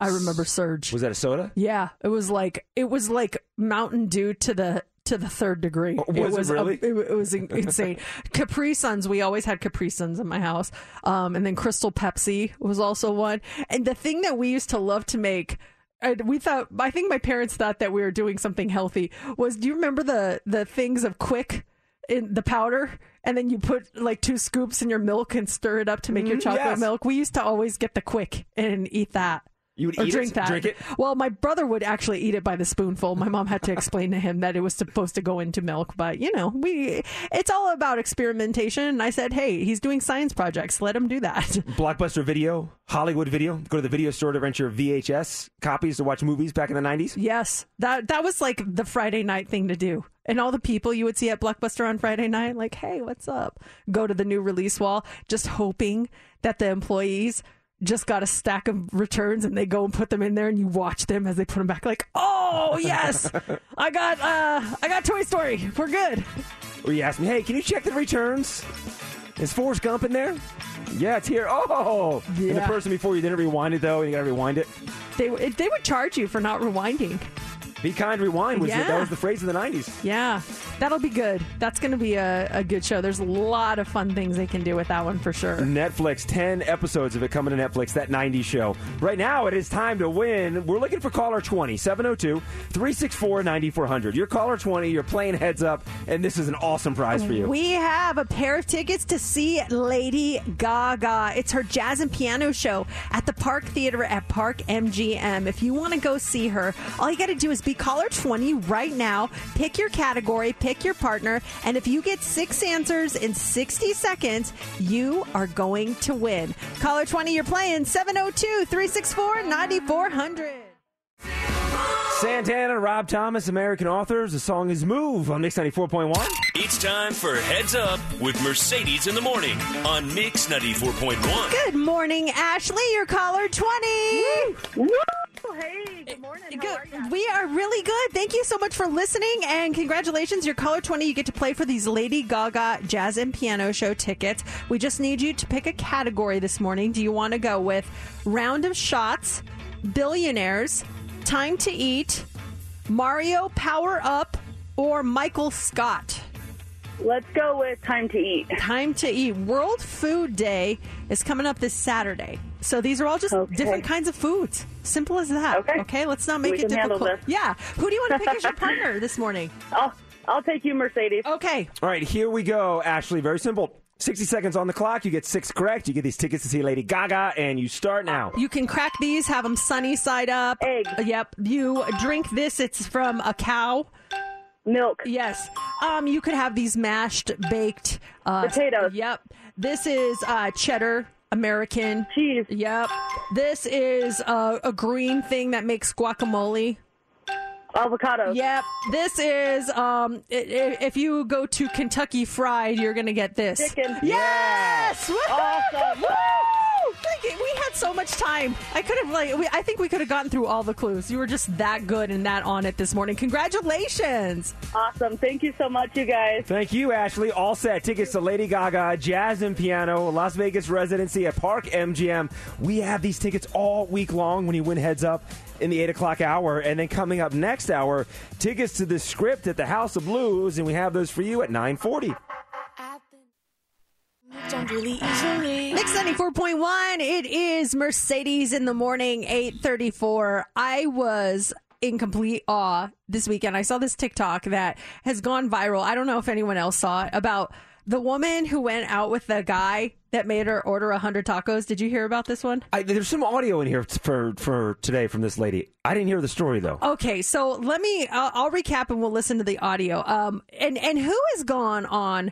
I 0.00 0.08
remember 0.08 0.44
Surge. 0.44 0.92
Was 0.92 1.02
that 1.02 1.10
a 1.10 1.14
soda? 1.14 1.52
Yeah, 1.54 1.90
it 2.02 2.08
was 2.08 2.30
like 2.30 2.66
it 2.76 2.88
was 2.90 3.08
like 3.10 3.44
Mountain 3.56 4.06
Dew 4.06 4.34
to 4.34 4.54
the 4.54 4.82
to 5.06 5.18
the 5.18 5.28
third 5.28 5.60
degree. 5.60 5.98
Oh, 5.98 6.04
was 6.12 6.50
it 6.50 6.50
a- 6.50 6.54
really? 6.54 6.74
it, 6.76 6.84
it 7.10 7.14
was 7.16 7.34
insane. 7.34 7.98
Capri 8.32 8.74
Suns. 8.74 9.08
We 9.08 9.22
always 9.22 9.44
had 9.44 9.60
Capri 9.60 9.90
Suns 9.90 10.20
in 10.20 10.28
my 10.28 10.38
house. 10.40 10.70
Um, 11.04 11.34
and 11.36 11.44
then 11.44 11.56
Crystal 11.56 11.90
Pepsi 11.90 12.52
was 12.60 12.78
also 12.78 13.10
one. 13.12 13.40
And 13.68 13.84
the 13.86 13.94
thing 13.94 14.20
that 14.22 14.38
we 14.38 14.48
used 14.50 14.70
to 14.70 14.78
love 14.78 15.06
to 15.06 15.18
make. 15.18 15.56
We 16.24 16.38
thought, 16.38 16.68
I 16.78 16.90
think 16.90 17.10
my 17.10 17.18
parents 17.18 17.56
thought 17.56 17.78
that 17.80 17.92
we 17.92 18.00
were 18.00 18.10
doing 18.10 18.38
something 18.38 18.70
healthy. 18.70 19.10
Was 19.36 19.56
do 19.56 19.68
you 19.68 19.74
remember 19.74 20.02
the 20.02 20.40
the 20.46 20.64
things 20.64 21.04
of 21.04 21.18
Quik 21.18 21.64
in 22.08 22.32
the 22.32 22.42
powder, 22.42 22.98
and 23.22 23.36
then 23.36 23.50
you 23.50 23.58
put 23.58 23.94
like 24.00 24.22
two 24.22 24.38
scoops 24.38 24.80
in 24.80 24.88
your 24.88 24.98
milk 24.98 25.34
and 25.34 25.46
stir 25.46 25.80
it 25.80 25.88
up 25.90 26.00
to 26.02 26.12
make 26.12 26.26
your 26.26 26.38
Mhm, 26.38 26.42
chocolate 26.42 26.64
yes. 26.64 26.80
milk? 26.80 27.04
We 27.04 27.16
used 27.16 27.34
to 27.34 27.42
always 27.42 27.76
get 27.76 27.94
the 27.94 28.00
Quik 28.00 28.44
and 28.56 28.88
eat 28.90 29.12
that. 29.12 29.42
You 29.80 29.86
would 29.88 29.98
or 29.98 30.04
eat 30.04 30.12
drink 30.12 30.32
it, 30.32 30.34
that. 30.34 30.48
drink 30.48 30.64
it. 30.66 30.76
Well, 30.98 31.14
my 31.14 31.30
brother 31.30 31.66
would 31.66 31.82
actually 31.82 32.20
eat 32.20 32.34
it 32.34 32.44
by 32.44 32.56
the 32.56 32.66
spoonful. 32.66 33.16
My 33.16 33.28
mom 33.30 33.46
had 33.46 33.62
to 33.62 33.72
explain 33.72 34.10
to 34.10 34.20
him 34.20 34.40
that 34.40 34.54
it 34.54 34.60
was 34.60 34.74
supposed 34.74 35.14
to 35.14 35.22
go 35.22 35.40
into 35.40 35.62
milk, 35.62 35.94
but 35.96 36.18
you 36.18 36.30
know, 36.36 36.48
we 36.48 37.02
it's 37.32 37.50
all 37.50 37.72
about 37.72 37.98
experimentation. 37.98 38.84
And 38.84 39.02
I 39.02 39.08
said, 39.10 39.32
"Hey, 39.32 39.64
he's 39.64 39.80
doing 39.80 40.00
science 40.00 40.34
projects. 40.34 40.82
Let 40.82 40.94
him 40.94 41.08
do 41.08 41.20
that." 41.20 41.44
Blockbuster 41.76 42.22
Video, 42.22 42.70
Hollywood 42.88 43.28
Video. 43.28 43.56
Go 43.68 43.78
to 43.78 43.82
the 43.82 43.88
video 43.88 44.10
store 44.10 44.32
to 44.32 44.40
rent 44.40 44.58
your 44.58 44.70
VHS 44.70 45.48
copies 45.62 45.96
to 45.96 46.04
watch 46.04 46.22
movies 46.22 46.52
back 46.52 46.68
in 46.68 46.74
the 46.76 46.82
'90s. 46.82 47.14
yes, 47.16 47.64
that 47.78 48.08
that 48.08 48.22
was 48.22 48.40
like 48.40 48.62
the 48.66 48.84
Friday 48.84 49.22
night 49.22 49.48
thing 49.48 49.68
to 49.68 49.76
do. 49.76 50.04
And 50.26 50.38
all 50.38 50.52
the 50.52 50.60
people 50.60 50.92
you 50.92 51.06
would 51.06 51.16
see 51.16 51.30
at 51.30 51.40
Blockbuster 51.40 51.88
on 51.88 51.96
Friday 51.96 52.28
night, 52.28 52.54
like, 52.54 52.74
"Hey, 52.74 53.00
what's 53.00 53.28
up?" 53.28 53.64
Go 53.90 54.06
to 54.06 54.12
the 54.12 54.26
new 54.26 54.42
release 54.42 54.78
wall, 54.78 55.06
just 55.26 55.46
hoping 55.46 56.10
that 56.42 56.58
the 56.58 56.68
employees 56.68 57.42
just 57.82 58.06
got 58.06 58.22
a 58.22 58.26
stack 58.26 58.68
of 58.68 58.92
returns 58.92 59.44
and 59.44 59.56
they 59.56 59.66
go 59.66 59.84
and 59.84 59.92
put 59.94 60.10
them 60.10 60.22
in 60.22 60.34
there 60.34 60.48
and 60.48 60.58
you 60.58 60.66
watch 60.66 61.06
them 61.06 61.26
as 61.26 61.36
they 61.36 61.44
put 61.44 61.56
them 61.56 61.66
back 61.66 61.86
like 61.86 62.06
oh 62.14 62.78
yes, 62.80 63.30
I 63.78 63.90
got 63.90 64.20
uh, 64.20 64.76
I 64.82 64.88
got 64.88 65.04
Toy 65.04 65.22
Story. 65.22 65.70
We're 65.76 65.88
good. 65.88 66.24
Or 66.84 66.92
you 66.92 67.02
asked 67.02 67.20
me, 67.20 67.26
hey, 67.26 67.42
can 67.42 67.56
you 67.56 67.62
check 67.62 67.84
the 67.84 67.92
returns? 67.92 68.64
Is 69.38 69.52
Forrest 69.52 69.82
Gump 69.82 70.04
in 70.04 70.12
there? 70.12 70.36
Yeah, 70.96 71.16
it's 71.16 71.28
here. 71.28 71.46
Oh, 71.48 72.22
and 72.36 72.56
the 72.56 72.60
person 72.62 72.90
before 72.90 73.16
you 73.16 73.22
didn't 73.22 73.38
rewind 73.38 73.74
it 73.74 73.80
though, 73.80 74.02
and 74.02 74.10
you 74.10 74.16
got 74.16 74.24
to 74.24 74.30
rewind 74.30 74.58
it. 74.58 74.66
They 75.16 75.28
they 75.28 75.68
would 75.68 75.84
charge 75.84 76.16
you 76.18 76.26
for 76.26 76.40
not 76.40 76.60
rewinding. 76.60 77.20
Be 77.82 77.92
kind, 77.92 78.20
rewind 78.20 78.60
was 78.60 78.70
the, 78.70 78.76
that 78.76 79.00
was 79.00 79.08
the 79.08 79.16
phrase 79.16 79.42
of 79.42 79.46
the 79.46 79.58
'90s. 79.58 80.04
Yeah, 80.04 80.42
that'll 80.78 80.98
be 80.98 81.08
good. 81.08 81.42
That's 81.58 81.80
going 81.80 81.92
to 81.92 81.96
be 81.96 82.14
a, 82.14 82.48
a 82.50 82.62
good 82.62 82.84
show. 82.84 83.00
There's 83.00 83.20
a 83.20 83.24
lot 83.24 83.78
of 83.78 83.88
fun 83.88 84.14
things 84.14 84.36
they 84.36 84.46
can 84.46 84.62
do 84.62 84.76
with 84.76 84.88
that 84.88 85.04
one 85.04 85.18
for 85.18 85.32
sure. 85.32 85.56
Netflix, 85.58 86.24
10 86.26 86.62
episodes 86.62 87.16
of 87.16 87.22
it 87.22 87.30
coming 87.30 87.56
to 87.56 87.68
Netflix, 87.68 87.94
that 87.94 88.10
90s 88.10 88.44
show. 88.44 88.76
Right 89.00 89.16
now, 89.16 89.46
it 89.46 89.54
is 89.54 89.68
time 89.68 89.98
to 90.00 90.10
win. 90.10 90.66
We're 90.66 90.78
looking 90.78 91.00
for 91.00 91.10
caller 91.10 91.40
20, 91.40 91.76
702 91.76 92.40
364 92.70 93.42
9400. 93.42 94.14
You're 94.14 94.26
caller 94.26 94.58
20, 94.58 94.90
you're 94.90 95.02
playing 95.02 95.34
heads 95.34 95.62
up, 95.62 95.86
and 96.06 96.22
this 96.24 96.38
is 96.38 96.48
an 96.48 96.54
awesome 96.56 96.94
prize 96.94 97.24
for 97.24 97.32
you. 97.32 97.48
We 97.48 97.70
have 97.70 98.18
a 98.18 98.24
pair 98.24 98.58
of 98.58 98.66
tickets 98.66 99.04
to 99.06 99.18
see 99.18 99.62
Lady 99.70 100.40
Gaga. 100.58 101.32
It's 101.36 101.52
her 101.52 101.62
jazz 101.62 102.00
and 102.00 102.12
piano 102.12 102.52
show 102.52 102.86
at 103.10 103.26
the 103.26 103.32
Park 103.32 103.64
Theater 103.64 104.04
at 104.04 104.28
Park 104.28 104.58
MGM. 104.68 105.46
If 105.46 105.62
you 105.62 105.72
want 105.72 105.94
to 105.94 106.00
go 106.00 106.18
see 106.18 106.48
her, 106.48 106.74
all 106.98 107.10
you 107.10 107.16
got 107.16 107.26
to 107.26 107.34
do 107.34 107.50
is 107.50 107.62
be 107.62 107.69
caller 107.74 108.08
20 108.10 108.54
right 108.54 108.92
now. 108.92 109.30
Pick 109.54 109.78
your 109.78 109.88
category, 109.90 110.52
pick 110.52 110.84
your 110.84 110.94
partner, 110.94 111.40
and 111.64 111.76
if 111.76 111.86
you 111.86 112.02
get 112.02 112.20
six 112.20 112.62
answers 112.62 113.16
in 113.16 113.34
60 113.34 113.92
seconds, 113.92 114.52
you 114.78 115.26
are 115.34 115.46
going 115.48 115.94
to 115.96 116.14
win. 116.14 116.54
Caller 116.80 117.04
20, 117.04 117.34
you're 117.34 117.44
playing 117.44 117.84
702 117.84 118.64
364 118.66 119.42
9400. 119.44 120.52
Santana, 122.20 122.78
Rob 122.78 123.08
Thomas, 123.08 123.48
American 123.48 123.86
authors. 123.86 124.32
The 124.32 124.40
song 124.40 124.68
is 124.68 124.84
Move 124.84 125.30
on 125.30 125.40
Mix 125.40 125.56
94.1. 125.56 126.14
It's 126.56 126.76
time 126.76 127.14
for 127.14 127.36
Heads 127.36 127.74
Up 127.74 127.98
with 128.20 128.38
Mercedes 128.42 129.06
in 129.06 129.14
the 129.14 129.22
Morning 129.22 129.58
on 129.86 130.12
Mix 130.14 130.46
94.1. 130.46 131.50
Good 131.64 131.74
morning, 131.74 132.28
Ashley. 132.34 132.82
You're 132.92 133.06
caller 133.06 133.48
20. 133.48 134.24
Hey, 135.54 136.04
good 136.06 136.20
morning. 136.20 136.58
Good. 136.58 137.10
We 137.10 137.26
are 137.34 137.46
really 137.46 137.82
good. 137.82 138.10
Thank 138.12 138.34
you 138.34 138.44
so 138.44 138.58
much 138.58 138.74
for 138.74 138.86
listening 138.86 139.40
and 139.46 139.74
congratulations. 139.74 140.44
You're 140.44 140.54
caller 140.54 140.80
20. 140.80 141.04
You 141.06 141.14
get 141.14 141.26
to 141.26 141.32
play 141.32 141.54
for 141.54 141.64
these 141.64 141.86
Lady 141.86 142.22
Gaga 142.22 142.80
Jazz 142.86 143.16
and 143.16 143.32
Piano 143.32 143.72
Show 143.72 143.94
tickets. 143.94 144.44
We 144.68 144.78
just 144.78 145.00
need 145.00 145.20
you 145.20 145.32
to 145.32 145.46
pick 145.46 145.66
a 145.66 145.72
category 145.72 146.38
this 146.38 146.60
morning. 146.60 146.92
Do 146.92 147.02
you 147.02 147.12
want 147.12 147.32
to 147.32 147.38
go 147.38 147.60
with 147.60 147.88
Round 148.24 148.64
of 148.64 148.76
Shots, 148.76 149.42
Billionaires, 149.94 150.84
Time 151.24 151.56
to 151.58 151.70
Eat, 151.70 152.24
Mario 152.88 153.50
Power 153.54 154.00
Up, 154.02 154.36
or 154.76 155.02
Michael 155.02 155.50
Scott? 155.50 156.20
Let's 157.02 157.26
go 157.34 157.58
with 157.58 157.80
time 157.82 158.10
to 158.10 158.18
eat. 158.18 158.46
Time 158.58 158.92
to 158.94 159.08
Eat. 159.08 159.34
World 159.34 159.80
Food 159.80 160.36
Day 160.36 160.78
is 161.08 161.22
coming 161.22 161.46
up 161.46 161.58
this 161.58 161.72
Saturday. 161.72 162.38
So 162.60 162.82
these 162.82 163.00
are 163.00 163.06
all 163.06 163.18
just 163.18 163.32
Okay. 163.32 163.56
different 163.56 163.84
kinds 163.84 164.06
of 164.06 164.14
foods. 164.14 164.66
Simple 164.90 165.18
as 165.18 165.28
that. 165.28 165.58
Okay. 165.58 165.80
Okay. 165.80 166.06
let's 166.06 166.26
not 166.26 166.40
make 166.40 166.52
We 166.52 166.58
it 166.58 166.68
can 166.68 166.78
handle 166.78 166.98
difficult. 166.98 167.20
this. 167.26 167.32
Yeah. 167.32 167.54
Who 167.76 167.88
do 167.88 167.94
you 167.94 168.00
want 168.08 168.12
to 168.22 168.26
pick 168.26 168.36
as 168.36 168.42
your 168.42 168.52
partner 168.66 169.00
this 169.00 169.18
morning? 169.18 169.50
I'll 169.72 169.92
I'll 170.28 170.42
take 170.42 170.64
you, 170.64 170.74
Mercedes. 170.74 171.24
Okay. 171.26 171.68
All 171.82 171.88
right, 171.88 172.02
here 172.02 172.28
we 172.30 172.42
go, 172.42 172.82
Ashley. 172.82 173.20
Very 173.20 173.38
simple. 173.38 173.76
60 173.98 174.24
seconds 174.24 174.56
on 174.56 174.66
the 174.66 174.72
clock. 174.72 175.04
You 175.04 175.10
get 175.10 175.26
six 175.26 175.52
correct. 175.52 175.86
You 175.88 175.92
get 175.94 176.02
these 176.04 176.16
tickets 176.16 176.42
to 176.44 176.48
see 176.48 176.62
Lady 176.62 176.82
Gaga, 176.82 177.34
and 177.36 177.60
you 177.60 177.68
start 177.68 178.06
now. 178.06 178.32
You 178.36 178.48
can 178.48 178.66
crack 178.66 178.92
these, 179.00 179.26
have 179.26 179.44
them 179.44 179.56
sunny 179.56 179.94
side 179.96 180.30
up. 180.30 180.58
Egg. 180.62 180.86
Yep. 181.04 181.36
You 181.42 181.84
drink 182.00 182.30
this. 182.30 182.60
It's 182.60 182.86
from 182.86 183.20
a 183.20 183.34
cow. 183.34 183.86
Milk. 184.64 185.02
Yes. 185.04 185.48
Um, 185.82 186.06
you 186.06 186.20
could 186.20 186.34
have 186.34 186.54
these 186.54 186.76
mashed, 186.76 187.32
baked 187.50 187.98
uh, 188.24 188.46
Potatoes. 188.46 188.92
Yep. 188.94 189.20
This 189.56 189.86
is 189.86 190.16
uh, 190.26 190.50
cheddar 190.52 191.06
American 191.32 192.06
cheese. 192.14 192.44
Yep. 192.48 192.90
This 193.34 193.66
is 193.66 194.20
uh, 194.26 194.58
a 194.64 194.72
green 194.72 195.22
thing 195.22 195.52
that 195.52 195.64
makes 195.64 195.92
guacamole. 195.92 196.76
Avocado. 197.74 198.32
Yep. 198.32 198.64
This 198.90 199.18
is 199.20 199.70
um. 199.70 200.24
i- 200.30 200.34
i- 200.34 200.78
If 200.80 200.96
you 200.96 201.24
go 201.24 201.46
to 201.46 201.68
Kentucky 201.68 202.24
Fried, 202.24 202.78
you're 202.80 202.94
gonna 202.94 203.12
get 203.12 203.36
this. 203.36 203.58
Chicken. 203.72 203.96
Yes. 204.02 205.08
Woo! 205.08 205.16
Awesome. 205.28 206.00
Woo! 206.02 206.08
Thank. 207.10 207.40
We 207.40 207.52
had 207.64 207.74
so 207.74 207.92
much 207.92 208.10
time. 208.12 208.54
I 208.74 208.82
could 208.82 208.98
have 208.98 209.10
like. 209.10 209.36
We, 209.36 209.48
I 209.52 209.62
think 209.62 209.78
we 209.78 209.88
could 209.88 210.00
have 210.00 210.08
gotten 210.08 210.30
through 210.30 210.46
all 210.46 210.62
the 210.62 210.74
clues. 210.74 211.10
You 211.10 211.18
were 211.18 211.26
just 211.26 211.56
that 211.58 211.86
good 211.86 212.10
and 212.10 212.24
that 212.26 212.44
on 212.44 212.64
it 212.64 212.76
this 212.76 212.94
morning. 212.94 213.16
Congratulations. 213.16 214.54
Awesome. 214.74 215.16
Thank 215.16 215.42
you 215.42 215.52
so 215.58 215.68
much, 215.68 215.96
you 215.96 216.04
guys. 216.04 216.44
Thank 216.46 216.72
you, 216.72 216.92
Ashley. 216.92 217.30
All 217.30 217.54
set. 217.54 217.84
Tickets 217.84 218.12
to 218.12 218.20
Lady 218.20 218.46
Gaga, 218.46 218.96
Jazz 218.96 219.42
and 219.42 219.56
Piano, 219.56 220.10
Las 220.10 220.36
Vegas 220.36 220.68
residency 220.68 221.26
at 221.26 221.36
Park 221.36 221.66
MGM. 221.66 222.30
We 222.60 222.78
have 222.78 223.02
these 223.02 223.18
tickets 223.18 223.46
all 223.52 223.86
week 223.86 224.12
long 224.12 224.46
when 224.46 224.54
you 224.56 224.62
win 224.62 224.78
heads 224.78 225.04
up 225.04 225.24
in 225.60 225.70
the 225.70 225.80
8 225.80 225.90
o'clock 225.90 226.20
hour. 226.20 226.60
And 226.60 226.78
then 226.78 226.88
coming 226.88 227.20
up 227.20 227.32
next 227.32 227.70
hour, 227.70 228.06
tickets 228.38 228.74
to 228.74 228.86
the 228.86 228.98
script 228.98 229.46
at 229.46 229.56
the 229.56 229.66
House 229.66 229.96
of 229.96 230.04
Blues. 230.04 230.58
And 230.58 230.66
we 230.66 230.74
have 230.74 230.92
those 230.92 231.10
for 231.10 231.22
you 231.22 231.42
at 231.42 231.50
940. 231.50 232.14
Mix 235.74 235.92
94.1. 235.92 236.96
It 237.00 237.26
is 237.26 237.74
Mercedes 237.74 238.52
in 238.52 238.64
the 238.64 238.74
morning, 238.74 239.24
834. 239.24 240.46
I 240.54 240.86
was 240.86 241.52
in 241.80 241.98
complete 241.98 242.44
awe 242.46 242.90
this 243.08 243.26
weekend. 243.26 243.56
I 243.56 243.62
saw 243.62 243.78
this 243.78 243.96
TikTok 243.96 244.44
that 244.44 244.78
has 245.02 245.20
gone 245.20 245.50
viral. 245.50 245.82
I 245.82 245.96
don't 245.96 246.06
know 246.06 246.18
if 246.18 246.28
anyone 246.28 246.56
else 246.56 246.76
saw 246.76 247.06
it 247.06 247.10
about 247.12 247.52
the 247.88 248.00
woman 248.00 248.46
who 248.46 248.60
went 248.60 248.88
out 248.88 249.10
with 249.10 249.26
the 249.26 249.42
guy 249.42 249.94
that 250.12 250.28
made 250.28 250.46
her 250.46 250.64
order 250.64 250.90
100 250.90 251.26
tacos. 251.26 251.66
Did 251.66 251.80
you 251.80 251.90
hear 251.90 252.04
about 252.04 252.26
this 252.26 252.44
one? 252.44 252.62
I, 252.72 252.84
there's 252.84 253.08
some 253.08 253.24
audio 253.24 253.60
in 253.60 253.66
here 253.66 253.82
for, 253.82 254.34
for 254.36 254.78
today 254.80 255.08
from 255.08 255.22
this 255.22 255.38
lady. 255.38 255.70
I 255.84 255.92
didn't 255.94 256.06
hear 256.06 256.20
the 256.20 256.28
story, 256.28 256.60
though. 256.60 256.78
Okay, 256.80 257.22
so 257.22 257.52
let 257.54 257.80
me. 257.80 258.06
I'll, 258.06 258.30
I'll 258.34 258.50
recap 258.52 258.90
and 258.90 259.00
we'll 259.00 259.10
listen 259.10 259.38
to 259.38 259.44
the 259.44 259.58
audio. 259.58 260.04
Um, 260.06 260.42
and 260.56 260.78
and 260.78 261.00
who 261.00 261.18
has 261.34 261.42
gone 261.42 261.84
on 261.86 262.30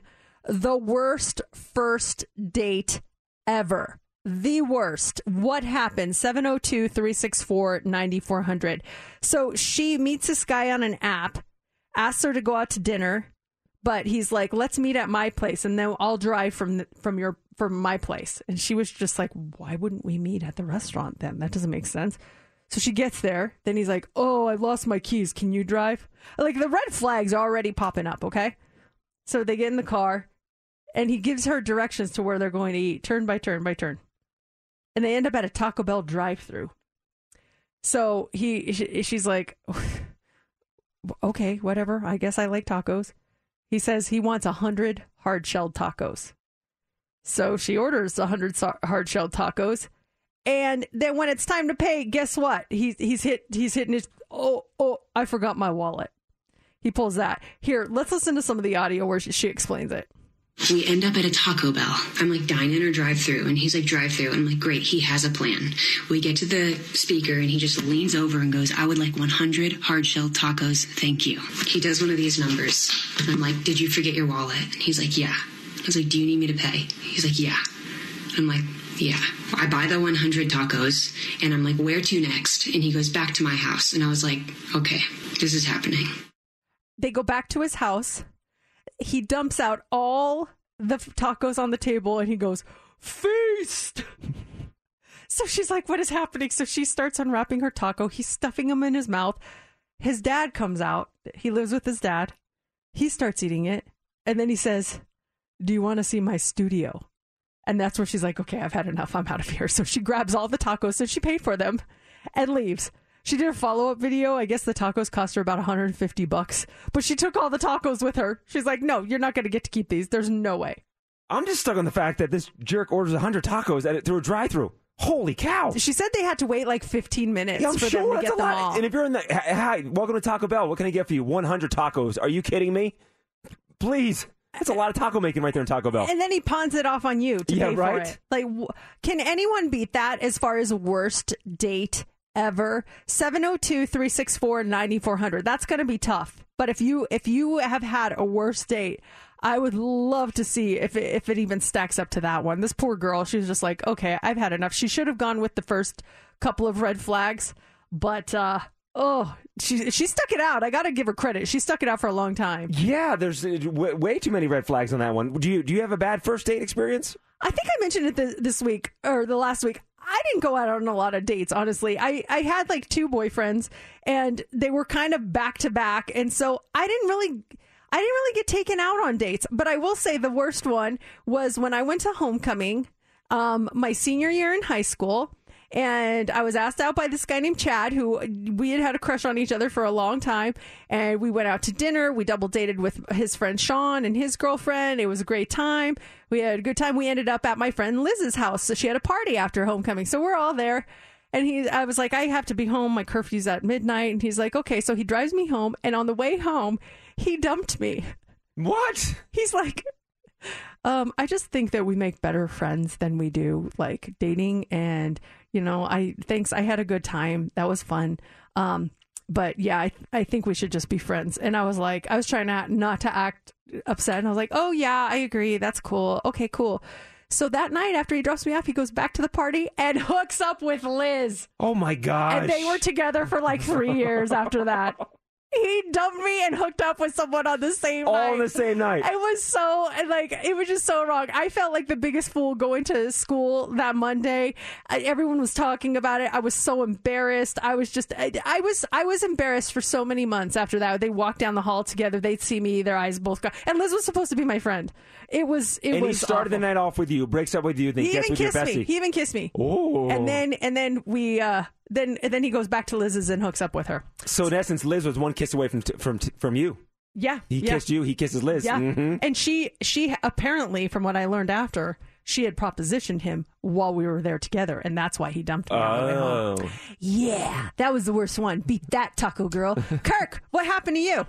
the 0.48 0.76
worst 0.76 1.40
first 1.52 2.24
date 2.50 3.00
ever? 3.46 4.00
The 4.24 4.62
worst. 4.62 5.20
What 5.24 5.62
happened? 5.62 6.16
702 6.16 6.88
364 6.88 7.82
9400. 7.84 8.82
So 9.22 9.54
she 9.54 9.96
meets 9.96 10.26
this 10.26 10.44
guy 10.44 10.70
on 10.70 10.82
an 10.82 10.98
app, 11.00 11.38
asks 11.96 12.24
her 12.24 12.32
to 12.32 12.40
go 12.40 12.56
out 12.56 12.70
to 12.70 12.80
dinner, 12.80 13.32
but 13.82 14.06
he's 14.06 14.32
like, 14.32 14.52
let's 14.52 14.78
meet 14.78 14.96
at 14.96 15.08
my 15.08 15.30
place 15.30 15.64
and 15.64 15.78
then 15.78 15.94
I'll 16.00 16.18
drive 16.18 16.52
from, 16.52 16.78
the, 16.78 16.86
from 17.00 17.18
your, 17.18 17.38
from 17.56 17.80
my 17.80 17.96
place. 17.96 18.42
And 18.48 18.58
she 18.58 18.74
was 18.74 18.90
just 18.90 19.18
like, 19.18 19.30
why 19.56 19.76
wouldn't 19.76 20.04
we 20.04 20.18
meet 20.18 20.42
at 20.42 20.56
the 20.56 20.64
restaurant 20.64 21.20
then? 21.20 21.38
That 21.38 21.52
doesn't 21.52 21.70
make 21.70 21.86
sense. 21.86 22.18
So 22.70 22.80
she 22.80 22.92
gets 22.92 23.20
there. 23.20 23.54
Then 23.64 23.76
he's 23.76 23.88
like, 23.88 24.08
"Oh, 24.14 24.46
I 24.46 24.54
lost 24.54 24.86
my 24.86 24.98
keys. 24.98 25.32
Can 25.32 25.52
you 25.52 25.64
drive?" 25.64 26.06
Like 26.36 26.58
the 26.58 26.68
red 26.68 26.90
flags 26.90 27.32
are 27.32 27.42
already 27.42 27.72
popping 27.72 28.06
up. 28.06 28.22
Okay, 28.22 28.56
so 29.26 29.42
they 29.42 29.56
get 29.56 29.68
in 29.68 29.76
the 29.76 29.82
car, 29.82 30.28
and 30.94 31.10
he 31.10 31.18
gives 31.18 31.44
her 31.44 31.60
directions 31.60 32.10
to 32.12 32.22
where 32.22 32.38
they're 32.38 32.50
going 32.50 32.72
to 32.72 32.78
eat, 32.78 33.02
turn 33.02 33.26
by 33.26 33.38
turn 33.38 33.62
by 33.62 33.74
turn, 33.74 33.98
and 34.96 35.04
they 35.04 35.14
end 35.16 35.26
up 35.26 35.34
at 35.34 35.44
a 35.44 35.50
Taco 35.50 35.82
Bell 35.82 36.02
drive-through. 36.02 36.70
So 37.82 38.30
he, 38.32 38.72
she- 38.72 39.02
she's 39.02 39.26
like, 39.26 39.56
"Okay, 41.22 41.56
whatever. 41.56 42.02
I 42.04 42.16
guess 42.16 42.38
I 42.38 42.46
like 42.46 42.66
tacos." 42.66 43.12
He 43.70 43.78
says 43.78 44.08
he 44.08 44.20
wants 44.20 44.46
a 44.46 44.52
hundred 44.52 45.04
hard-shelled 45.18 45.74
tacos. 45.74 46.32
So 47.22 47.56
she 47.56 47.76
orders 47.76 48.18
a 48.18 48.26
hundred 48.26 48.56
hard-shelled 48.84 49.32
tacos. 49.32 49.88
And 50.46 50.86
then 50.92 51.16
when 51.16 51.28
it's 51.28 51.44
time 51.44 51.68
to 51.68 51.74
pay, 51.74 52.04
guess 52.04 52.36
what? 52.36 52.64
He's 52.70 52.96
he's 52.98 53.22
hit 53.22 53.44
he's 53.52 53.74
hitting 53.74 53.92
his 53.92 54.08
oh 54.30 54.64
oh 54.78 54.98
I 55.14 55.26
forgot 55.26 55.58
my 55.58 55.70
wallet. 55.70 56.10
He 56.80 56.90
pulls 56.90 57.16
that. 57.16 57.42
Here, 57.60 57.86
let's 57.90 58.12
listen 58.12 58.34
to 58.36 58.42
some 58.42 58.56
of 58.56 58.64
the 58.64 58.76
audio 58.76 59.04
where 59.04 59.20
she, 59.20 59.32
she 59.32 59.48
explains 59.48 59.92
it. 59.92 60.08
We 60.70 60.84
end 60.84 61.04
up 61.04 61.16
at 61.16 61.24
a 61.24 61.30
Taco 61.30 61.72
Bell. 61.72 61.94
I'm 62.20 62.30
like, 62.30 62.46
dine 62.46 62.72
in 62.72 62.82
or 62.82 62.90
drive 62.90 63.18
through? 63.20 63.46
And 63.46 63.56
he's 63.56 63.74
like, 63.74 63.84
drive 63.84 64.12
through. 64.12 64.32
And 64.32 64.36
I'm 64.36 64.46
like, 64.46 64.58
great, 64.58 64.82
he 64.82 65.00
has 65.00 65.24
a 65.24 65.30
plan. 65.30 65.70
We 66.10 66.20
get 66.20 66.36
to 66.38 66.46
the 66.46 66.74
speaker 66.94 67.34
and 67.34 67.48
he 67.48 67.58
just 67.58 67.82
leans 67.84 68.14
over 68.14 68.40
and 68.40 68.52
goes, 68.52 68.72
I 68.76 68.84
would 68.84 68.98
like 68.98 69.16
100 69.16 69.80
hard 69.82 70.04
shell 70.04 70.28
tacos. 70.28 70.84
Thank 70.84 71.26
you. 71.26 71.40
He 71.66 71.80
does 71.80 72.00
one 72.00 72.10
of 72.10 72.16
these 72.16 72.38
numbers. 72.38 72.90
And 73.20 73.30
I'm 73.30 73.40
like, 73.40 73.64
did 73.64 73.80
you 73.80 73.88
forget 73.88 74.14
your 74.14 74.26
wallet? 74.26 74.60
And 74.60 74.82
he's 74.82 74.98
like, 74.98 75.16
yeah. 75.16 75.34
I 75.34 75.86
was 75.86 75.96
like, 75.96 76.08
do 76.08 76.20
you 76.20 76.26
need 76.26 76.38
me 76.38 76.48
to 76.48 76.54
pay? 76.54 76.88
He's 77.02 77.24
like, 77.24 77.38
yeah. 77.38 77.56
I'm 78.36 78.46
like, 78.46 78.62
yeah. 78.98 79.18
I 79.54 79.66
buy 79.66 79.86
the 79.86 80.00
100 80.00 80.50
tacos 80.50 81.14
and 81.42 81.54
I'm 81.54 81.64
like, 81.64 81.76
where 81.76 82.00
to 82.00 82.20
next? 82.20 82.66
And 82.66 82.82
he 82.82 82.92
goes, 82.92 83.08
back 83.08 83.32
to 83.34 83.44
my 83.44 83.54
house. 83.54 83.92
And 83.92 84.02
I 84.02 84.08
was 84.08 84.22
like, 84.22 84.40
okay, 84.74 85.00
this 85.40 85.54
is 85.54 85.66
happening. 85.66 86.06
They 86.98 87.10
go 87.10 87.22
back 87.22 87.48
to 87.50 87.60
his 87.60 87.76
house. 87.76 88.24
He 88.98 89.20
dumps 89.20 89.60
out 89.60 89.82
all 89.92 90.48
the 90.78 90.96
tacos 90.96 91.58
on 91.58 91.70
the 91.70 91.76
table 91.76 92.18
and 92.18 92.28
he 92.28 92.36
goes, 92.36 92.64
Feast! 92.98 94.04
so 95.28 95.46
she's 95.46 95.70
like, 95.70 95.88
What 95.88 96.00
is 96.00 96.10
happening? 96.10 96.50
So 96.50 96.64
she 96.64 96.84
starts 96.84 97.18
unwrapping 97.18 97.60
her 97.60 97.70
taco. 97.70 98.08
He's 98.08 98.26
stuffing 98.26 98.68
them 98.68 98.82
in 98.82 98.94
his 98.94 99.08
mouth. 99.08 99.38
his 99.98 100.20
dad 100.20 100.54
comes 100.54 100.80
out. 100.80 101.10
He 101.34 101.50
lives 101.50 101.72
with 101.72 101.84
his 101.84 102.00
dad. 102.00 102.32
He 102.92 103.08
starts 103.08 103.42
eating 103.42 103.66
it. 103.66 103.86
And 104.26 104.38
then 104.38 104.48
he 104.48 104.56
says, 104.56 105.00
Do 105.62 105.72
you 105.72 105.82
want 105.82 105.98
to 105.98 106.04
see 106.04 106.20
my 106.20 106.36
studio? 106.36 107.06
And 107.66 107.80
that's 107.80 107.98
where 107.98 108.06
she's 108.06 108.24
like, 108.24 108.40
Okay, 108.40 108.60
I've 108.60 108.72
had 108.72 108.88
enough. 108.88 109.14
I'm 109.14 109.26
out 109.28 109.40
of 109.40 109.50
here. 109.50 109.68
So 109.68 109.84
she 109.84 110.00
grabs 110.00 110.34
all 110.34 110.48
the 110.48 110.58
tacos 110.58 110.98
that 110.98 111.10
she 111.10 111.20
paid 111.20 111.42
for 111.42 111.56
them 111.56 111.80
and 112.34 112.50
leaves. 112.50 112.90
She 113.28 113.36
did 113.36 113.48
a 113.48 113.52
follow 113.52 113.90
up 113.90 113.98
video. 113.98 114.36
I 114.36 114.46
guess 114.46 114.62
the 114.62 114.72
tacos 114.72 115.10
cost 115.10 115.34
her 115.34 115.42
about 115.42 115.58
150 115.58 116.24
bucks, 116.24 116.66
but 116.94 117.04
she 117.04 117.14
took 117.14 117.36
all 117.36 117.50
the 117.50 117.58
tacos 117.58 118.02
with 118.02 118.16
her. 118.16 118.40
She's 118.46 118.64
like, 118.64 118.80
No, 118.80 119.02
you're 119.02 119.18
not 119.18 119.34
going 119.34 119.44
to 119.44 119.50
get 119.50 119.64
to 119.64 119.70
keep 119.70 119.90
these. 119.90 120.08
There's 120.08 120.30
no 120.30 120.56
way. 120.56 120.82
I'm 121.28 121.44
just 121.44 121.60
stuck 121.60 121.76
on 121.76 121.84
the 121.84 121.90
fact 121.90 122.20
that 122.20 122.30
this 122.30 122.50
jerk 122.64 122.90
orders 122.90 123.12
100 123.12 123.44
tacos 123.44 123.84
at 123.84 123.94
it 123.96 124.06
through 124.06 124.16
a 124.16 124.22
drive-through. 124.22 124.72
Holy 125.00 125.34
cow! 125.34 125.74
She 125.76 125.92
said 125.92 126.08
they 126.14 126.22
had 126.22 126.38
to 126.38 126.46
wait 126.46 126.66
like 126.66 126.82
15 126.82 127.34
minutes 127.34 127.60
Yeah, 127.60 127.68
I'm 127.68 127.76
for 127.76 127.90
sure 127.90 128.00
them 128.00 128.08
to 128.08 128.14
that's 128.14 128.22
get 128.28 128.32
a 128.32 128.36
them 128.38 128.46
lot. 128.46 128.54
all. 128.56 128.76
And 128.76 128.84
if 128.86 128.94
you're 128.94 129.04
in 129.04 129.12
the 129.12 129.22
hi, 129.30 129.84
welcome 129.86 130.14
to 130.14 130.22
Taco 130.22 130.46
Bell. 130.46 130.66
What 130.66 130.78
can 130.78 130.86
I 130.86 130.90
get 130.90 131.06
for 131.06 131.12
you? 131.12 131.22
100 131.22 131.70
tacos. 131.70 132.16
Are 132.20 132.30
you 132.30 132.40
kidding 132.40 132.72
me? 132.72 132.96
Please, 133.78 134.26
that's 134.54 134.70
a 134.70 134.74
lot 134.74 134.88
of 134.88 134.96
taco 134.96 135.20
making 135.20 135.42
right 135.42 135.52
there 135.52 135.60
in 135.60 135.66
Taco 135.66 135.90
Bell. 135.90 136.06
And 136.08 136.18
then 136.18 136.32
he 136.32 136.40
pawns 136.40 136.74
it 136.74 136.86
off 136.86 137.04
on 137.04 137.20
you 137.20 137.38
to 137.40 137.54
Yeah, 137.54 137.68
pay 137.68 137.76
for 137.76 137.98
it. 137.98 138.18
Like, 138.30 138.44
w- 138.44 138.66
can 139.02 139.20
anyone 139.20 139.68
beat 139.68 139.92
that 139.92 140.20
as 140.22 140.38
far 140.38 140.56
as 140.58 140.72
worst 140.72 141.34
date 141.56 142.04
ever? 142.38 142.84
702 143.06 143.86
364 143.86 144.64
9400. 144.64 145.44
That's 145.44 145.66
going 145.66 145.80
to 145.80 145.84
be 145.84 145.98
tough. 145.98 146.44
But 146.56 146.68
if 146.68 146.80
you 146.80 147.06
if 147.10 147.28
you 147.28 147.58
have 147.58 147.82
had 147.82 148.14
a 148.16 148.24
worse 148.24 148.64
date, 148.64 149.00
I 149.40 149.58
would 149.58 149.74
love 149.74 150.32
to 150.34 150.44
see 150.44 150.78
if 150.78 150.96
it, 150.96 151.14
if 151.14 151.28
it 151.28 151.38
even 151.38 151.60
stacks 151.60 151.98
up 151.98 152.10
to 152.10 152.20
that 152.22 152.42
one. 152.44 152.60
This 152.60 152.72
poor 152.72 152.96
girl, 152.96 153.24
she 153.24 153.36
was 153.36 153.46
just 153.46 153.62
like, 153.62 153.86
okay, 153.86 154.18
I've 154.22 154.36
had 154.36 154.52
enough. 154.52 154.72
She 154.72 154.88
should 154.88 155.06
have 155.06 155.18
gone 155.18 155.40
with 155.40 155.54
the 155.54 155.62
first 155.62 156.02
couple 156.40 156.66
of 156.66 156.80
red 156.82 157.00
flags, 157.00 157.54
but 157.92 158.34
uh, 158.34 158.58
oh, 158.94 159.36
she 159.60 159.90
she 159.90 160.06
stuck 160.06 160.32
it 160.32 160.40
out. 160.40 160.62
I 160.64 160.70
got 160.70 160.82
to 160.82 160.92
give 160.92 161.06
her 161.06 161.14
credit. 161.14 161.46
She 161.46 161.60
stuck 161.60 161.82
it 161.82 161.88
out 161.88 162.00
for 162.00 162.08
a 162.08 162.12
long 162.12 162.34
time. 162.34 162.70
yeah, 162.72 163.14
there's 163.16 163.44
uh, 163.44 163.56
w- 163.60 163.96
way 163.96 164.18
too 164.18 164.30
many 164.32 164.46
red 164.48 164.66
flags 164.66 164.92
on 164.92 164.98
that 164.98 165.14
one. 165.14 165.32
Do 165.34 165.48
you 165.48 165.62
do 165.62 165.72
you 165.74 165.80
have 165.82 165.92
a 165.92 165.96
bad 165.96 166.24
first 166.24 166.46
date 166.46 166.62
experience? 166.62 167.16
I 167.40 167.50
think 167.50 167.68
I 167.68 167.80
mentioned 167.80 168.06
it 168.06 168.16
this, 168.16 168.34
this 168.38 168.62
week 168.62 168.94
or 169.04 169.24
the 169.24 169.36
last 169.36 169.62
week. 169.62 169.80
I 170.00 170.20
didn't 170.26 170.42
go 170.42 170.56
out 170.56 170.68
on 170.68 170.88
a 170.88 170.94
lot 170.94 171.14
of 171.14 171.26
dates, 171.26 171.52
honestly. 171.52 171.98
I, 171.98 172.24
I 172.28 172.40
had 172.40 172.68
like 172.68 172.88
two 172.88 173.08
boyfriends 173.08 173.68
and 174.04 174.42
they 174.52 174.70
were 174.70 174.84
kind 174.84 175.14
of 175.14 175.32
back 175.32 175.58
to 175.58 175.70
back. 175.70 176.10
And 176.14 176.32
so 176.32 176.62
I 176.74 176.86
didn't 176.86 177.08
really, 177.08 177.42
I 177.92 177.96
didn't 177.96 178.14
really 178.14 178.34
get 178.34 178.46
taken 178.46 178.80
out 178.80 179.04
on 179.04 179.16
dates. 179.16 179.46
But 179.50 179.68
I 179.68 179.76
will 179.76 179.96
say 179.96 180.16
the 180.16 180.30
worst 180.30 180.66
one 180.66 180.98
was 181.26 181.58
when 181.58 181.74
I 181.74 181.82
went 181.82 182.02
to 182.02 182.12
homecoming, 182.12 182.88
um, 183.30 183.68
my 183.72 183.92
senior 183.92 184.30
year 184.30 184.54
in 184.54 184.62
high 184.62 184.82
school. 184.82 185.34
And 185.70 186.30
I 186.30 186.42
was 186.42 186.56
asked 186.56 186.80
out 186.80 186.96
by 186.96 187.08
this 187.08 187.26
guy 187.26 187.40
named 187.40 187.58
Chad, 187.58 187.92
who 187.92 188.18
we 188.54 188.70
had 188.70 188.80
had 188.80 188.94
a 188.94 188.98
crush 188.98 189.26
on 189.26 189.36
each 189.36 189.52
other 189.52 189.68
for 189.68 189.84
a 189.84 189.90
long 189.90 190.18
time. 190.18 190.54
And 190.88 191.20
we 191.20 191.30
went 191.30 191.48
out 191.48 191.62
to 191.64 191.72
dinner. 191.72 192.10
We 192.10 192.24
double 192.24 192.48
dated 192.48 192.80
with 192.80 193.04
his 193.12 193.36
friend 193.36 193.60
Sean 193.60 194.06
and 194.06 194.16
his 194.16 194.36
girlfriend. 194.36 194.98
It 194.98 195.06
was 195.06 195.20
a 195.20 195.24
great 195.24 195.50
time. 195.50 195.96
We 196.30 196.40
had 196.40 196.58
a 196.58 196.62
good 196.62 196.78
time. 196.78 196.96
We 196.96 197.06
ended 197.06 197.28
up 197.28 197.44
at 197.44 197.58
my 197.58 197.70
friend 197.70 198.02
Liz's 198.02 198.34
house. 198.36 198.62
So 198.62 198.72
she 198.72 198.86
had 198.86 198.96
a 198.96 199.00
party 199.00 199.36
after 199.36 199.66
homecoming. 199.66 200.06
So 200.06 200.22
we're 200.22 200.36
all 200.36 200.54
there. 200.54 200.86
And 201.34 201.44
he, 201.46 201.68
I 201.68 201.84
was 201.84 201.98
like, 201.98 202.14
I 202.14 202.22
have 202.22 202.46
to 202.46 202.54
be 202.54 202.64
home. 202.64 202.92
My 202.92 203.04
curfew's 203.04 203.46
at 203.46 203.62
midnight. 203.62 204.12
And 204.12 204.22
he's 204.22 204.38
like, 204.38 204.56
okay. 204.56 204.80
So 204.80 204.94
he 204.94 205.04
drives 205.04 205.34
me 205.34 205.48
home. 205.48 205.76
And 205.84 205.94
on 205.94 206.06
the 206.06 206.14
way 206.14 206.38
home, 206.38 206.78
he 207.18 207.36
dumped 207.36 207.78
me. 207.78 208.06
What? 208.54 209.16
He's 209.32 209.52
like, 209.52 209.84
um, 210.82 211.12
I 211.18 211.26
just 211.26 211.46
think 211.46 211.72
that 211.72 211.84
we 211.84 211.94
make 211.94 212.22
better 212.22 212.48
friends 212.48 212.96
than 212.96 213.18
we 213.18 213.28
do 213.28 213.68
like 213.76 214.14
dating. 214.18 214.64
And, 214.70 215.20
you 215.52 215.60
know, 215.60 215.84
I 215.84 216.14
thanks. 216.24 216.52
I 216.52 216.60
had 216.60 216.80
a 216.80 216.84
good 216.84 217.04
time. 217.04 217.50
That 217.54 217.68
was 217.68 217.82
fun. 217.82 218.18
Um, 218.56 218.90
but 219.28 219.58
yeah, 219.58 219.78
I, 219.78 219.92
I 220.12 220.24
think 220.24 220.46
we 220.46 220.54
should 220.54 220.72
just 220.72 220.88
be 220.88 220.98
friends. 220.98 221.36
And 221.36 221.56
I 221.56 221.64
was 221.64 221.78
like, 221.78 222.10
I 222.10 222.16
was 222.16 222.26
trying 222.26 222.46
not, 222.46 222.70
not 222.70 223.00
to 223.02 223.14
act 223.14 223.52
upset. 223.86 224.18
And 224.18 224.26
I 224.26 224.30
was 224.30 224.36
like, 224.36 224.50
oh 224.52 224.72
yeah, 224.72 225.08
I 225.10 225.16
agree. 225.16 225.58
That's 225.58 225.80
cool. 225.80 226.20
Okay, 226.24 226.48
cool. 226.48 226.82
So 227.30 227.50
that 227.50 227.72
night 227.72 227.94
after 227.94 228.14
he 228.14 228.22
drops 228.22 228.46
me 228.46 228.54
off, 228.54 228.64
he 228.64 228.72
goes 228.72 228.90
back 228.90 229.12
to 229.14 229.22
the 229.22 229.28
party 229.28 229.68
and 229.76 229.98
hooks 230.02 230.40
up 230.40 230.62
with 230.62 230.82
Liz. 230.84 231.48
Oh 231.60 231.74
my 231.74 231.94
gosh! 231.94 232.40
And 232.40 232.50
they 232.50 232.64
were 232.64 232.78
together 232.78 233.26
for 233.26 233.42
like 233.42 233.60
three 233.60 233.92
years 233.92 234.32
after 234.32 234.64
that. 234.64 234.96
He 235.50 235.82
dumped 235.92 236.18
me 236.18 236.44
and 236.44 236.54
hooked 236.54 236.82
up 236.82 237.00
with 237.00 237.14
someone 237.14 237.46
on 237.46 237.60
the 237.60 237.72
same 237.72 238.06
all 238.06 238.12
night. 238.12 238.32
on 238.32 238.38
the 238.38 238.48
same 238.50 238.76
night. 238.76 239.02
It 239.04 239.16
was 239.16 239.42
so 239.42 239.88
and, 239.96 240.08
like 240.08 240.32
it 240.32 240.54
was 240.54 240.68
just 240.68 240.84
so 240.84 241.06
wrong. 241.06 241.28
I 241.32 241.48
felt 241.48 241.72
like 241.72 241.88
the 241.88 241.96
biggest 241.96 242.28
fool 242.30 242.54
going 242.54 242.84
to 242.84 243.10
school 243.12 243.68
that 243.76 243.96
Monday. 243.96 244.54
I, 244.88 244.98
everyone 244.98 245.40
was 245.40 245.54
talking 245.54 245.96
about 245.96 246.20
it. 246.20 246.32
I 246.34 246.40
was 246.40 246.54
so 246.54 246.82
embarrassed. 246.82 247.58
I 247.62 247.76
was 247.76 247.90
just 247.90 248.12
I, 248.18 248.32
I 248.44 248.60
was 248.60 248.84
I 248.92 249.04
was 249.04 249.22
embarrassed 249.22 249.72
for 249.72 249.80
so 249.80 250.04
many 250.04 250.26
months 250.26 250.54
after 250.54 250.78
that. 250.80 251.00
They 251.00 251.08
walked 251.08 251.38
down 251.38 251.54
the 251.54 251.62
hall 251.62 251.82
together. 251.82 252.20
They'd 252.20 252.42
see 252.42 252.60
me. 252.60 252.82
Their 252.82 252.98
eyes 252.98 253.18
both 253.18 253.40
got. 253.40 253.54
And 253.66 253.78
Liz 253.78 253.92
was 253.92 254.04
supposed 254.04 254.28
to 254.30 254.36
be 254.36 254.44
my 254.44 254.58
friend. 254.58 254.92
It 255.30 255.48
was. 255.48 255.78
It 255.78 255.92
and 255.94 256.02
was 256.02 256.20
he 256.20 256.26
started 256.26 256.50
the 256.50 256.58
night 256.58 256.76
off 256.76 256.98
with 256.98 257.10
you, 257.10 257.26
breaks 257.26 257.54
up 257.54 257.64
with 257.64 257.78
you, 257.78 257.92
then 257.92 258.04
He 258.04 258.12
gets 258.12 258.26
even 258.26 258.32
with 258.32 258.40
your 258.40 258.52
kissed 258.52 258.76
me. 258.76 258.84
He 258.84 258.96
even 258.96 259.12
kissed 259.12 259.34
me. 259.34 259.50
Oh. 259.58 260.10
And 260.10 260.28
then 260.28 260.52
and 260.52 260.76
then 260.76 261.02
we 261.06 261.40
uh 261.40 261.64
then 261.90 262.18
then 262.22 262.42
he 262.42 262.50
goes 262.50 262.68
back 262.68 262.86
to 262.86 262.96
Liz's 262.96 263.30
and 263.30 263.42
hooks 263.42 263.60
up 263.62 263.74
with 263.74 263.86
her. 263.88 264.04
so 264.26 264.46
in 264.46 264.52
essence, 264.54 264.84
Liz 264.84 265.06
was 265.06 265.18
one 265.18 265.32
kiss 265.32 265.54
away 265.54 265.68
from 265.68 265.82
t- 265.82 265.94
from 265.98 266.18
t- 266.18 266.32
from 266.38 266.56
you. 266.56 266.76
Yeah. 267.14 267.40
He 267.48 267.58
yeah. 267.60 267.70
kissed 267.74 267.90
you. 267.90 268.02
He 268.02 268.14
kisses 268.14 268.42
Liz. 268.42 268.64
Yeah. 268.64 268.78
Mhm. 268.78 269.18
And 269.22 269.36
she 269.36 269.70
she 269.82 270.14
apparently 270.22 270.86
from 270.88 271.02
what 271.02 271.16
I 271.16 271.24
learned 271.26 271.50
after, 271.50 271.98
she 272.22 272.44
had 272.44 272.56
propositioned 272.56 273.22
him 273.22 273.46
while 273.62 273.92
we 273.94 274.06
were 274.06 274.22
there 274.22 274.38
together 274.38 274.78
and 274.78 274.96
that's 274.96 275.18
why 275.18 275.30
he 275.30 275.42
dumped 275.42 275.70
me 275.70 275.76
on 275.76 276.00
the 276.00 276.06
way 276.06 276.14
home. 276.14 276.58
Oh. 276.62 276.70
Yeah, 277.00 277.70
that 277.78 277.92
was 277.92 278.04
the 278.04 278.12
worst 278.12 278.38
one. 278.38 278.60
Beat 278.60 278.88
that 278.90 279.16
taco 279.16 279.48
girl. 279.48 279.74
Kirk, 280.04 280.42
what 280.50 280.66
happened 280.66 280.96
to 280.96 281.00
you? 281.02 281.26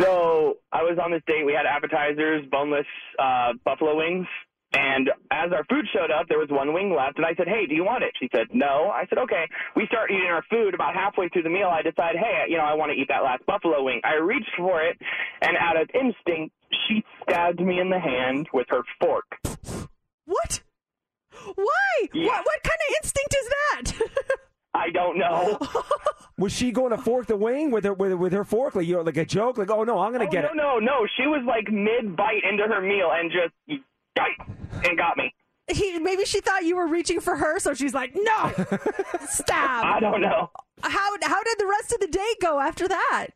So 0.00 0.56
I 0.72 0.82
was 0.82 0.98
on 1.02 1.10
this 1.10 1.22
date. 1.26 1.44
We 1.44 1.52
had 1.52 1.66
appetizers, 1.66 2.44
boneless 2.50 2.86
uh, 3.18 3.52
buffalo 3.64 3.96
wings. 3.96 4.26
And 4.72 5.10
as 5.32 5.50
our 5.52 5.64
food 5.64 5.84
showed 5.92 6.10
up, 6.10 6.28
there 6.28 6.38
was 6.38 6.48
one 6.50 6.72
wing 6.72 6.94
left. 6.94 7.16
And 7.16 7.26
I 7.26 7.34
said, 7.34 7.48
Hey, 7.48 7.66
do 7.66 7.74
you 7.74 7.84
want 7.84 8.04
it? 8.04 8.12
She 8.20 8.28
said, 8.34 8.46
No. 8.52 8.90
I 8.94 9.04
said, 9.08 9.18
Okay. 9.18 9.44
We 9.74 9.86
start 9.86 10.10
eating 10.10 10.30
our 10.30 10.44
food. 10.48 10.74
About 10.74 10.94
halfway 10.94 11.28
through 11.28 11.42
the 11.42 11.50
meal, 11.50 11.68
I 11.68 11.82
decide, 11.82 12.14
Hey, 12.14 12.44
you 12.48 12.56
know, 12.56 12.64
I 12.64 12.74
want 12.74 12.92
to 12.92 12.96
eat 12.96 13.08
that 13.08 13.24
last 13.24 13.44
buffalo 13.46 13.82
wing. 13.82 14.00
I 14.04 14.14
reached 14.14 14.52
for 14.56 14.82
it, 14.82 14.96
and 15.42 15.56
out 15.56 15.80
of 15.80 15.90
instinct, 15.94 16.54
she 16.86 17.02
stabbed 17.22 17.60
me 17.60 17.80
in 17.80 17.90
the 17.90 17.98
hand 17.98 18.48
with 18.52 18.66
her 18.70 18.82
fork. 19.00 19.26
What? 20.26 20.62
Why? 21.56 22.08
Yeah. 22.12 22.26
What 22.26 22.44
what 22.44 22.62
kind 22.62 22.80
of 22.88 22.96
instinct 23.02 23.36
is 23.40 23.48
that? 23.48 23.92
I 24.74 24.90
don't 24.90 25.18
know. 25.18 25.58
Was 26.38 26.52
she 26.52 26.70
going 26.70 26.90
to 26.90 26.98
fork 26.98 27.26
the 27.26 27.36
wing 27.36 27.70
with 27.70 27.84
her 27.84 27.92
with, 27.92 28.12
with 28.14 28.32
her 28.32 28.44
fork 28.44 28.74
like 28.74 28.86
you 28.86 28.94
know, 28.94 29.02
like 29.02 29.16
a 29.16 29.24
joke? 29.24 29.58
Like, 29.58 29.70
oh 29.70 29.84
no, 29.84 29.98
I'm 29.98 30.12
gonna 30.12 30.24
oh, 30.24 30.30
get 30.30 30.44
no, 30.44 30.50
it. 30.50 30.56
no, 30.56 30.78
no. 30.78 31.00
no. 31.00 31.06
She 31.16 31.26
was 31.26 31.44
like 31.46 31.70
mid 31.70 32.16
bite 32.16 32.44
into 32.48 32.64
her 32.64 32.80
meal 32.80 33.10
and 33.12 33.30
just 33.30 33.52
bite 33.68 33.84
and 34.16 34.96
got 34.98 35.16
me. 35.16 35.32
he 35.72 35.98
maybe 35.98 36.24
she 36.24 36.40
thought 36.40 36.64
you 36.64 36.76
were 36.76 36.86
reaching 36.88 37.20
for 37.20 37.36
her, 37.36 37.58
so 37.58 37.74
she's 37.74 37.94
like, 37.94 38.12
"No, 38.14 38.52
stab." 39.28 39.84
I 39.84 39.98
don't 40.00 40.20
know. 40.20 40.50
How 40.82 41.16
how 41.22 41.42
did 41.42 41.58
the 41.58 41.66
rest 41.66 41.92
of 41.92 42.00
the 42.00 42.08
day 42.08 42.34
go 42.40 42.58
after 42.60 42.88
that? 42.88 43.28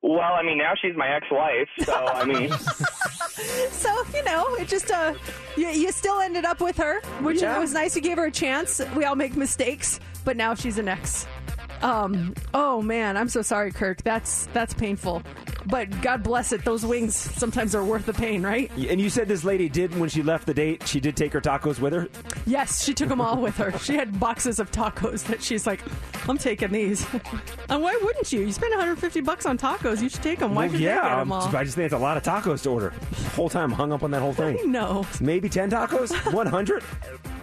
Well, 0.00 0.20
I 0.34 0.42
mean, 0.44 0.58
now 0.58 0.74
she's 0.80 0.94
my 0.96 1.08
ex-wife, 1.08 1.68
so 1.80 1.92
I 1.92 2.24
mean, 2.24 2.50
so 3.70 4.04
you 4.14 4.22
know, 4.24 4.46
it 4.54 4.68
just 4.68 4.90
uh, 4.92 5.14
you, 5.56 5.66
you 5.68 5.90
still 5.90 6.20
ended 6.20 6.44
up 6.44 6.60
with 6.60 6.76
her, 6.76 7.00
which 7.20 7.42
Yeah. 7.42 7.58
was 7.58 7.72
nice. 7.72 7.96
You 7.96 8.02
gave 8.02 8.16
her 8.16 8.26
a 8.26 8.30
chance. 8.30 8.80
We 8.94 9.04
all 9.04 9.16
make 9.16 9.34
mistakes, 9.34 9.98
but 10.24 10.36
now 10.36 10.54
she's 10.54 10.78
an 10.78 10.86
ex. 10.88 11.26
Um. 11.82 12.34
Oh 12.54 12.82
man, 12.82 13.16
I'm 13.16 13.28
so 13.28 13.42
sorry, 13.42 13.70
Kirk. 13.72 14.02
That's 14.02 14.46
that's 14.52 14.74
painful. 14.74 15.22
But 15.66 16.00
God 16.00 16.22
bless 16.22 16.52
it. 16.52 16.64
Those 16.64 16.84
wings 16.86 17.14
sometimes 17.14 17.74
are 17.74 17.84
worth 17.84 18.06
the 18.06 18.14
pain, 18.14 18.42
right? 18.42 18.70
And 18.76 18.98
you 19.00 19.10
said 19.10 19.28
this 19.28 19.44
lady 19.44 19.68
did 19.68 19.94
when 19.98 20.08
she 20.08 20.22
left 20.22 20.46
the 20.46 20.54
date. 20.54 20.86
She 20.88 20.98
did 20.98 21.14
take 21.14 21.32
her 21.34 21.42
tacos 21.42 21.78
with 21.78 21.92
her. 21.92 22.08
Yes, 22.46 22.82
she 22.82 22.94
took 22.94 23.08
them 23.10 23.20
all 23.20 23.36
with 23.36 23.56
her. 23.58 23.76
She 23.80 23.94
had 23.94 24.18
boxes 24.18 24.60
of 24.60 24.70
tacos 24.70 25.24
that 25.26 25.42
she's 25.42 25.66
like, 25.66 25.80
I'm 26.26 26.38
taking 26.38 26.70
these. 26.72 27.06
and 27.68 27.82
why 27.82 27.98
wouldn't 28.02 28.32
you? 28.32 28.40
You 28.40 28.52
spend 28.52 28.70
150 28.70 29.20
bucks 29.20 29.44
on 29.44 29.58
tacos. 29.58 30.00
You 30.00 30.08
should 30.08 30.22
take 30.22 30.38
them. 30.38 30.54
Why 30.54 30.64
Well, 30.66 30.72
should 30.72 30.80
yeah, 30.80 31.02
they 31.02 31.08
get 31.08 31.16
them 31.18 31.32
all? 31.32 31.56
I 31.56 31.64
just 31.64 31.76
think 31.76 31.84
it's 31.86 31.94
a 31.94 31.98
lot 31.98 32.16
of 32.16 32.22
tacos 32.22 32.62
to 32.62 32.70
order. 32.70 32.94
Whole 33.34 33.50
time 33.50 33.70
hung 33.70 33.92
up 33.92 34.02
on 34.02 34.10
that 34.12 34.20
whole 34.22 34.32
thing. 34.32 34.72
No, 34.72 35.04
Maybe 35.20 35.50
ten 35.50 35.70
tacos, 35.70 36.32
one 36.32 36.46
hundred. 36.46 36.82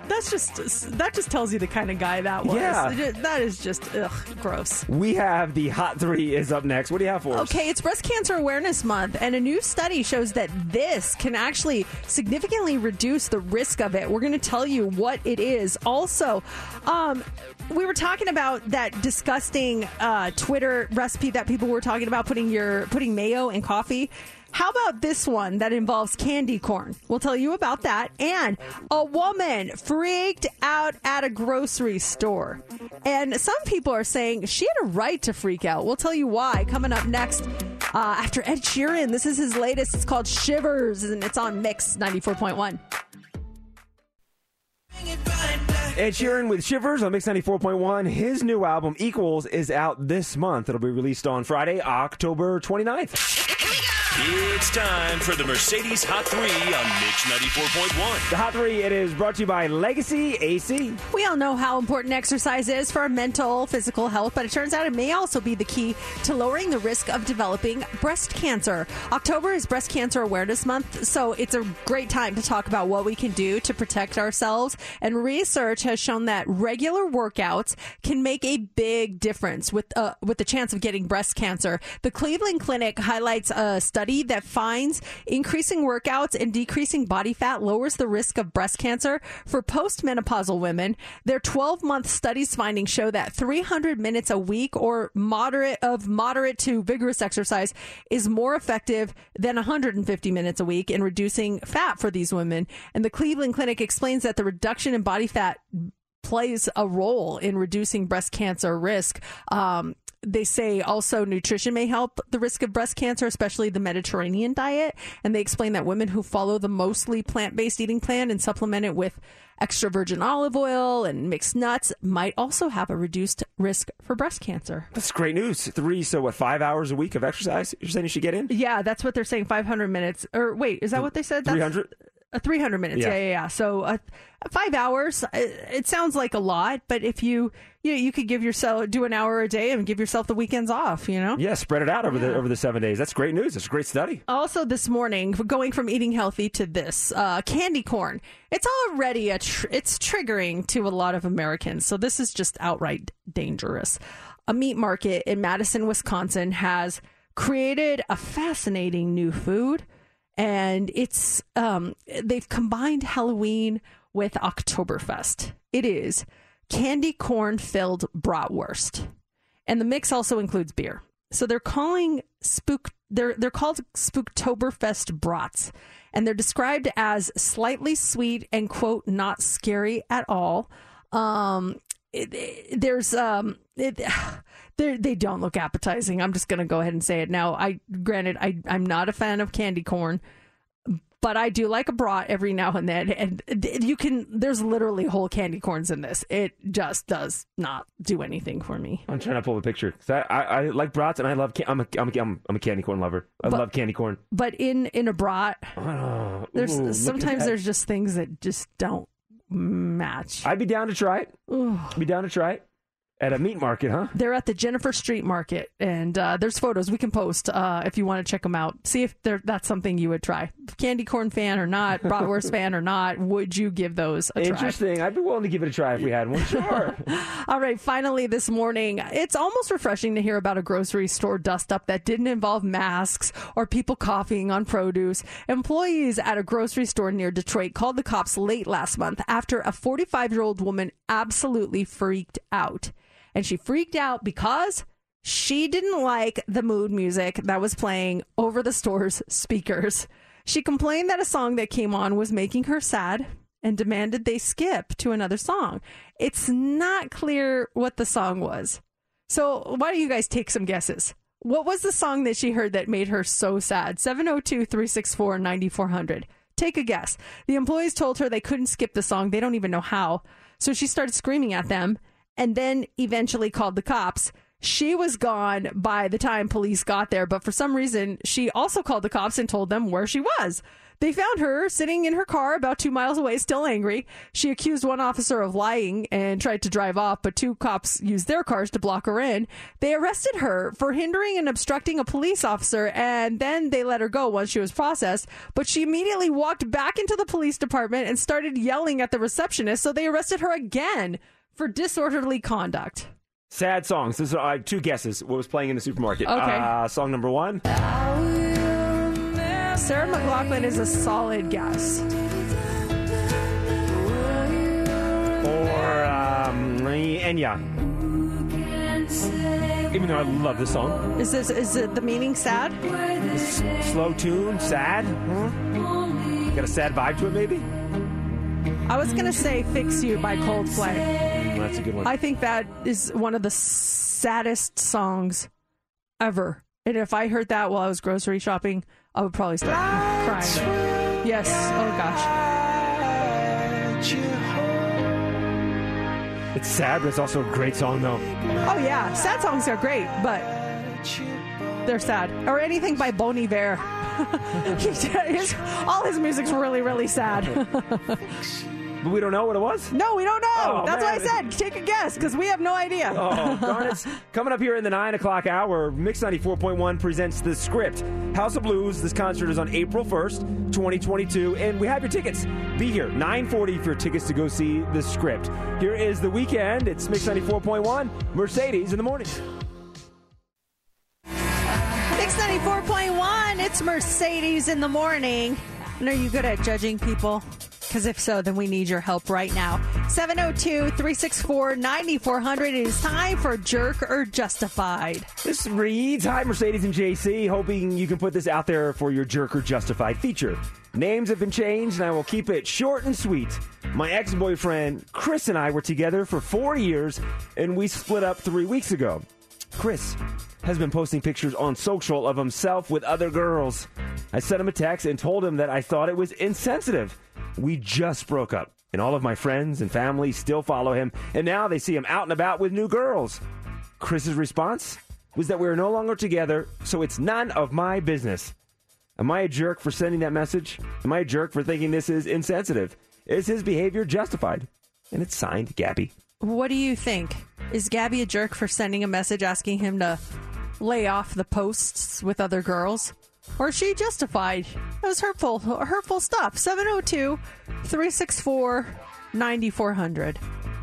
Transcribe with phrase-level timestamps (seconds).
[0.08, 0.56] that's just
[0.98, 2.56] that just tells you the kind of guy that was.
[2.56, 3.12] Yeah.
[3.22, 4.88] that is just ugh, gross.
[4.88, 6.92] We have the hot three is up next.
[6.92, 7.50] What do you have for us?
[7.50, 11.86] Okay, it's Breast Cancer Awareness Month, and a new study shows that this can actually
[12.08, 14.10] significantly reduce the risk of it.
[14.10, 15.78] We're going to tell you what it is.
[15.86, 16.44] Also,
[16.86, 17.24] um,
[17.70, 22.50] we were talking about that disgusting uh, Twitter recipe that people were talking about putting
[22.50, 24.10] your putting mayo in coffee.
[24.56, 26.96] How about this one that involves candy corn?
[27.10, 28.08] We'll tell you about that.
[28.22, 28.58] And
[28.90, 32.64] a woman freaked out at a grocery store.
[33.04, 35.86] And some people are saying she had a right to freak out.
[35.86, 39.12] We'll tell you why coming up next uh, after Ed Sheeran.
[39.12, 39.94] This is his latest.
[39.94, 42.80] It's called Shivers, and it's on Mix 94.1.
[45.98, 48.08] Ed Sheeran with Shivers on Mix 94.1.
[48.08, 50.70] His new album, Equals, is out this month.
[50.70, 53.35] It'll be released on Friday, October 29th.
[54.18, 58.30] It's time for the Mercedes Hot 3 on Mix 94.1.
[58.30, 60.96] The Hot 3, it is brought to you by Legacy AC.
[61.14, 64.74] We all know how important exercise is for our mental, physical health, but it turns
[64.74, 68.88] out it may also be the key to lowering the risk of developing breast cancer.
[69.12, 73.04] October is Breast Cancer Awareness Month, so it's a great time to talk about what
[73.04, 74.78] we can do to protect ourselves.
[75.02, 80.38] And research has shown that regular workouts can make a big difference with uh, with
[80.38, 81.82] the chance of getting breast cancer.
[82.02, 87.96] The Cleveland Clinic highlights a study that finds increasing workouts and decreasing body fat lowers
[87.96, 90.96] the risk of breast cancer for postmenopausal women.
[91.26, 96.58] Their 12 month studies findings show that 300 minutes a week or moderate of moderate
[96.60, 97.74] to vigorous exercise
[98.10, 102.68] is more effective than 150 minutes a week in reducing fat for these women.
[102.94, 105.60] And the Cleveland Clinic explains that the reduction in body fat
[106.26, 109.22] plays a role in reducing breast cancer risk.
[109.52, 109.96] Um,
[110.26, 114.96] they say also nutrition may help the risk of breast cancer, especially the Mediterranean diet.
[115.24, 118.86] And they explain that women who follow the mostly plant based eating plan and supplement
[118.86, 119.20] it with
[119.62, 124.42] extra virgin olive oil and mixed nuts might also have a reduced risk for breast
[124.42, 124.88] cancer.
[124.94, 125.68] That's great news.
[125.68, 128.48] Three, so what, five hours a week of exercise you're saying you should get in?
[128.50, 129.46] Yeah, that's what they're saying.
[129.46, 130.26] 500 minutes.
[130.34, 131.46] Or wait, is that what they said?
[131.46, 131.96] That's- 300?
[132.34, 133.02] Uh, 300 minutes.
[133.02, 133.10] Yeah.
[133.10, 133.48] Yeah, yeah, yeah.
[133.48, 133.98] So uh,
[134.50, 135.24] five hours.
[135.24, 138.90] uh, It sounds like a lot, but if you you know, you could give yourself
[138.90, 141.08] do an hour a day and give yourself the weekends off.
[141.08, 141.38] You know.
[141.38, 142.98] Yeah, spread it out over the over the seven days.
[142.98, 143.56] That's great news.
[143.56, 144.24] It's a great study.
[144.28, 148.20] Also, this morning, going from eating healthy to this uh, candy corn,
[148.52, 151.86] it's already a tr- it's triggering to a lot of Americans.
[151.86, 154.00] So this is just outright dangerous.
[154.48, 157.02] A meat market in Madison, Wisconsin, has
[157.36, 159.84] created a fascinating new food,
[160.38, 163.82] and it's um, they've combined Halloween
[164.14, 165.52] with Oktoberfest.
[165.72, 166.26] It is
[166.70, 169.08] candy corn filled bratwurst,
[169.68, 171.02] and the mix also includes beer.
[171.32, 175.72] So they're calling spook they're they're called Spooktoberfest brats,
[176.14, 180.70] and they're described as slightly sweet and quote not scary at all.
[181.12, 181.80] Um,
[182.16, 184.00] it, it- there's um, it,
[184.78, 186.22] they they don't look appetizing.
[186.22, 187.56] I'm just gonna go ahead and say it now.
[187.56, 190.22] I granted I I'm not a fan of candy corn.
[191.22, 193.42] But I do like a brat every now and then, and
[193.82, 194.28] you can.
[194.30, 196.24] There's literally whole candy corns in this.
[196.30, 199.04] It just does not do anything for me.
[199.10, 201.56] I'm trying to pull a picture 'Cause I, I, I like brats and I love.
[201.56, 203.28] Can- I'm a I'm a, I'm, a candy corn lover.
[203.44, 204.18] I But- love candy corn.
[204.32, 209.10] But in in a brat, Oh, there's ooh, sometimes there's just things that just don't
[209.50, 210.46] match.
[210.46, 211.98] I'd be down to try it.
[211.98, 212.68] Be down to try it
[213.22, 214.08] at a meat market, huh?
[214.14, 217.98] They're at the Jennifer Street Market, and uh, there's photos we can post uh, if
[217.98, 218.76] you want to check them out.
[218.84, 220.52] See if that's something you would try.
[220.78, 224.50] Candy corn fan or not, bratwurst fan or not, would you give those a try?
[224.56, 225.02] Interesting.
[225.02, 226.44] I'd be willing to give it a try if we had one.
[226.56, 226.96] Sure.
[227.48, 231.74] All right, finally this morning, it's almost refreshing to hear about a grocery store dust
[231.74, 235.24] up that didn't involve masks or people coughing on produce.
[235.50, 239.72] Employees at a grocery store near Detroit called the cops late last month after a
[239.72, 242.92] 45 year old woman absolutely freaked out.
[243.36, 244.86] And she freaked out because
[245.24, 250.08] she didn't like the mood music that was playing over the store's speakers.
[250.46, 253.28] She complained that a song that came on was making her sad
[253.62, 255.82] and demanded they skip to another song.
[256.20, 258.82] It's not clear what the song was.
[259.28, 261.16] So, why don't you guys take some guesses?
[261.40, 264.00] What was the song that she heard that made her so sad?
[264.00, 266.28] 702 364 9400.
[266.56, 267.18] Take a guess.
[267.48, 269.32] The employees told her they couldn't skip the song.
[269.32, 270.22] They don't even know how.
[270.60, 271.98] So she started screaming at them
[272.38, 274.32] and then eventually called the cops.
[274.62, 278.82] She was gone by the time police got there, but for some reason, she also
[278.82, 280.64] called the cops and told them where she was.
[281.02, 284.08] They found her sitting in her car about two miles away, still angry.
[284.34, 288.28] She accused one officer of lying and tried to drive off, but two cops used
[288.28, 289.48] their cars to block her in.
[289.82, 294.10] They arrested her for hindering and obstructing a police officer, and then they let her
[294.10, 295.28] go once she was processed.
[295.54, 299.84] But she immediately walked back into the police department and started yelling at the receptionist,
[299.84, 301.20] so they arrested her again
[301.56, 303.08] for disorderly conduct.
[303.50, 304.18] Sad songs.
[304.18, 305.24] This is have two guesses.
[305.24, 306.28] What was playing in the supermarket?
[306.28, 306.36] Okay.
[306.36, 307.62] Uh, song number one.
[309.78, 312.02] Sarah McLachlan is a solid guess.
[315.46, 316.80] Or um,
[317.20, 317.60] Enya.
[319.96, 321.22] Even though I love this song.
[321.22, 322.74] Is this is it the meaning sad?
[323.86, 325.06] Slow tune, sad.
[325.06, 325.50] Huh?
[326.56, 327.62] Got a sad vibe to it, maybe?
[328.90, 330.96] I was gonna say "Fix You" by Coldplay.
[331.58, 332.08] That's a good one.
[332.08, 335.50] I think that is one of the saddest songs
[336.20, 336.64] ever.
[336.86, 338.84] And if I heard that while I was grocery shopping,
[339.14, 341.28] I would probably start crying.
[341.28, 341.50] Yes.
[341.50, 342.46] Oh gosh.
[346.56, 348.16] It's sad, but it's also a great song, though.
[348.16, 350.40] Oh yeah, sad songs are great, but
[351.86, 352.32] they're sad.
[352.48, 353.78] Or anything by Bon Iver.
[354.78, 355.56] his,
[355.86, 357.68] all his music's really, really sad.
[359.06, 359.92] But we don't know what it was?
[359.92, 360.48] no, we don't know.
[360.58, 363.14] Oh, That's why I said take a guess because we have no idea.
[363.16, 364.04] Oh, darn it.
[364.34, 368.04] Coming up here in the 9 o'clock hour, Mix 94.1 presents The Script.
[368.36, 369.04] House of Blues.
[369.04, 370.40] This concert is on April 1st,
[370.74, 372.46] 2022, and we have your tickets.
[372.80, 375.52] Be here, 940 for your tickets to go see The Script.
[375.80, 376.88] Here is The Weeknd.
[376.88, 379.28] It's Mix 94.1, Mercedes in the morning.
[382.26, 385.56] Mix 94.1, it's Mercedes in the morning.
[386.00, 387.44] And are you good at judging people?
[387.82, 389.78] Because if so, then we need your help right now.
[390.08, 392.66] 702 364 9400.
[392.66, 395.24] It is time for Jerk or Justified.
[395.44, 397.48] This reads Hi, Mercedes and JC.
[397.48, 400.58] Hoping you can put this out there for your Jerk or Justified feature.
[400.96, 403.60] Names have been changed, and I will keep it short and sweet.
[403.94, 407.22] My ex boyfriend, Chris, and I were together for four years,
[407.56, 409.22] and we split up three weeks ago.
[409.78, 410.16] Chris
[410.66, 413.88] has been posting pictures on social of himself with other girls.
[414.34, 417.16] I sent him a text and told him that I thought it was insensitive.
[417.56, 421.46] We just broke up, and all of my friends and family still follow him, and
[421.46, 423.40] now they see him out and about with new girls.
[424.00, 424.98] Chris's response
[425.36, 428.56] was that we are no longer together, so it's none of my business.
[429.20, 430.80] Am I a jerk for sending that message?
[431.04, 432.98] Am I a jerk for thinking this is insensitive?
[433.28, 434.68] Is his behavior justified?
[435.12, 436.12] And it's signed Gabby.
[436.40, 437.36] What do you think?
[437.72, 440.20] Is Gabby a jerk for sending a message asking him to
[440.80, 443.14] lay off the posts with other girls?
[443.60, 444.66] Or she justified?
[445.02, 446.58] That was hurtful, hurtful stuff.
[446.58, 447.38] 702
[447.84, 448.88] 364
[449.34, 450.38] 9400.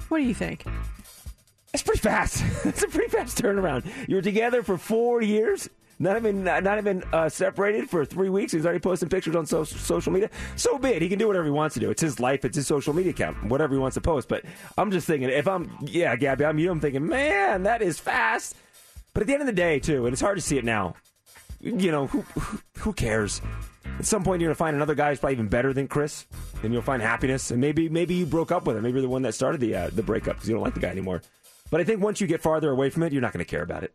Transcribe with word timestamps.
What 0.09 0.19
do 0.19 0.25
you 0.25 0.35
think? 0.35 0.65
That's 1.73 1.83
pretty 1.83 2.01
fast. 2.01 2.45
It's 2.65 2.83
a 2.83 2.89
pretty 2.89 3.09
fast 3.09 3.41
turnaround. 3.43 3.87
You 4.09 4.17
were 4.17 4.23
together 4.23 4.63
for 4.63 4.79
four 4.79 5.23
years, 5.23 5.69
not 5.99 6.17
even 6.17 6.45
not 6.45 6.79
even 6.79 7.03
uh, 7.13 7.29
separated 7.29 7.91
for 7.91 8.05
three 8.05 8.29
weeks. 8.29 8.53
He's 8.53 8.65
already 8.65 8.79
posting 8.81 9.09
pictures 9.09 9.35
on 9.35 9.47
so- 9.47 9.65
social 9.65 10.13
media. 10.13 10.31
So 10.57 10.79
be 10.79 10.91
it. 10.91 11.03
He 11.03 11.09
can 11.09 11.19
do 11.19 11.27
whatever 11.27 11.45
he 11.47 11.51
wants 11.51 11.75
to 11.75 11.81
do. 11.81 11.91
It's 11.91 12.03
his 12.03 12.21
life. 12.21 12.45
It's 12.45 12.57
his 12.57 12.67
social 12.67 12.95
media 12.95 13.11
account. 13.11 13.43
Whatever 13.45 13.75
he 13.75 13.81
wants 13.81 13.95
to 13.95 14.01
post. 14.01 14.29
But 14.29 14.45
I'm 14.79 14.91
just 14.91 15.07
thinking, 15.07 15.29
if 15.31 15.49
I'm 15.49 15.71
yeah, 15.83 16.15
Gabby, 16.17 16.45
I'm 16.45 16.59
you. 16.59 16.71
I'm 16.71 16.81
thinking, 16.81 17.07
man, 17.07 17.65
that 17.65 17.83
is 17.83 17.99
fast. 17.99 18.55
But 19.15 19.23
at 19.23 19.27
the 19.27 19.33
end 19.35 19.43
of 19.43 19.47
the 19.47 19.53
day, 19.53 19.79
too, 19.79 20.07
and 20.07 20.13
it's 20.13 20.23
hard 20.23 20.39
to 20.39 20.43
see 20.43 20.59
it 20.59 20.65
now. 20.65 20.95
You 21.61 21.93
know, 21.93 22.07
who 22.09 22.25
who, 22.79 22.93
cares? 22.93 23.41
At 23.99 24.05
some 24.05 24.25
point, 24.25 24.41
you're 24.41 24.49
gonna 24.49 24.57
find 24.57 24.75
another 24.75 24.95
guy 24.95 25.11
who's 25.11 25.21
probably 25.21 25.35
even 25.35 25.49
better 25.49 25.73
than 25.73 25.87
Chris, 25.87 26.27
and 26.63 26.73
you'll 26.73 26.83
find 26.83 27.01
happiness. 27.01 27.51
And 27.51 27.61
maybe 27.61 27.89
maybe 27.89 28.15
you 28.15 28.27
broke 28.27 28.51
up 28.51 28.67
with 28.67 28.77
him. 28.77 28.83
Maybe 28.83 28.95
you're 28.95 29.03
the 29.03 29.09
one 29.09 29.23
that 29.23 29.35
started 29.35 29.61
the 29.61 29.75
uh, 29.77 29.91
the 29.93 30.03
breakup 30.03 30.37
because 30.37 30.49
you 30.49 30.55
don't 30.55 30.65
like 30.65 30.75
the 30.75 30.81
guy 30.81 30.89
anymore. 30.89 31.23
But 31.71 31.81
I 31.81 31.85
think 31.85 32.03
once 32.03 32.21
you 32.21 32.27
get 32.27 32.43
farther 32.43 32.71
away 32.71 32.91
from 32.91 33.03
it, 33.05 33.13
you're 33.13 33.23
not 33.23 33.33
going 33.33 33.45
to 33.45 33.51
care 33.51 33.63
about 33.63 33.85
it. 33.85 33.95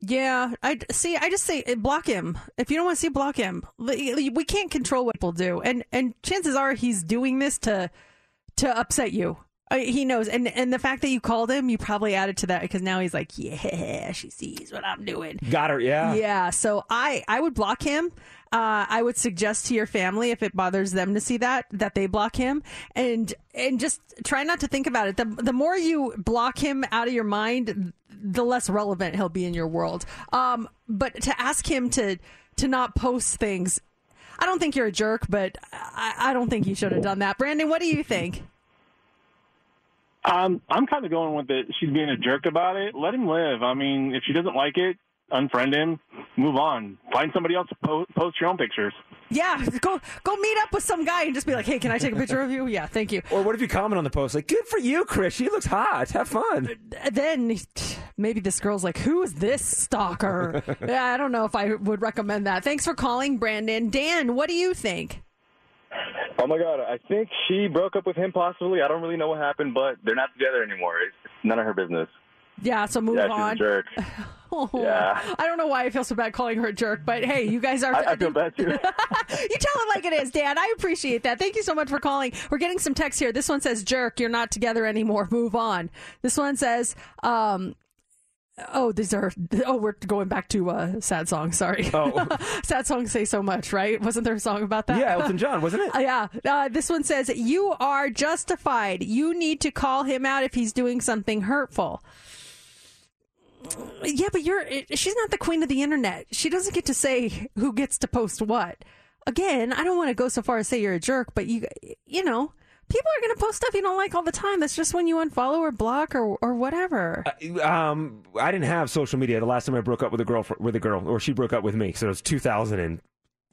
Yeah, 0.00 0.52
I 0.62 0.78
see. 0.92 1.16
I 1.16 1.28
just 1.28 1.44
say 1.44 1.62
block 1.74 2.06
him. 2.06 2.38
If 2.56 2.70
you 2.70 2.76
don't 2.76 2.86
want 2.86 2.96
to 2.96 3.00
see, 3.00 3.08
block 3.08 3.36
him. 3.36 3.64
We 3.78 4.44
can't 4.44 4.70
control 4.70 5.04
what 5.04 5.14
people 5.14 5.32
do, 5.32 5.60
and 5.60 5.84
and 5.90 6.14
chances 6.22 6.54
are 6.54 6.72
he's 6.72 7.02
doing 7.02 7.38
this 7.38 7.58
to 7.58 7.90
to 8.56 8.78
upset 8.78 9.12
you. 9.12 9.38
Uh, 9.70 9.76
He 9.76 10.04
knows, 10.04 10.28
and 10.28 10.48
and 10.48 10.72
the 10.72 10.78
fact 10.78 11.02
that 11.02 11.08
you 11.08 11.20
called 11.20 11.50
him, 11.50 11.68
you 11.68 11.78
probably 11.78 12.14
added 12.14 12.36
to 12.38 12.46
that 12.48 12.62
because 12.62 12.82
now 12.82 13.00
he's 13.00 13.14
like, 13.14 13.32
yeah, 13.36 14.12
she 14.12 14.30
sees 14.30 14.72
what 14.72 14.84
I'm 14.84 15.04
doing. 15.04 15.38
Got 15.50 15.70
her, 15.70 15.80
yeah. 15.80 16.14
Yeah, 16.14 16.50
so 16.50 16.84
I 16.88 17.22
I 17.28 17.40
would 17.40 17.54
block 17.54 17.82
him. 17.82 18.10
Uh, 18.50 18.86
I 18.88 19.02
would 19.02 19.18
suggest 19.18 19.66
to 19.66 19.74
your 19.74 19.84
family 19.86 20.30
if 20.30 20.42
it 20.42 20.56
bothers 20.56 20.92
them 20.92 21.12
to 21.12 21.20
see 21.20 21.36
that 21.36 21.66
that 21.72 21.94
they 21.94 22.06
block 22.06 22.34
him 22.34 22.62
and 22.94 23.34
and 23.54 23.78
just 23.78 24.00
try 24.24 24.42
not 24.42 24.60
to 24.60 24.66
think 24.68 24.86
about 24.86 25.06
it. 25.08 25.16
The 25.18 25.26
the 25.26 25.52
more 25.52 25.76
you 25.76 26.14
block 26.16 26.58
him 26.58 26.82
out 26.90 27.08
of 27.08 27.12
your 27.12 27.24
mind, 27.24 27.92
the 28.10 28.44
less 28.44 28.70
relevant 28.70 29.16
he'll 29.16 29.28
be 29.28 29.44
in 29.44 29.52
your 29.52 29.68
world. 29.68 30.06
Um, 30.32 30.66
but 30.88 31.20
to 31.22 31.38
ask 31.38 31.70
him 31.70 31.90
to 31.90 32.16
to 32.56 32.68
not 32.68 32.94
post 32.94 33.36
things, 33.36 33.82
I 34.38 34.46
don't 34.46 34.58
think 34.58 34.76
you're 34.76 34.86
a 34.86 34.92
jerk, 34.92 35.26
but 35.28 35.58
I, 35.70 36.14
I 36.18 36.32
don't 36.32 36.48
think 36.48 36.66
you 36.66 36.74
should 36.74 36.92
have 36.92 37.02
done 37.02 37.18
that. 37.18 37.36
Brandon, 37.36 37.68
what 37.68 37.80
do 37.82 37.86
you 37.86 38.02
think? 38.02 38.42
Um, 40.30 40.60
I'm 40.68 40.86
kind 40.86 41.04
of 41.04 41.10
going 41.10 41.34
with 41.34 41.50
it. 41.50 41.66
She's 41.80 41.90
being 41.90 42.10
a 42.10 42.16
jerk 42.16 42.44
about 42.46 42.76
it. 42.76 42.94
Let 42.94 43.14
him 43.14 43.26
live. 43.26 43.62
I 43.62 43.74
mean, 43.74 44.14
if 44.14 44.22
she 44.26 44.32
doesn't 44.32 44.54
like 44.54 44.76
it, 44.76 44.96
unfriend 45.32 45.74
him, 45.74 45.98
move 46.36 46.56
on. 46.56 46.98
Find 47.12 47.30
somebody 47.32 47.54
else 47.54 47.68
to 47.68 47.76
po- 47.84 48.06
post 48.16 48.40
your 48.40 48.50
own 48.50 48.56
pictures. 48.56 48.92
Yeah, 49.30 49.62
go 49.80 50.00
go 50.24 50.36
meet 50.36 50.56
up 50.62 50.72
with 50.72 50.82
some 50.82 51.04
guy 51.04 51.24
and 51.24 51.34
just 51.34 51.46
be 51.46 51.54
like, 51.54 51.66
"Hey, 51.66 51.78
can 51.78 51.90
I 51.90 51.98
take 51.98 52.14
a 52.14 52.16
picture 52.16 52.40
of 52.40 52.50
you?" 52.50 52.66
Yeah, 52.66 52.86
thank 52.86 53.12
you. 53.12 53.20
Or 53.30 53.42
what 53.42 53.54
if 53.54 53.60
you 53.60 53.68
comment 53.68 53.98
on 53.98 54.04
the 54.04 54.10
post 54.10 54.34
like, 54.34 54.48
"Good 54.48 54.66
for 54.66 54.78
you, 54.78 55.04
Chris. 55.04 55.34
She 55.34 55.50
looks 55.50 55.66
hot. 55.66 56.10
Have 56.10 56.28
fun." 56.28 56.70
then 57.12 57.58
maybe 58.16 58.40
this 58.40 58.58
girl's 58.58 58.84
like, 58.84 58.98
"Who 58.98 59.22
is 59.22 59.34
this 59.34 59.64
stalker?" 59.64 60.62
yeah, 60.86 61.04
I 61.04 61.16
don't 61.18 61.32
know 61.32 61.44
if 61.44 61.54
I 61.54 61.74
would 61.74 62.00
recommend 62.00 62.46
that. 62.46 62.64
Thanks 62.64 62.84
for 62.86 62.94
calling, 62.94 63.36
Brandon. 63.36 63.90
Dan, 63.90 64.34
what 64.34 64.48
do 64.48 64.54
you 64.54 64.72
think? 64.72 65.22
Oh 66.40 66.46
my 66.46 66.58
god, 66.58 66.80
I 66.80 66.98
think 67.08 67.28
she 67.48 67.66
broke 67.66 67.96
up 67.96 68.06
with 68.06 68.16
him 68.16 68.32
possibly. 68.32 68.80
I 68.82 68.88
don't 68.88 69.02
really 69.02 69.16
know 69.16 69.28
what 69.28 69.38
happened, 69.38 69.74
but 69.74 69.96
they're 70.04 70.14
not 70.14 70.30
together 70.34 70.62
anymore. 70.62 71.00
It's 71.00 71.14
none 71.44 71.58
of 71.58 71.64
her 71.66 71.74
business. 71.74 72.08
Yeah, 72.62 72.86
so 72.86 73.00
move 73.00 73.16
yeah, 73.16 73.24
she's 73.26 73.32
on. 73.32 73.52
a 73.52 73.56
jerk. 73.56 73.86
Oh, 74.50 74.70
Yeah. 74.72 75.20
I 75.38 75.44
don't 75.46 75.58
know 75.58 75.66
why 75.66 75.84
I 75.84 75.90
feel 75.90 76.04
so 76.04 76.14
bad 76.14 76.32
calling 76.32 76.56
her 76.58 76.68
a 76.68 76.72
jerk, 76.72 77.02
but 77.04 77.22
hey, 77.22 77.42
you 77.42 77.60
guys 77.60 77.82
are. 77.82 77.94
I, 77.94 78.12
I 78.12 78.16
feel 78.16 78.30
bad 78.30 78.56
too. 78.56 78.62
you 78.70 78.78
tell 78.78 79.82
it 79.82 79.88
like 79.94 80.06
it 80.06 80.14
is, 80.14 80.30
Dan. 80.30 80.56
I 80.58 80.72
appreciate 80.74 81.22
that. 81.24 81.38
Thank 81.38 81.54
you 81.54 81.62
so 81.62 81.74
much 81.74 81.90
for 81.90 82.00
calling. 82.00 82.32
We're 82.50 82.56
getting 82.56 82.78
some 82.78 82.94
text 82.94 83.20
here. 83.20 83.30
This 83.30 83.46
one 83.50 83.60
says, 83.60 83.84
"Jerk, 83.84 84.18
you're 84.18 84.30
not 84.30 84.50
together 84.50 84.86
anymore. 84.86 85.28
Move 85.30 85.54
on." 85.54 85.90
This 86.22 86.38
one 86.38 86.56
says, 86.56 86.96
um, 87.22 87.74
"Oh, 88.72 88.92
these 88.92 89.12
are. 89.14 89.32
Oh, 89.66 89.76
we're 89.76 89.92
going 89.92 90.28
back 90.28 90.48
to 90.50 90.70
uh, 90.70 91.00
sad 91.00 91.28
songs. 91.28 91.56
Sorry. 91.56 91.90
Oh. 91.94 92.26
sad 92.64 92.86
songs 92.86 93.12
say 93.12 93.24
so 93.24 93.42
much, 93.42 93.72
right? 93.72 94.00
Wasn't 94.00 94.24
there 94.24 94.34
a 94.34 94.40
song 94.40 94.62
about 94.62 94.86
that? 94.88 94.98
Yeah, 94.98 95.14
Elton 95.14 95.38
John, 95.38 95.60
wasn't 95.60 95.84
it? 95.84 95.94
Uh, 95.94 95.98
yeah. 96.00 96.28
Uh, 96.44 96.68
this 96.68 96.90
one 96.90 97.04
says, 97.04 97.28
"You 97.28 97.74
are 97.80 98.10
justified. 98.10 99.02
You 99.02 99.34
need 99.38 99.60
to 99.62 99.70
call 99.70 100.04
him 100.04 100.26
out 100.26 100.44
if 100.44 100.54
he's 100.54 100.72
doing 100.72 101.00
something 101.00 101.42
hurtful." 101.42 102.02
Yeah, 104.04 104.28
but 104.32 104.42
you're 104.42 104.64
she's 104.92 105.14
not 105.16 105.30
the 105.30 105.38
queen 105.38 105.62
of 105.62 105.68
the 105.68 105.82
internet. 105.82 106.26
She 106.32 106.48
doesn't 106.48 106.74
get 106.74 106.86
to 106.86 106.94
say 106.94 107.48
who 107.56 107.72
gets 107.72 107.98
to 107.98 108.08
post 108.08 108.40
what. 108.40 108.84
Again, 109.26 109.72
I 109.72 109.84
don't 109.84 109.98
want 109.98 110.08
to 110.08 110.14
go 110.14 110.28
so 110.28 110.42
far 110.42 110.58
as 110.58 110.68
say 110.68 110.80
you're 110.80 110.94
a 110.94 111.00
jerk, 111.00 111.34
but 111.34 111.46
you 111.46 111.66
you 112.06 112.24
know, 112.24 112.52
people 112.88 113.10
are 113.16 113.20
going 113.26 113.34
to 113.36 113.40
post 113.40 113.58
stuff 113.58 113.74
you 113.74 113.82
don't 113.82 113.96
like 113.96 114.14
all 114.14 114.22
the 114.22 114.32
time. 114.32 114.60
That's 114.60 114.76
just 114.76 114.94
when 114.94 115.06
you 115.06 115.16
unfollow 115.16 115.58
or 115.58 115.72
block 115.72 116.14
or 116.14 116.36
or 116.42 116.54
whatever. 116.54 117.24
Um, 117.62 118.22
I 118.40 118.50
didn't 118.50 118.66
have 118.66 118.90
social 118.90 119.18
media 119.18 119.40
the 119.40 119.46
last 119.46 119.66
time 119.66 119.74
I 119.74 119.80
broke 119.80 120.02
up 120.02 120.12
with 120.12 120.20
a 120.20 120.24
girl 120.24 120.44
with 120.58 120.76
a 120.76 120.80
girl, 120.80 121.08
or 121.08 121.20
she 121.20 121.32
broke 121.32 121.52
up 121.52 121.62
with 121.62 121.74
me. 121.74 121.92
So 121.92 122.06
it 122.06 122.10
was 122.10 122.22
2000 122.22 122.78
and. 122.78 123.00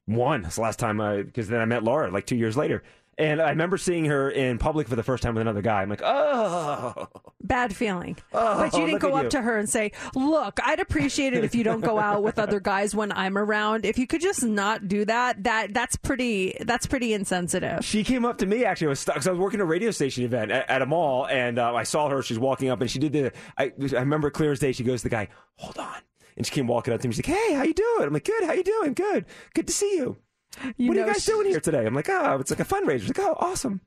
That's 0.07 0.55
the 0.55 0.61
last 0.61 0.77
time 0.77 1.01
I 1.01 1.23
because 1.23 1.47
then 1.47 1.61
I 1.61 1.65
met 1.65 1.83
Laura 1.83 2.11
like 2.11 2.27
two 2.27 2.35
years 2.35 2.55
later. 2.55 2.83
And 3.17 3.41
I 3.41 3.49
remember 3.49 3.77
seeing 3.77 4.05
her 4.05 4.29
in 4.29 4.57
public 4.57 4.89
for 4.89 4.97
the 4.97 5.03
first 5.03 5.23
time 5.23 5.35
with 5.35 5.41
another 5.41 5.61
guy. 5.61 5.81
I'm 5.81 5.89
like, 5.89 6.01
oh, 6.03 7.07
Bad 7.41 7.75
feeling. 7.75 8.17
Oh, 8.33 8.57
but 8.57 8.73
you 8.73 8.85
didn't 8.85 9.01
go 9.01 9.15
up 9.15 9.25
you. 9.25 9.29
to 9.29 9.41
her 9.41 9.57
and 9.57 9.69
say, 9.69 9.91
Look, 10.15 10.59
I'd 10.63 10.79
appreciate 10.79 11.33
it 11.33 11.43
if 11.43 11.53
you 11.53 11.63
don't 11.63 11.81
go 11.81 11.99
out 11.99 12.23
with 12.23 12.39
other 12.39 12.59
guys 12.59 12.95
when 12.95 13.11
I'm 13.11 13.37
around. 13.37 13.85
If 13.85 13.99
you 13.99 14.07
could 14.07 14.21
just 14.21 14.43
not 14.43 14.87
do 14.87 15.05
that, 15.05 15.43
that 15.43 15.73
that's 15.73 15.95
pretty 15.95 16.57
that's 16.61 16.87
pretty 16.87 17.13
insensitive. 17.13 17.85
She 17.85 18.03
came 18.03 18.25
up 18.25 18.39
to 18.39 18.47
me 18.47 18.65
actually. 18.65 18.87
I 18.87 18.89
was 18.89 18.99
stuck 18.99 19.15
because 19.15 19.27
I 19.27 19.31
was 19.31 19.39
working 19.39 19.61
a 19.61 19.65
radio 19.65 19.91
station 19.91 20.23
event 20.23 20.51
at, 20.51 20.67
at 20.69 20.81
a 20.81 20.85
mall, 20.87 21.27
and 21.27 21.59
uh, 21.59 21.73
I 21.73 21.83
saw 21.83 22.09
her. 22.09 22.23
She 22.23 22.33
was 22.33 22.39
walking 22.39 22.69
up, 22.69 22.81
and 22.81 22.89
she 22.89 22.97
did 22.97 23.13
the. 23.13 23.31
I, 23.57 23.71
I 23.95 23.99
remember 23.99 24.31
clear 24.31 24.51
as 24.51 24.59
day. 24.59 24.71
She 24.71 24.83
goes 24.83 25.01
to 25.01 25.09
the 25.09 25.15
guy, 25.15 25.27
"Hold 25.57 25.77
on," 25.77 26.01
and 26.35 26.45
she 26.47 26.51
came 26.51 26.65
walking 26.67 26.93
up 26.95 27.01
to 27.01 27.07
me. 27.07 27.13
She's 27.13 27.27
like, 27.27 27.37
"Hey, 27.37 27.53
how 27.53 27.63
you 27.63 27.75
doing?" 27.75 28.07
I'm 28.07 28.13
like, 28.13 28.25
"Good. 28.25 28.43
How 28.43 28.53
you 28.53 28.63
doing? 28.63 28.93
Good. 28.93 29.25
Good 29.53 29.67
to 29.67 29.73
see 29.73 29.97
you." 29.97 30.17
You 30.77 30.87
what 30.89 30.97
are 30.97 30.99
you 31.01 31.05
guys 31.07 31.23
she- 31.23 31.31
doing 31.31 31.47
here 31.47 31.59
today? 31.59 31.85
I'm 31.85 31.93
like, 31.95 32.09
"Oh, 32.09 32.37
it's 32.39 32.49
like 32.51 32.59
a 32.59 32.65
fundraiser." 32.65 32.99
She's 33.01 33.09
like, 33.17 33.19
"Oh, 33.19 33.35
awesome." 33.39 33.81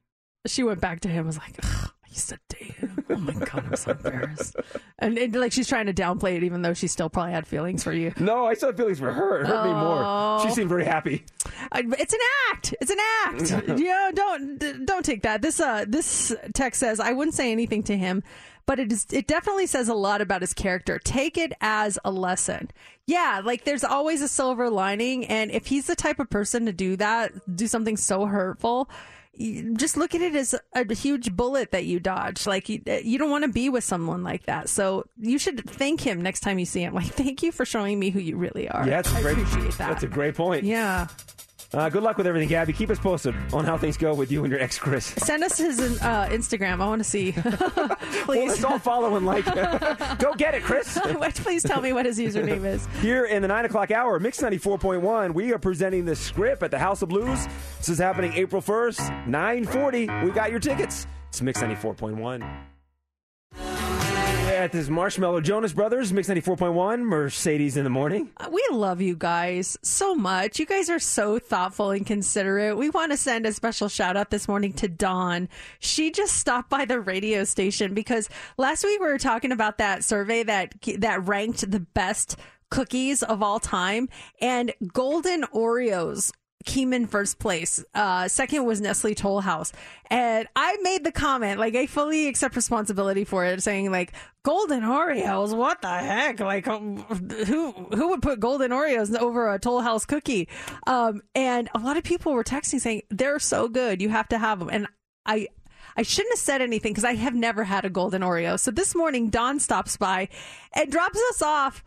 She 0.47 0.63
went 0.63 0.81
back 0.81 1.01
to 1.01 1.09
him 1.09 1.19
and 1.19 1.27
was 1.27 1.39
like, 1.39 1.55
"Ugh, 1.63 1.91
I 2.05 2.09
used 2.11 2.29
to 2.29 2.39
date 2.49 2.73
him. 2.73 3.05
Oh 3.11 3.17
my 3.17 3.33
god, 3.33 3.65
I'm 3.67 3.77
so 3.77 3.93
embarrassed. 3.93 4.57
And, 5.01 5.17
and 5.17 5.33
like 5.37 5.53
she's 5.53 5.69
trying 5.69 5.87
to 5.87 5.95
downplay 5.95 6.37
it 6.37 6.43
even 6.43 6.63
though 6.63 6.75
she 6.75 6.89
still 6.89 7.09
probably 7.09 7.31
had 7.33 7.47
feelings 7.47 7.85
for 7.85 7.93
you. 7.93 8.13
No, 8.19 8.47
I 8.47 8.55
still 8.55 8.71
had 8.71 8.77
feelings 8.77 8.99
for 8.99 9.13
her. 9.13 9.43
It 9.43 9.47
hurt 9.47 9.65
me 9.65 9.71
more. 9.73 10.41
She 10.41 10.49
Oh. 10.49 10.55
seemed 10.55 10.69
very 10.69 10.85
happy. 10.85 11.25
I- 11.71 11.85
It's 11.99 12.13
an 12.13 12.19
act. 12.53 12.75
It's 12.81 12.91
an 12.91 12.99
act. 13.27 13.69
you 13.79 13.87
know, 13.87 14.11
don't 14.13 14.85
don't 14.87 15.05
take 15.05 15.23
that. 15.23 15.41
This 15.41 15.61
uh 15.61 15.85
this 15.87 16.35
text 16.55 16.81
says 16.81 16.99
I 16.99 17.13
wouldn't 17.13 17.35
say 17.37 17.53
anything 17.53 17.85
to 17.85 17.97
him, 17.97 18.25
but 18.69 18.79
it 18.79 18.93
is 18.93 19.07
it 19.11 19.27
definitely 19.27 19.67
says 19.67 19.89
a 19.89 19.95
lot 19.95 20.21
about 20.21 20.43
his 20.43 20.53
character. 20.53 20.99
Take 20.99 21.39
it 21.39 21.55
as 21.63 21.99
a 22.05 22.11
lesson. 22.11 22.71
Yeah, 23.07 23.41
like 23.43 23.65
there's 23.65 23.83
always 23.83 24.21
a 24.21 24.29
silver 24.29 24.69
lining, 24.69 25.25
and 25.25 25.51
if 25.51 25.69
he's 25.69 25.87
the 25.87 25.97
type 25.97 26.21
of 26.21 26.29
person 26.29 26.67
to 26.67 26.73
do 26.73 26.95
that, 26.97 27.33
do 27.57 27.67
something 27.67 27.97
so 27.97 28.27
hurtful. 28.27 28.91
Just 29.73 29.97
look 29.97 30.15
at 30.15 30.21
it 30.21 30.35
as 30.37 30.55
a 30.75 30.93
huge 30.95 31.35
bullet 31.35 31.71
that 31.71 31.87
you 31.87 31.99
dodged. 31.99 32.47
Like 32.47 32.69
you, 32.69 32.83
you 33.03 33.17
don't 33.17 33.31
want 33.31 33.45
to 33.45 33.51
be 33.51 33.71
with 33.71 33.85
someone 33.85 34.23
like 34.23 34.45
that. 34.45 34.69
So 34.69 35.07
you 35.17 35.39
should 35.39 35.65
thank 35.71 36.03
him 36.03 36.21
next 36.21 36.41
time 36.41 36.59
you 36.59 36.67
see 36.67 36.83
him. 36.83 36.93
Like, 36.95 37.07
thank 37.07 37.43
you 37.43 37.53
for 37.53 37.65
showing 37.65 37.99
me 37.99 38.11
who 38.11 38.19
you 38.21 38.37
really 38.37 38.69
are. 38.69 38.87
Yeah, 38.87 39.01
that's 39.01 39.15
I 39.15 39.23
great. 39.23 39.39
appreciate 39.39 39.79
that. 39.79 39.89
That's 39.89 40.03
a 40.03 40.09
great 40.09 40.35
point. 40.35 40.65
Yeah. 40.65 41.07
Uh, 41.75 41.89
good 41.91 42.03
luck 42.03 42.17
with 42.17 42.27
everything, 42.27 42.49
Gabby. 42.49 42.73
Keep 42.73 42.89
us 42.91 42.99
posted 42.99 43.35
on 43.53 43.65
how 43.65 43.77
things 43.77 43.99
go 43.99 44.15
with 44.15 44.33
you 44.33 44.43
and 44.43 44.51
your 44.51 44.61
ex, 44.61 44.79
Chris. 44.79 45.05
Send 45.05 45.45
us 45.45 45.59
his 45.59 45.79
uh, 46.01 46.27
Instagram. 46.31 46.81
I 46.81 46.87
want 46.87 47.03
to 47.03 47.09
see. 47.09 47.35
Well, 48.27 48.37
Please. 48.37 48.49
let's 48.51 48.65
all 48.65 48.79
follow 48.79 49.17
and 49.17 49.25
like. 49.25 49.45
go 50.19 50.35
get 50.35 50.55
it, 50.55 50.63
Chris. 50.63 50.99
Please 51.37 51.63
tell 51.63 51.81
me 51.81 51.95
what 51.95 52.05
his 52.05 52.19
username 52.19 52.65
is. 52.65 52.87
Here 53.01 53.25
in 53.25 53.41
the 53.41 53.49
9 53.49 53.65
o'clock 53.65 53.91
hour, 53.91 54.19
Mix 54.21 54.41
94.1, 54.41 55.33
we 55.33 55.53
are 55.53 55.59
presenting 55.59 56.05
the 56.05 56.15
script 56.15 56.63
at 56.63 56.71
the 56.71 56.79
House 56.79 57.01
of 57.01 57.09
Blues. 57.09 57.47
This 57.79 57.89
is 57.89 57.99
happening 57.99 58.33
April 58.35 58.61
1st, 58.61 59.27
940. 59.29 60.09
We 60.25 60.31
got 60.31 60.51
your 60.51 60.61
tickets. 60.61 61.07
It's 61.29 61.41
Mix 61.41 61.63
94.1. 61.63 62.78
At 64.59 64.73
this 64.73 64.89
Marshmello 64.89 65.41
Jonas 65.41 65.73
Brothers, 65.73 66.13
Mix 66.13 66.27
94.1, 66.29 67.03
Mercedes 67.03 67.77
in 67.77 67.85
the 67.85 67.91
morning. 67.91 68.29
Uh, 68.39 68.49
We 68.51 68.61
love 68.73 69.01
you 69.01 69.15
guys 69.15 69.79
so 69.83 70.17
much. 70.17 70.59
You 70.59 70.67
guys 70.67 70.91
are 70.91 70.99
so 70.99 71.39
thoughtful 71.39 71.91
and 71.93 72.05
considerate. 72.05 72.77
We 72.77 72.91
want 72.91 73.13
to 73.13 73.17
send 73.17 73.47
a 73.47 73.53
special 73.53 73.89
shout 73.89 74.17
out 74.17 74.31
this 74.31 74.49
morning 74.49 74.73
to 74.75 74.89
Dawn. 74.89 75.49
She 75.79 76.11
just 76.11 76.35
stopped 76.35 76.71
by 76.71 76.87
the 76.87 76.99
radio 76.99 77.45
station 77.45 77.95
because 77.95 78.29
last 78.57 78.83
week 78.83 78.99
we 78.99 79.07
were 79.07 79.17
talking 79.17 79.53
about 79.53 79.79
that 79.79 80.03
survey 80.03 80.43
that 80.43 80.75
that 80.99 81.29
ranked 81.29 81.71
the 81.71 81.81
best 81.81 82.37
cookies 82.71 83.23
of 83.23 83.43
all 83.43 83.61
time 83.61 84.09
and 84.41 84.75
golden 84.93 85.43
Oreos 85.55 86.33
came 86.69 86.93
in 86.93 87.07
first 87.07 87.41
place. 87.41 87.83
Uh, 87.95 88.29
second 88.29 88.65
was 88.65 88.81
Nestle 88.81 89.15
Toll 89.15 89.41
House. 89.41 89.73
And 90.11 90.47
I 90.55 90.77
made 90.83 91.03
the 91.03 91.11
comment, 91.11 91.59
like, 91.59 91.75
I 91.75 91.87
fully 91.87 92.29
accept 92.29 92.55
responsibility 92.55 93.25
for 93.25 93.45
it, 93.45 93.63
saying, 93.63 93.91
like, 93.91 94.13
golden 94.45 94.83
Oreos, 94.83 95.57
what 95.57 95.83
the 95.83 95.89
heck? 95.89 96.39
Like, 96.39 96.69
um, 96.69 96.99
who, 96.99 97.73
who 97.73 98.09
would 98.11 98.23
put 98.23 98.39
golden 98.39 98.71
Oreos 98.71 99.17
over 99.19 99.53
a 99.53 99.59
Toll 99.59 99.81
House 99.81 100.05
cookie? 100.05 100.49
Um, 100.87 101.23
and 101.35 101.69
a 101.75 101.79
lot 101.81 101.97
of 101.97 102.05
people 102.05 102.33
were 102.33 102.45
texting 102.45 102.81
saying, 102.81 103.03
they're 103.11 103.41
so 103.41 103.69
good. 103.69 104.01
You 104.01 104.11
have 104.11 104.29
to 104.29 104.39
have 104.39 104.61
them. 104.61 104.69
And 104.71 104.87
I, 105.27 105.49
I 105.97 106.03
shouldn't 106.03 106.35
have 106.35 106.39
said 106.39 106.63
anything 106.63 106.93
because 106.93 107.05
I 107.05 107.15
have 107.15 107.35
never 107.35 107.65
had 107.65 107.85
a 107.85 107.91
golden 107.91 108.23
Oreo. 108.23 108.61
So 108.61 108.71
this 108.71 108.95
morning, 108.95 109.31
Dawn 109.31 109.59
stops 109.59 109.97
by 109.97 110.29
and 110.73 110.93
drops 110.93 111.21
us 111.31 111.43
off 111.43 111.83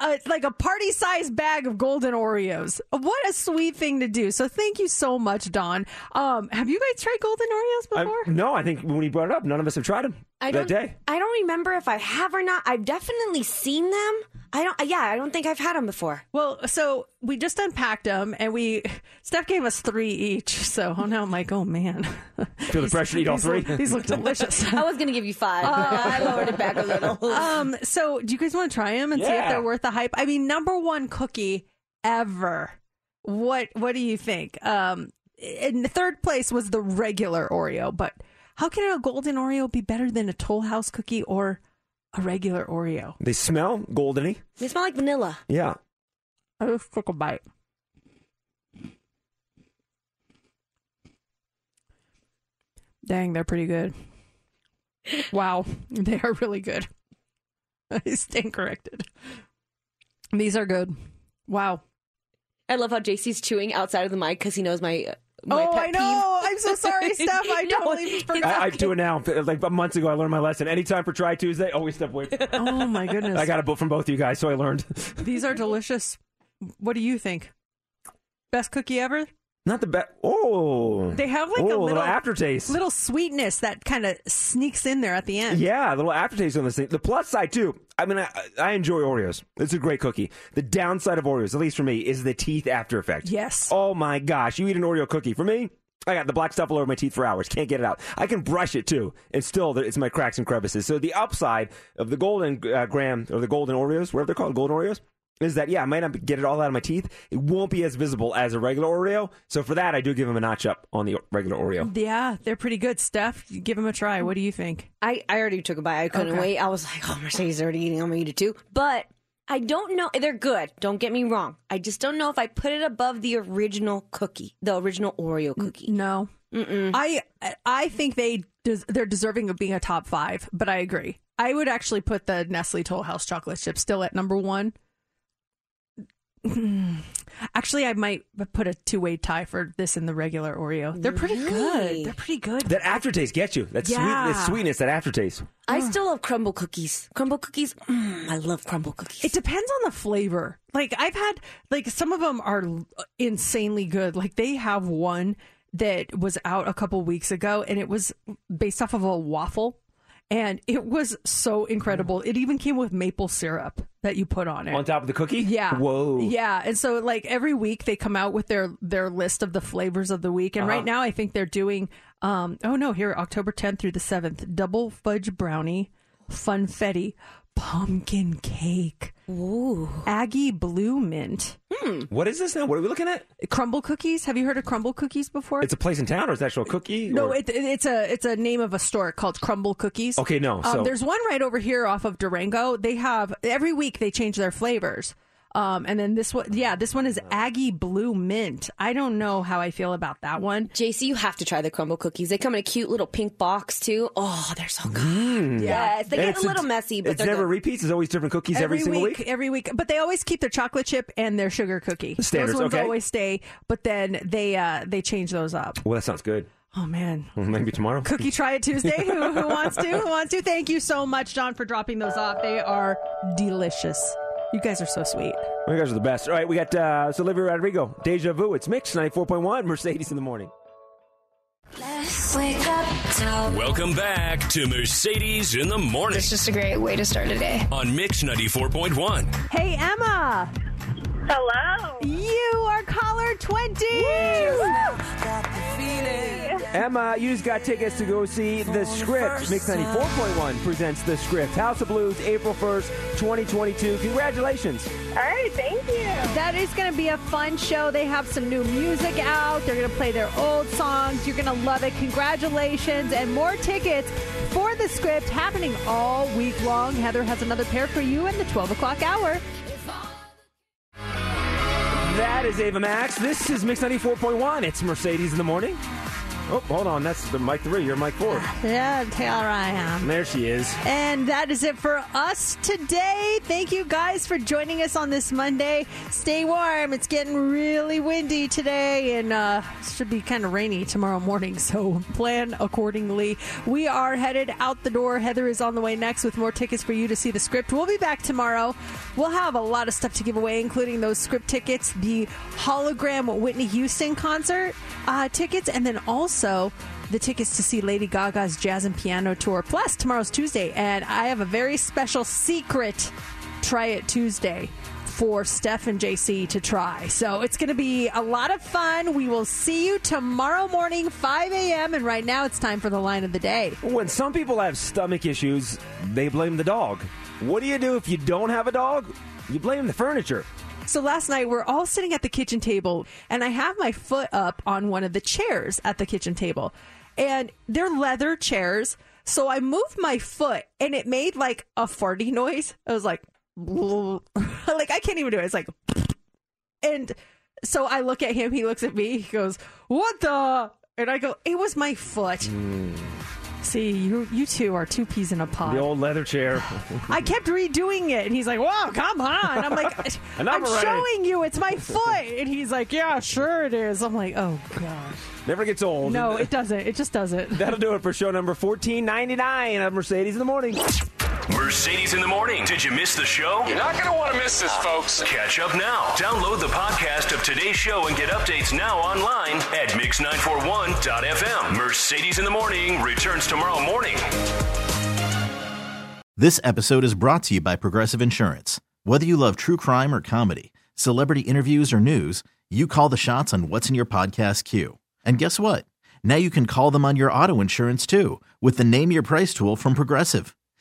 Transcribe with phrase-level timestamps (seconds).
[0.00, 2.80] uh, like a party sized bag of golden Oreos.
[2.90, 4.30] What a sweet thing to do.
[4.30, 5.86] So thank you so much, Dawn.
[6.12, 8.22] Um, have you guys tried golden Oreos before?
[8.26, 10.14] I, no, I think when he brought it up, none of us have tried them
[10.44, 10.82] I that don't.
[10.86, 10.94] day.
[11.08, 12.62] I don't remember if I have or not.
[12.66, 14.20] I've definitely seen them.
[14.52, 14.88] I don't.
[14.88, 16.22] Yeah, I don't think I've had them before.
[16.32, 18.82] Well, so we just unpacked them, and we
[19.22, 20.50] Steph gave us three each.
[20.50, 22.04] So oh, now I'm like, oh man,
[22.58, 23.62] Feel the pressure to eat all three?
[23.62, 24.64] Look, these look delicious.
[24.72, 25.64] I was gonna give you five.
[25.64, 27.24] but I lowered it back a little.
[27.32, 29.90] um, so do you guys want to try them and see if they're worth the
[29.90, 30.10] hype?
[30.14, 31.66] I mean, number one cookie
[32.04, 32.70] ever.
[33.22, 34.64] What What do you think?
[34.64, 38.12] Um, in the third place was the regular Oreo, but
[38.56, 41.60] how can a golden Oreo be better than a Toll House cookie or
[42.16, 43.14] a regular Oreo?
[43.20, 44.38] They smell goldeny.
[44.58, 45.38] They smell like vanilla.
[45.48, 45.74] Yeah.
[46.60, 47.42] I just took a bite.
[53.04, 53.94] Dang, they're pretty good.
[55.32, 56.86] Wow, they are really good.
[57.90, 59.04] I stand corrected.
[60.32, 60.96] These are good.
[61.46, 61.82] Wow.
[62.70, 65.14] I love how JC's chewing outside of the mic because he knows my.
[65.46, 66.40] My oh, pet I know.
[66.42, 67.42] I'm so sorry, Steph.
[67.50, 68.44] I No, totally forgot.
[68.44, 69.22] I, I do it now.
[69.26, 70.68] Like months ago, I learned my lesson.
[70.68, 72.28] Anytime for Try Tuesday, always step away.
[72.52, 73.38] oh my goodness.
[73.38, 74.80] I got a book from both of you guys, so I learned.
[75.18, 76.18] These are delicious.
[76.78, 77.52] What do you think?
[78.52, 79.26] Best cookie ever?
[79.66, 80.08] Not the best.
[80.22, 82.68] Oh, They have like oh, a little, aftertaste.
[82.68, 85.58] little sweetness that kind of sneaks in there at the end.
[85.58, 86.88] Yeah, a little aftertaste on this thing.
[86.88, 87.74] The plus side too.
[87.98, 88.28] I mean, I,
[88.60, 89.42] I enjoy Oreos.
[89.56, 90.30] It's a great cookie.
[90.52, 93.30] The downside of Oreos, at least for me, is the teeth after effect.
[93.30, 93.70] Yes.
[93.72, 95.32] Oh my gosh, you eat an Oreo cookie.
[95.32, 95.70] For me,
[96.06, 97.48] I got the black stuff all over my teeth for hours.
[97.48, 98.00] Can't get it out.
[98.18, 100.84] I can brush it too, and still it's my cracks and crevices.
[100.84, 104.54] So the upside of the golden uh, graham or the golden Oreos, whatever they're called,
[104.54, 105.00] golden Oreos.
[105.40, 105.82] Is that yeah?
[105.82, 107.08] I might not get it all out of my teeth.
[107.30, 109.30] It won't be as visible as a regular Oreo.
[109.48, 111.96] So for that, I do give them a notch up on the regular Oreo.
[111.96, 113.00] Yeah, they're pretty good.
[113.00, 114.22] Steph, give them a try.
[114.22, 114.90] What do you think?
[115.02, 116.02] I, I already took a bite.
[116.02, 116.40] I couldn't Okay.
[116.40, 116.58] wait.
[116.58, 118.00] I was like, oh, Mercedes already eating.
[118.00, 118.54] I'm gonna eat it too.
[118.72, 119.06] But
[119.48, 120.08] I don't know.
[120.18, 120.70] They're good.
[120.80, 121.56] Don't get me wrong.
[121.68, 125.54] I just don't know if I put it above the original cookie, the original Oreo
[125.58, 125.90] cookie.
[125.90, 127.22] No, I
[127.66, 131.18] I think they des- they're deserving of being a top five, but I agree.
[131.38, 134.72] I would actually put the Nestle Toll House chocolate chip still at number one.
[137.54, 138.22] Actually, I might
[138.52, 141.00] put a two way tie for this and the regular Oreo.
[141.00, 142.06] They're pretty good.
[142.06, 142.62] They're pretty good.
[142.62, 143.64] That aftertaste gets you.
[143.66, 145.42] That sweet, that sweetness, that aftertaste.
[145.66, 147.08] I still love Crumbl cookies.
[147.14, 147.74] Crumbl cookies.
[147.88, 149.24] Mm, I love Crumbl cookies.
[149.24, 150.58] It depends on the flavor.
[150.72, 151.34] Like I've had
[151.70, 152.64] like some of them are
[153.18, 154.16] insanely good.
[154.16, 155.36] Like they have one
[155.72, 158.12] that was out a couple weeks ago and it was
[158.54, 159.78] based off of a waffle
[160.30, 162.20] and it was so incredible.
[162.22, 164.74] It even came with maple syrup that you put on it.
[164.74, 165.40] On top of the cookie?
[165.40, 165.76] Yeah.
[165.78, 166.18] Whoa.
[166.20, 169.60] Yeah, and so like every week they come out with their their list of the
[169.60, 170.76] flavors of the week, and Uh-huh.
[170.76, 171.88] right now I think they're doing.
[172.22, 175.90] Um, oh no, here October 10th through the 7th, double fudge brownie,
[176.30, 177.14] funfetti,
[177.56, 179.88] pumpkin cake, Ooh.
[180.06, 181.56] Aggie blue mint,
[182.08, 182.64] What is this now?
[182.66, 183.26] What are we looking at?
[183.48, 184.24] Crumbl cookies.
[184.24, 185.62] Have you heard of crumble cookies before?
[185.62, 187.08] It's a place in town or is it actual a cookie?
[187.10, 190.18] no, or- it, it- it's a it's a name of a store called Crumbl Cookies.
[190.18, 192.76] Okay, no, so- um, there's one right over here off of Durango.
[192.76, 195.14] They have every week they change their flavors.
[195.54, 198.70] Um, and then this one, yeah, this one is Aggie Blue Mint.
[198.78, 200.68] I don't know how I feel about that one.
[200.68, 202.28] JC, you have to try the Crumbl cookies.
[202.28, 204.10] They come in a cute little pink box too.
[204.16, 205.04] Oh, they're so good.
[205.04, 205.62] Mm.
[205.62, 207.50] Yes, they And get a little messy, but it's they're never good.
[207.50, 207.82] repeats.
[207.82, 209.28] There's always different cookies every, single week, week.
[209.28, 209.70] every week.
[209.74, 212.16] But they always keep their chocolate chip and their sugar cookie.
[212.20, 212.82] Standards, those ones okay.
[212.82, 215.78] always stay, but then they uh, they change those up.
[215.84, 216.46] Well, that sounds good.
[216.76, 218.00] Oh man, Well, maybe tomorrow.
[218.00, 219.04] Cookie Try It Tuesday.
[219.04, 219.86] who, who wants to?
[219.86, 220.42] Who wants to?
[220.42, 222.42] Thank you so much, John, for dropping those off.
[222.42, 222.98] They are
[223.36, 224.16] delicious.
[224.54, 225.34] You guys are so sweet.
[225.66, 226.28] You guys are the best.
[226.28, 228.54] All right, we got uh, so Olivia Rodrigo, Deja Vu.
[228.54, 230.48] It's Mix 94.1, Mercedes in the morning.
[232.36, 233.52] Wake up.
[233.54, 236.18] Welcome back to Mercedes in the morning.
[236.18, 237.66] It's just a great way to start a day.
[237.72, 239.34] on Mix 94.1.
[239.50, 240.48] Hey, Emma.
[241.26, 241.98] Hello.
[242.02, 243.86] You are caller 20.
[246.74, 249.48] Emma, you just got tickets to go see The Script.
[249.48, 251.54] Mix 94.1 presents The Script.
[251.54, 253.98] House of Blues, April 1st, 2022.
[253.98, 254.86] Congratulations.
[255.10, 256.02] All right, thank you.
[256.34, 257.90] That is going to be a fun show.
[257.90, 259.64] They have some new music out.
[259.64, 261.26] They're going to play their old songs.
[261.26, 261.94] You're going to love it.
[261.98, 263.12] Congratulations.
[263.12, 264.10] And more tickets
[264.50, 266.94] for the script happening all week long.
[266.94, 269.40] Heather has another pair for you in the 12 o'clock hour.
[270.96, 273.16] That is Ava Max.
[273.16, 274.62] This is Mix 94.1.
[274.62, 275.76] It's Mercedes in the morning.
[276.50, 277.02] Oh, hold on.
[277.02, 277.84] That's the Mike three.
[277.84, 278.42] You're Mike four.
[278.64, 280.06] Yeah, Taylor I am.
[280.06, 280.74] There she is.
[280.84, 283.38] And that is it for us today.
[283.42, 285.86] Thank you guys for joining us on this Monday.
[286.10, 286.92] Stay warm.
[286.92, 292.02] It's getting really windy today and uh, should be kind of rainy tomorrow morning, so
[292.14, 293.38] plan accordingly.
[293.66, 295.18] We are headed out the door.
[295.18, 297.72] Heather is on the way next with more tickets for you to see the script.
[297.72, 298.74] We'll be back tomorrow.
[299.16, 302.26] We'll have a lot of stuff to give away, including those script tickets, the
[302.56, 304.74] hologram Whitney Houston concert
[305.06, 309.62] uh, tickets, and then also the tickets to see Lady Gaga's jazz and piano tour.
[309.62, 313.12] Plus, tomorrow's Tuesday, and I have a very special secret
[313.62, 314.68] Try It Tuesday
[315.06, 317.06] for Steph and JC to try.
[317.06, 319.14] So it's going to be a lot of fun.
[319.14, 321.94] We will see you tomorrow morning, 5 a.m.
[321.94, 323.70] And right now, it's time for the line of the day.
[323.82, 325.78] When some people have stomach issues,
[326.12, 327.00] they blame the dog.
[327.40, 329.06] What do you do if you don't have a dog?
[329.48, 330.44] You blame the furniture.
[330.86, 334.28] So last night we're all sitting at the kitchen table and I have my foot
[334.32, 336.74] up on one of the chairs at the kitchen table.
[337.16, 338.96] And they're leather chairs.
[339.24, 342.74] So I moved my foot and it made like a farty noise.
[342.86, 343.22] I was like
[343.56, 345.44] like I can't even do it.
[345.44, 345.68] It's like
[346.82, 347.12] and
[347.64, 349.58] so I look at him, he looks at me, he goes,
[349.88, 352.94] "What the?" And I go, "It was my foot." Hmm.
[353.64, 355.74] See, you you two are two peas in a pod.
[355.74, 356.62] The old leather chair.
[357.08, 359.96] I kept redoing it, and he's like, "Whoa, come on!" I'm like,
[360.38, 364.14] "I'm already." showing you, it's my foot," and he's like, "Yeah, sure it is." I'm
[364.14, 365.14] like, "Oh gosh,
[365.46, 366.12] Never gets old.
[366.12, 366.80] no, it doesn't.
[366.80, 370.76] It just doesn't." That'll do it for show number 1499 of Mercedes in the Morning.
[371.52, 372.64] Mercedes in the morning.
[372.64, 373.64] Did you miss the show?
[373.66, 375.22] You're not going to want to miss this, folks.
[375.24, 376.04] Catch up now.
[376.16, 381.76] Download the podcast of today's show and get updates now online at mix941.fm.
[381.76, 384.16] Mercedes in the morning returns tomorrow morning.
[386.36, 388.80] This episode is brought to you by Progressive Insurance.
[389.04, 393.52] Whether you love true crime or comedy, celebrity interviews or news, you call the shots
[393.52, 394.98] on what's in your podcast queue.
[395.24, 395.84] And guess what?
[396.24, 399.52] Now you can call them on your auto insurance too with the Name Your Price
[399.52, 400.56] tool from Progressive.